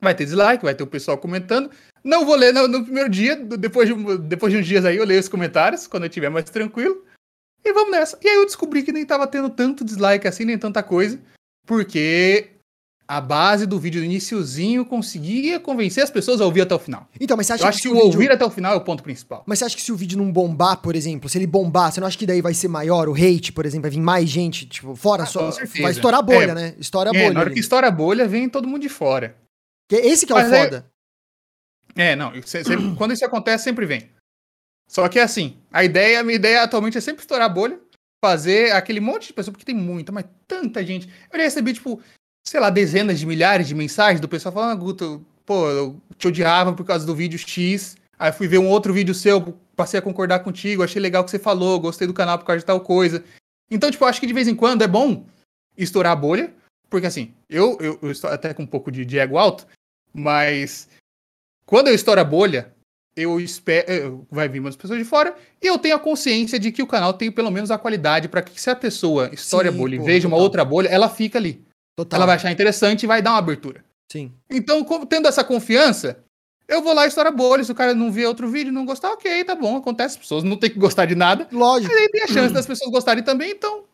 Vai 0.00 0.14
ter 0.14 0.24
dislike, 0.24 0.64
vai 0.64 0.74
ter 0.74 0.82
o 0.82 0.86
pessoal 0.86 1.16
comentando. 1.18 1.70
Não 2.02 2.26
vou 2.26 2.34
ler 2.34 2.52
no, 2.52 2.66
no, 2.66 2.84
primeiro 2.84 3.08
dia, 3.08 3.36
depois 3.36 3.88
de, 3.88 4.18
depois 4.18 4.52
de 4.52 4.58
uns 4.58 4.66
dias 4.66 4.84
aí 4.84 4.96
eu 4.96 5.04
leio 5.04 5.20
os 5.20 5.28
comentários, 5.28 5.86
quando 5.86 6.04
eu 6.04 6.08
estiver 6.08 6.28
mais 6.28 6.44
tranquilo. 6.50 7.04
E 7.64 7.72
vamos 7.72 7.92
nessa. 7.92 8.18
E 8.22 8.28
aí 8.28 8.34
eu 8.34 8.44
descobri 8.44 8.82
que 8.82 8.92
nem 8.92 9.06
tava 9.06 9.26
tendo 9.26 9.48
tanto 9.48 9.84
dislike 9.84 10.26
assim, 10.26 10.44
nem 10.44 10.58
tanta 10.58 10.82
coisa. 10.82 11.20
Porque 11.64 12.51
a 13.12 13.20
base 13.20 13.66
do 13.66 13.78
vídeo 13.78 14.00
do 14.00 14.06
iníciozinho 14.06 14.86
conseguia 14.86 15.60
convencer 15.60 16.02
as 16.02 16.10
pessoas 16.10 16.40
a 16.40 16.46
ouvir 16.46 16.62
até 16.62 16.74
o 16.74 16.78
final. 16.78 17.06
Então, 17.20 17.36
mas 17.36 17.46
você 17.46 17.52
acha 17.52 17.62
Eu 17.62 17.66
que, 17.66 17.68
acho 17.68 17.82
que 17.82 17.88
o 17.88 17.92
vídeo... 17.92 18.06
ouvir 18.06 18.32
até 18.32 18.42
o 18.42 18.50
final 18.50 18.72
é 18.72 18.76
o 18.76 18.80
ponto 18.80 19.02
principal. 19.02 19.42
Mas 19.46 19.58
você 19.58 19.66
acha 19.66 19.76
que 19.76 19.82
se 19.82 19.92
o 19.92 19.96
vídeo 19.96 20.16
não 20.16 20.32
bombar, 20.32 20.78
por 20.78 20.96
exemplo, 20.96 21.28
se 21.28 21.36
ele 21.36 21.46
bombar, 21.46 21.92
você 21.92 22.00
não 22.00 22.06
acha 22.06 22.16
que 22.16 22.24
daí 22.24 22.40
vai 22.40 22.54
ser 22.54 22.68
maior 22.68 23.10
o 23.10 23.14
hate, 23.14 23.52
por 23.52 23.66
exemplo, 23.66 23.82
vai 23.82 23.90
vir 23.90 24.00
mais 24.00 24.30
gente, 24.30 24.64
tipo, 24.64 24.96
fora 24.96 25.24
ah, 25.24 25.26
só. 25.26 25.50
Vai 25.82 25.92
estourar 25.92 26.20
a 26.20 26.22
bolha, 26.22 26.52
é, 26.52 26.54
né? 26.54 26.74
Estoura 26.78 27.10
a 27.10 27.14
é, 27.14 27.20
bolha. 27.20 27.34
Na 27.34 27.40
hora 27.40 27.48
ali. 27.50 27.54
que 27.54 27.60
estoura 27.60 27.88
a 27.88 27.90
bolha, 27.90 28.26
vem 28.26 28.48
todo 28.48 28.66
mundo 28.66 28.80
de 28.80 28.88
fora. 28.88 29.36
Que 29.90 29.96
esse 29.96 30.24
que 30.24 30.32
é 30.32 30.36
mas 30.36 30.48
o 30.50 30.56
foda. 30.56 30.86
É, 31.94 32.12
é 32.12 32.16
não. 32.16 32.32
quando 32.96 33.12
isso 33.12 33.26
acontece, 33.26 33.64
sempre 33.64 33.84
vem. 33.84 34.08
Só 34.88 35.06
que 35.06 35.18
é 35.18 35.22
assim, 35.22 35.58
a 35.70 35.84
ideia, 35.84 36.20
a 36.20 36.22
minha 36.22 36.36
ideia 36.36 36.62
atualmente 36.62 36.96
é 36.96 37.00
sempre 37.02 37.20
estourar 37.20 37.44
a 37.44 37.52
bolha, 37.52 37.78
fazer 38.24 38.72
aquele 38.72 39.00
monte 39.00 39.26
de 39.26 39.32
pessoas, 39.34 39.52
porque 39.52 39.66
tem 39.66 39.74
muita, 39.74 40.12
mas 40.12 40.24
tanta 40.48 40.82
gente. 40.82 41.08
Eu 41.30 41.38
já 41.38 41.44
recebi, 41.44 41.74
tipo, 41.74 42.00
sei 42.44 42.60
lá, 42.60 42.70
dezenas 42.70 43.18
de 43.18 43.26
milhares 43.26 43.68
de 43.68 43.74
mensagens 43.74 44.20
do 44.20 44.28
pessoal 44.28 44.52
falando, 44.52 44.72
ah, 44.72 44.74
Guto, 44.74 45.24
pô, 45.44 45.68
eu 45.68 46.00
te 46.16 46.28
odiava 46.28 46.72
por 46.72 46.84
causa 46.84 47.06
do 47.06 47.14
vídeo 47.14 47.38
X. 47.38 47.96
Aí 48.18 48.32
fui 48.32 48.46
ver 48.46 48.58
um 48.58 48.68
outro 48.68 48.92
vídeo 48.92 49.14
seu, 49.14 49.58
passei 49.74 49.98
a 49.98 50.02
concordar 50.02 50.40
contigo, 50.40 50.82
achei 50.82 51.00
legal 51.00 51.22
o 51.22 51.24
que 51.24 51.30
você 51.30 51.38
falou, 51.38 51.80
gostei 51.80 52.06
do 52.06 52.14
canal 52.14 52.38
por 52.38 52.44
causa 52.44 52.60
de 52.60 52.66
tal 52.66 52.80
coisa. 52.80 53.24
Então, 53.70 53.90
tipo, 53.90 54.04
acho 54.04 54.20
que 54.20 54.26
de 54.26 54.32
vez 54.32 54.46
em 54.46 54.54
quando 54.54 54.82
é 54.82 54.86
bom 54.86 55.26
estourar 55.76 56.12
a 56.12 56.16
bolha, 56.16 56.52
porque 56.88 57.06
assim, 57.06 57.32
eu, 57.48 57.78
eu, 57.80 57.98
eu 58.02 58.10
estou 58.10 58.30
até 58.30 58.52
com 58.52 58.62
um 58.62 58.66
pouco 58.66 58.92
de, 58.92 59.04
de 59.04 59.18
ego 59.18 59.38
alto, 59.38 59.66
mas 60.12 60.88
quando 61.64 61.88
eu 61.88 61.94
estouro 61.94 62.20
a 62.20 62.24
bolha, 62.24 62.72
eu 63.16 63.40
espero, 63.40 64.26
vai 64.30 64.48
vir 64.48 64.60
umas 64.60 64.76
pessoas 64.76 64.98
de 64.98 65.04
fora, 65.04 65.34
e 65.60 65.66
eu 65.66 65.78
tenho 65.78 65.96
a 65.96 65.98
consciência 65.98 66.58
de 66.58 66.70
que 66.70 66.82
o 66.82 66.86
canal 66.86 67.14
tem 67.14 67.32
pelo 67.32 67.50
menos 67.50 67.70
a 67.70 67.78
qualidade 67.78 68.28
para 68.28 68.42
que 68.42 68.60
se 68.60 68.70
a 68.70 68.76
pessoa 68.76 69.30
estoure 69.32 69.68
Sim, 69.68 69.74
a 69.74 69.78
bolha 69.78 69.96
e 69.96 69.98
veja 69.98 70.28
uma 70.28 70.36
outra 70.36 70.64
bolha, 70.64 70.88
ela 70.88 71.08
fica 71.08 71.38
ali. 71.38 71.64
Total. 71.96 72.18
Ela 72.18 72.26
vai 72.26 72.36
achar 72.36 72.50
interessante 72.50 73.02
e 73.02 73.06
vai 73.06 73.20
dar 73.20 73.30
uma 73.30 73.38
abertura. 73.38 73.84
Sim. 74.10 74.32
Então, 74.50 74.84
tendo 75.06 75.28
essa 75.28 75.44
confiança, 75.44 76.22
eu 76.68 76.82
vou 76.82 76.94
lá 76.94 77.04
e 77.04 77.08
estourar 77.08 77.34
bolha. 77.34 77.64
Se 77.64 77.72
o 77.72 77.74
cara 77.74 77.94
não 77.94 78.10
vê 78.10 78.26
outro 78.26 78.48
vídeo 78.48 78.72
não 78.72 78.86
gostar, 78.86 79.10
ok, 79.12 79.44
tá 79.44 79.54
bom, 79.54 79.76
acontece. 79.76 80.16
As 80.16 80.22
pessoas 80.22 80.42
não 80.42 80.56
tem 80.56 80.70
que 80.70 80.78
gostar 80.78 81.06
de 81.06 81.14
nada. 81.14 81.46
Lógico. 81.52 81.92
Mas 81.92 82.02
aí 82.02 82.08
tem 82.08 82.22
a 82.22 82.28
chance 82.28 82.52
das 82.52 82.66
pessoas 82.66 82.90
gostarem 82.90 83.22
também, 83.22 83.50
então. 83.50 83.84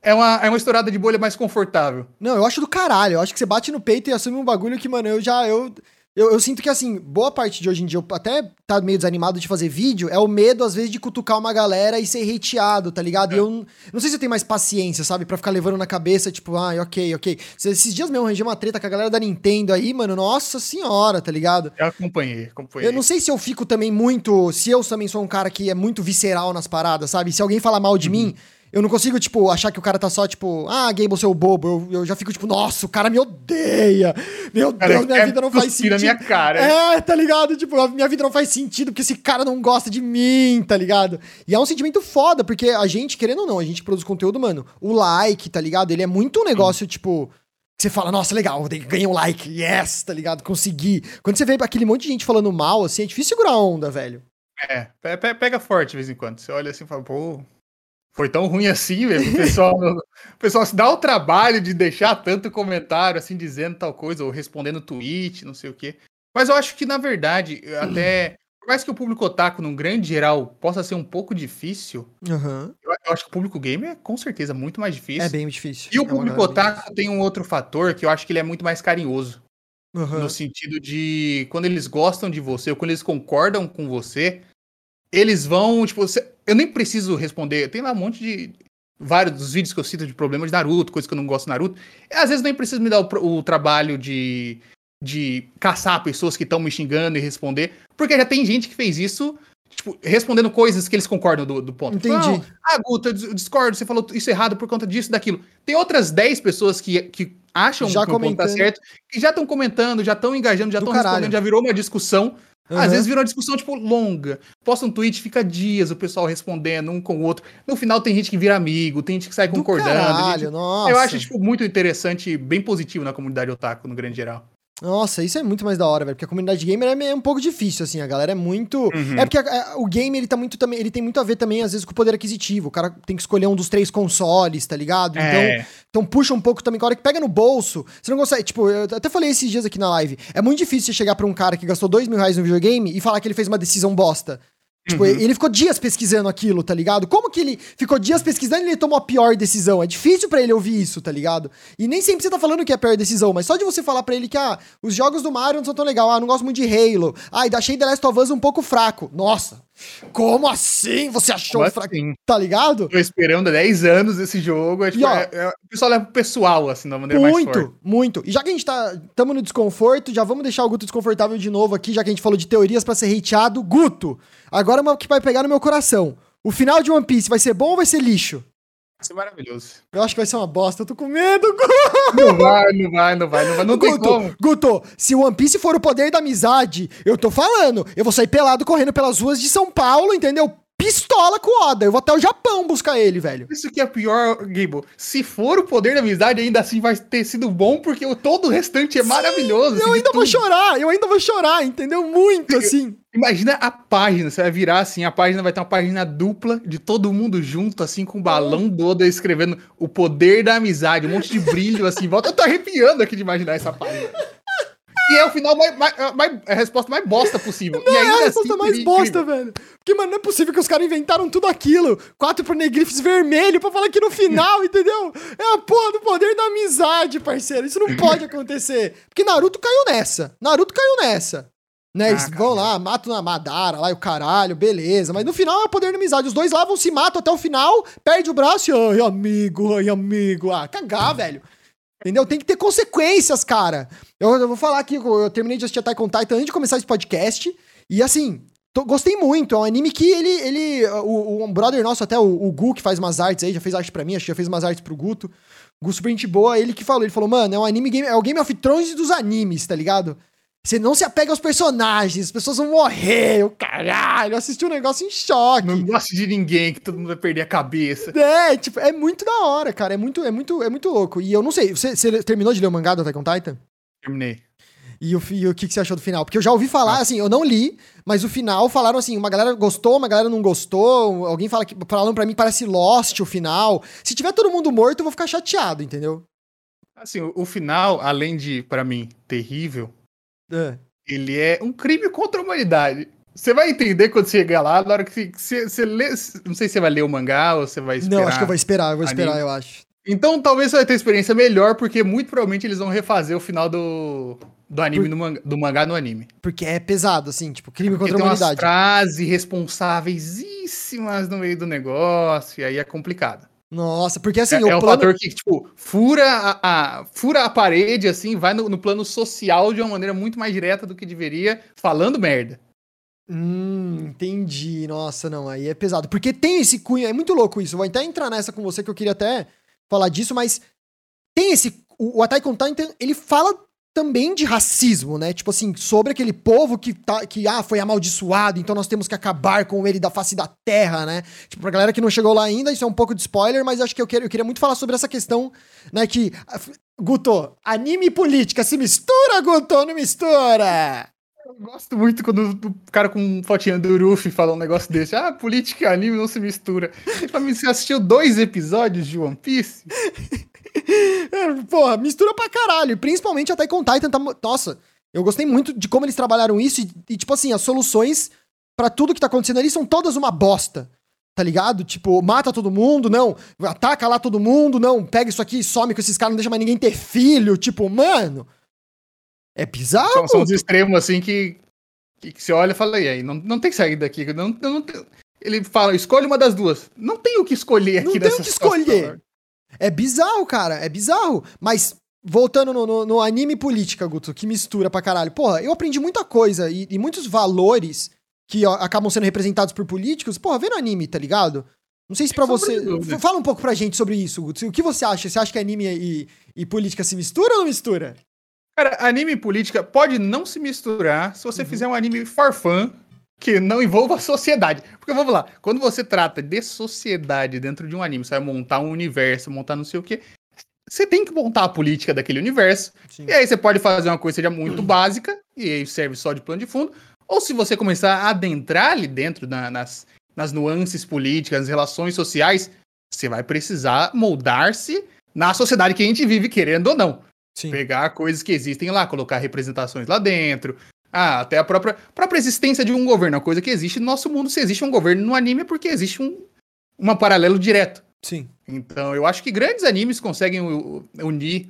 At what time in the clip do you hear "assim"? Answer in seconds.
6.68-6.98, 52.84-53.04, 56.72-56.82, 58.66-59.06, 63.16-63.36, 127.84-128.00, 160.48-161.10, 161.94-162.14, 166.68-166.88, 196.60-196.80, 199.74-199.84, 202.56-202.96, 204.78-205.04, 207.82-208.04, 211.86-212.06, 218.16-218.24, 248.02-248.40, 276.98-277.18, 278.98-279.16, 286.96-287.20, 307.30-307.52, 314.40-314.56, 318.08-318.34, 335.50-335.74, 367.32-367.52, 380.96-381.20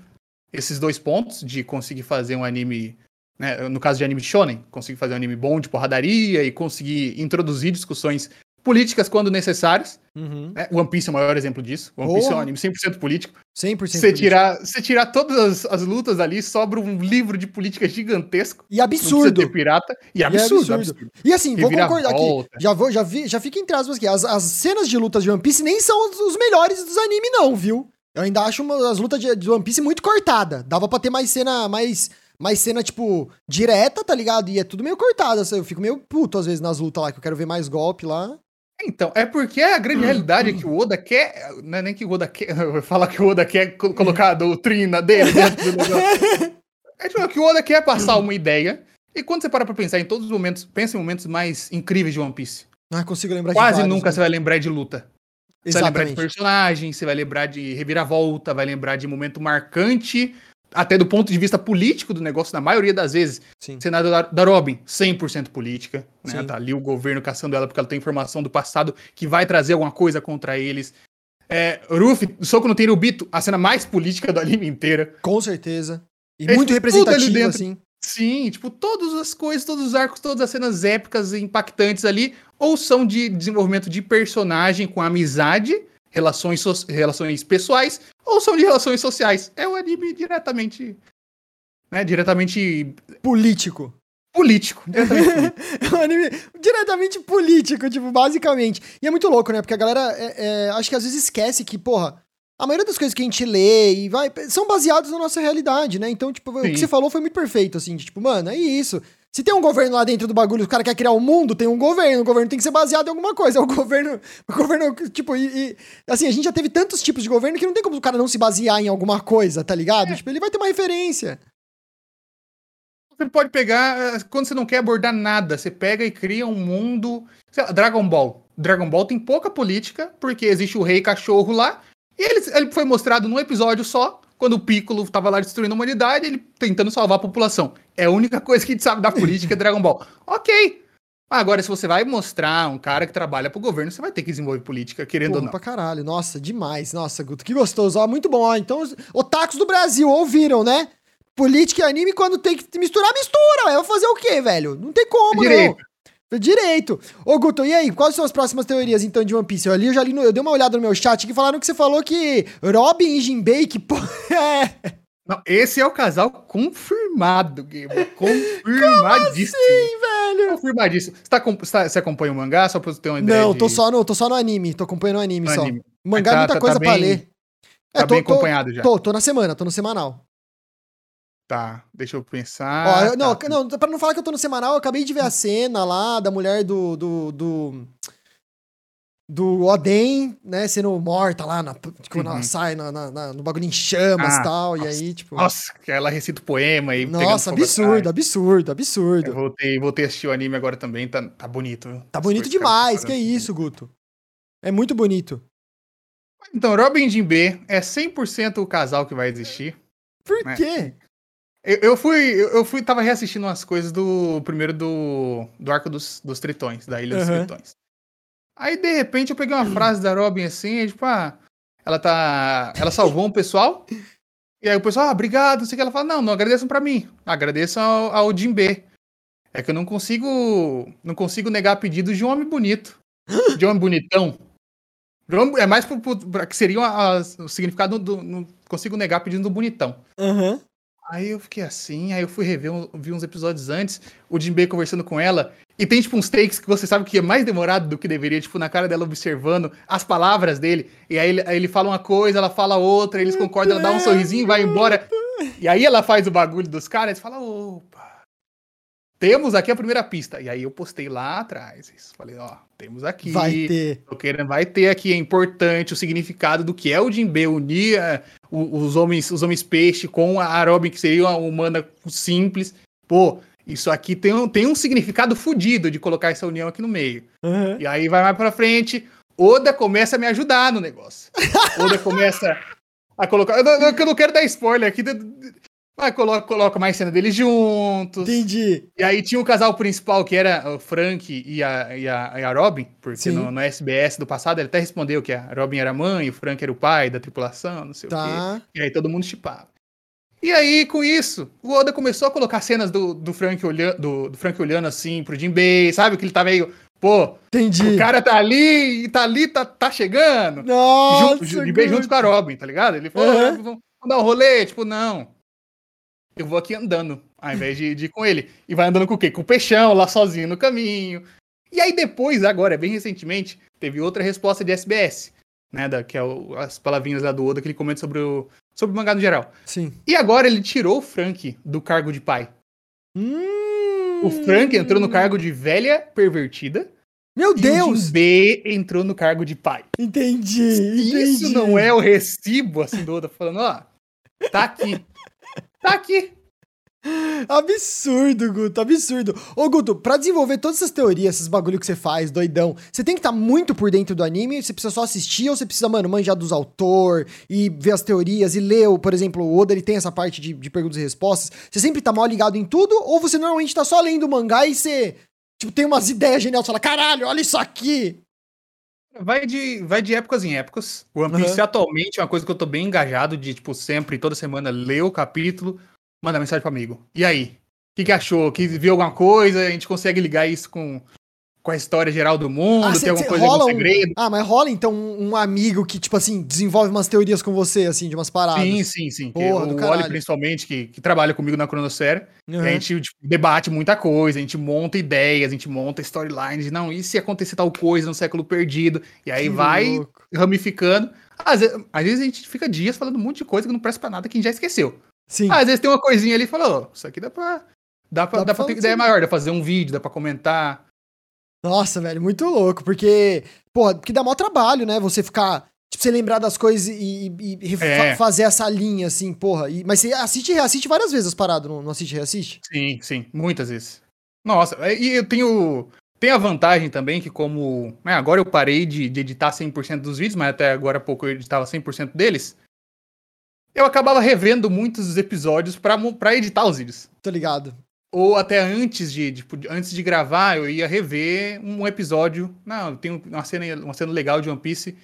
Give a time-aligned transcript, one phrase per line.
[0.53, 2.95] esses dois pontos de conseguir fazer um anime
[3.39, 7.19] né, no caso de anime shonen, conseguir fazer um anime bom de porradaria e conseguir
[7.19, 8.31] introduzir discussões
[8.63, 9.99] políticas quando necessárias.
[10.15, 10.53] Uhum.
[10.55, 10.69] Né?
[10.73, 11.93] One Piece é o maior exemplo disso.
[11.97, 12.33] One Piece oh.
[12.33, 13.39] é um anime 100% político.
[13.57, 17.89] 100% você tirar, você tirar todas as, as, lutas ali, sobra um livro de política
[17.89, 18.65] gigantesco.
[18.71, 19.43] E absurdo.
[19.43, 19.97] Não pirata.
[20.15, 20.75] E absurdo, e absurdo.
[20.75, 21.13] absurdo.
[21.25, 22.49] E assim, vou concordar aqui.
[22.61, 24.07] Já, vou, já, vi, já fica em aspas aqui.
[24.07, 27.31] As, as cenas de lutas de One Piece nem são os, os melhores dos animes,
[27.33, 27.91] não, viu?
[28.15, 30.63] Eu ainda acho uma, as lutas de, de One Piece muito cortada.
[30.63, 34.49] Dava pra ter mais cena, mais mais cena, tipo, direta, tá ligado?
[34.49, 35.43] E é tudo meio cortado.
[35.51, 38.07] Eu fico meio puto às vezes nas lutas lá, que eu quero ver mais golpe
[38.07, 38.39] lá.
[38.83, 41.51] Então, é porque a grande realidade é que o Oda quer.
[41.63, 42.55] Não é nem que o Oda quer.
[42.83, 46.59] Falar que o Oda quer colocar a doutrina dele dentro do negócio.
[47.01, 48.83] É tipo, que o Oda quer passar uma ideia.
[49.15, 52.13] E quando você para pra pensar em todos os momentos, pensa em momentos mais incríveis
[52.13, 52.67] de One Piece.
[52.93, 54.13] Ah, consigo lembrar Quase de Quase nunca né?
[54.13, 55.07] você vai lembrar de luta.
[55.65, 55.65] Exatamente.
[55.65, 60.35] Você vai lembrar de personagem, você vai lembrar de reviravolta, vai lembrar de momento marcante
[60.73, 63.41] até do ponto de vista político do negócio, na maioria das vezes.
[63.61, 63.79] Sim.
[63.81, 66.07] Senado da, da Robin, 100% política.
[66.25, 66.43] Né?
[66.43, 69.73] Tá ali o governo caçando ela porque ela tem informação do passado que vai trazer
[69.73, 70.93] alguma coisa contra eles.
[71.49, 75.15] É, Ruffy, Soco no Tenryubito, a cena mais política do anime inteira.
[75.23, 76.03] Com certeza.
[76.39, 77.77] E é, muito tipo, representativo, assim.
[78.05, 82.35] Sim, tipo, todas as coisas, todos os arcos, todas as cenas épicas e impactantes ali,
[82.59, 85.83] ou são de desenvolvimento de personagem com amizade,
[86.19, 89.53] relações, so relações pessoais ou são de relações sociais.
[89.57, 90.97] É um anime diretamente.
[91.91, 92.95] Né, diretamente.
[93.23, 93.95] Político.
[94.35, 94.83] Político.
[94.87, 95.95] Diretamente político.
[95.95, 98.83] é um anime diretamente político, tipo, basicamente.
[99.01, 99.63] E é muito louco, né?
[99.63, 102.23] Porque a galera, é, é, acho que às vezes esquece que, porra,
[102.59, 105.99] a maioria das coisas que a gente lê e vai são baseadas na nossa realidade,
[105.99, 106.11] né?
[106.11, 106.59] Então, tipo, Sim.
[106.59, 109.01] o que você falou foi muito perfeito, assim, de, tipo, mano, é isso.
[109.39, 111.55] Se tem um governo lá dentro do bagulho, o cara quer criar o um mundo,
[111.55, 112.23] tem um governo.
[112.23, 113.61] O governo tem que ser baseado em alguma coisa.
[113.63, 114.21] O governo.
[114.49, 115.77] O governo, tipo, e, e,
[116.09, 118.19] Assim, a gente já teve tantos tipos de governo que não tem como o cara
[118.19, 120.11] não se basear em alguma coisa, tá ligado?
[120.11, 120.17] É.
[120.17, 121.39] Tipo, ele vai ter uma referência.
[123.17, 124.17] Você pode pegar.
[124.17, 127.25] Eh, quando você não quer abordar nada, você pega e cria um mundo.
[127.57, 128.45] Lá, Dragon Ball.
[128.57, 131.81] Dragon Ball tem pouca política, porque existe o rei cachorro lá.
[132.19, 135.77] E ele, ele foi mostrado num episódio só quando o Piccolo tava lá destruindo a
[135.77, 137.75] humanidade, ele tentando salvar a população.
[137.97, 140.07] É a única coisa que a gente sabe da política é Dragon Ball.
[140.27, 140.83] Ok.
[141.31, 144.31] Agora, se você vai mostrar um cara que trabalha pro governo, você vai ter que
[144.31, 145.51] desenvolver política, querendo ou não.
[145.51, 146.03] pra caralho.
[146.03, 146.95] Nossa, demais.
[146.95, 147.99] Nossa, Guto, que gostoso.
[147.99, 148.41] Ó, muito bom.
[148.41, 148.83] Ó, então,
[149.13, 150.89] otakus do Brasil, ouviram, né?
[151.37, 153.73] Política e anime, quando tem que misturar, mistura.
[153.73, 154.75] Eu vou fazer o quê, velho?
[154.75, 155.77] Não tem como, Direito.
[155.77, 155.88] não.
[156.37, 157.01] Direito.
[157.25, 157.91] Ô, Guto, e aí?
[157.91, 159.69] Quais são as próximas teorias, então, de One Piece?
[159.69, 161.59] Eu ali, eu já li no, Eu dei uma olhada no meu chat que falaram
[161.59, 163.95] que você falou que Robin e Jinbei, que pô.
[164.31, 164.99] É.
[165.29, 168.13] Não, esse é o casal confirmado, Gamer.
[168.17, 169.59] Confirmadíssimo.
[169.59, 170.51] Como assim, velho?
[170.53, 171.17] Confirmadíssimo.
[171.17, 173.43] Você, tá, você, tá, você acompanha o mangá só pra você ter uma ideia?
[173.43, 173.59] Não, de...
[173.59, 174.73] tô, só no, tô só no anime.
[174.73, 175.63] Tô acompanhando o anime no só.
[175.63, 175.83] Anime.
[176.03, 177.29] Mangá é tá, é muita tá, coisa tá bem, pra ler.
[177.93, 178.83] Tá é, tô, bem acompanhado tô, já.
[178.83, 180.25] Tô, tô na semana, tô no semanal.
[181.49, 183.11] Tá, deixa eu pensar.
[183.11, 183.49] Ó, não, tá.
[183.49, 185.83] não, pra não falar que eu tô no semanal, eu acabei de ver a cena
[185.83, 186.95] lá da mulher do.
[186.95, 187.89] do, do,
[189.31, 191.75] do Oden, né, sendo morta lá, na,
[192.11, 192.33] quando uhum.
[192.33, 195.37] ela sai na, na, no bagulho em chamas e ah, tal, nossa, e aí, tipo...
[195.37, 197.05] Nossa, ela recita o poema e...
[197.05, 199.31] Nossa, absurdo, absurdo, absurdo.
[199.31, 202.03] Eu voltei, voltei a assistir o anime agora também, tá, tá bonito.
[202.11, 203.91] Tá bonito demais, que é isso, Guto.
[204.63, 205.43] É muito bonito.
[206.55, 209.77] Então, Robin e B é 100% o casal que vai existir.
[210.25, 210.57] Por né?
[210.57, 210.95] quê?
[211.69, 216.19] Eu, eu, fui, eu fui, tava reassistindo umas coisas do primeiro do, do arco dos,
[216.25, 217.21] dos tritões, da Ilha uhum.
[217.21, 217.77] dos Tritões.
[218.57, 221.39] Aí, de repente, eu peguei uma frase da Robin assim, tipo, ah,
[221.85, 222.73] ela tá.
[222.75, 223.85] Ela salvou um pessoal.
[224.63, 225.83] E aí o pessoal, ah, obrigado, não sei o que.
[225.83, 227.07] Ela fala, não, não agradeçam pra mim.
[227.27, 228.83] Agradeçam ao, ao Jim B.
[229.53, 230.91] É que eu não consigo.
[231.05, 232.99] Não consigo negar pedidos de um homem bonito.
[233.59, 234.39] De um homem bonitão.
[235.59, 238.23] É mais para que seria a, o significado do.
[238.23, 240.03] Não consigo negar pedindo do bonitão.
[240.19, 240.59] Uhum.
[241.11, 243.99] Aí eu fiquei assim, aí eu fui rever, vi uns episódios antes,
[244.29, 247.17] o Jim Bay conversando com ela, e tem, tipo, uns takes que você sabe que
[247.17, 251.19] é mais demorado do que deveria, tipo, na cara dela observando as palavras dele, e
[251.19, 254.01] aí ele, aí ele fala uma coisa, ela fala outra, eles concordam, ela dá um
[254.01, 255.09] sorrisinho, vai embora,
[255.59, 257.98] e aí ela faz o bagulho dos caras, e fala, opa,
[259.19, 260.41] temos aqui a primeira pista.
[260.41, 261.93] E aí eu postei lá atrás.
[261.95, 262.15] Isso.
[262.17, 263.31] Falei, ó, temos aqui.
[263.31, 264.03] Vai ter.
[264.09, 268.01] Tô querendo, vai ter aqui, é importante o significado do que é o Jinbe, unir
[268.51, 272.75] uh, os homens os homens peixe com a Robin, que seria uma humana simples.
[273.07, 276.89] Pô, isso aqui tem um, tem um significado fodido de colocar essa união aqui no
[276.89, 277.25] meio.
[277.43, 277.81] Uhum.
[277.81, 279.07] E aí vai mais pra frente,
[279.37, 281.31] Oda começa a me ajudar no negócio.
[281.79, 282.59] Oda começa
[283.17, 283.59] a colocar.
[283.59, 285.03] Eu não, eu não quero dar spoiler aqui.
[285.99, 288.23] Mas coloca, coloca mais cena deles juntos.
[288.23, 288.85] Entendi.
[288.97, 292.35] E aí tinha o um casal principal, que era o Frank e a, e a,
[292.37, 295.79] e a Robin, porque no, no, SBS do passado ele até respondeu que a Robin
[295.79, 298.55] era a mãe, o Frank era o pai da tripulação, não sei tá.
[298.55, 298.67] o quê.
[298.77, 299.67] E aí todo mundo chipava.
[300.41, 304.29] E aí, com isso, o Oda começou a colocar cenas do, do, Frank, olhando, do,
[304.29, 306.17] do Frank olhando assim pro Jinbei, sabe?
[306.17, 306.73] Que ele tá meio.
[307.01, 307.95] Pô, Entendi.
[307.95, 310.63] o cara tá ali e tá ali, tá, tá chegando.
[310.63, 311.45] Nossa!
[311.45, 312.97] Junto, Jinbei junto com a Robin, tá ligado?
[312.97, 313.63] Ele falou, uhum.
[313.63, 315.37] vamos dar um rolê, tipo, não
[316.39, 318.51] eu vou aqui andando, ao invés de, de ir com ele.
[318.69, 319.31] E vai andando com o quê?
[319.31, 321.23] Com o peixão lá sozinho no caminho.
[321.71, 325.33] E aí depois, agora, bem recentemente, teve outra resposta de SBS,
[325.73, 325.89] né?
[325.89, 328.95] Da, que é o, as palavrinhas lá do Oda que ele comenta sobre o, sobre
[328.95, 329.53] o mangá no geral.
[329.67, 329.93] Sim.
[330.07, 332.49] E agora ele tirou o Frank do cargo de pai.
[333.17, 334.23] Hum...
[334.23, 336.91] O Frank entrou no cargo de velha pervertida.
[337.37, 338.09] Meu Deus!
[338.09, 339.85] o B entrou no cargo de pai.
[339.97, 341.23] Entendi, entendi.
[341.23, 343.83] Isso não é o recibo, assim, do Oda falando, ó,
[344.51, 345.01] tá aqui.
[345.81, 346.33] Tá aqui.
[347.49, 349.35] Absurdo, Guto, absurdo.
[349.55, 353.15] Ô, Guto, pra desenvolver todas essas teorias, esses bagulho que você faz, doidão, você tem
[353.15, 355.89] que estar tá muito por dentro do anime, você precisa só assistir ou você precisa,
[355.89, 359.83] mano, manjar dos autor e ver as teorias e ler, por exemplo, o Oda, ele
[359.83, 361.53] tem essa parte de, de perguntas e respostas.
[361.71, 364.67] Você sempre tá mal ligado em tudo ou você normalmente tá só lendo o mangá
[364.67, 365.15] e você,
[365.61, 368.21] tipo, tem umas ideias geniais, você fala, caralho, olha isso aqui.
[369.21, 371.07] Vai de, vai de épocas em épocas.
[371.15, 371.65] O One Piece uhum.
[371.65, 375.03] atualmente é uma coisa que eu tô bem engajado de, tipo, sempre, toda semana, ler
[375.03, 375.81] o capítulo,
[376.23, 377.05] mandar mensagem pro amigo.
[377.15, 377.59] E aí?
[377.93, 378.53] O que, que achou?
[378.53, 379.67] Que viu alguma coisa?
[379.67, 381.03] A gente consegue ligar isso com
[381.63, 384.11] com a história geral do mundo, ah, tem alguma coisa, algum segredo.
[384.11, 384.15] Um...
[384.17, 387.87] Ah, mas rola então um, um, amigo que, tipo assim, desenvolve umas teorias com você,
[387.87, 388.63] assim, de umas paradas.
[388.63, 389.33] Sim, sim, sim.
[389.33, 392.29] Porra, o Wally, principalmente, que, que trabalha comigo na Cronosfera.
[392.49, 392.61] Uhum.
[392.61, 396.71] a gente tipo, debate muita coisa, a gente monta ideias, a gente monta storylines.
[396.71, 399.03] Não, e se acontecer tal coisa no século perdido?
[399.27, 400.23] E aí que vai louco.
[400.35, 401.11] ramificando.
[401.39, 403.81] Às vezes, às vezes, a gente fica dias falando um monte de coisa que não
[403.81, 404.99] presta pra nada que a gente já esqueceu.
[405.29, 405.51] Sim.
[405.51, 407.63] Às vezes tem uma coisinha ali e fala, oh, isso aqui dá pra.
[408.11, 410.11] Dá pra, dá, dá pra ter ideia maior, dá pra fazer um vídeo, dá pra
[410.11, 410.88] comentar.
[411.63, 415.01] Nossa, velho, muito louco, porque, pô, porque dá maior trabalho, né?
[415.01, 418.15] Você ficar, tipo, você lembrar das coisas e, e, e é.
[418.15, 419.69] fazer essa linha, assim, porra.
[419.69, 422.61] E, mas você assiste e reassiste várias vezes as paradas, não, não assiste e reassiste?
[422.65, 424.01] Sim, sim, muitas vezes.
[424.45, 425.89] Nossa, é, e eu tenho.
[426.21, 427.97] Tem a vantagem também que, como.
[428.05, 431.27] Né, agora eu parei de, de editar 100% dos vídeos, mas até agora há pouco
[431.27, 432.57] eu editava 100% deles.
[433.75, 437.09] Eu acabava revendo muitos episódios para editar os vídeos.
[437.23, 437.75] Tô ligado
[438.13, 442.55] ou até antes de, de, antes de gravar, eu ia rever um episódio.
[442.65, 444.97] Não, tem uma cena, uma cena legal de One Piece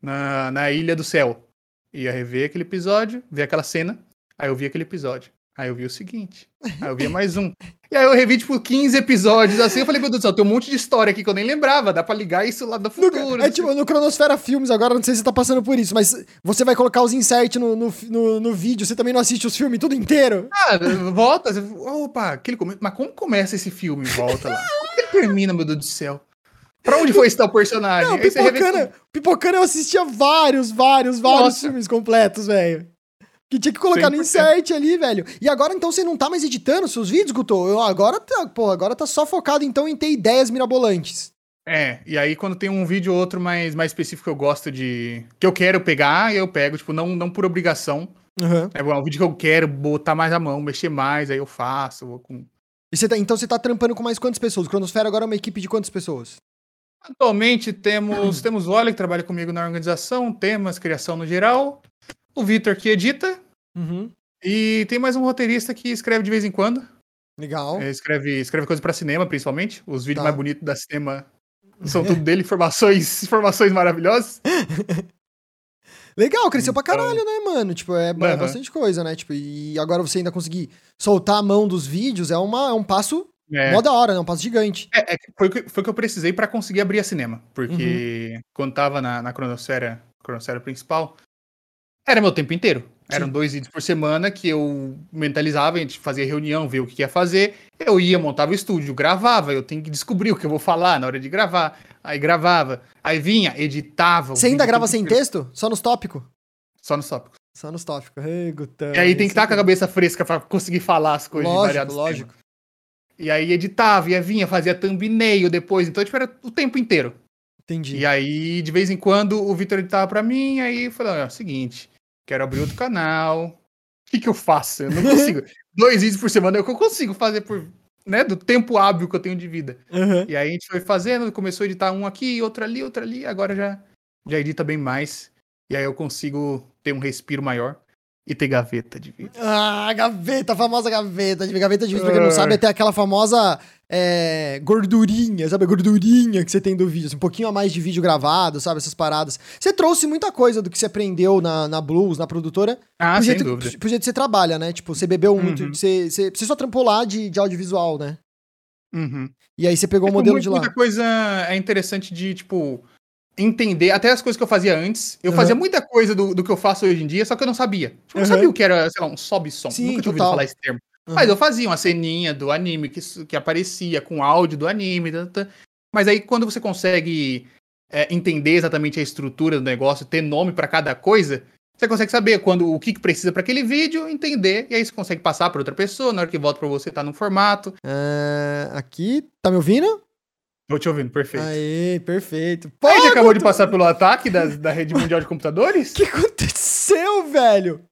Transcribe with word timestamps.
na, 0.00 0.50
na 0.50 0.70
Ilha 0.70 0.96
do 0.96 1.04
Céu. 1.04 1.48
Ia 1.92 2.10
rever 2.10 2.46
aquele 2.46 2.62
episódio, 2.62 3.22
ver 3.30 3.42
aquela 3.42 3.62
cena, 3.62 3.98
aí 4.38 4.48
eu 4.48 4.56
vi 4.56 4.66
aquele 4.66 4.82
episódio. 4.82 5.30
Aí 5.56 5.68
eu 5.68 5.74
vi 5.74 5.84
o 5.84 5.90
seguinte. 5.90 6.48
Aí 6.80 6.88
eu 6.88 6.96
via 6.96 7.10
mais 7.10 7.36
um. 7.36 7.52
E 7.92 7.96
aí 7.96 8.04
eu 8.04 8.14
revi, 8.14 8.38
tipo, 8.38 8.58
15 8.58 8.96
episódios 8.96 9.60
assim. 9.60 9.80
Eu 9.80 9.86
falei, 9.86 10.00
meu 10.00 10.08
Deus 10.08 10.20
do 10.20 10.22
céu, 10.22 10.32
tem 10.32 10.42
um 10.42 10.48
monte 10.48 10.70
de 10.70 10.76
história 10.76 11.10
aqui 11.10 11.22
que 11.22 11.28
eu 11.28 11.34
nem 11.34 11.44
lembrava. 11.44 11.92
Dá 11.92 12.02
pra 12.02 12.14
ligar 12.14 12.48
isso 12.48 12.64
lá 12.64 12.78
do 12.78 12.90
futuro. 12.90 13.36
No, 13.36 13.44
é 13.44 13.50
tipo, 13.50 13.74
no 13.74 13.84
Cronosfera 13.84 14.38
Filmes, 14.38 14.70
agora 14.70 14.94
não 14.94 15.02
sei 15.02 15.12
se 15.12 15.18
você 15.18 15.24
tá 15.24 15.32
passando 15.32 15.62
por 15.62 15.78
isso, 15.78 15.92
mas 15.92 16.24
você 16.42 16.64
vai 16.64 16.74
colocar 16.74 17.02
os 17.02 17.12
inserts 17.12 17.60
no, 17.60 17.76
no, 17.76 17.94
no, 18.08 18.40
no 18.40 18.54
vídeo, 18.54 18.86
você 18.86 18.96
também 18.96 19.12
não 19.12 19.20
assiste 19.20 19.46
os 19.46 19.54
filmes 19.54 19.78
tudo 19.78 19.94
inteiro? 19.94 20.48
Ah, 20.50 20.78
volta. 21.12 21.50
Opa, 21.76 22.30
aquele 22.30 22.56
come... 22.56 22.78
mas 22.80 22.94
como 22.94 23.10
começa 23.10 23.56
esse 23.56 23.70
filme? 23.70 24.06
Volta 24.06 24.48
lá. 24.48 24.56
Como 24.56 24.92
ele 24.96 25.08
termina, 25.08 25.52
meu 25.52 25.66
Deus 25.66 25.78
do 25.78 25.84
céu? 25.84 26.18
Pra 26.82 26.96
onde 26.96 27.12
foi 27.12 27.26
esse 27.26 27.36
tal 27.36 27.50
personagem? 27.50 28.10
Não, 28.10 28.18
Pipocana, 28.18 28.90
Pipocana 29.12 29.58
eu 29.58 29.62
assistia 29.62 30.02
vários, 30.06 30.70
vários, 30.70 31.20
vários 31.20 31.42
Nossa. 31.42 31.60
filmes 31.60 31.86
completos, 31.86 32.46
velho. 32.46 32.86
Que 33.52 33.58
tinha 33.58 33.72
que 33.74 33.78
colocar 33.78 34.10
100%. 34.10 34.14
no 34.14 34.16
insert 34.16 34.70
ali, 34.70 34.96
velho. 34.96 35.26
E 35.38 35.46
agora 35.46 35.74
então 35.74 35.92
você 35.92 36.02
não 36.02 36.16
tá 36.16 36.30
mais 36.30 36.42
editando 36.42 36.88
seus 36.88 37.10
vídeos, 37.10 37.32
Guto? 37.32 37.68
Eu, 37.68 37.82
agora, 37.82 38.18
tá, 38.18 38.46
pô, 38.46 38.70
agora 38.70 38.96
tá 38.96 39.04
só 39.04 39.26
focado 39.26 39.62
então 39.62 39.86
em 39.86 39.94
ter 39.94 40.10
ideias 40.10 40.48
mirabolantes. 40.48 41.34
É, 41.68 41.98
e 42.06 42.16
aí 42.16 42.34
quando 42.34 42.56
tem 42.56 42.70
um 42.70 42.86
vídeo 42.86 43.12
ou 43.12 43.20
outro 43.20 43.38
mais, 43.38 43.74
mais 43.74 43.90
específico 43.90 44.24
que 44.24 44.30
eu 44.30 44.34
gosto 44.34 44.72
de. 44.72 45.26
que 45.38 45.46
eu 45.46 45.52
quero 45.52 45.82
pegar, 45.82 46.34
eu 46.34 46.48
pego, 46.48 46.78
tipo, 46.78 46.94
não, 46.94 47.08
não 47.08 47.28
por 47.28 47.44
obrigação. 47.44 48.08
Uhum. 48.40 48.70
É 48.72 48.82
um 48.82 49.04
vídeo 49.04 49.18
que 49.18 49.24
eu 49.24 49.34
quero 49.34 49.68
botar 49.68 50.14
mais 50.14 50.32
a 50.32 50.40
mão, 50.40 50.58
mexer 50.58 50.88
mais, 50.88 51.30
aí 51.30 51.36
eu 51.36 51.44
faço. 51.44 52.06
Vou 52.06 52.20
com... 52.20 52.46
E 52.90 52.96
você 52.96 53.06
tá, 53.06 53.18
então 53.18 53.36
você 53.36 53.46
tá 53.46 53.58
trampando 53.58 53.94
com 53.94 54.02
mais 54.02 54.18
quantas 54.18 54.38
pessoas? 54.38 54.66
O 54.66 54.70
Cronosfera 54.70 55.08
agora 55.08 55.24
é 55.24 55.26
uma 55.26 55.36
equipe 55.36 55.60
de 55.60 55.68
quantas 55.68 55.90
pessoas? 55.90 56.36
Atualmente 57.02 57.70
temos, 57.70 58.40
temos 58.40 58.66
o 58.66 58.72
Oli, 58.72 58.92
que 58.92 58.96
trabalha 58.96 59.22
comigo 59.22 59.52
na 59.52 59.62
organização, 59.66 60.32
temas, 60.32 60.78
criação 60.78 61.18
no 61.18 61.26
geral 61.26 61.82
o 62.34 62.44
Vitor 62.44 62.76
que 62.76 62.88
edita. 62.88 63.38
Uhum. 63.76 64.10
E 64.44 64.86
tem 64.88 64.98
mais 64.98 65.16
um 65.16 65.22
roteirista 65.22 65.72
que 65.72 65.88
escreve 65.88 66.22
de 66.24 66.30
vez 66.30 66.44
em 66.44 66.50
quando. 66.50 66.86
Legal. 67.38 67.80
É, 67.80 67.90
escreve, 67.90 68.40
escreve 68.40 68.66
coisas 68.66 68.80
para 68.80 68.92
cinema, 68.92 69.26
principalmente. 69.26 69.82
Os 69.86 70.04
vídeos 70.04 70.22
tá. 70.22 70.24
mais 70.24 70.36
bonitos 70.36 70.62
da 70.62 70.76
cinema 70.76 71.24
São 71.84 72.04
tudo 72.04 72.20
dele, 72.20 72.42
informações, 72.42 73.22
informações 73.22 73.72
maravilhosas. 73.72 74.40
Legal, 76.16 76.50
cresceu 76.50 76.74
pra 76.74 76.82
Então- 76.82 76.96
caralho, 76.96 77.24
né, 77.24 77.40
mano? 77.44 77.72
Tipo, 77.74 77.96
é, 77.96 78.12
ba- 78.12 78.30
Aham. 78.32 78.36
bastante 78.38 78.70
coisa, 78.70 79.02
né? 79.02 79.16
Tipo, 79.16 79.32
e 79.32 79.78
agora 79.78 80.02
você 80.02 80.18
ainda 80.18 80.30
conseguir 80.30 80.68
soltar 81.00 81.36
a 81.38 81.42
mão 81.42 81.66
dos 81.66 81.86
vídeos 81.86 82.30
é, 82.30 82.36
uma, 82.36 82.68
é 82.68 82.72
um 82.74 82.84
passo 82.84 83.26
É, 83.50 83.72
mó 83.72 83.80
da 83.80 83.92
hora, 83.92 84.12
né? 84.12 84.20
Um 84.20 84.24
passo 84.24 84.42
gigante. 84.42 84.88
é, 84.94 85.14
é 85.14 85.16
foi 85.38 85.48
o 85.48 85.50
que, 85.50 85.68
foi 85.70 85.80
o 85.80 85.84
que 85.84 85.88
eu 85.90 85.94
precisei 85.94 86.30
pra 86.32 86.46
conseguir 86.46 86.82
abrir 86.82 87.00
a 87.00 87.04
cinema. 87.04 87.42
Porque 87.54 88.38
quando 88.54 88.74
tava 88.74 89.00
na, 89.00 89.22
na 89.22 89.32
cronosfera, 89.32 90.02
cronosfera 90.22 90.60
principal, 90.60 91.16
era 92.06 92.20
meu 92.20 92.32
tempo 92.32 92.52
inteiro. 92.52 92.86
Eram 93.14 93.28
dois 93.28 93.52
vídeos 93.52 93.70
por 93.70 93.82
semana 93.82 94.30
que 94.30 94.48
eu 94.48 94.98
mentalizava, 95.12 95.76
a 95.76 95.80
gente 95.80 95.98
fazia 95.98 96.24
reunião, 96.24 96.68
ver 96.68 96.80
o 96.80 96.86
que 96.86 97.02
ia 97.02 97.08
fazer. 97.08 97.54
Eu 97.78 97.98
ia, 98.00 98.18
montava 98.18 98.52
o 98.52 98.54
estúdio, 98.54 98.94
gravava. 98.94 99.52
Eu 99.52 99.62
tenho 99.62 99.82
que 99.82 99.90
descobrir 99.90 100.32
o 100.32 100.36
que 100.36 100.46
eu 100.46 100.50
vou 100.50 100.58
falar 100.58 100.98
na 100.98 101.06
hora 101.06 101.20
de 101.20 101.28
gravar. 101.28 101.78
Aí 102.02 102.18
gravava. 102.18 102.82
Aí 103.02 103.18
vinha, 103.18 103.54
editava. 103.56 104.34
Você 104.34 104.46
ainda 104.46 104.66
grava 104.66 104.86
sem 104.86 105.04
texto? 105.04 105.48
Só 105.52 105.68
nos 105.68 105.80
tópicos? 105.80 106.22
Só 106.80 106.96
nos 106.96 107.08
tópicos. 107.08 107.38
Só 107.54 107.70
nos 107.70 107.84
tópicos. 107.84 108.24
Ei, 108.24 108.50
Gutão. 108.52 108.94
E 108.94 108.98
aí 108.98 109.14
tem 109.14 109.26
que 109.26 109.32
estar 109.32 109.46
com 109.46 109.52
a 109.52 109.56
é- 109.56 109.58
cabeça 109.58 109.86
fresca 109.86 110.24
pra 110.24 110.40
conseguir 110.40 110.80
falar 110.80 111.14
as 111.14 111.28
coisas 111.28 111.50
de 111.50 111.54
Lógico, 111.54 111.66
variados 111.68 111.94
lógico. 111.94 112.34
E 113.18 113.30
aí 113.30 113.52
editava, 113.52 114.10
ia 114.10 114.22
vinha, 114.22 114.46
fazia 114.46 114.74
thumbnail 114.74 115.50
depois. 115.50 115.86
Então, 115.86 116.04
tipo, 116.04 116.16
era 116.16 116.34
o 116.42 116.50
tempo 116.50 116.78
inteiro. 116.78 117.14
Entendi. 117.62 117.98
E 117.98 118.06
aí, 118.06 118.60
de 118.60 118.72
vez 118.72 118.90
em 118.90 118.96
quando, 118.96 119.40
o 119.40 119.54
Vitor 119.54 119.78
editava 119.78 120.08
pra 120.08 120.22
mim, 120.22 120.60
aí 120.60 120.84
eu 120.84 120.92
falei, 120.92 121.12
ó, 121.12 121.16
é 121.16 121.26
o 121.26 121.30
seguinte, 121.30 121.88
quero 122.26 122.44
abrir 122.44 122.60
outro 122.60 122.76
canal. 122.76 123.46
O 123.46 124.10
que 124.10 124.20
que 124.20 124.28
eu 124.28 124.34
faço? 124.34 124.82
Eu 124.84 124.90
não 124.90 125.02
consigo. 125.02 125.42
Dois 125.74 126.02
vídeos 126.02 126.20
por 126.20 126.28
semana 126.30 126.58
é 126.58 126.60
o 126.60 126.64
que 126.64 126.70
eu 126.70 126.76
consigo 126.76 127.14
fazer 127.14 127.40
por, 127.42 127.66
né, 128.06 128.22
do 128.24 128.36
tempo 128.36 128.76
hábil 128.76 129.08
que 129.08 129.16
eu 129.16 129.20
tenho 129.20 129.36
de 129.36 129.48
vida. 129.48 129.78
Aham. 129.90 130.26
E 130.28 130.36
aí 130.36 130.48
a 130.48 130.52
gente 130.52 130.66
foi 130.66 130.80
fazendo, 130.80 131.32
começou 131.32 131.64
a 131.64 131.66
editar 131.66 131.92
um 131.92 132.04
aqui, 132.06 132.42
outro 132.42 132.62
ali, 132.62 132.82
outro 132.82 133.02
ali, 133.02 133.24
agora 133.24 133.56
já, 133.56 133.82
já 134.28 134.38
edita 134.38 134.62
bem 134.62 134.76
mais. 134.76 135.30
E 135.70 135.76
aí 135.76 135.84
eu 135.84 135.94
consigo 135.94 136.66
ter 136.82 136.92
um 136.92 136.98
respiro 136.98 137.42
maior 137.42 137.80
e 138.28 138.34
ter 138.34 138.48
gaveta 138.48 139.00
de 139.00 139.10
vídeo. 139.12 139.32
Ah, 139.40 139.90
gaveta, 139.94 140.52
a 140.52 140.56
famosa 140.56 140.90
gaveta. 140.90 141.46
de- 141.46 141.58
Gaveta 141.58 141.86
de 141.86 141.94
vídeo, 141.94 142.04
pra 142.04 142.12
quem 142.12 142.20
não 142.22 142.28
Ah. 142.28 142.32
sabe, 142.32 142.54
é 142.54 142.58
ter 142.58 142.66
aquela 142.66 142.92
famosa 142.92 143.58
é, 143.94 144.58
gordurinha, 144.64 145.46
sabe? 145.50 145.64
A 145.64 145.66
gordurinha 145.66 146.42
que 146.44 146.50
você 146.50 146.60
tem 146.62 146.74
do 146.74 146.88
vídeo. 146.88 147.08
assim, 147.08 147.16
um 147.16 147.18
pouquinho 147.18 147.46
a 147.48 147.52
mais 147.52 147.70
de 147.72 147.80
vídeo 147.80 148.00
gravado, 148.02 148.58
sabe? 148.58 148.78
Essas 148.78 148.94
paradas. 148.94 149.38
Você 149.60 149.70
trouxe 149.72 150.06
muita 150.06 150.32
coisa 150.32 150.62
do 150.62 150.70
que 150.70 150.78
você 150.78 150.86
aprendeu 150.86 151.42
na, 151.42 151.68
na 151.68 151.78
Blues, 151.80 152.16
na 152.16 152.26
produtora, 152.26 152.78
Ah, 152.98 153.16
pro, 153.16 153.24
sem 153.24 153.34
jeito, 153.34 153.44
dúvida. 153.44 153.78
pro- 153.78 153.88
jeito 153.90 154.00
que 154.00 154.04
você 154.06 154.12
trabalha, 154.12 154.58
né? 154.58 154.72
Tipo, 154.72 154.94
você 154.94 155.06
bebeu 155.06 155.36
muito. 155.38 155.64
Uhum. 155.64 155.74
Você, 155.74 156.10
você, 156.10 156.30
você 156.34 156.46
só 156.46 156.56
trampou 156.56 156.82
lá 156.82 157.04
de, 157.04 157.28
de 157.28 157.38
audiovisual, 157.38 157.98
né? 157.98 158.16
Uhum. 158.94 159.28
E 159.58 159.66
aí 159.66 159.76
você 159.76 159.86
pegou 159.86 160.08
o 160.08 160.10
Tipo, 160.10 160.18
modelo 160.18 160.34
muito- 160.36 160.42
de 160.44 160.48
lá. 160.48 160.58
Muita 160.58 160.74
coisa 160.74 161.04
é 161.48 161.56
interessante 161.56 162.14
de, 162.14 162.32
tipo, 162.34 162.82
entender. 163.36 163.90
Até 163.90 164.10
as 164.10 164.22
coisas 164.22 164.36
que 164.38 164.42
eu 164.42 164.46
fazia 164.46 164.78
antes. 164.78 165.18
Eu 165.22 165.30
Aham. 165.32 165.36
fazia 165.36 165.54
muita 165.54 165.82
coisa 165.82 166.14
do, 166.14 166.34
do 166.34 166.42
que 166.42 166.50
eu 166.50 166.56
faço 166.56 166.86
hoje 166.86 167.02
em 167.02 167.06
dia, 167.06 167.24
só 167.26 167.36
que 167.36 167.42
eu 167.42 167.46
não 167.46 167.54
sabia. 167.54 167.90
Tipo, 168.06 168.18
eu 168.18 168.20
não 168.20 168.26
sabia 168.26 168.48
o 168.48 168.52
que 168.52 168.62
era, 168.62 168.88
sei 168.90 169.02
lá, 169.02 169.06
um 169.12 169.16
sobe-som. 169.16 169.70
Sim, 169.70 169.88
Nunca 169.88 170.02
tinha 170.02 170.10
ouvido 170.10 170.24
falar 170.24 170.44
esse 170.44 170.56
termo. 170.56 170.78
Aham. 171.08 171.14
Mas 171.16 171.28
eu 171.28 171.36
fazia 171.36 171.68
uma 171.68 171.76
ceninha 171.76 172.32
do 172.32 172.50
anime 172.50 172.88
que, 172.88 173.00
que 173.26 173.36
aparecia 173.36 174.00
com 174.00 174.22
áudio 174.22 174.58
do 174.58 174.68
anime. 174.68 175.10
tá, 175.10 175.26
tá. 175.26 175.48
Mas 175.94 176.08
aí 176.08 176.20
quando 176.20 176.46
você 176.46 176.60
consegue 176.60 177.46
é, 177.90 178.12
entender 178.12 178.52
exatamente 178.52 178.98
a 178.98 179.02
estrutura 179.02 179.58
do 179.58 179.64
negócio, 179.64 180.06
ter 180.06 180.22
nome 180.22 180.52
pra 180.52 180.66
cada 180.66 180.94
coisa, 180.94 181.42
você 181.76 181.88
consegue 181.88 182.10
saber 182.10 182.38
quando 182.38 182.72
o 182.72 182.78
que, 182.78 182.92
que 182.92 183.00
precisa 183.00 183.32
pra 183.32 183.42
aquele 183.42 183.62
vídeo, 183.62 184.08
entender, 184.08 184.66
e 184.70 184.74
aí 184.74 184.84
você 184.84 184.92
consegue 184.92 185.20
passar 185.20 185.50
pra 185.50 185.60
outra 185.60 185.74
pessoa, 185.74 186.12
na 186.12 186.22
hora 186.22 186.30
que 186.30 186.38
volta 186.38 186.60
pra 186.60 186.68
você 186.68 186.90
tá 186.90 187.02
no 187.02 187.12
formato. 187.12 187.74
É, 187.84 188.70
aqui, 188.72 189.24
tá 189.42 189.50
me 189.50 189.56
ouvindo? 189.56 190.02
Vou 190.70 190.78
te 190.78 190.88
ouvindo, 190.88 191.10
perfeito. 191.10 191.44
Aê, 191.44 192.00
perfeito. 192.00 192.72
a 192.84 192.88
gente 192.92 193.02
Pô, 193.02 193.08
acabou 193.08 193.34
de 193.34 193.40
passar 193.40 193.66
pelo 193.66 193.84
ataque 193.84 194.30
da, 194.30 194.46
da 194.46 194.70
rede 194.70 194.94
mundial 194.94 195.20
de 195.20 195.26
computadores? 195.26 195.92
O 195.92 195.94
que 195.94 196.04
aconteceu, 196.04 197.28
velho? 197.30 197.84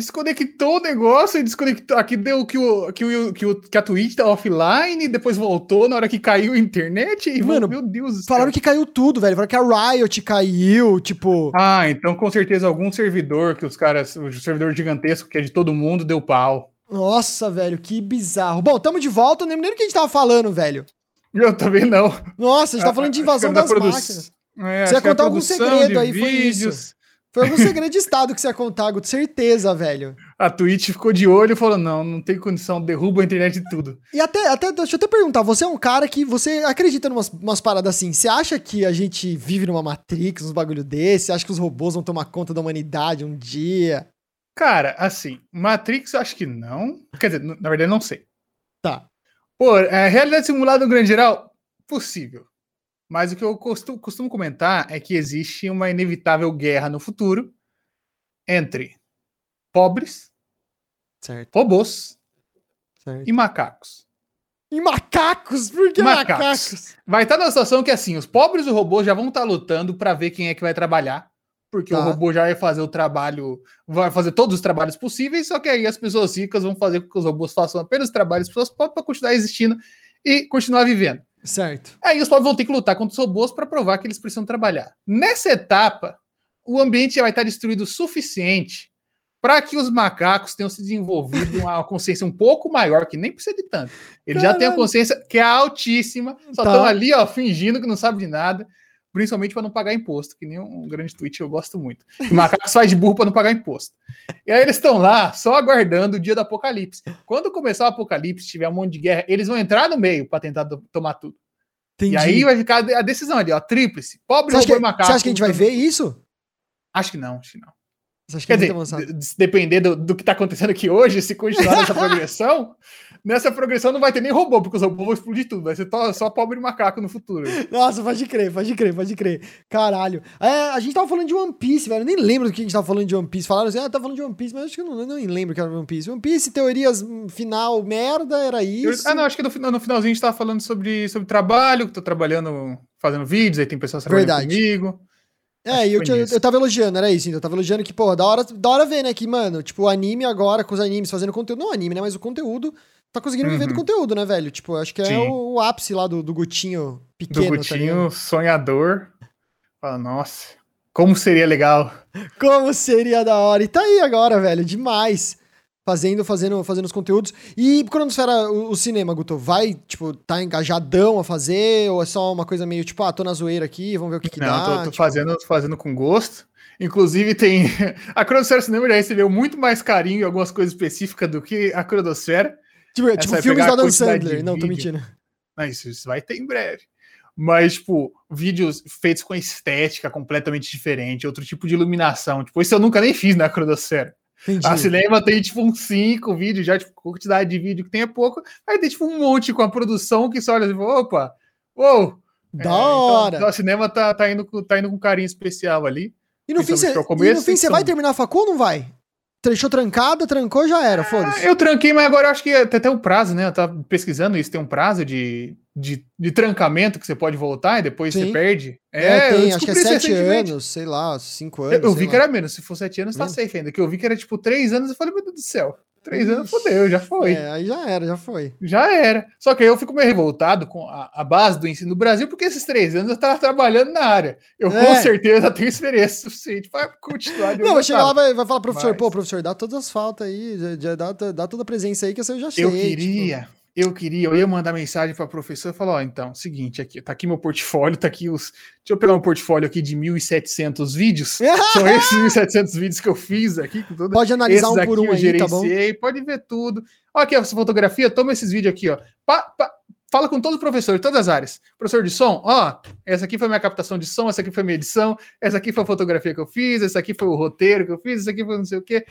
Desconectou 0.00 0.78
o 0.78 0.80
negócio 0.80 1.38
e 1.38 1.42
desconectou. 1.42 1.96
Aqui 1.96 2.16
deu 2.16 2.44
que, 2.46 2.56
o, 2.58 2.90
que, 2.92 3.04
o, 3.04 3.32
que, 3.32 3.46
o, 3.46 3.60
que 3.60 3.76
a 3.78 3.82
Twitch 3.82 4.14
tá 4.16 4.26
offline, 4.26 5.06
depois 5.08 5.36
voltou 5.36 5.88
na 5.88 5.96
hora 5.96 6.08
que 6.08 6.18
caiu 6.18 6.54
a 6.54 6.58
internet. 6.58 7.28
E, 7.30 7.42
Mano, 7.42 7.68
meu 7.68 7.82
Deus. 7.82 8.24
Falaram 8.26 8.50
que 8.50 8.60
caiu 8.60 8.86
tudo, 8.86 9.20
velho. 9.20 9.36
Falaram 9.36 9.48
que 9.48 9.56
a 9.56 9.90
Riot 9.92 10.22
caiu, 10.22 10.98
tipo. 11.00 11.52
Ah, 11.54 11.88
então 11.88 12.14
com 12.14 12.30
certeza 12.30 12.66
algum 12.66 12.90
servidor 12.90 13.54
que 13.56 13.66
os 13.66 13.76
caras, 13.76 14.16
o 14.16 14.32
servidor 14.32 14.74
gigantesco 14.74 15.28
que 15.28 15.38
é 15.38 15.40
de 15.42 15.50
todo 15.50 15.74
mundo, 15.74 16.04
deu 16.04 16.20
pau. 16.20 16.72
Nossa, 16.90 17.50
velho, 17.50 17.78
que 17.78 18.00
bizarro. 18.00 18.60
Bom, 18.62 18.78
tamo 18.78 18.98
de 18.98 19.08
volta, 19.08 19.44
não 19.44 19.50
lembro 19.50 19.62
nem 19.62 19.70
do 19.72 19.76
que 19.76 19.82
a 19.82 19.86
gente 19.86 19.94
tava 19.94 20.08
falando, 20.08 20.50
velho. 20.50 20.84
Eu 21.32 21.52
também 21.56 21.84
não. 21.84 22.12
Nossa, 22.36 22.76
a 22.76 22.78
gente 22.80 22.88
tá 22.88 22.94
falando 22.94 23.12
de 23.12 23.20
invasão 23.22 23.52
das 23.52 23.64
da 23.64 23.68
produ- 23.68 23.92
máquinas. 23.92 24.32
É, 24.58 24.86
Você 24.86 24.94
ia 24.94 24.98
era 24.98 25.00
contar 25.00 25.22
algum 25.24 25.40
segredo 25.40 25.98
aí, 26.00 26.12
foi 26.12 26.30
isso. 26.30 26.94
Foi 27.32 27.44
algum 27.44 27.56
segredo 27.56 27.90
de 27.90 27.98
estado 27.98 28.34
que 28.34 28.40
você 28.40 28.48
ia 28.48 28.54
contar, 28.54 28.90
Guto, 28.90 29.06
certeza, 29.06 29.72
velho. 29.72 30.16
A 30.36 30.50
Twitch 30.50 30.86
ficou 30.86 31.12
de 31.12 31.28
olho 31.28 31.52
e 31.52 31.56
falou: 31.56 31.78
não, 31.78 32.02
não 32.02 32.20
tem 32.20 32.38
condição, 32.38 32.80
derruba 32.80 33.22
a 33.22 33.24
internet 33.24 33.60
de 33.60 33.70
tudo. 33.70 33.98
E 34.12 34.20
até, 34.20 34.48
até, 34.48 34.72
deixa 34.72 34.94
eu 34.94 34.96
até 34.96 35.06
perguntar, 35.06 35.42
você 35.42 35.62
é 35.62 35.68
um 35.68 35.78
cara 35.78 36.08
que 36.08 36.24
você 36.24 36.64
acredita 36.64 37.08
em 37.08 37.12
umas, 37.12 37.28
umas 37.28 37.60
paradas 37.60 37.94
assim, 37.94 38.12
você 38.12 38.28
acha 38.28 38.58
que 38.58 38.84
a 38.84 38.92
gente 38.92 39.36
vive 39.36 39.66
numa 39.66 39.82
Matrix, 39.82 40.42
uns 40.42 40.52
bagulho 40.52 40.82
desse? 40.82 41.26
Você 41.26 41.32
acha 41.32 41.44
que 41.44 41.52
os 41.52 41.58
robôs 41.58 41.94
vão 41.94 42.02
tomar 42.02 42.24
conta 42.24 42.52
da 42.52 42.60
humanidade 42.60 43.24
um 43.24 43.36
dia? 43.36 44.08
Cara, 44.56 44.96
assim, 44.98 45.40
Matrix 45.52 46.12
eu 46.12 46.20
acho 46.20 46.34
que 46.34 46.46
não. 46.46 47.00
Quer 47.18 47.28
dizer, 47.30 47.42
na 47.60 47.70
verdade, 47.70 47.90
não 47.90 48.00
sei. 48.00 48.24
Tá. 48.82 49.06
Pô, 49.56 49.78
é, 49.78 50.08
realidade 50.08 50.46
simulada 50.46 50.84
no 50.84 50.90
grande 50.90 51.08
geral, 51.08 51.52
possível. 51.86 52.49
Mas 53.10 53.32
o 53.32 53.36
que 53.36 53.42
eu 53.42 53.56
costumo, 53.58 53.98
costumo 53.98 54.30
comentar 54.30 54.86
é 54.88 55.00
que 55.00 55.14
existe 55.16 55.68
uma 55.68 55.90
inevitável 55.90 56.50
guerra 56.52 56.88
no 56.88 57.00
futuro 57.00 57.52
entre 58.46 58.96
pobres, 59.72 60.30
Certo, 61.20 61.54
robôs 61.56 62.16
certo. 63.02 63.28
e 63.28 63.32
macacos. 63.32 64.06
E 64.72 64.80
macacos? 64.80 65.70
Por 65.70 65.92
que 65.92 66.02
Macacos. 66.02 66.38
macacos? 66.46 66.96
Vai 67.04 67.24
estar 67.24 67.36
numa 67.36 67.48
situação 67.50 67.82
que 67.82 67.90
assim, 67.90 68.16
os 68.16 68.26
pobres 68.26 68.64
e 68.66 68.68
os 68.70 68.74
robôs 68.74 69.04
já 69.04 69.12
vão 69.12 69.26
estar 69.28 69.42
lutando 69.42 69.94
para 69.96 70.14
ver 70.14 70.30
quem 70.30 70.48
é 70.48 70.54
que 70.54 70.60
vai 70.60 70.72
trabalhar, 70.72 71.28
porque 71.70 71.92
Tá. 71.92 71.98
o 71.98 72.02
robô 72.04 72.32
já 72.32 72.42
vai 72.42 72.54
fazer 72.54 72.80
o 72.80 72.86
trabalho, 72.88 73.60
vai 73.88 74.10
fazer 74.12 74.30
todos 74.32 74.54
os 74.54 74.60
trabalhos 74.60 74.96
possíveis, 74.96 75.48
só 75.48 75.58
que 75.58 75.68
aí 75.68 75.84
as 75.84 75.98
pessoas 75.98 76.36
ricas 76.36 76.62
vão 76.62 76.76
fazer 76.76 77.00
com 77.00 77.08
que 77.08 77.18
os 77.18 77.24
robôs 77.24 77.52
façam 77.52 77.80
apenas 77.80 78.06
os 78.08 78.12
trabalhos 78.12 78.46
pessoas 78.46 78.70
pobres 78.70 78.94
para 78.94 79.02
continuar 79.02 79.34
existindo 79.34 79.76
e 80.24 80.46
continuar 80.46 80.84
vivendo. 80.84 81.20
Certo. 81.42 81.96
Aí 82.04 82.20
os 82.20 82.28
pobres 82.28 82.44
vão 82.44 82.54
ter 82.54 82.64
que 82.64 82.72
lutar 82.72 82.96
contra 82.96 83.12
os 83.12 83.18
robôs 83.18 83.50
para 83.52 83.66
provar 83.66 83.98
que 83.98 84.06
eles 84.06 84.18
precisam 84.18 84.44
trabalhar. 84.44 84.92
Nessa 85.06 85.50
etapa, 85.50 86.18
o 86.64 86.80
ambiente 86.80 87.20
vai 87.20 87.30
estar 87.30 87.42
destruído 87.42 87.82
o 87.82 87.86
suficiente 87.86 88.90
para 89.42 89.62
que 89.62 89.74
os 89.76 89.88
macacos 89.90 90.54
tenham 90.54 90.68
se 90.68 90.82
desenvolvido 90.82 91.60
uma 91.60 91.82
consciência 91.84 92.26
um 92.26 92.30
pouco 92.32 92.70
maior, 92.70 93.06
que 93.06 93.16
nem 93.16 93.32
precisa 93.32 93.56
de 93.56 93.62
tanto. 93.62 93.90
Eles 94.26 94.42
já 94.42 94.50
têm 94.50 94.66
a 94.66 94.70
Caralho. 94.70 94.76
consciência 94.82 95.18
que 95.28 95.38
é 95.38 95.42
altíssima, 95.42 96.36
só 96.52 96.62
Tá. 96.62 96.70
estão 96.70 96.84
ali, 96.84 97.12
ó, 97.14 97.26
fingindo 97.26 97.80
que 97.80 97.86
não 97.86 97.96
sabe 97.96 98.18
de 98.18 98.26
nada, 98.26 98.66
principalmente 99.12 99.52
para 99.52 99.62
não 99.62 99.70
pagar 99.70 99.92
imposto, 99.92 100.36
que 100.36 100.46
nem 100.46 100.58
um 100.58 100.86
grande 100.88 101.14
tweet 101.14 101.40
eu 101.40 101.48
gosto 101.48 101.78
muito. 101.78 102.04
O 102.30 102.34
macaco 102.34 102.68
faz 102.68 102.88
de 102.88 102.96
burro 102.96 103.14
para 103.14 103.24
não 103.24 103.32
pagar 103.32 103.50
imposto. 103.50 103.94
E 104.46 104.52
aí 104.52 104.62
eles 104.62 104.76
estão 104.76 104.98
lá, 104.98 105.32
só 105.32 105.54
aguardando 105.54 106.16
o 106.16 106.20
dia 106.20 106.34
do 106.34 106.40
apocalipse. 106.40 107.02
Quando 107.26 107.50
começar 107.50 107.84
o 107.84 107.88
apocalipse, 107.88 108.46
tiver 108.46 108.68
um 108.68 108.72
monte 108.72 108.92
de 108.92 108.98
guerra, 109.00 109.24
eles 109.28 109.48
vão 109.48 109.56
entrar 109.56 109.88
no 109.88 109.96
meio 109.96 110.28
para 110.28 110.40
tentar 110.40 110.68
tomar 110.92 111.14
tudo. 111.14 111.36
Entendi. 111.96 112.14
E 112.14 112.16
aí 112.16 112.44
vai 112.44 112.56
ficar 112.56 112.78
a 112.78 113.02
decisão 113.02 113.36
ali, 113.36 113.52
ó, 113.52 113.60
tríplice. 113.60 114.20
Pobre 114.26 114.54
robô 114.54 114.66
que, 114.66 114.72
e 114.72 114.78
macaco. 114.78 115.04
você 115.04 115.12
acha 115.12 115.22
que 115.22 115.28
a 115.28 115.32
gente 115.32 115.40
vai 115.40 115.52
ver 115.52 115.70
isso? 115.70 116.22
Acho 116.94 117.10
que 117.10 117.18
não, 117.18 117.38
acho 117.38 117.52
que 117.52 117.58
não. 117.58 117.72
Você 118.26 118.36
acha 118.36 118.46
que 118.46 118.56
Quer 118.56 118.64
é 118.64 118.72
dizer, 118.72 119.34
depender 119.36 119.80
do, 119.80 119.96
do 119.96 120.14
que 120.14 120.24
tá 120.24 120.32
acontecendo 120.32 120.70
aqui 120.70 120.88
hoje, 120.88 121.20
se 121.20 121.34
continuar 121.34 121.76
nessa 121.76 121.92
progressão, 121.94 122.74
nessa 123.24 123.50
progressão 123.52 123.92
não 123.92 124.00
vai 124.00 124.12
ter 124.12 124.20
nem 124.20 124.32
robô, 124.32 124.60
porque 124.62 124.76
os 124.76 124.82
robôs 124.82 125.04
vão 125.06 125.14
explodir 125.14 125.48
tudo. 125.48 125.62
Vai 125.62 125.76
ser 125.76 125.88
só 126.14 126.30
pobre 126.30 126.58
macaco 126.58 127.00
no 127.00 127.08
futuro. 127.08 127.46
Nossa, 127.70 128.02
pode 128.02 128.24
crer, 128.26 128.52
pode 128.52 128.74
crer, 128.74 128.94
pode 128.94 129.14
crer. 129.16 129.40
Caralho. 129.68 130.22
É, 130.38 130.70
a 130.70 130.80
gente 130.80 130.94
tava 130.94 131.08
falando 131.08 131.26
de 131.26 131.34
One 131.34 131.52
Piece, 131.52 131.88
velho. 131.88 132.02
Eu 132.02 132.06
nem 132.06 132.16
lembro 132.16 132.48
do 132.48 132.54
que 132.54 132.60
a 132.60 132.64
gente 132.64 132.72
tava 132.72 132.86
falando 132.86 133.06
de 133.06 133.14
One 133.16 133.28
Piece. 133.28 133.46
Falaram 133.48 133.68
assim, 133.68 133.78
ah, 133.78 133.88
tá 133.90 134.00
falando 134.00 134.16
de 134.16 134.22
One 134.22 134.34
Piece, 134.34 134.54
mas 134.54 134.64
acho 134.64 134.74
que 134.74 134.80
eu 134.80 134.86
não, 134.86 135.06
nem 135.06 135.26
lembro 135.26 135.54
que 135.54 135.60
era 135.60 135.70
One 135.70 135.86
Piece. 135.86 136.10
One 136.10 136.20
Piece, 136.20 136.50
teorias 136.50 137.02
hum, 137.02 137.28
final, 137.28 137.82
merda, 137.82 138.38
era 138.38 138.64
Eu- 138.64 138.90
isso. 138.90 139.08
ah, 139.08 139.14
não, 139.14 139.24
acho 139.24 139.36
que 139.36 139.42
no, 139.42 139.48
no 139.70 139.80
finalzinho 139.80 140.10
a 140.10 140.14
gente 140.14 140.20
tava 140.20 140.36
falando 140.36 140.60
sobre, 140.60 141.08
sobre 141.08 141.26
trabalho, 141.26 141.86
que 141.86 141.92
tô 141.92 142.02
trabalhando, 142.02 142.78
fazendo 143.00 143.24
vídeos, 143.26 143.58
aí 143.58 143.66
tem 143.66 143.78
pessoas 143.78 144.04
trabalhando 144.04 144.26
Verdade. 144.28 144.54
comigo. 144.54 145.00
É, 145.64 145.86
e 145.86 145.92
eu, 145.92 146.02
eu 146.02 146.40
tava 146.40 146.56
elogiando, 146.56 146.96
era 146.96 147.10
isso. 147.10 147.28
então, 147.28 147.36
Eu 147.36 147.40
tava 147.42 147.54
elogiando 147.54 147.84
que, 147.84 147.92
pô, 147.92 148.16
da 148.16 148.24
hora, 148.24 148.44
da 148.44 148.68
hora 148.70 148.86
ver, 148.86 149.02
né, 149.02 149.12
que, 149.12 149.26
mano, 149.26 149.62
tipo, 149.62 149.82
o 149.82 149.88
anime 149.88 150.24
agora, 150.24 150.64
com 150.64 150.74
os 150.74 150.80
animes 150.80 151.10
fazendo 151.10 151.32
conteúdo, 151.32 151.58
não 151.58 151.72
anime, 151.72 151.94
né, 151.94 152.00
mas 152.00 152.14
o 152.14 152.18
conteúdo, 152.18 152.74
tá 153.12 153.20
conseguindo 153.20 153.50
viver 153.50 153.66
do 153.66 153.70
Uhum. 153.72 153.78
conteúdo, 153.80 154.14
né, 154.14 154.24
velho? 154.24 154.50
Tipo, 154.50 154.76
acho 154.76 154.94
que 154.94 155.02
é 155.02 155.18
o, 155.18 155.54
o 155.54 155.60
ápice 155.60 155.94
lá 155.94 156.06
do, 156.06 156.22
do 156.22 156.32
Gutinho 156.34 157.02
Do 157.20 157.26
pequeno, 157.26 157.50
tá 157.50 157.56
Gutinho, 157.56 157.78
ligado? 158.04 158.10
sonhador. 158.12 159.08
Fala, 159.80 159.98
nossa, 159.98 160.48
como 160.92 161.16
seria 161.16 161.46
legal. 161.46 161.92
Como 162.40 162.72
seria 162.74 163.24
da 163.24 163.36
hora. 163.38 163.62
E 163.62 163.68
tá 163.68 163.80
aí 163.80 164.00
agora, 164.00 164.40
velho, 164.40 164.64
demais. 164.64 165.38
fazendo, 165.86 166.24
fazendo, 166.24 166.62
fazendo 166.62 166.84
os 166.84 166.92
conteúdos. 166.92 167.32
E 167.56 167.84
Cronosfera, 167.90 168.50
o, 168.50 168.70
o 168.70 168.76
cinema, 168.76 169.14
Guto, 169.14 169.36
vai, 169.38 169.74
tipo, 169.74 170.14
tá 170.14 170.42
engajadão 170.42 171.18
a 171.18 171.24
fazer? 171.24 171.90
Ou 171.90 172.02
é 172.02 172.06
só 172.06 172.32
uma 172.32 172.44
coisa 172.44 172.66
meio, 172.66 172.84
tipo, 172.84 173.02
ah, 173.02 173.12
tô 173.12 173.24
na 173.24 173.32
zoeira 173.32 173.64
aqui, 173.64 173.96
vamos 173.96 174.10
ver 174.12 174.18
o 174.18 174.20
que, 174.20 174.28
que 174.30 174.38
Não, 174.40 174.46
dá? 174.46 174.64
tô, 174.64 174.76
tô 174.76 174.82
tipo... 174.84 174.96
fazendo, 174.96 175.36
tô 175.36 175.46
fazendo 175.46 175.76
com 175.76 175.94
gosto. 175.94 176.46
Inclusive, 176.78 177.34
tem. 177.34 177.64
A 178.14 178.24
Cronosfera 178.24 178.60
Cinema 178.62 178.88
já 178.88 178.94
recebeu 178.94 179.28
muito 179.28 179.58
mais 179.58 179.82
carinho 179.82 180.20
em 180.20 180.24
algumas 180.24 180.50
coisas 180.50 180.72
específicas 180.72 181.28
do 181.30 181.42
que 181.42 181.72
a 181.74 181.82
Cronosfera. 181.84 182.56
Tipo, 182.94 183.08
Essa 183.08 183.18
tipo 183.18 183.42
filmes 183.42 183.66
da 183.66 183.72
a 183.72 183.76
Dan 183.76 183.90
Sandler. 183.90 184.44
Não, 184.44 184.58
tô 184.58 184.66
mentindo. 184.66 185.00
Mas 185.56 185.76
isso, 185.76 185.88
isso 185.88 186.08
vai 186.08 186.20
ter 186.20 186.36
em 186.36 186.46
breve. 186.46 186.82
Mas, 187.36 187.74
tipo, 187.74 188.12
vídeos 188.30 188.82
feitos 189.00 189.22
com 189.22 189.34
estética 189.34 190.10
completamente 190.10 190.70
diferente, 190.70 191.26
outro 191.26 191.44
tipo 191.44 191.66
de 191.66 191.74
iluminação. 191.74 192.44
Tipo, 192.44 192.60
isso 192.60 192.74
eu 192.74 192.78
nunca 192.78 193.00
nem 193.00 193.14
fiz 193.14 193.36
na. 193.36 193.46
Entendi. 193.46 194.66
A 194.66 194.76
cinema 194.76 195.22
tem, 195.22 195.40
tipo, 195.40 195.62
uns 195.62 195.80
cinco 195.80 196.34
vídeos 196.34 196.66
já, 196.66 196.78
tipo, 196.78 196.92
quantidade 196.94 197.48
de 197.50 197.58
vídeo 197.58 197.84
que 197.84 197.90
tem 197.90 198.02
é 198.02 198.06
pouco. 198.06 198.42
Aí 198.68 198.78
tem, 198.78 198.88
tipo, 198.88 199.04
um 199.06 199.18
monte 199.18 199.52
com 199.52 199.62
a 199.62 199.70
produção 199.70 200.28
que 200.30 200.40
você 200.40 200.50
olha 200.50 200.64
e 200.64 200.74
fala, 200.74 201.00
opa, 201.00 201.32
uou. 201.76 202.18
Da 202.52 202.64
É, 202.64 202.66
então- 202.66 202.72
hora. 202.72 203.36
Então, 203.36 203.48
o 203.48 203.52
cinema 203.52 203.88
tá, 203.88 204.12
tá, 204.12 204.30
indo, 204.30 204.44
com- 204.44 204.62
tá 204.62 204.78
indo 204.78 204.90
com 204.90 204.98
carinho 204.98 205.26
especial 205.26 205.86
ali. 205.86 206.14
e 206.48 206.54
no 206.54 206.64
fim, 206.64 206.72
você, 206.72 206.90
pro 206.92 207.04
começo, 207.04 207.30
e 207.30 207.34
no 207.34 207.42
fim, 207.42 207.54
você 207.54 207.66
são- 207.68 207.70
vai 207.70 207.84
terminar 207.84 208.10
a 208.10 208.14
facul 208.14 208.40
ou 208.40 208.46
não 208.48 208.58
vai? 208.58 208.92
Deixou 209.42 209.70
trancada, 209.70 210.26
trancou, 210.26 210.68
já 210.68 210.84
era, 210.86 211.00
Ah, 211.00 211.04
foda-se. 211.04 211.46
eu 211.46 211.56
tranquei, 211.56 211.94
mas 211.94 212.04
agora 212.04 212.26
eu 212.26 212.30
acho 212.30 212.42
que 212.42 212.66
tem 212.66 212.76
até 212.78 212.90
um 212.90 212.98
prazo, 212.98 213.34
né? 213.34 213.46
Eu 213.46 213.52
tava 213.52 213.82
pesquisando 213.88 214.36
isso, 214.36 214.50
tem 214.50 214.60
um 214.60 214.66
prazo 214.66 215.02
de, 215.02 215.56
de, 215.74 216.04
de 216.18 216.30
trancamento 216.30 216.98
que 216.98 217.06
você 217.06 217.14
pode 217.14 217.38
voltar 217.38 217.78
e 217.78 217.82
depois 217.82 218.12
Sim. 218.12 218.26
você 218.26 218.32
perde. 218.32 218.78
É, 218.92 219.32
eu 219.32 219.36
tem, 219.40 219.52
acho 219.54 219.64
que 219.64 219.70
é 219.70 219.74
sete 219.74 220.12
anos, 220.12 220.66
sei 220.66 220.84
lá, 220.84 221.18
cinco 221.18 221.62
anos. 221.62 221.78
Eu, 221.78 221.84
eu 221.84 221.94
vi 221.94 222.04
lá. 222.04 222.10
que 222.10 222.16
era 222.16 222.28
menos, 222.28 222.52
se 222.52 222.60
for 222.60 222.76
sete 222.76 223.00
anos, 223.00 223.16
tá 223.16 223.24
Menos? 223.24 223.34
safe 223.34 223.56
ainda. 223.56 223.72
Que 223.72 223.80
eu 223.80 223.88
vi 223.88 223.96
que 223.96 224.04
era 224.04 224.14
tipo 224.16 224.36
três 224.36 224.74
anos, 224.74 224.90
eu 224.90 224.96
falei, 224.96 225.14
meu 225.14 225.22
Deus 225.24 225.36
do 225.36 225.40
céu, 225.42 225.74
três 226.02 226.28
anos, 226.28 226.50
Ixi. 226.50 226.62
fodeu, 226.62 226.88
já 226.88 226.98
foi. 227.00 227.32
É, 227.32 227.50
aí 227.50 227.66
já 227.66 227.88
era, 227.88 228.06
já 228.06 228.16
foi. 228.16 228.52
Já 228.60 228.92
era. 228.92 229.26
Só 229.38 229.54
que 229.54 229.62
aí 229.62 229.68
eu 229.68 229.76
fico 229.76 229.92
meio 229.92 230.06
revoltado 230.08 230.66
com 230.66 230.86
a, 230.88 231.10
a 231.12 231.22
base 231.24 231.58
do 231.60 231.68
ensino 231.68 231.90
no 231.90 231.96
Brasil, 231.96 232.26
porque 232.28 232.44
esses 232.44 232.64
três 232.64 232.94
anos 232.94 233.08
eu 233.08 233.14
estava 233.14 233.38
trabalhando 233.38 233.92
na 233.92 234.00
área. 234.04 234.38
Eu 234.58 234.70
É. 234.70 234.86
com 234.86 234.94
certeza 234.96 235.50
tenho 235.50 235.68
experiência 235.68 236.22
suficiente 236.22 236.68
para 236.70 236.88
continuar 237.00 237.54
de 237.56 237.62
Não, 237.62 237.74
vai 237.74 237.82
chegar 237.82 238.04
lá, 238.04 238.12
vai, 238.12 238.32
vai 238.34 238.46
falar, 238.46 238.60
professor, 238.60 238.88
Mas- 238.90 238.96
pô, 238.96 239.10
professor, 239.10 239.42
dá 239.42 239.54
todas 239.54 239.74
as 239.78 239.90
faltas 239.90 240.26
aí, 240.26 240.58
já, 240.58 240.76
já 240.78 240.94
dá, 240.94 241.12
dá 241.32 241.46
toda 241.46 241.62
a 241.62 241.66
presença 241.66 242.06
aí 242.06 242.14
que 242.14 242.20
eu 242.20 242.24
já 242.24 242.50
sei. 242.50 242.64
Eu 242.64 242.70
tipo. 242.70 243.59
Eu 243.74 243.92
queria, 243.92 244.26
eu 244.28 244.36
ia 244.36 244.46
mandar 244.46 244.72
mensagem 244.72 245.14
para 245.14 245.24
a 245.24 245.28
professora 245.28 245.74
e 245.74 245.78
falar, 245.78 245.92
ó, 245.92 246.00
então, 246.00 246.34
seguinte, 246.34 246.82
aqui, 246.82 247.00
tá 247.00 247.12
aqui 247.12 247.26
meu 247.26 247.38
portfólio, 247.38 247.96
tá 247.96 248.08
aqui 248.08 248.28
os, 248.28 248.50
deixa 248.52 248.90
eu 248.90 248.96
pegar 248.96 249.14
um 249.14 249.20
portfólio 249.20 249.66
aqui 249.66 249.80
de 249.80 249.96
1.700 249.96 250.96
vídeos, 250.96 251.38
são 251.72 251.86
esses 251.88 252.36
1.700 252.36 252.78
vídeos 252.78 253.00
que 253.00 253.08
eu 253.08 253.14
fiz 253.14 253.58
aqui. 253.58 253.84
Pode 254.12 254.32
analisar 254.32 254.70
um 254.70 254.84
por 254.84 254.98
um 255.00 255.06
eu 255.06 255.12
aí, 255.12 255.36
tá 255.38 255.46
bom? 255.46 255.62
gerenciei, 255.62 255.94
pode 255.94 256.20
ver 256.22 256.44
tudo. 256.46 256.82
Ó, 257.14 257.20
aqui 257.20 257.34
essa 257.34 257.54
fotografia, 257.54 258.10
toma 258.10 258.32
esses 258.32 258.50
vídeos 258.50 258.74
aqui, 258.74 258.88
ó. 258.88 258.98
Pa- 259.24 259.42
pa- 259.56 259.70
fala 260.10 260.28
com 260.28 260.40
todo 260.40 260.58
professor, 260.58 260.96
de 260.96 261.00
todas 261.00 261.20
as 261.20 261.28
áreas. 261.28 261.60
Professor 261.78 262.02
de 262.02 262.10
som, 262.10 262.42
ó, 262.44 262.76
essa 263.06 263.24
aqui 263.24 263.38
foi 263.38 263.46
minha 263.46 263.60
captação 263.60 263.96
de 263.96 264.06
som, 264.06 264.28
essa 264.28 264.40
aqui 264.40 264.50
foi 264.50 264.64
minha 264.64 264.74
edição, 264.74 265.16
essa 265.40 265.56
aqui 265.56 265.72
foi 265.72 265.84
a 265.84 265.86
fotografia 265.86 266.34
que 266.34 266.40
eu 266.40 266.46
fiz, 266.46 266.82
essa 266.82 266.98
aqui 266.98 267.14
foi 267.14 267.28
o 267.28 267.36
roteiro 267.36 267.86
que 267.86 267.92
eu 267.92 267.98
fiz, 267.98 268.22
essa 268.22 268.30
aqui 268.32 268.44
foi 268.44 268.56
não 268.58 268.64
sei 268.64 268.78
o 268.78 268.82
quê. 268.82 269.04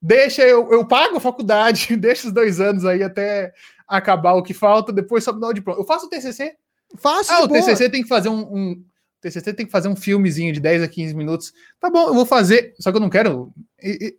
Deixa, 0.00 0.42
eu, 0.42 0.70
eu 0.72 0.86
pago 0.86 1.16
a 1.16 1.20
faculdade, 1.20 1.94
deixa 1.98 2.28
os 2.28 2.32
dois 2.32 2.60
anos 2.60 2.84
aí 2.84 3.02
até 3.02 3.52
acabar 3.88 4.34
o 4.34 4.42
que 4.42 4.52
falta, 4.54 4.92
depois 4.92 5.24
só 5.24 5.32
me 5.32 5.40
dá 5.40 5.48
o 5.48 5.52
diploma. 5.52 5.80
Eu 5.80 5.84
faço 5.84 6.06
o 6.06 6.08
TCC. 6.10 6.54
Fácil, 6.96 7.34
Ah, 7.34 7.38
de 7.38 7.44
o 7.44 7.48
boa. 7.48 7.60
TCC 7.60 7.88
tem 7.90 8.02
que 8.02 8.08
fazer 8.08 8.28
um, 8.28 8.40
um- 8.40 8.72
o 8.72 9.20
TCC 9.20 9.52
tem 9.52 9.66
que 9.66 9.72
fazer 9.72 9.88
um 9.88 9.96
filmezinho 9.96 10.52
de 10.52 10.60
10 10.60 10.82
a 10.82 10.88
15 10.88 11.14
minutos. 11.14 11.52
Tá 11.80 11.90
bom, 11.90 12.08
eu 12.08 12.14
vou 12.14 12.24
fazer, 12.26 12.74
só 12.78 12.90
que 12.90 12.96
eu 12.96 13.00
não 13.00 13.10
quero. 13.10 13.52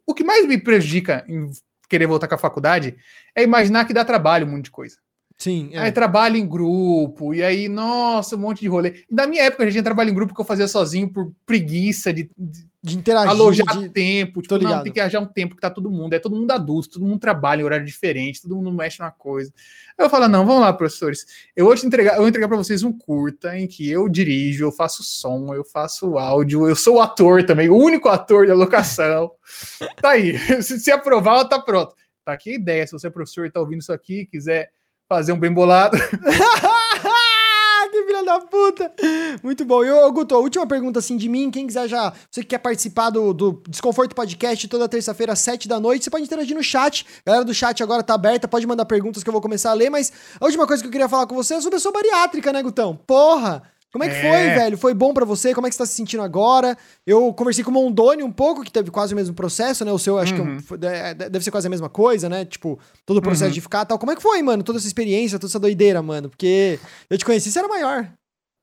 o 0.06 0.14
que 0.14 0.24
mais 0.24 0.46
me 0.48 0.58
prejudica 0.58 1.24
em 1.28 1.50
querer 1.90 2.06
voltar 2.08 2.28
com 2.28 2.36
a 2.36 2.38
faculdade 2.38 2.96
é 3.36 3.44
imaginar 3.44 3.86
que 3.86 3.94
dá 3.94 4.04
trabalho 4.06 4.46
um 4.46 4.52
monte 4.52 4.66
de 4.66 4.72
coisa. 4.72 4.98
Sim, 5.40 5.70
é. 5.72 5.80
Aí 5.80 5.91
trabalho 5.91 6.36
em 6.36 6.45
grupo, 6.45 7.34
e 7.34 7.41
aí, 7.41 7.70
nossa, 7.70 8.36
um 8.36 8.40
monte 8.40 8.60
de 8.60 8.68
rolê. 8.68 9.06
Na 9.10 9.26
minha 9.26 9.44
época, 9.44 9.66
já 9.66 9.72
tinha 9.72 9.84
trabalho 9.84 10.10
em 10.10 10.14
grupo 10.14 10.36
que 10.36 10.41
eu 10.41 10.45
fazia 10.45 10.68
sozinho 10.68 11.11
por 11.11 11.32
preguiça 11.45 12.14
de, 12.14 12.30
de 12.38 12.70
de 12.82 12.98
interagir, 12.98 13.30
alojar 13.30 13.78
de... 13.78 13.90
tempo. 13.90 14.41
Tipo, 14.41 14.57
não, 14.57 14.82
tem 14.82 14.94
que 14.94 14.99
arranjar 14.99 15.20
um 15.20 15.26
tempo 15.26 15.56
que 15.56 15.61
tá 15.61 15.70
todo 15.70 15.91
mundo. 15.91 16.14
É 16.14 16.20
todo 16.20 16.36
mundo 16.36 16.49
adulto, 16.52 16.90
todo 16.91 17.06
mundo 17.06 17.20
trabalha 17.20 17.61
em 17.61 17.66
horário 17.66 17.86
diferente, 17.86 18.41
todo 18.41 18.56
mundo 18.56 18.72
mexe 18.72 18.99
numa 18.99 19.11
coisa. 19.11 19.52
Aí 19.98 20.06
eu 20.06 20.10
falo, 20.10 20.28
não, 20.28 20.45
vamos 20.45 20.61
lá, 20.61 20.72
professores. 20.72 21.26
Eu 21.56 21.66
vou 21.66 21.76
te 21.76 21.86
entregar, 21.86 22.14
eu 22.14 22.20
vou 22.20 22.28
entregar 22.30 22.48
para 22.48 22.57
vocês 22.57 22.82
um 22.82 22.98
curta 22.98 23.57
em 23.57 23.68
que 23.68 23.90
eu 23.90 24.07
dirijo, 24.07 24.64
eu 24.64 24.72
faço 24.72 25.03
som, 25.03 25.53
eu 25.53 25.66
faço 25.66 26.18
áudio, 26.18 26.68
eu 26.68 26.76
sou 26.76 26.95
o 26.95 27.02
ator 27.02 27.44
também, 27.44 27.70
o 27.70 27.76
único 27.76 28.07
ator 28.07 28.48
da 28.48 28.53
locação. 28.53 29.32
tá 30.02 30.11
aí. 30.11 30.38
Se, 30.64 30.80
se 30.80 30.91
aprovar, 30.91 31.45
tá 31.45 31.60
pronto. 31.60 31.94
Tá 32.24 32.34
aqui 32.34 32.52
a 32.52 32.56
ideia. 32.56 32.88
Se 32.88 32.94
você 32.94 33.07
é 33.07 33.10
professor 33.10 33.45
e 33.45 33.52
tá 33.52 33.60
ouvindo 33.60 33.82
isso 33.82 33.91
aqui, 33.91 34.26
quiser 34.26 34.72
fazer 35.10 35.34
um 35.34 35.40
bem 35.40 35.52
bolado. 35.52 35.98
que 37.91 38.06
filha 38.06 38.23
da 38.23 38.40
puta! 38.40 38.94
Muito 39.41 39.65
bom. 39.65 39.84
E, 39.84 39.91
ô, 39.91 40.11
Guto, 40.11 40.36
a 40.36 40.38
última 40.38 40.68
pergunta 40.68 40.99
assim 40.99 41.18
de 41.18 41.27
mim, 41.27 41.49
quem 41.49 41.65
quiser 41.65 41.88
já, 41.88 42.14
você 42.30 42.41
que 42.41 42.49
quer 42.49 42.60
participar 42.60 43.10
do, 43.10 43.34
do 43.34 43.64
Desconforto 43.68 44.15
Podcast 44.15 44.68
toda 44.68 44.88
terça-feira 44.88 45.34
às 45.34 45.40
7 45.40 45.68
da 45.68 45.80
noite, 45.80 46.03
você 46.03 46.10
pode 46.10 46.23
interagir 46.23 46.56
no 46.56 46.64
chat. 46.64 47.06
A 47.26 47.30
galera 47.30 47.45
do 47.45 47.53
chat 47.53 47.81
agora 47.81 48.03
tá 48.03 48.14
aberta, 48.14 48.48
pode 48.48 48.68
mandar 48.68 48.86
perguntas 48.86 49.23
que 49.23 49.30
eu 49.30 49.34
vou 49.34 49.41
começar 49.41 49.72
a 49.72 49.73
ler, 49.73 49.90
mas 49.90 50.14
a 50.40 50.45
última 50.45 50.68
coisa 50.68 50.84
que 50.84 50.88
eu 50.88 50.91
queria 50.91 51.10
falar 51.10 51.26
com 51.26 51.36
você 51.36 51.56
é 51.56 51.61
sobre 51.61 51.77
a 51.77 51.80
sua 51.80 51.91
bariátrica, 51.91 52.53
né, 52.53 52.61
Gutão? 52.61 52.95
Porra! 52.95 53.64
Como 53.91 54.03
é 54.03 54.10
que 54.10 54.16
É. 54.16 54.22
foi, 54.22 54.44
velho? 54.56 54.78
Foi 54.78 54.94
bom 54.94 55.14
pra 55.14 55.26
você? 55.26 55.53
Como 55.53 55.66
é 55.66 55.70
que 55.70 55.76
você 55.76 55.80
tá 55.82 55.86
se 55.88 55.94
sentindo 55.94 56.22
agora? 56.22 56.78
Eu 57.07 57.34
conversei 57.34 57.64
com 57.64 57.72
o 57.72 57.74
Mondoni 57.74 58.22
um 58.22 58.32
pouco, 58.32 58.64
que 58.64 58.72
teve 58.72 58.91
quase 58.91 59.14
o 59.14 59.16
mesmo 59.16 59.34
processo, 59.34 59.84
né? 59.84 59.91
O 59.91 59.98
seu, 59.98 60.20
acho 60.20 60.34
que 60.36 60.40
é 60.40 60.44
um- 60.44 60.48
Uhum. 60.53 60.60
foi- 60.60 60.78
é, 60.84 61.14
deve 61.16 61.44
ser 61.44 61.49
quase 61.49 61.66
a 61.66 61.70
mesma 61.72 61.90
coisa, 61.90 62.30
né? 62.30 62.45
Tipo, 62.45 62.80
todo 63.06 63.18
o 63.18 63.22
processo 63.22 63.45
Uhum. 63.45 63.52
de 63.53 63.61
ficar 63.61 63.82
e 63.84 63.86
tal. 63.88 63.98
Como 63.98 64.11
é 64.11 64.16
que 64.16 64.22
foi, 64.22 64.41
mano? 64.44 64.61
Toda 64.64 64.78
essa 64.78 64.86
experiência, 64.88 65.40
toda 65.40 65.49
essa 65.49 65.60
doideira, 65.60 66.03
mano? 66.03 66.30
Porque 66.30 66.80
eu 67.10 67.18
te 67.18 67.26
conheci, 67.26 67.52
você 67.52 67.57
era 67.60 67.68
maior. 67.68 68.07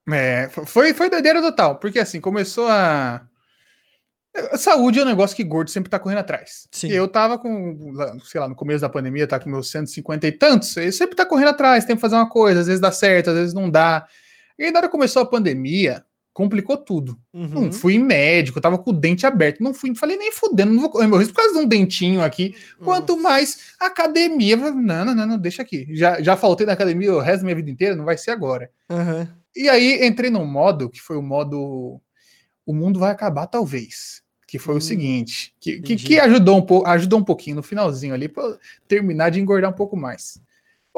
É, 0.08 0.48
foi, 0.66 0.94
foi 0.94 1.10
doideira 1.10 1.42
total, 1.42 1.76
porque 1.80 1.98
assim, 1.98 2.20
começou 2.20 2.68
a. 2.68 3.22
a 4.52 4.56
Saúde 4.58 5.00
é 5.00 5.02
um 5.02 5.06
negócio 5.06 5.34
que 5.34 5.42
gordo 5.42 5.70
sempre 5.70 5.90
tá 5.90 5.98
correndo 5.98 6.18
atrás. 6.18 6.68
Sim. 6.70 6.88
Eu 6.90 7.08
tava 7.08 7.36
com, 7.38 7.92
sei 8.22 8.40
lá, 8.40 8.48
no 8.48 8.54
começo 8.54 8.82
da 8.82 8.88
pandemia, 8.88 9.26
tá 9.26 9.40
com 9.40 9.48
meus 9.50 9.70
150 9.70 10.26
e 10.28 10.30
tantos, 10.32 10.76
ele 10.76 10.92
sempre 10.92 11.16
tá 11.16 11.26
correndo 11.26 11.48
atrás, 11.48 11.84
tem 11.84 11.96
que 11.96 12.00
fazer 12.02 12.14
uma 12.14 12.28
coisa, 12.28 12.60
às 12.60 12.66
vezes 12.68 12.80
dá 12.80 12.92
certo, 12.92 13.30
às 13.30 13.36
vezes 13.36 13.54
não 13.54 13.68
dá. 13.68 14.06
E 14.58 14.64
aí, 14.64 14.70
na 14.70 14.78
hora 14.78 14.88
que 14.88 14.92
começou 14.92 15.22
a 15.22 15.26
pandemia, 15.26 16.04
complicou 16.36 16.76
tudo. 16.76 17.18
Uhum. 17.32 17.48
Não 17.48 17.72
fui 17.72 17.98
médico, 17.98 18.60
tava 18.60 18.76
com 18.76 18.90
o 18.90 18.92
dente 18.92 19.26
aberto, 19.26 19.62
não 19.62 19.72
fui, 19.72 19.94
falei 19.94 20.18
nem 20.18 20.30
fudendo, 20.30 20.72
não 20.72 20.82
vou 20.82 20.90
correr 20.90 21.06
meu 21.06 21.16
risco 21.16 21.32
por 21.32 21.40
causa 21.40 21.58
de 21.58 21.64
um 21.64 21.66
dentinho 21.66 22.22
aqui. 22.22 22.54
Quanto 22.78 23.16
mais 23.16 23.72
academia, 23.80 24.58
falei, 24.58 24.74
não, 24.74 25.04
não, 25.06 25.14
não, 25.14 25.26
não, 25.26 25.38
deixa 25.38 25.62
aqui. 25.62 25.86
Já, 25.96 26.20
já 26.20 26.36
faltei 26.36 26.66
na 26.66 26.74
academia 26.74 27.14
o 27.14 27.20
resto 27.20 27.38
da 27.38 27.44
minha 27.44 27.56
vida 27.56 27.70
inteira, 27.70 27.96
não 27.96 28.04
vai 28.04 28.18
ser 28.18 28.32
agora. 28.32 28.70
Aham. 28.90 29.28
E 29.56 29.66
aí 29.70 30.06
entrei 30.06 30.28
num 30.28 30.44
modo 30.44 30.90
que 30.90 31.00
foi 31.00 31.16
o 31.16 31.22
modo 31.22 31.98
o 32.66 32.74
mundo 32.74 32.98
vai 32.98 33.12
acabar 33.12 33.46
talvez, 33.46 34.22
que 34.46 34.58
foi 34.58 34.74
Hum, 34.74 34.78
o 34.78 34.82
seguinte, 34.82 35.54
que, 35.58 35.80
que, 35.80 35.96
que 35.96 36.20
ajudou 36.20 36.58
um 36.58 36.62
pouco, 36.62 36.86
ajudou 36.86 37.20
um 37.20 37.24
pouquinho 37.24 37.56
no 37.56 37.62
finalzinho 37.62 38.12
ali 38.12 38.28
para 38.28 38.42
eu 38.42 38.58
terminar 38.86 39.30
de 39.30 39.40
engordar 39.40 39.70
um 39.70 39.74
pouco 39.74 39.96
mais. 39.96 40.38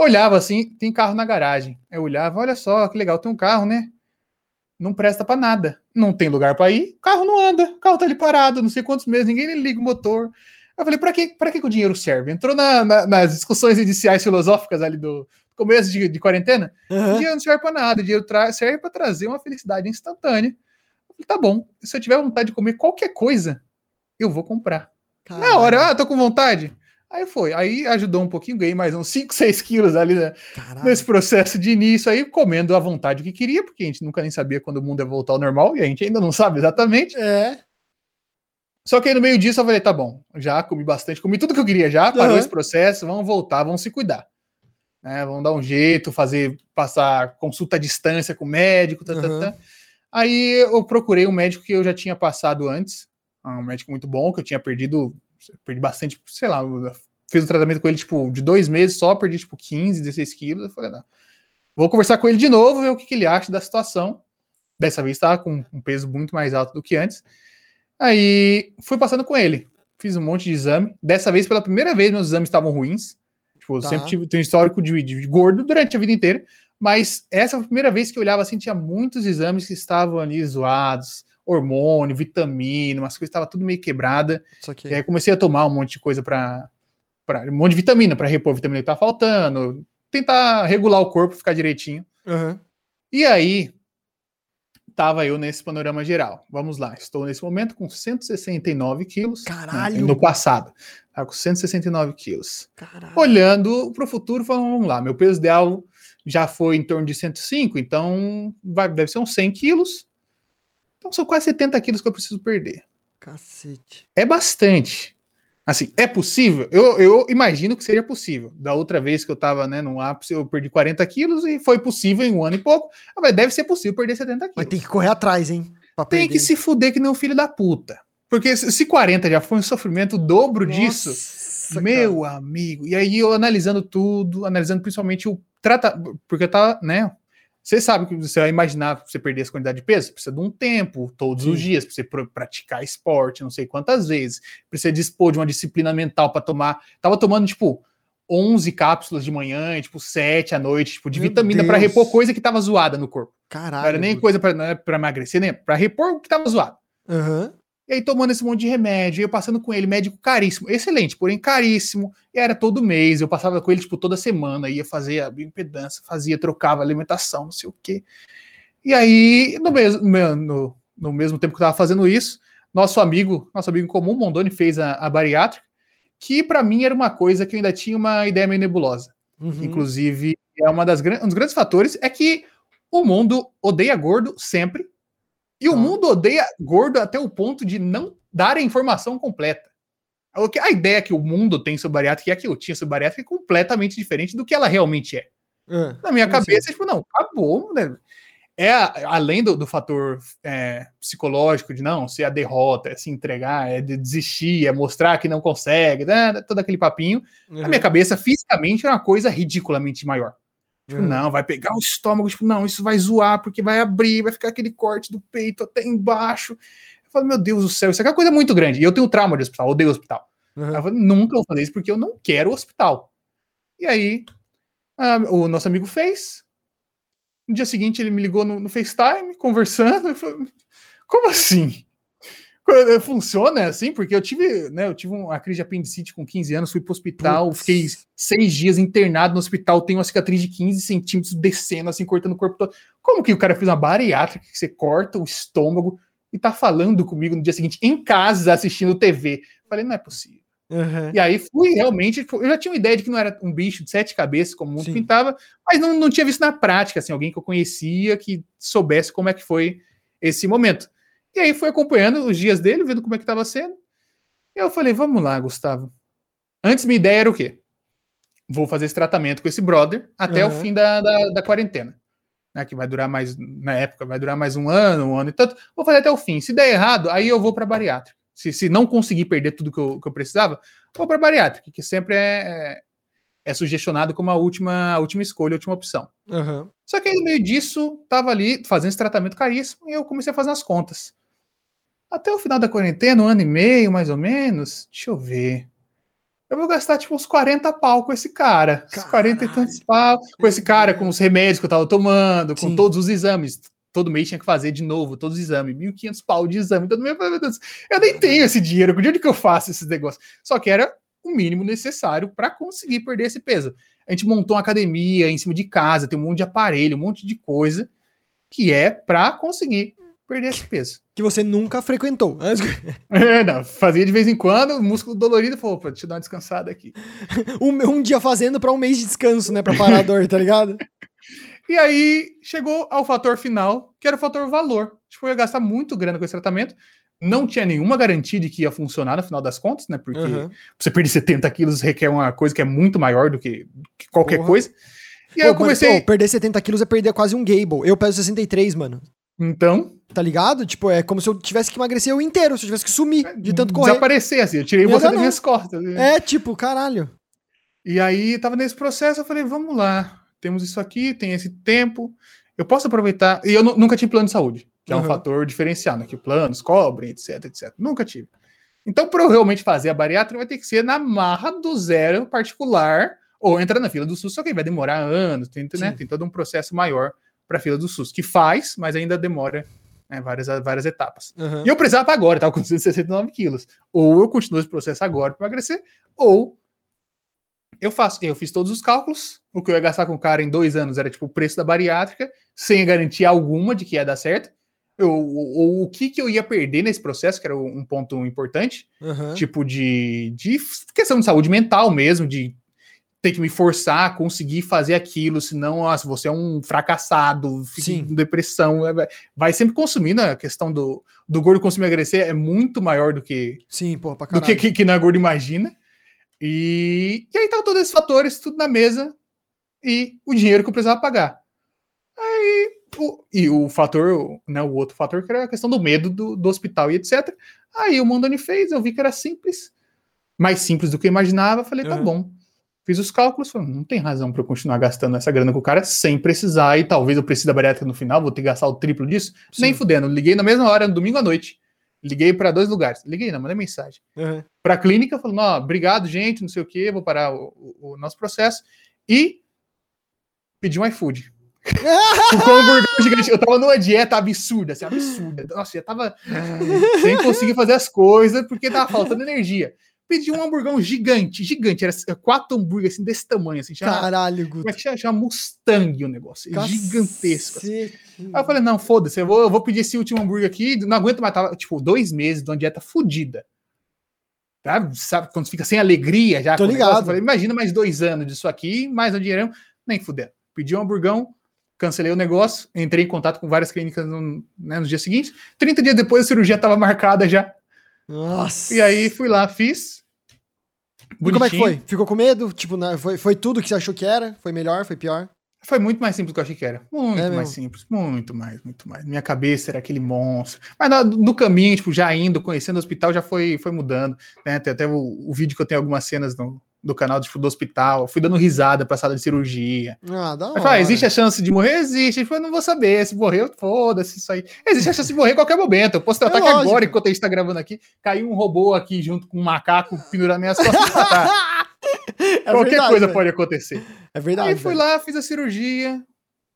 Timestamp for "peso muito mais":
65.81-66.55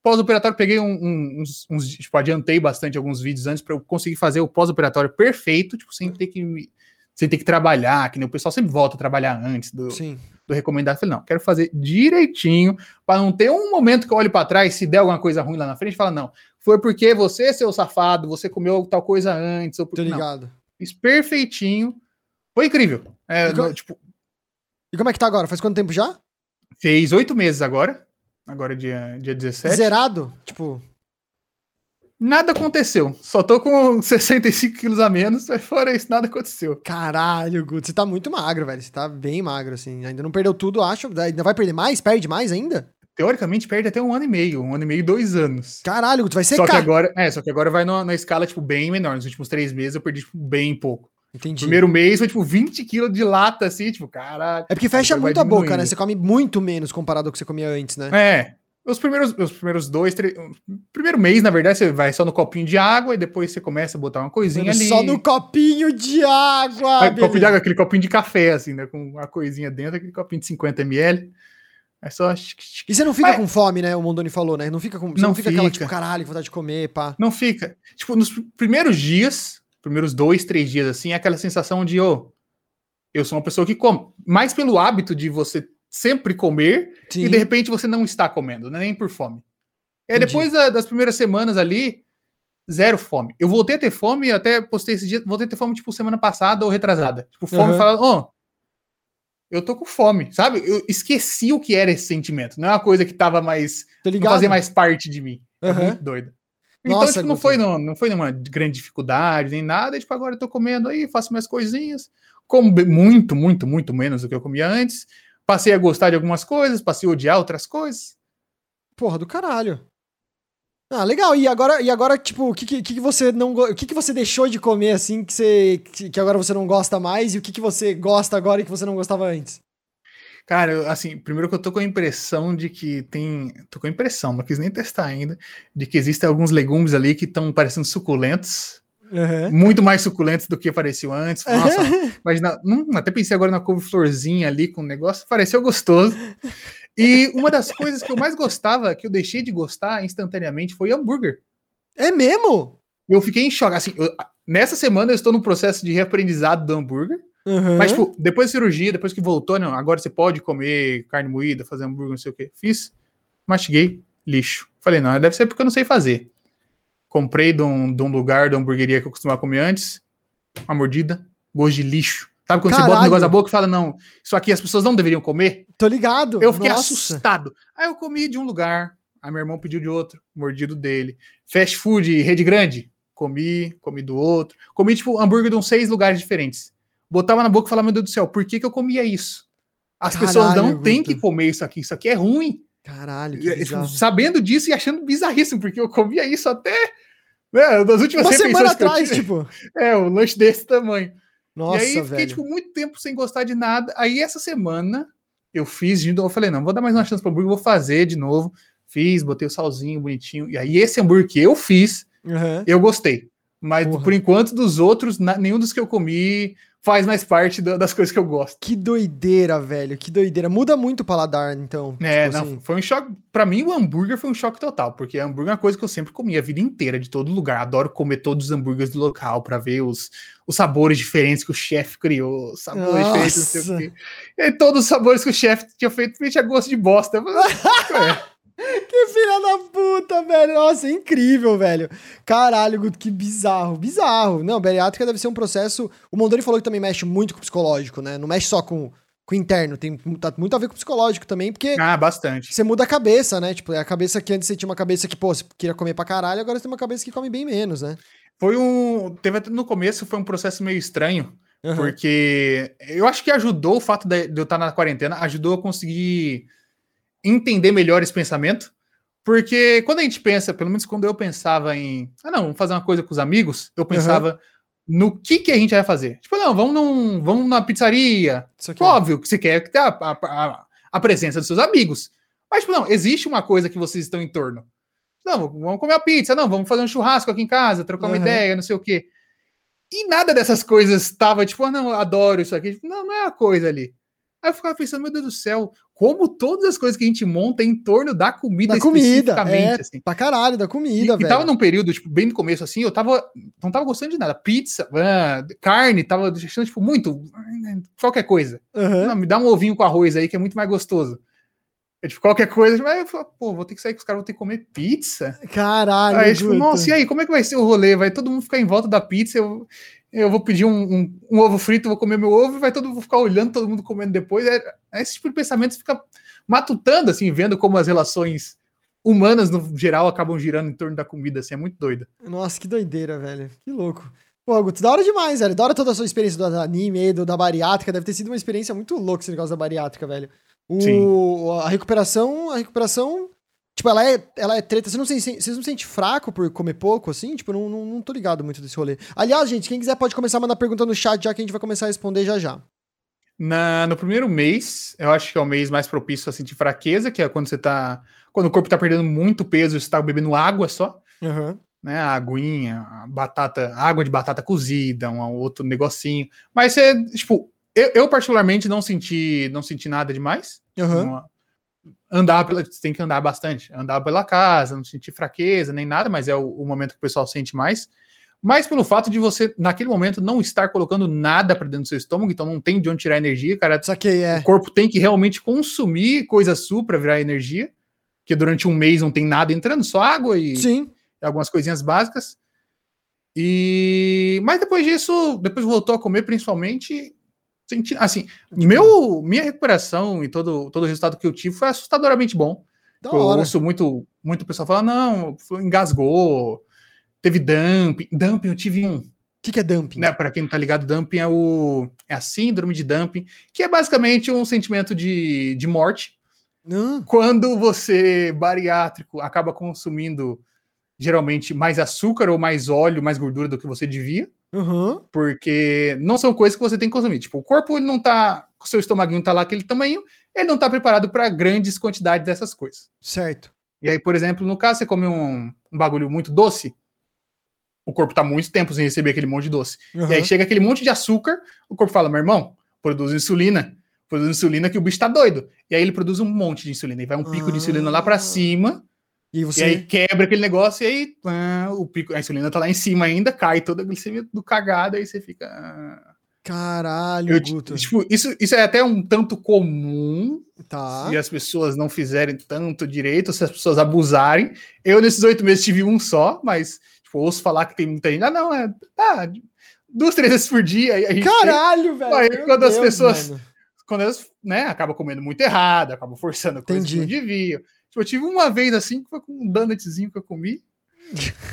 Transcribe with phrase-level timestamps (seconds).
[0.02, 4.16] Pós-operatório, peguei um- um- uns, uns- Tipo, adiantei bastante alguns vídeos antes para eu conseguir
[4.16, 6.42] fazer o pós-operatório perfeito, tipo, sem ter que.
[6.42, 6.68] me-
[7.22, 10.18] Sem ter que trabalhar, que nem o pessoal sempre volta a trabalhar antes do, Sim.
[10.44, 10.96] do recomendado.
[10.96, 12.76] Eu falei, não, quero fazer direitinho,
[13.06, 15.56] para não ter um momento que eu olhe para trás, se der alguma coisa ruim
[15.56, 19.78] lá na frente, fala, não, foi porque você, seu safado, você comeu tal coisa antes,
[19.78, 20.02] ou Tô porque.
[20.08, 20.50] Não, ligado.
[20.76, 21.94] fiz perfeitinho.
[22.56, 23.04] Foi incrível.
[23.28, 23.96] É, E co- no- tipo,
[24.92, 25.46] E como é que tá agora?
[25.46, 26.18] Faz quanto tempo já?
[26.80, 28.04] fez oito meses agora.
[28.44, 29.76] Agora, dia, dia 17.
[29.76, 30.34] Zerado?
[30.44, 30.82] Tipo,
[32.22, 33.16] Nada aconteceu.
[33.20, 36.76] Só tô com 65 quilos a menos, mas fora isso, nada aconteceu.
[36.76, 37.88] caralho, Guto.
[37.88, 38.80] Você tá muito magro, velho.
[38.80, 40.06] Você tá bem magro, assim.
[40.06, 41.08] Ainda não perdeu tudo, acho.
[41.18, 42.00] Ainda vai perder mais?
[42.00, 42.88] Perde mais ainda?
[43.16, 45.80] Teoricamente, perde até um ano e meio, um ano e meio, dois anos.
[45.84, 46.70] Caralho, Guto, vai Só secar.
[46.70, 49.16] que agora, é, só que agora vai numa, numa escala, tipo, bem menor.
[49.16, 51.10] Nos últimos três meses eu perdi, tipo, bem pouco.
[51.34, 51.62] Entendi.
[51.62, 54.64] Primeiro mês foi, tipo, 20 quilos de lata, assim, tipo, caralho.
[54.68, 55.84] É porque fecha muito a boca, né?
[55.84, 58.10] Você come muito menos comparado ao que você comia antes, né?
[58.12, 58.54] É.
[58.84, 60.34] Os primeiros, os primeiros dois, três.
[60.92, 63.96] Primeiro mês, na verdade, você vai só no copinho de água e depois você começa
[63.96, 64.88] a botar uma coisinha ali.
[64.88, 67.06] Só no copinho de água.
[67.06, 68.86] Ah, copo de água, aquele copinho de café, assim, né?
[68.86, 71.30] Com uma coisinha dentro, aquele copinho de 50ml.
[72.04, 72.34] É só.
[72.88, 73.94] E você não fica Mas- com fome, né?
[73.94, 74.68] O Mondoni falou, né?
[74.68, 75.10] Não fica com.
[75.12, 75.78] Você não, Não fica, aquela, fica.
[75.78, 77.14] tipo, caralho, vontade de comer, pá.
[77.16, 77.76] Não fica.
[77.94, 82.32] Tipo, nos pr- primeiros dias, primeiros dois, três dias, assim, é aquela sensação de, ô,
[83.14, 84.08] eu sou uma pessoa que come.
[84.26, 87.26] Mais pelo hábito de você sempre comer Sim.
[87.26, 88.78] e de repente você não está comendo, né?
[88.80, 89.42] nem por fome.
[90.08, 92.02] É depois da- das primeiras semanas ali,
[92.70, 93.34] zero fome.
[93.38, 96.16] Eu voltei a ter fome, até postei esse dia, voltei a ter fome, tipo, semana
[96.16, 97.28] passada ou retrasada.
[97.30, 97.78] Tipo, fome, Aham.
[97.78, 98.28] falando, ó,
[99.50, 100.62] eu tô com fome, sabe?
[100.66, 102.58] Eu esqueci o que era esse sentimento.
[102.58, 105.42] Não é uma coisa que tava mais não fazia mais parte de mim.
[105.60, 105.84] É Aham.
[105.84, 106.32] muito doido.
[106.84, 107.42] Então, Nossa, tipo, não, Guto.
[107.42, 109.96] foi no, não foi numa grande dificuldade, nem nada.
[109.96, 112.10] E, tipo, agora eu tô comendo aí, faço minhas coisinhas.
[112.46, 115.06] Como muito, muito, muito menos do que eu comia antes.
[115.46, 118.14] Passei a gostar de algumas coisas, passei a odiar outras coisas.
[118.96, 119.84] Porra do caralho.
[120.90, 121.34] Ah, legal.
[121.34, 124.12] E agora, e agora tipo, o que, que, que você não o que, que você
[124.12, 127.42] deixou de comer assim que você que, que agora você não gosta mais e o
[127.42, 129.58] que, que você gosta agora e que você não gostava antes?
[130.46, 133.52] Cara, eu, assim, primeiro que eu tô com a impressão de que tem.
[133.70, 135.38] Tô com a impressão, não quis nem testar ainda,
[135.74, 138.81] de que existem alguns legumes ali que estão parecendo suculentos.
[139.12, 139.52] Uhum.
[139.52, 141.44] Muito mais suculentos do que pareciam antes.
[141.44, 141.82] Nossa,
[142.24, 146.16] imagina, hum, até pensei agora na couve-florzinha ali com o negócio, pareceu gostoso.
[146.96, 150.92] E uma das coisas que eu mais gostava, que eu deixei de gostar instantaneamente, foi
[150.92, 151.40] hambúrguer.
[151.96, 152.80] É mesmo?
[153.06, 153.76] Eu fiquei em choque.
[153.76, 154.14] Assim, eu,
[154.46, 157.18] nessa semana eu estou no processo de reaprendizado do hambúrguer.
[157.44, 157.76] Uhum.
[157.76, 161.64] Mas, tipo, depois da cirurgia, depois que voltou, não, agora você pode comer carne moída,
[161.64, 162.50] fazer hambúrguer, não sei o que.
[162.54, 162.92] Fiz,
[163.46, 164.68] mastiguei, lixo.
[164.80, 166.31] Falei, não, deve ser porque eu não sei fazer.
[167.12, 170.00] Comprei de um, de um lugar da hamburgueria que eu costumava comer antes,
[170.66, 171.22] uma mordida,
[171.54, 172.30] gosto de lixo.
[172.48, 172.86] Sabe quando Caralho.
[172.86, 173.94] você bota um negócio na boca e fala, não,
[174.24, 175.66] isso aqui as pessoas não deveriam comer?
[175.76, 176.42] Tô ligado.
[176.42, 176.80] Eu fiquei Nossa.
[176.80, 177.54] assustado.
[177.76, 181.18] Aí eu comi de um lugar, aí meu irmão pediu de outro, mordido dele.
[181.46, 184.56] Fast food, rede grande, comi, comi do outro.
[184.74, 186.72] Comi, tipo, hambúrguer de uns seis lugares diferentes.
[187.10, 189.44] Botava na boca e falava, meu Deus do céu, por que, que eu comia isso?
[190.00, 192.64] As Caralho, pessoas não têm que comer isso aqui, isso aqui é ruim.
[192.82, 196.74] Caralho, que é, Sabendo disso e achando bizarríssimo, porque eu comia isso até
[197.52, 199.46] né, das últimas Uma semana atrás, tipo.
[199.76, 201.12] É, um lanche desse tamanho.
[201.54, 202.28] Nossa, e aí fiquei, velho.
[202.28, 203.92] tipo, muito tempo sem gostar de nada.
[203.96, 205.06] Aí essa semana
[205.52, 206.28] eu fiz de novo.
[206.28, 208.52] Eu falei, não, vou dar mais uma chance pro hambúrguer, vou fazer de novo.
[208.86, 210.48] Fiz, botei o salzinho bonitinho.
[210.50, 212.64] E aí esse hambúrguer que eu fiz, uhum.
[212.66, 213.30] eu gostei.
[213.62, 214.02] Mas Porra.
[214.02, 218.18] por enquanto, dos outros, nenhum dos que eu comi faz mais parte das coisas que
[218.18, 218.58] eu gosto.
[218.60, 219.96] Que doideira, velho.
[219.96, 220.48] Que doideira.
[220.48, 221.96] Muda muito o paladar, então.
[222.00, 222.60] É, tipo não, assim.
[222.60, 223.12] foi um choque.
[223.30, 225.88] Pra mim, o hambúrguer foi um choque total, porque hambúrguer é uma coisa que eu
[225.88, 227.60] sempre comi a vida inteira, de todo lugar.
[227.60, 230.10] Adoro comer todos os hambúrgueres do local para ver os,
[230.44, 233.06] os sabores diferentes que o chefe criou, sabores Nossa.
[233.06, 233.92] diferentes, não sei o quê.
[234.38, 237.22] E todos os sabores que o chefe tinha feito, tinha gosto de bosta.
[238.56, 240.54] Que filha da puta, velho.
[240.54, 241.88] Nossa, é incrível, velho.
[242.24, 243.76] Caralho, Guto, que bizarro.
[243.76, 244.42] Bizarro.
[244.42, 245.90] Não, bariátrica deve ser um processo.
[246.10, 248.18] O Mondoni falou que também mexe muito com o psicológico, né?
[248.18, 248.92] Não mexe só com,
[249.24, 249.76] com o interno.
[249.76, 251.76] Tem tá muito a ver com o psicológico também, porque.
[251.78, 252.54] Ah, bastante.
[252.54, 253.54] Você muda a cabeça, né?
[253.54, 255.94] Tipo, é a cabeça que antes você tinha uma cabeça que, pô, você queria comer
[255.94, 257.96] pra caralho, agora você tem uma cabeça que come bem menos, né?
[258.38, 259.14] Foi um.
[259.22, 261.32] Teve no começo, foi um processo meio estranho.
[261.64, 261.76] Uhum.
[261.76, 266.46] Porque eu acho que ajudou o fato de eu estar na quarentena, ajudou a conseguir
[267.22, 268.72] entender melhor esse pensamento.
[269.24, 272.72] Porque quando a gente pensa, pelo menos quando eu pensava em, ah, não, vamos fazer
[272.72, 274.32] uma coisa com os amigos, eu pensava
[274.88, 274.98] uhum.
[274.98, 276.18] no que, que a gente vai fazer.
[276.18, 278.46] Tipo, não, vamos, num, vamos numa pizzaria.
[278.80, 282.10] Óbvio que você quer que a, a, a, presença dos seus amigos.
[282.50, 284.66] Mas, tipo, não, existe uma coisa que vocês estão em torno.
[285.24, 288.16] Não, vamos comer a pizza, não, vamos fazer um churrasco aqui em casa, trocar uma
[288.16, 289.06] ideia, não sei o quê.
[289.92, 292.80] E nada dessas coisas estava, tipo, ah, não, adoro isso aqui.
[292.82, 293.94] Não, não é a coisa ali.
[294.42, 295.72] Aí eu ficava pensando, meu Deus do céu,
[296.02, 299.36] como todas as coisas que a gente monta é em torno da comida da comida,
[299.48, 300.00] é, assim.
[300.00, 301.26] Pra caralho, da comida, e, velho.
[301.26, 303.24] E tava num período, tipo, bem no começo, assim, eu tava,
[303.62, 304.34] não tava gostando de nada.
[304.34, 307.22] Pizza, ah, carne, tava deixando, tipo, muito,
[308.00, 308.60] qualquer coisa.
[308.74, 309.06] Uhum.
[309.06, 311.20] Não, me dá um ovinho com arroz aí, que é muito mais gostoso.
[312.02, 314.18] É, tipo, qualquer coisa, mas eu falo, pô, vou ter que sair com os caras,
[314.18, 315.38] vou ter que comer pizza.
[315.54, 316.18] Caralho.
[316.18, 317.94] Aí, tipo, nossa, e aí, como é que vai ser o rolê?
[317.94, 319.68] Vai todo mundo ficar em volta da pizza, eu
[320.12, 322.88] eu vou pedir um, um, um, ovo frito, vou comer meu ovo, e vai todo
[322.88, 324.46] mundo ficar olhando, todo mundo comendo depois.
[324.46, 324.62] É,
[324.92, 326.00] é esse tipo de pensamento fica
[326.46, 328.56] matutando, assim, vendo como as relações
[329.04, 332.06] humanas, no geral, acabam girando em torno da comida, assim, é muito doida.
[332.22, 333.50] Nossa, que doideira, velho.
[333.64, 334.10] Que louco.
[334.44, 335.54] Pô, Guto, da hora demais, velho.
[335.54, 337.92] Da hora toda a sua experiência do anime, do, da bariátrica.
[337.92, 340.28] Deve ter sido uma experiência muito louca esse negócio da bariátrica, velho.
[340.68, 341.60] O, Sim.
[341.64, 343.30] A recuperação, a recuperação
[343.82, 344.88] Tipo, ela é, ela é treta.
[344.88, 347.34] Você não, se, você não sente fraco por comer pouco, assim?
[347.34, 348.96] Tipo, não, não, não tô ligado muito desse rolê.
[349.16, 351.50] Aliás, gente, quem quiser pode começar a mandar pergunta no chat já que a gente
[351.50, 352.62] vai começar a responder já já.
[353.36, 357.10] Na, no primeiro mês, eu acho que é o mês mais propício a sentir fraqueza,
[357.10, 358.00] que é quando você tá.
[358.32, 361.00] Quando o corpo tá perdendo muito peso, você tá bebendo água só.
[361.20, 361.58] Uhum.
[361.82, 366.28] Né, a aguinha, a batata, água de batata cozida, um outro negocinho.
[366.54, 370.62] Mas você, tipo, eu, eu particularmente não senti, não senti nada demais.
[370.78, 371.20] Uhum
[372.12, 376.10] andar pela, você tem que andar bastante, andar pela casa, não sentir fraqueza nem nada,
[376.10, 377.88] mas é o, o, momento que o pessoal sente mais.
[378.42, 381.96] Mas pelo fato de você, naquele momento, não estar colocando nada para dentro do seu
[381.96, 383.82] estômago, então não tem de onde tirar energia, cara.
[383.82, 384.38] Saquei, é.
[384.38, 387.72] O corpo tem que realmente consumir coisa sua para virar energia,
[388.26, 390.90] que durante um mês não tem nada entrando, só água e, Sim.
[391.22, 392.36] e algumas coisinhas básicas.
[393.34, 397.14] E mas depois disso, depois voltou a comer principalmente
[397.66, 402.36] senti, assim, meu, minha recuperação e todo, todo o resultado que eu tive foi assustadoramente
[402.36, 402.64] bom.
[403.00, 403.40] Da eu hora.
[403.40, 406.64] ouço muito, muito pessoal falar, não, engasgou,
[407.20, 408.08] teve dumping.
[408.12, 408.98] Dumping, eu tive um.
[408.98, 409.10] O
[409.42, 409.98] que, que, é dumping?
[409.98, 413.64] Né, para quem não tá ligado, dumping é, o, é a síndrome de dumping, que
[413.64, 416.16] é basicamente um sentimento de, de morte.
[416.64, 417.02] Não.
[417.02, 420.40] Quando você, bariátrico, acaba consumindo
[420.98, 424.28] geralmente mais açúcar ou mais óleo, mais gordura do que você devia.
[424.52, 425.00] Uhum.
[425.10, 427.18] Porque não são coisas que você tem que consumir.
[427.18, 428.46] Tipo, o corpo ele não tá.
[428.62, 430.02] O seu estomaguinho tá lá aquele tamanho,
[430.34, 432.88] ele não tá preparado para grandes quantidades dessas coisas.
[433.00, 433.52] Certo.
[433.82, 436.72] E aí, por exemplo, no caso, você come um, um bagulho muito doce,
[437.84, 439.76] o corpo tá muito tempo sem receber aquele monte de doce.
[439.92, 440.08] Uhum.
[440.08, 443.76] E aí chega aquele monte de açúcar, o corpo fala, meu irmão, produz insulina.
[444.08, 445.48] Produz insulina que o bicho tá doido.
[445.68, 447.02] E aí ele produz um monte de insulina.
[447.02, 448.20] E vai um pico de insulina lá para Ah.
[448.20, 448.84] cima.
[449.32, 449.60] E você.
[449.60, 451.16] E aí quebra aquele negócio e aí
[451.76, 454.96] o pico, a insulina tá lá em cima ainda, cai toda a glicemia do cagado,
[454.96, 455.46] aí você fica.
[455.46, 456.12] ah.
[456.44, 461.08] Caralho, Eu, tipo, isso, isso é até um tanto comum Tá.
[461.08, 464.52] se as pessoas não fizerem tanto direito, se as pessoas abusarem.
[464.84, 468.24] Eu, nesses oito meses, tive um só, mas tipo, ouço falar que tem muita gente.
[468.24, 468.72] Ah, não, é.
[468.98, 469.28] Ah,
[469.88, 470.94] duas, três vezes por dia.
[470.94, 472.14] aí Caralho, velho.
[472.14, 473.40] Aí, quando as Deus, pessoas- mano.
[473.86, 477.20] quando elas, né, acabam comendo muito errado, acabam forçando coisas que não Entendi.
[477.20, 477.60] deviam.
[477.92, 480.62] Tipo, eu tive uma vez assim, que foi com um donutzinho que eu comi.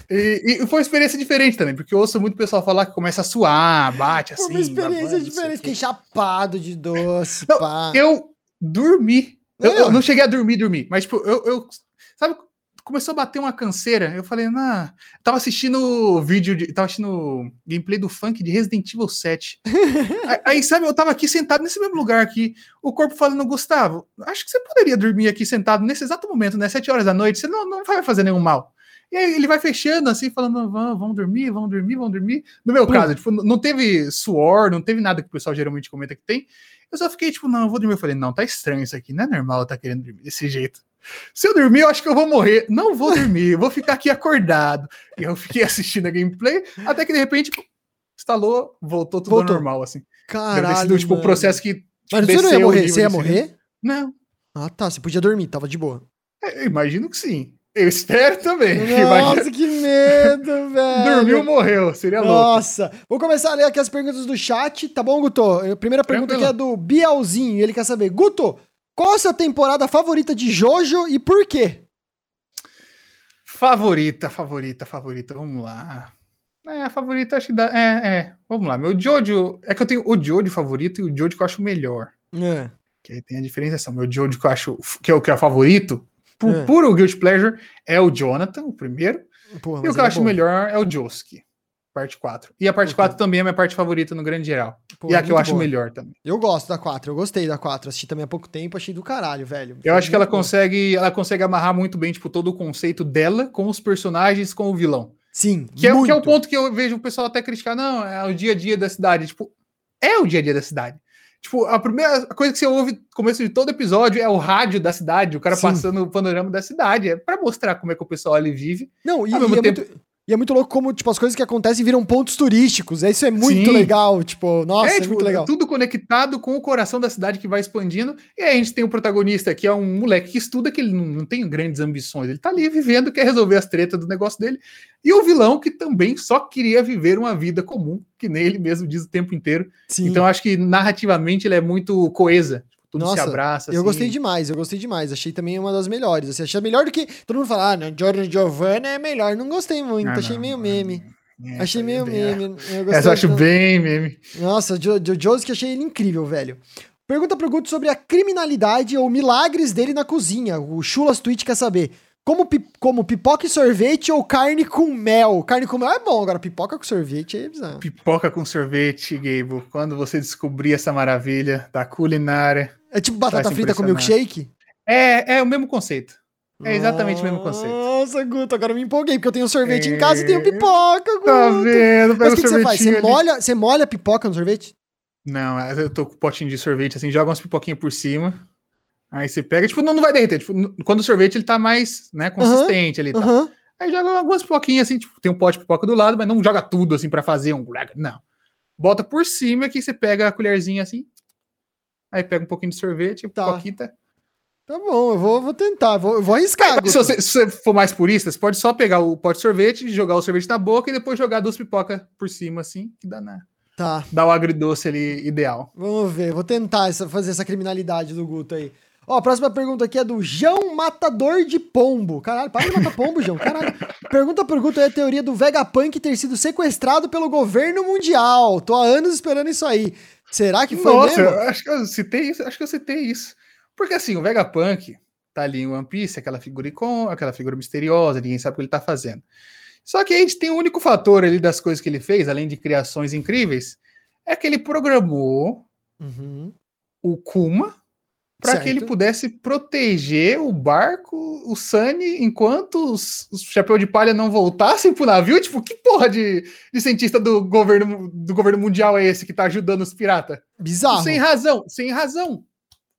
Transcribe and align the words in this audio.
E, 0.09 0.41
e 0.63 0.67
foi 0.67 0.79
uma 0.79 0.81
experiência 0.81 1.19
diferente 1.19 1.57
também, 1.57 1.75
porque 1.75 1.93
eu 1.93 1.99
ouço 1.99 2.17
muito 2.21 2.37
pessoal 2.37 2.63
falar 2.63 2.85
que 2.85 2.93
começa 2.93 3.19
a 3.19 3.25
suar, 3.25 3.93
bate 3.97 4.33
assim. 4.33 4.43
Foi 4.43 4.51
uma 4.53 4.61
experiência 4.61 5.05
babando, 5.17 5.23
diferente. 5.25 5.57
Fiquei 5.57 5.75
chapado 5.75 6.57
de 6.57 6.77
doce, 6.77 7.45
Não. 7.49 7.93
Eu 7.93 8.29
dormi. 8.61 9.37
Eu, 9.59 9.73
eu 9.73 9.91
não 9.91 10.01
cheguei 10.01 10.23
a 10.23 10.27
dormir, 10.27 10.55
dormir, 10.55 10.87
mas 10.89 11.03
tipo, 11.03 11.17
eu, 11.17 11.43
eu- 11.45 11.67
sabe, 12.17 12.37
começou 12.89 13.11
a 13.11 13.15
bater 13.15 13.37
uma 13.37 13.53
canseira. 13.53 14.11
Eu 14.15 14.23
falei, 14.23 14.49
nah, 14.49 14.85
eu 14.85 15.23
tava 15.23 15.37
assistindo 15.37 16.19
vídeo, 16.23 16.55
de, 16.55 16.73
tava 16.73 16.87
assistindo 16.87 17.51
gameplay 17.65 17.99
do 17.99 18.09
funk 18.09 18.43
de 18.43 18.49
Resident 18.49 18.91
Evil 18.91 19.07
7. 19.07 19.61
aí, 20.43 20.63
sabe, 20.63 20.87
eu 20.87 20.93
tava 20.93 21.11
aqui 21.11 21.27
sentado 21.27 21.63
nesse 21.63 21.79
mesmo 21.79 21.95
lugar 21.95 22.21
aqui, 22.21 22.55
o 22.81 22.91
corpo 22.91 23.15
falando, 23.15 23.45
Gustavo, 23.45 24.07
acho 24.25 24.43
que 24.43 24.49
você 24.49 24.59
poderia 24.61 24.97
dormir 24.97 25.27
aqui 25.27 25.45
sentado 25.45 25.85
nesse 25.85 26.03
exato 26.03 26.27
momento, 26.27 26.57
né? 26.57 26.67
7 26.67 26.89
horas 26.89 27.05
da 27.05 27.13
noite, 27.13 27.37
você 27.37 27.47
não, 27.47 27.69
não 27.69 27.83
vai 27.83 28.01
fazer 28.01 28.23
nenhum 28.23 28.39
mal. 28.39 28.73
E 29.11 29.17
aí 29.17 29.35
ele 29.35 29.47
vai 29.47 29.59
fechando 29.59 30.09
assim, 30.09 30.31
falando, 30.31 30.69
vamos, 30.71 30.99
vamos 30.99 31.15
dormir, 31.15 31.51
vamos 31.51 31.69
dormir, 31.69 31.95
vamos 31.95 32.11
dormir. 32.11 32.43
No 32.65 32.73
meu 32.73 32.87
caso, 32.87 33.13
tipo, 33.13 33.31
não 33.31 33.59
teve 33.59 34.09
suor, 34.11 34.71
não 34.71 34.81
teve 34.81 34.99
nada 34.99 35.21
que 35.21 35.27
o 35.27 35.31
pessoal 35.31 35.55
geralmente 35.55 35.89
comenta 35.89 36.15
que 36.15 36.23
tem. 36.23 36.47
Eu 36.91 36.97
só 36.97 37.07
fiquei 37.09 37.31
tipo, 37.31 37.47
não, 37.47 37.61
eu 37.61 37.69
vou 37.69 37.79
dormir. 37.79 37.93
Eu 37.93 37.99
falei, 37.99 38.15
não, 38.15 38.33
tá 38.33 38.43
estranho 38.43 38.81
isso 38.81 38.95
aqui, 38.95 39.13
não 39.13 39.25
é 39.25 39.27
normal 39.27 39.61
eu 39.61 39.65
tá 39.65 39.77
querendo 39.77 40.03
dormir 40.03 40.21
desse 40.21 40.49
jeito. 40.49 40.81
Se 41.33 41.47
eu 41.47 41.53
dormir, 41.53 41.81
eu 41.81 41.89
acho 41.89 42.01
que 42.03 42.09
eu 42.09 42.15
vou 42.15 42.27
morrer. 42.27 42.65
Não 42.69 42.93
vou 42.95 43.13
dormir, 43.13 43.55
vou 43.55 43.69
ficar 43.71 43.93
aqui 43.93 44.09
acordado. 44.09 44.87
E 45.17 45.23
eu 45.23 45.35
fiquei 45.35 45.63
assistindo 45.63 46.07
a 46.07 46.11
gameplay, 46.11 46.63
até 46.85 47.05
que 47.05 47.13
de 47.13 47.19
repente 47.19 47.51
tipo, 47.51 47.63
instalou, 48.19 48.75
voltou 48.81 49.21
tudo 49.21 49.33
ao 49.33 49.37
Voltou. 49.39 49.55
normal, 49.55 49.81
assim. 49.83 50.01
Caralho. 50.27 50.77
sido 50.77 50.97
tipo 50.99 51.15
o 51.15 51.21
processo 51.21 51.61
que. 51.61 51.83
Mas 52.11 52.25
você 52.25 52.41
não 52.41 52.51
ia 52.51 52.59
morrer? 52.59 52.87
Você 52.89 53.01
ia 53.01 53.07
insulina. 53.07 53.09
morrer? 53.11 53.55
Não, 53.81 54.13
Ah, 54.55 54.69
tá. 54.69 54.89
Você 54.89 54.99
podia 54.99 55.21
dormir, 55.21 55.47
tava 55.47 55.67
de 55.67 55.77
boa. 55.77 56.03
é, 56.43 56.61
eu 56.61 56.65
imagino 56.65 57.09
que 57.09 57.17
sim. 57.17 57.53
Eu 57.75 57.87
espero 57.87 58.37
também. 58.41 58.79
Nossa, 59.07 59.49
que 59.51 59.65
medo, 59.65 60.69
velho. 60.73 61.15
Dormiu, 61.15 61.43
morreu. 61.43 61.93
Seria 61.93 62.19
louco. 62.19 62.33
Nossa. 62.33 62.91
Vou 63.07 63.19
começar 63.19 63.51
a 63.51 63.55
ler 63.55 63.63
aqui 63.65 63.79
as 63.79 63.87
perguntas 63.87 64.25
do 64.25 64.35
chat, 64.35 64.89
tá 64.89 65.03
bom, 65.03 65.21
Guto? 65.21 65.43
A 65.43 65.75
primeira 65.75 66.03
pergunta 66.03 66.33
aqui 66.33 66.43
é 66.43 66.51
do 66.51 66.75
Bielzinho. 66.75 67.61
Ele 67.61 67.71
quer 67.71 67.83
saber, 67.85 68.09
Guto, 68.09 68.57
qual 68.99 69.15
a 69.15 69.17
sua 69.17 69.33
temporada 69.33 69.87
favorita 69.87 70.35
de 70.35 70.51
Jojo 70.51 71.07
e 71.07 71.17
por 71.17 71.45
quê? 71.47 71.85
Favorita, 73.45 74.29
favorita, 74.29 74.85
favorita. 74.85 75.33
Vamos 75.35 75.63
lá. 75.63 76.11
É, 76.67 76.83
a 76.83 76.89
favorita 76.89 77.37
acho 77.37 77.47
que 77.47 77.53
dá. 77.53 77.67
É, 77.73 78.07
é. 78.07 78.35
Vamos 78.49 78.67
lá. 78.67 78.77
Meu 78.77 78.99
Jojo. 78.99 79.57
É 79.63 79.73
que 79.73 79.81
eu 79.81 79.87
tenho 79.87 80.03
o 80.05 80.21
Jojo 80.21 80.51
favorito 80.51 80.99
e 80.99 81.05
o 81.05 81.17
Jojo 81.17 81.37
que 81.37 81.41
eu 81.41 81.45
acho 81.45 81.61
melhor. 81.61 82.09
É. 82.35 82.69
Que 83.01 83.13
aí 83.13 83.21
tem 83.21 83.37
a 83.37 83.41
diferenciação. 83.41 83.93
Meu 83.93 84.11
Jojo 84.11 84.37
que 84.37 84.45
eu 84.45 84.51
acho 84.51 84.77
que 85.01 85.09
é 85.09 85.13
o 85.13 85.21
que 85.21 85.31
é 85.31 85.37
favorito, 85.37 86.05
por 86.37 86.53
É. 86.53 86.65
puro 86.65 86.93
Guilty 86.93 87.15
Pleasure, 87.15 87.57
é 87.87 88.01
o 88.01 88.11
Jonathan, 88.11 88.63
o 88.63 88.73
primeiro. 88.73 89.21
Porra, 89.61 89.81
e 89.85 89.89
o 89.89 89.93
que 89.93 89.99
eu 90.01 90.03
é 90.03 90.07
acho 90.07 90.19
bom. 90.19 90.25
melhor 90.25 90.69
é 90.69 90.77
o 90.77 90.89
Josuke, 90.89 91.41
parte 91.99 92.17
4. 92.17 92.53
E 92.59 92.67
a 92.67 92.73
parte 92.73 92.89
Puta. 92.89 93.03
4 93.03 93.17
também 93.17 93.39
é 93.39 93.41
a 93.41 93.43
minha 93.43 93.53
parte 93.53 93.75
favorita 93.75 94.15
no 94.15 94.23
grande 94.23 94.45
geral. 94.47 94.77
Pô, 94.99 95.09
e 95.11 95.15
a 95.15 95.19
é 95.19 95.21
que 95.21 95.27
eu 95.31 95.35
muito 95.35 95.41
acho 95.41 95.51
boa. 95.51 95.63
melhor 95.63 95.91
também. 95.91 96.13
Eu 96.23 96.37
gosto 96.39 96.67
da 96.67 96.77
4, 96.77 97.11
eu 97.11 97.15
gostei 97.15 97.47
da 97.47 97.57
4. 97.57 97.89
Assisti 97.89 98.07
também 98.07 98.23
há 98.23 98.27
pouco 98.27 98.47
tempo, 98.49 98.77
achei 98.77 98.93
do 98.93 99.03
caralho, 99.03 99.45
velho. 99.45 99.77
Eu 99.83 99.95
acho 99.95 100.09
que 100.09 100.15
ela 100.15 100.25
Muito 100.25 100.31
consegue, 100.31 100.95
ela 100.95 101.11
consegue 101.11 101.43
amarrar 101.43 101.73
muito 101.73 101.97
bem, 101.97 102.11
tipo, 102.11 102.29
todo 102.29 102.47
o 102.49 102.53
conceito 102.53 103.03
dela 103.03 103.47
com 103.47 103.67
os 103.67 103.79
personagens, 103.79 104.53
com 104.53 104.69
o 104.69 104.75
vilão. 104.75 105.11
Sim, 105.31 105.65
Que 105.75 105.87
é, 105.87 105.91
que 105.91 105.93
é 105.93 105.93
o 105.93 105.97
muito. 105.97 106.21
ponto 106.23 106.47
que 106.49 106.57
eu 106.57 106.73
vejo 106.73 106.95
o 106.95 106.99
pessoal 106.99 107.27
até 107.27 107.41
criticar. 107.41 107.75
Não, 107.75 108.03
é 108.05 108.23
o 108.25 108.33
dia 108.33 108.51
a 108.53 108.55
dia 108.55 108.75
da 108.77 108.89
cidade. 108.89 109.27
Tipo, 109.27 109.51
é 110.01 110.17
o 110.17 110.25
dia 110.25 110.39
a 110.39 110.41
dia 110.43 110.53
da 110.53 110.61
cidade. 110.61 110.97
Tipo, 111.41 111.63
a 111.67 111.79
primeira 111.79 112.25
coisa 112.25 112.51
que 112.51 112.59
você 112.59 112.65
ouve 112.67 112.91
no 112.91 112.99
começo 113.15 113.41
de 113.41 113.47
todo 113.47 113.69
episódio 113.69 114.21
é 114.21 114.27
o 114.27 114.35
rádio 114.35 114.77
da 114.77 114.91
cidade, 114.91 115.37
o 115.37 115.39
cara 115.39 115.55
Sim. 115.55 115.61
passando 115.61 116.01
o 116.03 116.09
panorama 116.11 116.49
da 116.49 116.61
cidade. 116.61 117.07
É 117.09 117.15
pra 117.15 117.39
mostrar 117.39 117.75
como 117.75 117.93
é 117.93 117.95
que 117.95 118.03
o 118.03 118.05
pessoal 118.05 118.35
ali 118.35 118.51
vive. 118.51 118.91
Não, 119.05 119.25
e, 119.25 119.33
Ao 119.33 119.37
e 119.39 119.41
mesmo 119.43 119.55
é 119.55 119.61
tempo- 119.61 119.79
muito, 119.81 120.01
e 120.29 120.33
é 120.33 120.37
muito 120.37 120.53
louco 120.53 120.69
como, 120.69 120.93
tipo, 120.93 121.09
as 121.09 121.17
coisas 121.17 121.35
que 121.35 121.41
acontecem 121.41 121.83
viram 121.83 122.05
pontos 122.05 122.35
turísticos. 122.35 123.01
Isso 123.01 123.25
é 123.25 123.31
muito 123.31 123.71
Sim. 123.71 123.71
legal, 123.71 124.23
tipo, 124.23 124.63
nossa, 124.63 124.93
é, 124.93 124.97
é, 124.97 125.01
tipo, 125.01 125.15
muito 125.15 125.25
legal. 125.25 125.43
tudo 125.43 125.65
conectado 125.65 126.39
com 126.39 126.55
o 126.55 126.61
coração 126.61 126.99
da 126.99 127.09
cidade 127.09 127.39
que 127.39 127.47
vai 127.47 127.59
expandindo. 127.59 128.15
E 128.37 128.43
aí 128.43 128.51
a 128.51 128.53
gente 128.53 128.71
tem 128.71 128.83
o 128.83 128.87
protagonista, 128.87 129.55
que 129.55 129.65
é 129.65 129.73
um 129.73 129.97
moleque 129.99 130.33
que 130.33 130.37
estuda, 130.37 130.71
que 130.71 130.81
ele 130.81 130.93
não, 130.93 131.25
tem 131.25 131.49
grandes 131.49 131.79
ambições. 131.81 132.29
Ele 132.29 132.37
tá 132.37 132.49
ali 132.49 132.69
vivendo, 132.69 133.11
quer 133.11 133.25
resolver 133.25 133.55
as 133.55 133.65
tretas 133.65 133.99
do 133.99 134.05
negócio 134.05 134.39
dele. 134.39 134.59
E 135.03 135.11
o 135.11 135.23
vilão, 135.23 135.59
que 135.59 135.71
também 135.71 136.15
só 136.15 136.41
queria 136.41 136.83
viver 136.83 137.17
uma 137.17 137.35
vida 137.35 137.63
comum, 137.63 137.99
que 138.15 138.29
nem 138.29 138.45
ele 138.45 138.59
mesmo 138.59 138.87
diz 138.87 139.05
o 139.05 139.09
tempo 139.09 139.33
inteiro. 139.33 139.67
Sim. 139.87 140.09
Então 140.09 140.27
acho 140.27 140.43
que 140.43 140.55
narrativamente 140.55 141.47
ele 141.47 141.55
é 141.55 141.61
muito 141.61 142.07
coesa. 142.11 142.63
Tudo 142.91 143.05
se 143.05 143.11
Nossa, 143.11 143.23
abraça. 143.23 143.71
Eu 143.71 143.75
assim. 143.75 143.83
gostei 143.83 144.09
demais, 144.09 144.49
eu 144.49 144.55
gostei 144.55 144.79
demais. 144.79 145.11
Achei 145.13 145.31
também 145.31 145.59
uma 145.59 145.71
das 145.71 145.87
melhores. 145.87 146.29
Assim, 146.29 146.43
achei 146.43 146.59
melhor 146.61 146.85
do 146.85 146.91
que. 146.91 147.07
Todo 147.25 147.37
mundo 147.37 147.47
fala, 147.47 147.73
ah, 147.73 147.77
não, 147.77 147.93
Giorgio 147.97 148.31
Giovanna 148.31 148.87
é 148.89 148.97
melhor. 148.99 149.35
Não 149.35 149.47
gostei 149.47 149.83
muito, 149.83 150.07
Ah, 150.09 150.13
achei 150.13 150.35
não, 150.35 150.41
meio 150.41 150.57
meme. 150.57 151.03
É, 151.45 151.61
achei 151.61 151.83
meio 151.83 152.01
é, 152.01 152.05
meme. 152.05 152.43
Eu 152.43 152.55
gostei 152.57 152.93
Essa 152.93 153.07
eu 153.09 153.11
acho 153.13 153.27
tanto. 153.27 153.39
bem 153.39 153.79
meme. 153.79 154.17
Nossa, 154.35 154.73
o 154.73 154.77
Jo- 154.79 154.95
o 154.95 154.99
Jones 155.17 155.43
que 155.43 155.51
achei 155.51 155.71
ele 155.71 155.83
incrível, 155.83 156.25
velho. 156.25 156.57
Pergunta 157.07 157.35
pro 157.37 157.49
Guto 157.49 157.69
sobre 157.69 157.89
a 157.89 157.95
criminalidade 157.95 158.97
ou 158.97 159.09
milagres 159.09 159.71
dele 159.71 159.93
na 159.93 160.03
cozinha. 160.03 160.59
O 160.59 160.81
Chulas 160.81 161.19
Twitch 161.19 161.43
quer 161.43 161.55
saber. 161.55 161.91
Como, 162.25 162.45
pi- 162.45 162.63
como 162.79 163.03
pipoca 163.03 163.47
e 163.47 163.49
sorvete 163.49 164.11
ou 164.11 164.23
carne 164.23 164.63
com 164.63 164.93
mel? 164.93 165.41
Carne 165.43 165.65
com 165.65 165.79
mel 165.79 165.89
é 165.89 165.99
bom, 165.99 166.21
agora 166.21 166.37
pipoca 166.37 166.77
com 166.77 166.83
sorvete 166.83 167.37
é 167.37 167.49
bizarro. 167.49 167.79
Pipoca 167.79 168.29
com 168.29 168.45
sorvete, 168.45 169.15
Gable. 169.17 169.63
Quando 169.71 169.95
você 169.95 170.19
descobrir 170.19 170.73
essa 170.73 170.93
maravilha 170.93 171.67
da 171.73 171.83
culinária. 171.85 172.77
É 172.91 172.99
tipo 172.99 173.17
batata 173.17 173.51
frita 173.51 173.73
com 173.73 173.83
milkshake? 173.83 174.49
É, 174.87 175.35
é 175.37 175.43
o 175.43 175.45
mesmo 175.45 175.67
conceito. 175.67 176.15
É 176.63 176.75
exatamente 176.75 177.21
o 177.21 177.23
mesmo 177.23 177.39
conceito. 177.39 177.71
Nossa, 177.71 178.23
Guto, 178.25 178.53
agora 178.53 178.73
eu 178.73 178.75
me 178.75 178.81
empolguei, 178.81 179.15
porque 179.15 179.29
eu 179.29 179.31
tenho 179.31 179.47
sorvete 179.47 179.89
em 179.89 179.97
casa 179.97 180.21
e 180.21 180.25
tenho 180.25 180.43
pipoca, 180.43 181.11
Guto. 181.13 181.25
Tá 181.25 181.49
vendo? 181.61 182.17
Mas 182.17 182.33
o 182.33 182.35
que, 182.35 182.41
que 182.41 182.47
você 182.49 182.61
faz? 182.61 182.79
Você 182.81 182.89
ali. 182.89 183.01
molha, 183.01 183.41
você 183.41 183.55
molha 183.55 183.83
a 183.85 183.87
pipoca 183.87 184.27
no 184.27 184.33
sorvete? 184.33 184.75
Não, 185.25 185.59
eu 185.71 185.89
tô 185.89 186.05
com 186.05 186.15
um 186.15 186.17
potinho 186.17 186.49
de 186.49 186.57
sorvete, 186.57 186.97
assim, 186.97 187.11
joga 187.11 187.29
umas 187.29 187.39
pipoquinhas 187.39 187.79
por 187.79 187.91
cima. 187.91 188.47
Aí 189.11 189.29
você 189.29 189.41
pega, 189.41 189.67
tipo, 189.67 189.81
não, 189.81 189.93
não 189.93 190.01
vai 190.01 190.11
derreter. 190.11 190.39
Tipo, 190.39 190.53
quando 190.83 190.99
o 190.99 191.03
sorvete 191.03 191.35
ele 191.35 191.45
tá 191.45 191.57
mais, 191.57 192.09
né, 192.13 192.29
consistente 192.29 192.99
ali. 192.99 193.11
e 193.11 193.13
tal. 193.13 193.21
Aham. 193.21 193.49
Aí 193.79 193.91
joga 193.91 194.17
algumas 194.17 194.41
pipoquinhas, 194.41 194.87
assim, 194.87 194.99
tipo, 194.99 195.21
tem 195.21 195.31
um 195.31 195.37
pote 195.37 195.57
de 195.57 195.63
pipoca 195.63 195.87
do 195.87 195.95
lado, 195.95 196.17
mas 196.17 196.27
não 196.27 196.43
joga 196.43 196.61
tudo, 196.61 196.93
assim, 196.93 197.09
pra 197.09 197.23
fazer 197.23 197.53
um... 197.53 197.65
Não. 197.95 198.19
Bota 198.77 199.03
por 199.03 199.25
cima 199.25 199.69
que 199.69 199.81
você 199.81 199.93
pega 199.93 200.27
a 200.27 200.31
colherzinha, 200.31 200.83
assim. 200.83 201.05
Aí 202.11 202.23
pega 202.23 202.43
um 202.43 202.47
pouquinho 202.47 202.71
de 202.71 202.77
sorvete, 202.77 203.27
Tá. 203.29 203.45
pipoquinha. 203.47 203.75
tá. 203.75 203.89
Bom, 204.67 205.13
eu 205.13 205.17
vou, 205.17 205.41
vou 205.41 205.53
tentar, 205.53 205.97
vou, 205.97 206.13
eu 206.15 206.21
vou 206.21 206.35
arriscar, 206.35 206.85
Se 206.87 206.95
você, 206.95 207.19
se 207.19 207.29
você 207.31 207.49
for 207.49 207.73
mais 207.73 207.91
purista, 207.91 208.31
você 208.31 208.37
pode 208.37 208.55
só 208.57 208.71
pegar 208.71 208.99
o 208.99 209.17
pote 209.17 209.37
de 209.37 209.41
sorvete, 209.41 209.89
jogar 209.89 210.15
o 210.15 210.21
sorvete 210.21 210.47
na 210.47 210.59
boca 210.59 210.91
e 210.91 210.93
depois 210.93 211.17
jogar 211.17 211.39
duas 211.39 211.57
pipocas 211.57 211.99
por 212.19 212.29
cima, 212.29 212.61
assim, 212.61 212.91
que 212.99 213.07
dá, 213.07 213.19
na, 213.19 213.39
Tá, 213.75 214.03
dá 214.11 214.25
o 214.27 214.31
agridoce 214.31 214.87
ali 214.87 215.25
ideal. 215.25 215.71
vamos 215.75 216.11
ver, 216.13 216.33
vou 216.33 216.43
tentar 216.43 216.87
essa- 216.89 217.09
fazer 217.09 217.31
essa 217.31 217.43
criminalidade 217.45 218.13
do 218.13 218.27
Guto 218.27 218.53
aí. 218.53 218.71
Ó, 219.07 219.17
a 219.17 219.21
próxima 219.23 219.49
pergunta 219.49 219.85
aqui 219.85 219.97
é 219.97 220.03
do 220.03 220.21
João 220.21 220.75
Matador 220.75 221.43
de 221.43 221.57
Pombo. 221.57 222.21
Caralho, 222.21 222.51
para 222.51 222.69
de 222.69 222.75
matar 222.77 222.95
pombo, 222.95 223.23
João. 223.23 223.39
Caralho. 223.39 223.73
Pergunta 224.07 224.45
pro 224.45 224.61
Guto 224.61 224.79
aí 224.79 224.85
a 224.85 224.91
teoria 224.91 225.23
do 225.23 225.33
Vegapunk 225.33 225.99
ter 225.99 226.15
sido 226.15 226.37
sequestrado 226.37 227.09
pelo 227.09 227.27
governo 227.27 227.81
mundial. 227.83 228.61
Tô 228.61 228.75
há 228.75 228.83
anos 228.85 229.15
esperando 229.15 229.49
isso 229.49 229.65
aí. 229.65 229.95
Será 230.31 230.67
que 230.67 230.75
foi 230.77 230.93
Nossa, 230.93 231.21
mesmo? 231.21 231.39
acho 231.39 231.63
que 231.63 231.69
eu 231.69 231.85
citei 231.85 232.21
isso, 232.29 232.43
acho 232.43 232.57
que 232.57 232.63
eu 232.63 232.67
citei 232.67 232.97
isso. 232.99 233.35
Porque 233.75 233.93
assim, 233.93 234.15
o 234.15 234.21
Vegapunk 234.21 234.97
tá 235.33 235.43
ali 235.43 235.61
em 235.61 235.67
One 235.67 235.85
Piece, 235.85 236.19
aquela 236.19 236.39
figura 236.39 236.67
icônica, 236.67 237.13
aquela 237.13 237.33
figura 237.33 237.55
misteriosa, 237.55 238.21
ninguém 238.21 238.37
sabe 238.39 238.53
o 238.53 238.55
que 238.57 238.61
ele 238.61 238.67
tá 238.67 238.79
fazendo. 238.81 239.23
Só 239.83 240.03
que 240.03 240.13
a 240.13 240.17
gente 240.17 240.37
tem 240.37 240.51
um 240.51 240.57
único 240.57 240.79
fator 240.79 241.23
ali 241.23 241.39
das 241.39 241.59
coisas 241.59 241.81
que 241.81 241.89
ele 241.89 241.99
fez, 241.99 242.27
além 242.29 242.47
de 242.47 242.57
criações 242.57 243.13
incríveis, 243.13 243.77
é 244.25 244.35
que 244.35 244.45
ele 244.45 244.59
programou 244.59 245.65
Uhum. 245.99 246.53
o 247.01 247.17
Kuma 247.17 247.75
para 248.41 248.57
que 248.59 248.69
ele 248.69 248.85
pudesse 248.85 249.27
proteger 249.27 250.39
o 250.39 250.51
barco, 250.51 251.17
o 251.45 251.55
Sunny, 251.55 252.23
enquanto 252.23 252.93
os, 252.93 253.27
os 253.31 253.41
chapéu 253.41 253.77
de 253.77 253.85
palha 253.85 254.13
não 254.13 254.31
voltassem 254.31 254.93
pro 254.93 255.05
navio. 255.05 255.41
Tipo, 255.41 255.61
que 255.61 255.75
porra 255.75 256.09
de, 256.09 256.43
de 256.73 256.81
cientista 256.81 257.19
do 257.19 257.43
governo, 257.43 258.09
do 258.13 258.33
governo 258.33 258.57
mundial 258.57 258.97
é 258.97 259.05
esse 259.05 259.25
que 259.25 259.33
tá 259.33 259.43
ajudando 259.43 259.81
os 259.81 259.93
piratas? 259.93 260.39
Bizarro. 260.57 261.03
Sem 261.03 261.17
razão, 261.17 261.65
sem 261.67 261.91
razão. 261.91 262.45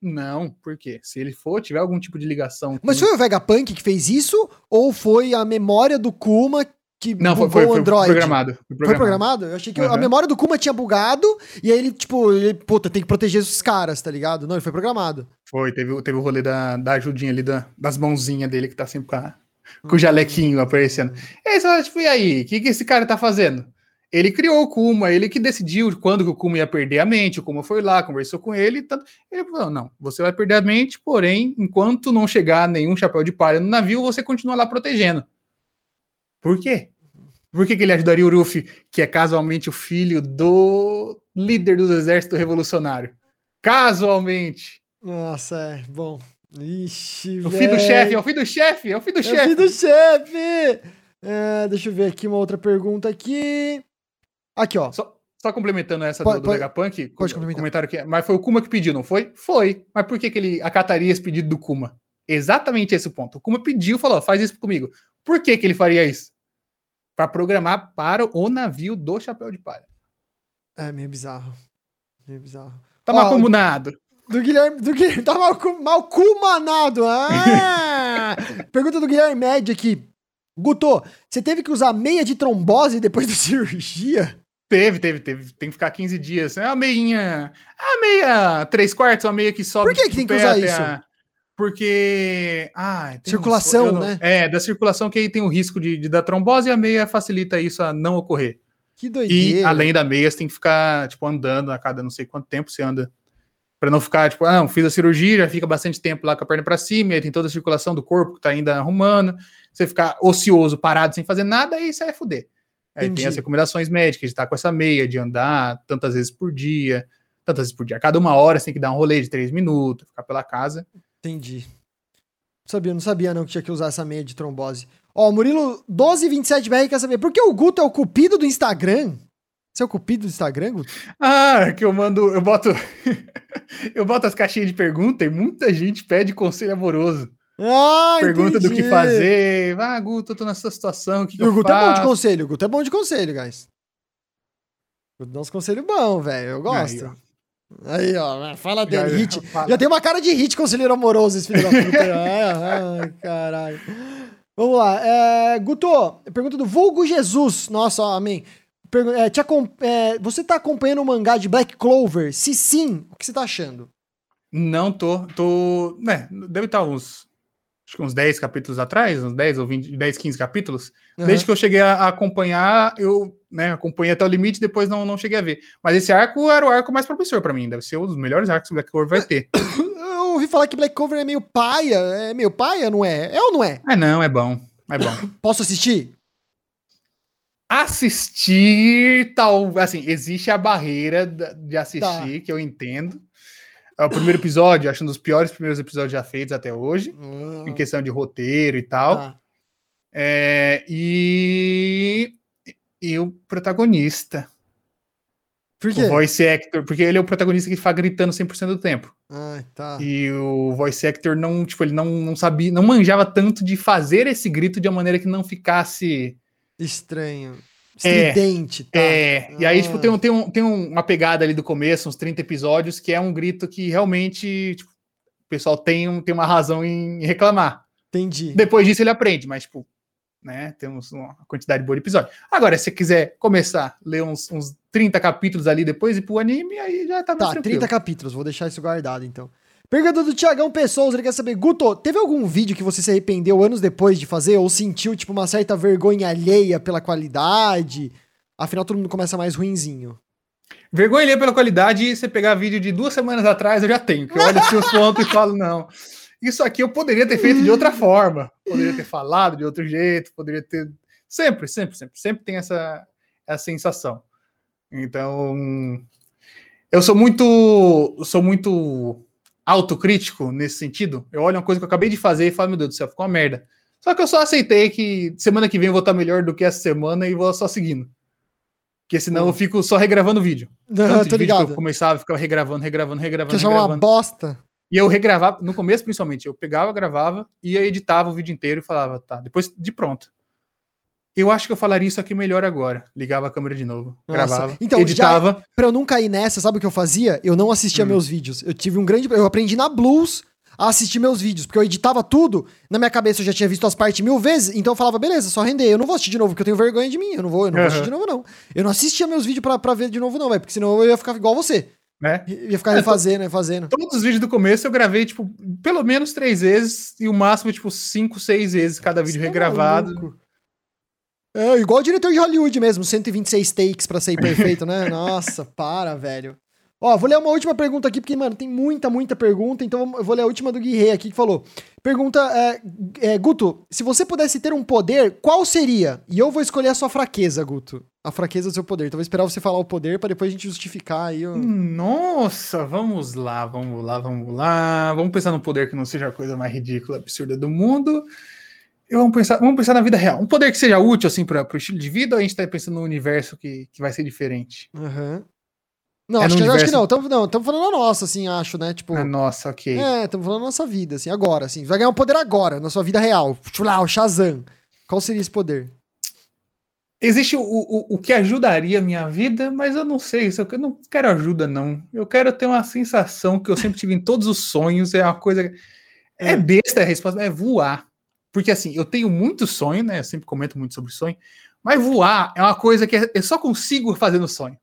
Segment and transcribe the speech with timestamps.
[0.03, 1.01] Não, por quê?
[1.03, 2.77] Se ele for, tiver algum tipo de ligação.
[2.79, 2.87] Com...
[2.87, 4.49] Mas foi o Vegapunk que fez isso?
[4.69, 6.67] Ou foi a memória do Kuma
[7.01, 8.07] que não, foi, foi, o Android.
[8.07, 8.87] Foi programado, foi programado.
[8.87, 9.47] Foi programado?
[9.47, 9.93] Eu achei que uhum.
[9.93, 11.27] a memória do Kuma tinha bugado
[11.63, 14.47] e aí ele, tipo, ele, puta, tem que proteger os caras, tá ligado?
[14.47, 15.27] Não, ele foi programado.
[15.49, 18.87] Foi, teve, teve o rolê da, da ajudinha ali, da, das mãozinhas dele que tá
[18.87, 19.35] sempre com, a,
[19.89, 21.15] com o jalequinho aparecendo.
[21.45, 23.65] E aí, tipo, e aí, o que, que esse cara tá fazendo?
[24.13, 27.41] Ele criou o Kuma, ele que decidiu quando que o Kuma ia perder a mente,
[27.41, 30.61] o Kuma foi lá, conversou com ele, tanto, ele falou, não, você vai perder a
[30.61, 35.25] mente, porém, enquanto não chegar nenhum chapéu de palha no navio, você continua lá protegendo.
[36.41, 36.91] Por quê?
[37.53, 41.93] Por que, que ele ajudaria o Ruffy, que é casualmente o filho do líder do
[41.93, 43.15] exército revolucionário?
[43.61, 44.81] Casualmente.
[45.03, 46.19] Nossa, é bom.
[46.59, 49.37] Ixi, o filho do chefe, é o filho do chefe, é o filho do chefe.
[49.37, 50.81] É o filho do chefe.
[51.23, 53.85] É, deixa eu ver aqui uma outra pergunta aqui.
[54.57, 54.91] Aqui, ó.
[54.91, 57.61] Só, só complementando essa pode, do, do Vegapunk, pode complementar.
[57.61, 58.03] comentário aqui.
[58.05, 59.33] Mas foi o Kuma que pediu, não foi?
[59.35, 59.87] Foi.
[59.95, 61.97] Mas por que, que ele acataria esse pedido do Kuma?
[62.27, 63.39] Exatamente esse ponto.
[63.39, 64.91] O Kuma pediu, falou, faz isso comigo.
[65.25, 66.31] Por que, que ele faria isso?
[67.17, 69.85] Para programar para o navio do Chapéu de Palha.
[70.77, 71.53] É meio bizarro.
[72.27, 72.81] Meio bizarro.
[73.05, 73.93] Tá mal comunado.
[74.29, 77.05] Do Guilherme, do Guilherme, tá mal, mal cumanado.
[77.07, 78.37] Ah!
[78.71, 80.09] Pergunta do Guilherme Médio aqui.
[80.57, 84.39] Guto, você teve que usar meia de trombose depois da cirurgia?
[84.69, 85.53] Teve, teve, teve.
[85.55, 86.57] Tem que ficar 15 dias.
[86.57, 87.53] É a meinha.
[87.77, 89.93] A meia 3 quartos, a meia que sobe.
[89.93, 90.81] Por que, que tem que usar isso?
[90.81, 91.03] A...
[91.61, 92.71] Porque.
[92.75, 94.17] Ah, circulação, né?
[94.19, 97.07] É, da circulação que aí tem o risco de, de dar trombose e a meia
[97.07, 98.59] facilita isso a não ocorrer.
[98.97, 99.61] Que doideira.
[99.61, 102.47] E além da meia, você tem que ficar, tipo, andando a cada não sei quanto
[102.47, 103.13] tempo você anda.
[103.79, 106.45] Pra não ficar, tipo, ah, não, fiz a cirurgia, já fica bastante tempo lá com
[106.45, 109.37] a perna para cima, aí tem toda a circulação do corpo que tá ainda arrumando.
[109.71, 112.49] Você ficar ocioso, parado, sem fazer nada, aí isso é fuder.
[112.95, 113.23] Aí Entendi.
[113.23, 117.07] tem as recomendações médicas de estar com essa meia, de andar tantas vezes por dia,
[117.45, 117.99] tantas vezes por dia.
[117.99, 120.43] A cada uma hora você tem que dar um rolê de três minutos, ficar pela
[120.43, 120.87] casa.
[121.25, 121.67] Entendi.
[122.67, 124.87] Sabia, não sabia não que tinha que usar essa meia de trombose.
[125.15, 129.17] Ó, Murilo 1227BR quer saber, por que o Guto é o cupido do Instagram?
[129.75, 130.93] Você é o cupido do Instagram, Guto?
[131.21, 132.69] Ah, que eu mando, eu boto
[133.95, 137.31] eu boto as caixinhas de pergunta e muita gente pede conselho amoroso.
[137.63, 138.69] Ah, Pergunta entendi.
[138.71, 139.79] do que fazer.
[139.79, 141.27] Ah, Guto, eu tô nessa situação.
[141.27, 141.85] Que que o Guto faço?
[141.85, 142.45] é bom de conselho.
[142.47, 143.69] O Guto é bom de conselho, guys.
[145.19, 146.49] O Guto dá uns conselhos bons, velho.
[146.49, 147.05] Eu gosto.
[147.05, 147.13] Aí.
[147.85, 149.11] Aí, ó fala dele.
[149.11, 149.41] Já, hit.
[149.47, 149.69] Fala.
[149.69, 151.99] Já tem uma cara de hit conselheiro amoroso, esse filho da puta.
[153.03, 153.81] Ai, caralho.
[154.57, 155.01] Vamos lá.
[155.07, 157.69] É, Guto, pergunta do Vulgo Jesus.
[157.69, 158.45] Nossa, ó, amém.
[159.17, 162.35] É, é, você tá acompanhando o mangá de Black Clover?
[162.35, 163.89] Se sim, o que você tá achando?
[164.53, 165.27] Não tô.
[165.37, 165.97] Tô.
[166.01, 167.30] Né, deve estar uns
[167.91, 170.93] acho que uns 10 capítulos atrás, uns 10 ou 20, 10, 15 capítulos.
[171.19, 171.27] Uhum.
[171.27, 175.19] Desde que eu cheguei a, acompanhar, eu né, acompanhei até o limite, depois não, não
[175.19, 175.59] cheguei a ver.
[175.83, 178.49] Mas esse arco era o arco mais promissor para mim, deve ser um dos melhores
[178.49, 179.49] arcos que Black Clover vai ter.
[180.21, 183.35] Eu ouvi falar que Black Clover é meio paia, é meio paia, não é?
[183.35, 183.81] É ou não é?
[183.89, 185.17] É não, é bom, é bom.
[185.43, 186.13] Posso assistir?
[187.69, 192.01] Assistir, tal, assim, existe a barreira de assistir,
[192.41, 192.45] tá.
[192.45, 193.21] que eu entendo.
[193.99, 197.69] É o primeiro episódio, acho um dos piores primeiros episódios já feitos até hoje, uhum.
[197.69, 199.19] em questão de roteiro e tal.
[199.19, 199.41] Ah.
[200.13, 202.33] É, e,
[203.01, 204.49] e o protagonista.
[205.79, 206.03] Por quê?
[206.05, 209.15] O voice actor, porque ele é o protagonista que fica gritando 100% do tempo.
[209.31, 209.99] Ah, tá.
[209.99, 214.27] E o voice actor não, tipo, ele não, não sabia, não manjava tanto de fazer
[214.27, 216.37] esse grito de uma maneira que não ficasse
[216.79, 217.57] estranho.
[218.09, 219.01] Estridente, é, tá?
[219.01, 222.17] É, e aí, tipo, tem, um, tem, um, tem uma pegada ali do começo, uns
[222.17, 226.47] 30 episódios, que é um grito que realmente tipo, o pessoal tem, um, tem uma
[226.47, 227.85] razão em reclamar.
[228.09, 228.53] Entendi.
[228.55, 229.87] Depois disso ele aprende, mas, tipo,
[230.43, 232.35] né, temos uma quantidade boa de episódios.
[232.51, 236.39] Agora, se você quiser começar a ler uns, uns 30 capítulos ali depois e pro
[236.39, 237.79] anime, aí já tá mais Tá, tranquilo.
[237.79, 239.51] 30 capítulos, vou deixar isso guardado, então.
[239.91, 243.61] Pergunta do Tiagão Pessoas, ele quer saber, Guto, teve algum vídeo que você se arrependeu
[243.61, 248.13] anos depois de fazer ou sentiu, tipo, uma certa vergonha alheia pela qualidade?
[248.57, 250.17] Afinal, todo mundo começa mais ruinzinho.
[250.93, 254.39] Vergonha alheia pela qualidade, você pegar vídeo de duas semanas atrás, eu já tenho, que
[254.39, 255.89] eu olho assim os pontos e falo, não,
[256.41, 260.33] isso aqui eu poderia ter feito de outra forma, poderia ter falado de outro jeito,
[260.37, 260.89] poderia ter...
[261.29, 263.05] Sempre, sempre, sempre, sempre tem essa,
[263.45, 264.23] essa sensação.
[264.91, 266.01] Então,
[266.93, 269.25] eu sou muito, sou muito
[269.71, 271.27] autocrítico nesse sentido.
[271.33, 273.09] Eu olho uma coisa que eu acabei de fazer e falo, meu Deus do céu,
[273.09, 273.65] ficou uma merda.
[274.01, 276.65] Só que eu só aceitei que semana que vem eu vou estar melhor do que
[276.65, 278.09] essa semana e vou só seguindo.
[279.03, 280.69] Porque senão eu fico só regravando o vídeo.
[280.89, 281.71] Não, tô ligado.
[281.71, 283.59] eu começava a ficar regravando, regravando, regravando.
[283.59, 284.59] Que é uma bosta.
[284.91, 288.85] E eu regravava, no começo principalmente, eu pegava, gravava, ia editava o vídeo inteiro e
[288.85, 290.33] falava, tá, depois de pronto.
[291.41, 293.05] Eu acho que eu falaria isso aqui melhor agora.
[293.17, 294.47] Ligava a câmera de novo, Nossa.
[294.47, 295.63] gravava, Então, editava.
[295.77, 297.41] Pra eu não cair nessa, sabe o que eu fazia?
[297.43, 298.09] Eu não assistia Hum.
[298.09, 298.63] meus vídeos.
[298.63, 299.29] Eu tive um grande.
[299.31, 300.43] Eu aprendi na Blues
[300.79, 302.67] a assistir meus vídeos, porque eu editava tudo.
[302.91, 305.51] Na minha cabeça eu já tinha visto as partes mil vezes, então eu falava, beleza,
[305.51, 305.85] só render.
[305.85, 307.33] Eu não vou assistir de novo, porque eu tenho vergonha de mim.
[307.35, 307.87] Eu não vou, eu não vou Aham.
[307.89, 308.45] assistir de novo, não.
[308.75, 311.11] Eu não assistia meus vídeos pra, pra ver de novo, não, velho, porque senão eu
[311.11, 311.89] ia ficar igual você.
[312.23, 312.45] né?
[312.47, 313.89] Ia ficar É, refazendo, refazendo.
[313.89, 315.51] Todos os vídeos do começo eu gravei, tipo,
[315.83, 320.15] pelo menos três vezes, e o máximo, tipo, cinco, seis vezes cada vídeo tá regravado.
[320.15, 320.37] maluco.
[321.55, 325.09] É, igual o diretor de Hollywood mesmo, 126 takes pra ser perfeito, né?
[325.11, 326.57] Nossa, para, velho.
[327.03, 330.23] Ó, vou ler uma última pergunta aqui, porque, mano, tem muita, muita pergunta, então eu
[330.23, 331.65] vou ler a última do Guirre aqui, que falou.
[332.03, 332.83] Pergunta, é,
[333.21, 336.23] é, Guto, se você pudesse ter um poder, qual seria?
[336.29, 338.05] E eu vou escolher a sua fraqueza, Guto.
[338.23, 339.07] A fraqueza do seu poder.
[339.07, 341.47] Então eu vou esperar você falar o poder pra depois a gente justificar aí.
[341.47, 341.57] ó.
[341.57, 345.15] Nossa, vamos lá, vamos lá, vamos lá.
[345.15, 348.23] Vamos pensar num poder que não seja a coisa mais ridícula, absurda do mundo.
[349.11, 350.41] Vamos pensar, vamos pensar na vida real.
[350.41, 352.67] Um poder que seja útil, assim, para o estilo de vida, ou a gente tá
[352.67, 354.89] pensando num universo que, que vai ser diferente?
[354.97, 355.45] Aham.
[356.29, 357.07] Não, É acho, no que, acho que universo- não.
[357.09, 358.95] Tamo, não, estamos falando a nossa, assim, acho, né?
[358.95, 359.17] Tipo.
[359.17, 359.99] Ah, nossa, ok.
[359.99, 361.85] É, estamos falando da nossa vida, assim, agora, assim.
[361.85, 363.57] Vai ganhar um poder agora, na sua vida real.
[363.65, 364.65] Tipo lá, o Shazam.
[365.09, 365.91] Qual seria esse poder?
[367.21, 370.79] Existe o, o, o que ajudaria a minha vida, mas eu não sei, isso eu
[370.79, 372.03] não quero ajuda, não.
[372.15, 375.35] Eu quero ter uma sensação que eu sempre tive em todos os sonhos, é uma
[375.35, 375.63] coisa.
[376.39, 376.57] É É.
[376.57, 378.07] besta a resposta, é voar.
[378.53, 380.21] Porque assim, eu tenho muito sonho, né?
[380.21, 381.37] Eu sempre comento muito sobre sonho,
[381.83, 384.77] mas voar é uma coisa que eu só consigo fazer no sonho.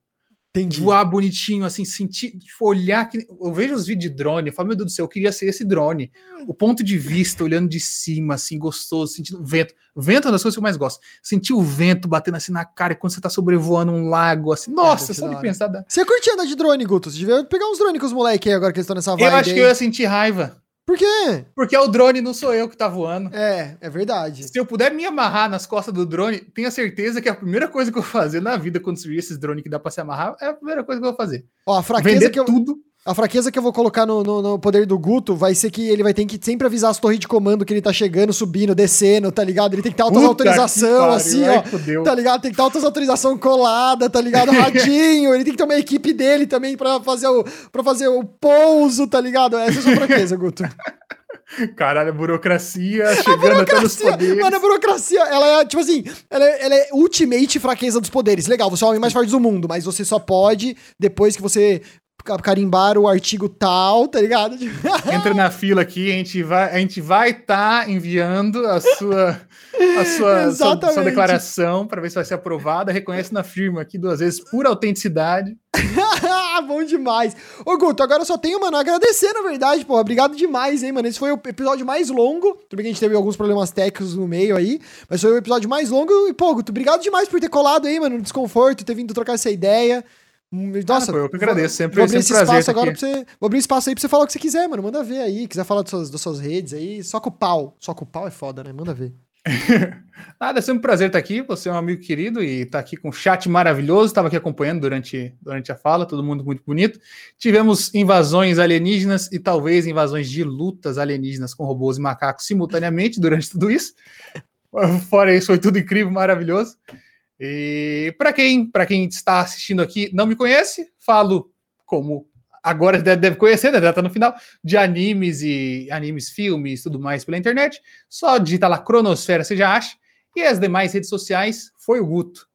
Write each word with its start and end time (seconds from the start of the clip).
Entendi. 0.57 0.81
Voar 0.81 1.05
bonitinho, 1.05 1.65
assim, 1.65 1.85
sentir, 1.85 2.31
tipo, 2.31 2.67
olhar. 2.67 3.07
Que... 3.07 3.27
Eu 3.39 3.53
vejo 3.53 3.75
os 3.75 3.85
vídeos 3.85 4.09
de 4.11 4.17
drone, 4.17 4.49
eu 4.49 4.53
falo, 4.53 4.69
meu 4.69 4.77
Deus 4.77 4.91
do 4.91 4.95
céu, 4.95 5.05
eu 5.05 5.09
queria 5.09 5.31
ser 5.31 5.47
esse 5.47 5.63
drone. 5.63 6.11
O 6.47 6.53
ponto 6.53 6.83
de 6.83 6.97
vista, 6.97 7.43
olhando 7.43 7.69
de 7.69 7.79
cima, 7.79 8.33
assim, 8.33 8.57
gostoso, 8.57 9.13
sentindo 9.13 9.43
vento. 9.43 9.73
Vento 9.95 10.25
é 10.25 10.27
uma 10.27 10.31
das 10.31 10.41
coisas 10.41 10.55
que 10.55 10.59
eu 10.59 10.63
mais 10.63 10.77
gosto. 10.77 10.99
Sentir 11.21 11.53
o 11.53 11.61
vento 11.61 12.07
batendo 12.07 12.37
assim 12.37 12.51
na 12.51 12.65
cara 12.65 12.95
quando 12.95 13.13
você 13.13 13.21
tá 13.21 13.29
sobrevoando 13.29 13.91
um 13.91 14.09
lago, 14.09 14.51
assim. 14.51 14.71
Nossa, 14.71 15.07
deve 15.07 15.13
ser 15.13 15.21
só 15.21 15.27
de 15.27 15.41
pensar. 15.41 15.85
Você 15.87 16.05
curte 16.05 16.29
andar 16.31 16.45
de 16.45 16.55
drone, 16.55 16.85
Guto? 16.85 17.11
Você 17.11 17.17
devia 17.17 17.43
pegar 17.43 17.67
uns 17.69 17.77
drones 17.77 17.99
com 17.99 18.07
os 18.07 18.13
moleques 18.13 18.47
aí 18.47 18.55
agora 18.55 18.71
que 18.71 18.79
eles 18.79 18.85
estão 18.85 18.95
nessa 18.95 19.11
vibe 19.11 19.23
Eu 19.23 19.35
acho 19.35 19.49
que 19.49 19.59
aí. 19.59 19.59
eu 19.59 19.67
ia 19.67 19.75
sentir 19.75 20.05
raiva. 20.05 20.57
Por 20.87 20.97
quê? 20.97 21.45
Porque 21.53 21.75
é 21.75 21.79
o 21.81 21.87
drone, 21.89 22.21
não 22.21 22.33
sou 22.33 22.53
eu 22.53 22.69
que 22.69 22.77
tá 22.77 22.87
voando. 22.87 23.35
É, 23.35 23.75
é 23.81 23.89
verdade. 23.89 24.47
Se 24.47 24.57
eu 24.57 24.65
puder 24.65 24.93
me 24.93 25.05
amarrar 25.05 25.49
nas 25.49 25.65
costas 25.65 25.93
do 25.93 26.05
drone, 26.05 26.39
tenha 26.39 26.71
certeza 26.71 27.21
que 27.21 27.27
a 27.27 27.35
primeira 27.35 27.67
coisa 27.67 27.91
que 27.91 27.97
eu 27.97 28.01
vou 28.01 28.09
fazer 28.09 28.41
na 28.41 28.55
vida 28.55 28.79
quando 28.79 28.95
surgir 28.95 29.17
esses 29.17 29.37
drones 29.37 29.61
que 29.61 29.69
dá 29.69 29.77
pra 29.77 29.91
se 29.91 29.99
amarrar, 29.99 30.37
é 30.39 30.45
a 30.45 30.53
primeira 30.53 30.85
coisa 30.85 31.01
que 31.01 31.05
eu 31.05 31.11
vou 31.11 31.17
fazer. 31.17 31.45
Ó, 31.65 31.77
a 31.77 31.83
fraqueza 31.83 32.13
Vender 32.13 32.29
que 32.29 32.39
eu, 32.39 32.45
tudo. 32.45 32.77
A 33.07 33.15
fraqueza 33.15 33.49
que 33.49 33.57
eu 33.57 33.63
vou 33.63 33.71
colocar 33.71 34.05
no, 34.05 34.21
no, 34.21 34.41
no 34.41 34.59
poder 34.59 34.85
do 34.85 34.99
Guto 34.99 35.33
vai 35.33 35.55
ser 35.55 35.71
que 35.71 35.87
ele 35.87 36.03
vai 36.03 36.13
ter 36.13 36.25
que 36.25 36.37
sempre 36.43 36.67
avisar 36.67 36.91
as 36.91 36.99
torres 36.99 37.17
de 37.17 37.27
comando 37.27 37.63
que 37.63 37.73
ele 37.73 37.81
tá 37.81 37.93
chegando, 37.93 38.33
subindo, 38.33 38.75
descendo, 38.75 39.31
tá 39.31 39.45
ligado? 39.45 39.73
Ele 39.73 39.81
tem 39.81 39.93
que 39.93 39.95
ter 39.95 40.03
altas 40.03 40.21
autorização, 40.23 41.11
assim, 41.11 41.45
ai, 41.45 41.59
ó. 41.59 41.63
fudeu. 41.63 42.03
Tá 42.03 42.13
ligado? 42.13 42.41
Tem 42.41 42.51
que 42.51 42.57
ter 42.57 42.63
altas 42.63 42.83
autorização 42.83 43.37
colada, 43.37 44.09
tá 44.09 44.19
ligado? 44.19 44.51
Radinho. 44.57 45.33
ele 45.33 45.45
tem 45.45 45.53
que 45.53 45.57
ter 45.57 45.63
uma 45.63 45.79
equipe 45.79 46.11
dele 46.11 46.45
também 46.45 46.75
pra 46.75 46.99
fazer 46.99 47.27
o, 47.27 47.45
pra 47.71 47.81
fazer 47.81 48.09
o 48.09 48.25
pouso, 48.25 49.07
tá 49.07 49.21
ligado? 49.21 49.57
Essa 49.57 49.77
é 49.77 49.79
a 49.79 49.83
sua 49.83 49.95
fraqueza, 49.95 50.35
Guto. 50.35 50.63
Caralho, 51.77 52.09
a 52.09 52.13
burocracia 52.13 53.05
chegando 53.23 53.61
até 53.61 53.79
nos 53.79 53.95
poderes. 53.95 54.43
Mano, 54.43 54.55
a 54.57 54.59
burocracia, 54.59 55.21
ela 55.21 55.61
é, 55.61 55.65
tipo 55.65 55.81
assim, 55.81 56.03
ela 56.29 56.43
é, 56.43 56.65
ela 56.65 56.75
é 56.75 56.89
ultimate 56.91 57.57
fraqueza 57.57 58.01
dos 58.01 58.09
poderes. 58.09 58.47
Legal, 58.47 58.69
você 58.69 58.83
é 58.83 58.87
o 58.87 58.89
homem 58.89 58.99
mais 58.99 59.13
forte 59.13 59.31
do 59.31 59.39
mundo, 59.39 59.65
mas 59.67 59.85
você 59.85 60.03
só 60.03 60.19
pode 60.19 60.75
depois 60.99 61.37
que 61.37 61.41
você 61.41 61.81
carimbar 62.41 62.97
o 62.97 63.07
artigo 63.07 63.47
tal, 63.47 64.07
tá 64.07 64.19
ligado? 64.19 64.57
Entra 65.11 65.33
na 65.33 65.49
fila 65.49 65.81
aqui, 65.81 66.11
a 66.11 66.15
gente 66.15 66.43
vai 66.43 66.75
a 66.75 66.79
gente 66.79 66.99
vai 66.99 67.29
estar 67.31 67.89
enviando 67.89 68.65
a 68.67 68.81
sua 68.81 69.41
a 69.99 70.05
sua, 70.05 70.51
sua, 70.53 70.93
sua 70.93 71.03
declaração 71.03 71.85
para 71.85 72.01
ver 72.01 72.09
se 72.09 72.15
vai 72.15 72.25
ser 72.25 72.33
aprovada. 72.33 72.91
Reconhece 72.91 73.33
na 73.33 73.43
firma 73.43 73.81
aqui 73.81 73.97
duas 73.97 74.19
vezes 74.19 74.39
por 74.39 74.65
autenticidade. 74.65 75.55
Bom 76.67 76.83
demais. 76.83 77.35
Ô, 77.65 77.77
Guto, 77.77 78.01
agora 78.01 78.21
eu 78.21 78.25
só 78.25 78.37
tenho, 78.37 78.59
mano, 78.59 78.77
a 78.77 78.79
agradecer, 78.79 79.31
na 79.33 79.41
verdade, 79.41 79.85
pô. 79.85 79.99
Obrigado 79.99 80.35
demais, 80.35 80.83
hein, 80.83 80.91
mano. 80.91 81.07
Esse 81.07 81.19
foi 81.19 81.31
o 81.31 81.39
episódio 81.45 81.85
mais 81.85 82.09
longo. 82.09 82.53
Tudo 82.67 82.77
bem 82.77 82.83
que 82.85 82.89
a 82.89 82.93
gente 82.93 82.99
teve 82.99 83.15
alguns 83.15 83.37
problemas 83.37 83.71
técnicos 83.71 84.15
no 84.15 84.27
meio 84.27 84.55
aí, 84.55 84.79
mas 85.09 85.21
foi 85.21 85.31
o 85.31 85.37
episódio 85.37 85.69
mais 85.69 85.89
longo. 85.89 86.27
E, 86.27 86.33
pô, 86.33 86.53
Guto, 86.55 86.71
obrigado 86.71 87.01
demais 87.01 87.29
por 87.29 87.39
ter 87.39 87.49
colado 87.49 87.87
aí, 87.87 87.99
mano, 87.99 88.17
no 88.17 88.21
desconforto, 88.21 88.83
ter 88.83 88.95
vindo 88.95 89.13
trocar 89.13 89.33
essa 89.33 89.49
ideia. 89.49 90.03
Nossa, 90.51 91.11
Ah, 91.11 91.13
pô, 91.13 91.19
eu 91.19 91.29
que 91.29 91.35
agradeço, 91.35 91.75
sempre- 91.75 91.95
vou 91.97 92.05
abrir 92.05 92.23
sempre 92.23 92.37
esse 92.37 92.43
espaço 92.43 92.71
agora 92.71 92.89
aqui. 92.91 92.99
pra 92.99 93.09
você. 93.09 93.25
Vou 93.39 93.47
abrir 93.47 93.59
espaço 93.59 93.89
aí 93.89 93.95
pra 93.95 94.01
você 94.01 94.07
falar 94.07 94.23
o 94.23 94.27
que 94.27 94.33
você 94.33 94.39
quiser, 94.39 94.67
mano. 94.67 94.81
Manda 94.83 95.03
ver 95.03 95.19
aí. 95.21 95.47
Quiser 95.47 95.65
falar 95.65 95.81
das 95.81 95.89
suas, 95.89 96.09
das 96.09 96.21
suas 96.21 96.39
redes 96.39 96.73
aí, 96.73 97.03
só 97.03 97.19
com 97.19 97.29
o 97.29 97.33
pau. 97.33 97.75
Só 97.79 97.93
com 97.93 98.05
o 98.05 98.07
pau 98.07 98.27
é 98.27 98.31
foda, 98.31 98.63
né? 98.63 98.71
Manda 98.71 98.93
ver. 98.93 99.13
Nada, 100.39 100.59
é 100.59 100.61
sempre 100.61 100.79
um 100.79 100.81
prazer 100.81 101.07
estar 101.07 101.19
aqui. 101.19 101.41
Você 101.41 101.67
é 101.69 101.71
um 101.71 101.75
amigo 101.77 102.01
querido 102.01 102.41
e 102.43 102.61
está 102.61 102.79
aqui 102.79 102.95
com 102.97 103.09
um 103.09 103.11
chat 103.11 103.47
maravilhoso. 103.49 104.07
Estava 104.07 104.27
aqui 104.29 104.37
acompanhando 104.37 104.81
durante, 104.81 105.33
durante 105.41 105.71
a 105.71 105.75
fala, 105.75 106.05
todo 106.05 106.23
mundo 106.23 106.43
muito 106.45 106.63
bonito. 106.65 106.99
Tivemos 107.37 107.93
invasões 107.93 108.57
alienígenas 108.57 109.29
e 109.31 109.39
talvez 109.39 109.85
invasões 109.85 110.29
de 110.29 110.43
lutas 110.43 110.97
alienígenas 110.97 111.53
com 111.53 111.65
robôs 111.65 111.97
e 111.97 112.01
macacos 112.01 112.45
simultaneamente 112.45 113.19
durante 113.19 113.49
tudo 113.49 113.69
isso. 113.69 113.93
Fora 115.09 115.33
isso, 115.35 115.47
foi 115.47 115.57
tudo 115.57 115.77
incrível, 115.79 116.11
maravilhoso. 116.11 116.75
E 117.39 118.15
para 118.17 118.33
quem, 118.33 118.65
para 118.65 118.85
quem 118.85 119.05
está 119.05 119.41
assistindo 119.41 119.81
aqui 119.81 120.09
não 120.13 120.25
me 120.25 120.35
conhece, 120.35 120.91
falo 120.99 121.51
como 121.85 122.27
agora 122.63 123.01
deve, 123.01 123.35
conhecer, 123.35 123.71
né? 123.71 123.91
Tá 123.91 124.01
no 124.01 124.09
final, 124.09 124.35
de 124.63 124.75
animes 124.75 125.41
e 125.41 125.87
animes, 125.91 126.29
filmes, 126.29 126.83
tudo 126.83 126.99
mais 126.99 127.23
pela 127.23 127.37
internet. 127.37 127.81
Só 128.09 128.37
digitar 128.37 128.69
lá 128.69 128.77
Cronosfera, 128.77 129.43
você 129.43 129.55
já 129.55 129.73
acha. 129.73 129.95
E 130.35 130.43
as 130.43 130.59
demais 130.59 130.93
redes 130.93 131.09
sociais 131.09 131.71
foi 131.77 131.99
o 131.99 132.05
Guto, 132.05 132.46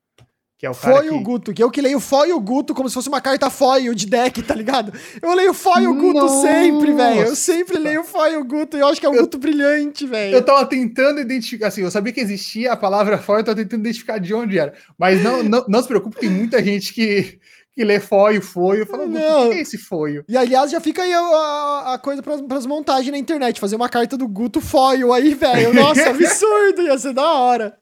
que 0.62 0.66
é 0.66 0.70
o 0.70 0.74
cara 0.76 0.94
Foi 0.98 1.08
que... 1.08 1.12
o 1.12 1.18
Guto, 1.20 1.52
que 1.52 1.60
eu 1.60 1.68
que 1.72 1.80
leio 1.80 1.98
foil 1.98 2.38
Guto 2.38 2.72
como 2.72 2.88
se 2.88 2.94
fosse 2.94 3.08
uma 3.08 3.20
carta 3.20 3.50
foil 3.50 3.92
de 3.96 4.06
deck, 4.06 4.40
tá 4.44 4.54
ligado? 4.54 4.92
Eu 5.20 5.34
leio 5.34 5.52
foil 5.52 5.92
Guto 5.92 6.20
Nossa. 6.20 6.40
sempre, 6.40 6.92
velho. 6.92 7.20
Eu 7.22 7.34
sempre 7.34 7.78
leio 7.80 8.04
foil 8.04 8.44
Guto 8.44 8.76
e 8.76 8.80
eu 8.80 8.86
acho 8.86 9.00
que 9.00 9.06
é 9.06 9.08
um 9.08 9.16
Guto 9.16 9.38
brilhante, 9.38 10.06
velho. 10.06 10.36
Eu 10.36 10.44
tava 10.44 10.64
tentando 10.64 11.18
identificar, 11.18 11.66
assim, 11.66 11.82
eu 11.82 11.90
sabia 11.90 12.12
que 12.12 12.20
existia 12.20 12.70
a 12.70 12.76
palavra 12.76 13.18
foil, 13.18 13.40
eu 13.40 13.44
tava 13.44 13.56
tentando 13.56 13.80
identificar 13.80 14.18
de 14.18 14.32
onde 14.32 14.56
era. 14.56 14.72
Mas 14.96 15.20
não, 15.20 15.42
não, 15.42 15.64
não 15.66 15.82
se 15.82 15.88
preocupe, 15.88 16.16
tem 16.20 16.30
muita 16.30 16.62
gente 16.62 16.94
que, 16.94 17.40
que 17.74 17.82
lê 17.82 17.98
foil, 17.98 18.40
foil. 18.40 18.82
Eu 18.82 18.86
falo, 18.86 19.08
Guto, 19.08 19.18
Não. 19.18 19.46
o 19.48 19.50
que 19.50 19.56
é 19.58 19.60
esse 19.62 19.76
foil? 19.76 20.22
E 20.28 20.36
aliás, 20.36 20.70
já 20.70 20.80
fica 20.80 21.02
aí 21.02 21.12
a, 21.12 21.18
a- 21.18 21.94
a 21.94 21.98
coisa 21.98 22.22
pras, 22.22 22.40
pras 22.40 22.66
montagens 22.66 23.10
na 23.10 23.18
internet. 23.18 23.58
Fazer 23.58 23.74
uma 23.74 23.88
carta 23.88 24.16
do 24.16 24.28
Guto 24.28 24.60
foil 24.60 25.12
aí, 25.12 25.34
velho. 25.34 25.74
Nossa, 25.74 26.06
absurdo. 26.10 26.82
Ia 26.82 26.96
ser 26.98 27.14
da 27.14 27.32
hora. 27.32 27.76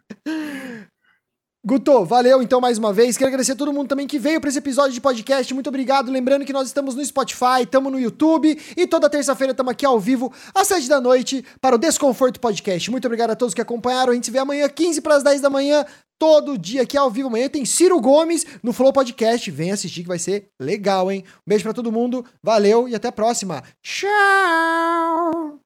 Guto, 1.62 2.06
valeu 2.06 2.42
então 2.42 2.58
mais 2.58 2.78
uma 2.78 2.90
vez. 2.90 3.18
Quero 3.18 3.28
agradecer 3.28 3.52
a 3.52 3.56
todo 3.56 3.70
mundo 3.70 3.88
também 3.88 4.06
que 4.06 4.18
veio 4.18 4.40
para 4.40 4.48
esse 4.48 4.58
episódio 4.58 4.92
de 4.94 5.00
podcast. 5.00 5.52
Muito 5.52 5.68
obrigado. 5.68 6.10
Lembrando 6.10 6.46
que 6.46 6.54
nós 6.54 6.66
estamos 6.66 6.94
no 6.94 7.04
Spotify, 7.04 7.62
estamos 7.64 7.92
no 7.92 8.00
YouTube 8.00 8.58
e 8.74 8.86
toda 8.86 9.10
terça-feira 9.10 9.50
estamos 9.50 9.70
aqui 9.70 9.84
ao 9.84 10.00
vivo 10.00 10.32
às 10.54 10.68
7 10.68 10.88
da 10.88 10.98
noite 11.02 11.44
para 11.60 11.76
o 11.76 11.78
Desconforto 11.78 12.40
Podcast. 12.40 12.90
Muito 12.90 13.04
obrigado 13.04 13.32
a 13.32 13.36
todos 13.36 13.52
que 13.52 13.60
acompanharam. 13.60 14.12
A 14.12 14.14
gente 14.14 14.24
se 14.24 14.30
vê 14.30 14.38
amanhã, 14.38 14.66
15 14.70 15.02
para 15.02 15.16
as 15.16 15.22
10 15.22 15.42
da 15.42 15.50
manhã, 15.50 15.84
todo 16.18 16.56
dia 16.56 16.80
aqui 16.80 16.96
ao 16.96 17.10
vivo. 17.10 17.28
Amanhã 17.28 17.46
tem 17.50 17.66
Ciro 17.66 18.00
Gomes 18.00 18.46
no 18.62 18.72
Flow 18.72 18.90
Podcast. 18.90 19.50
Vem 19.50 19.70
assistir 19.70 20.00
que 20.00 20.08
vai 20.08 20.18
ser 20.18 20.48
legal, 20.58 21.12
hein? 21.12 21.24
Um 21.40 21.50
beijo 21.50 21.64
para 21.64 21.74
todo 21.74 21.92
mundo. 21.92 22.24
Valeu 22.42 22.88
e 22.88 22.94
até 22.94 23.08
a 23.08 23.12
próxima. 23.12 23.62
Tchau! 23.82 25.59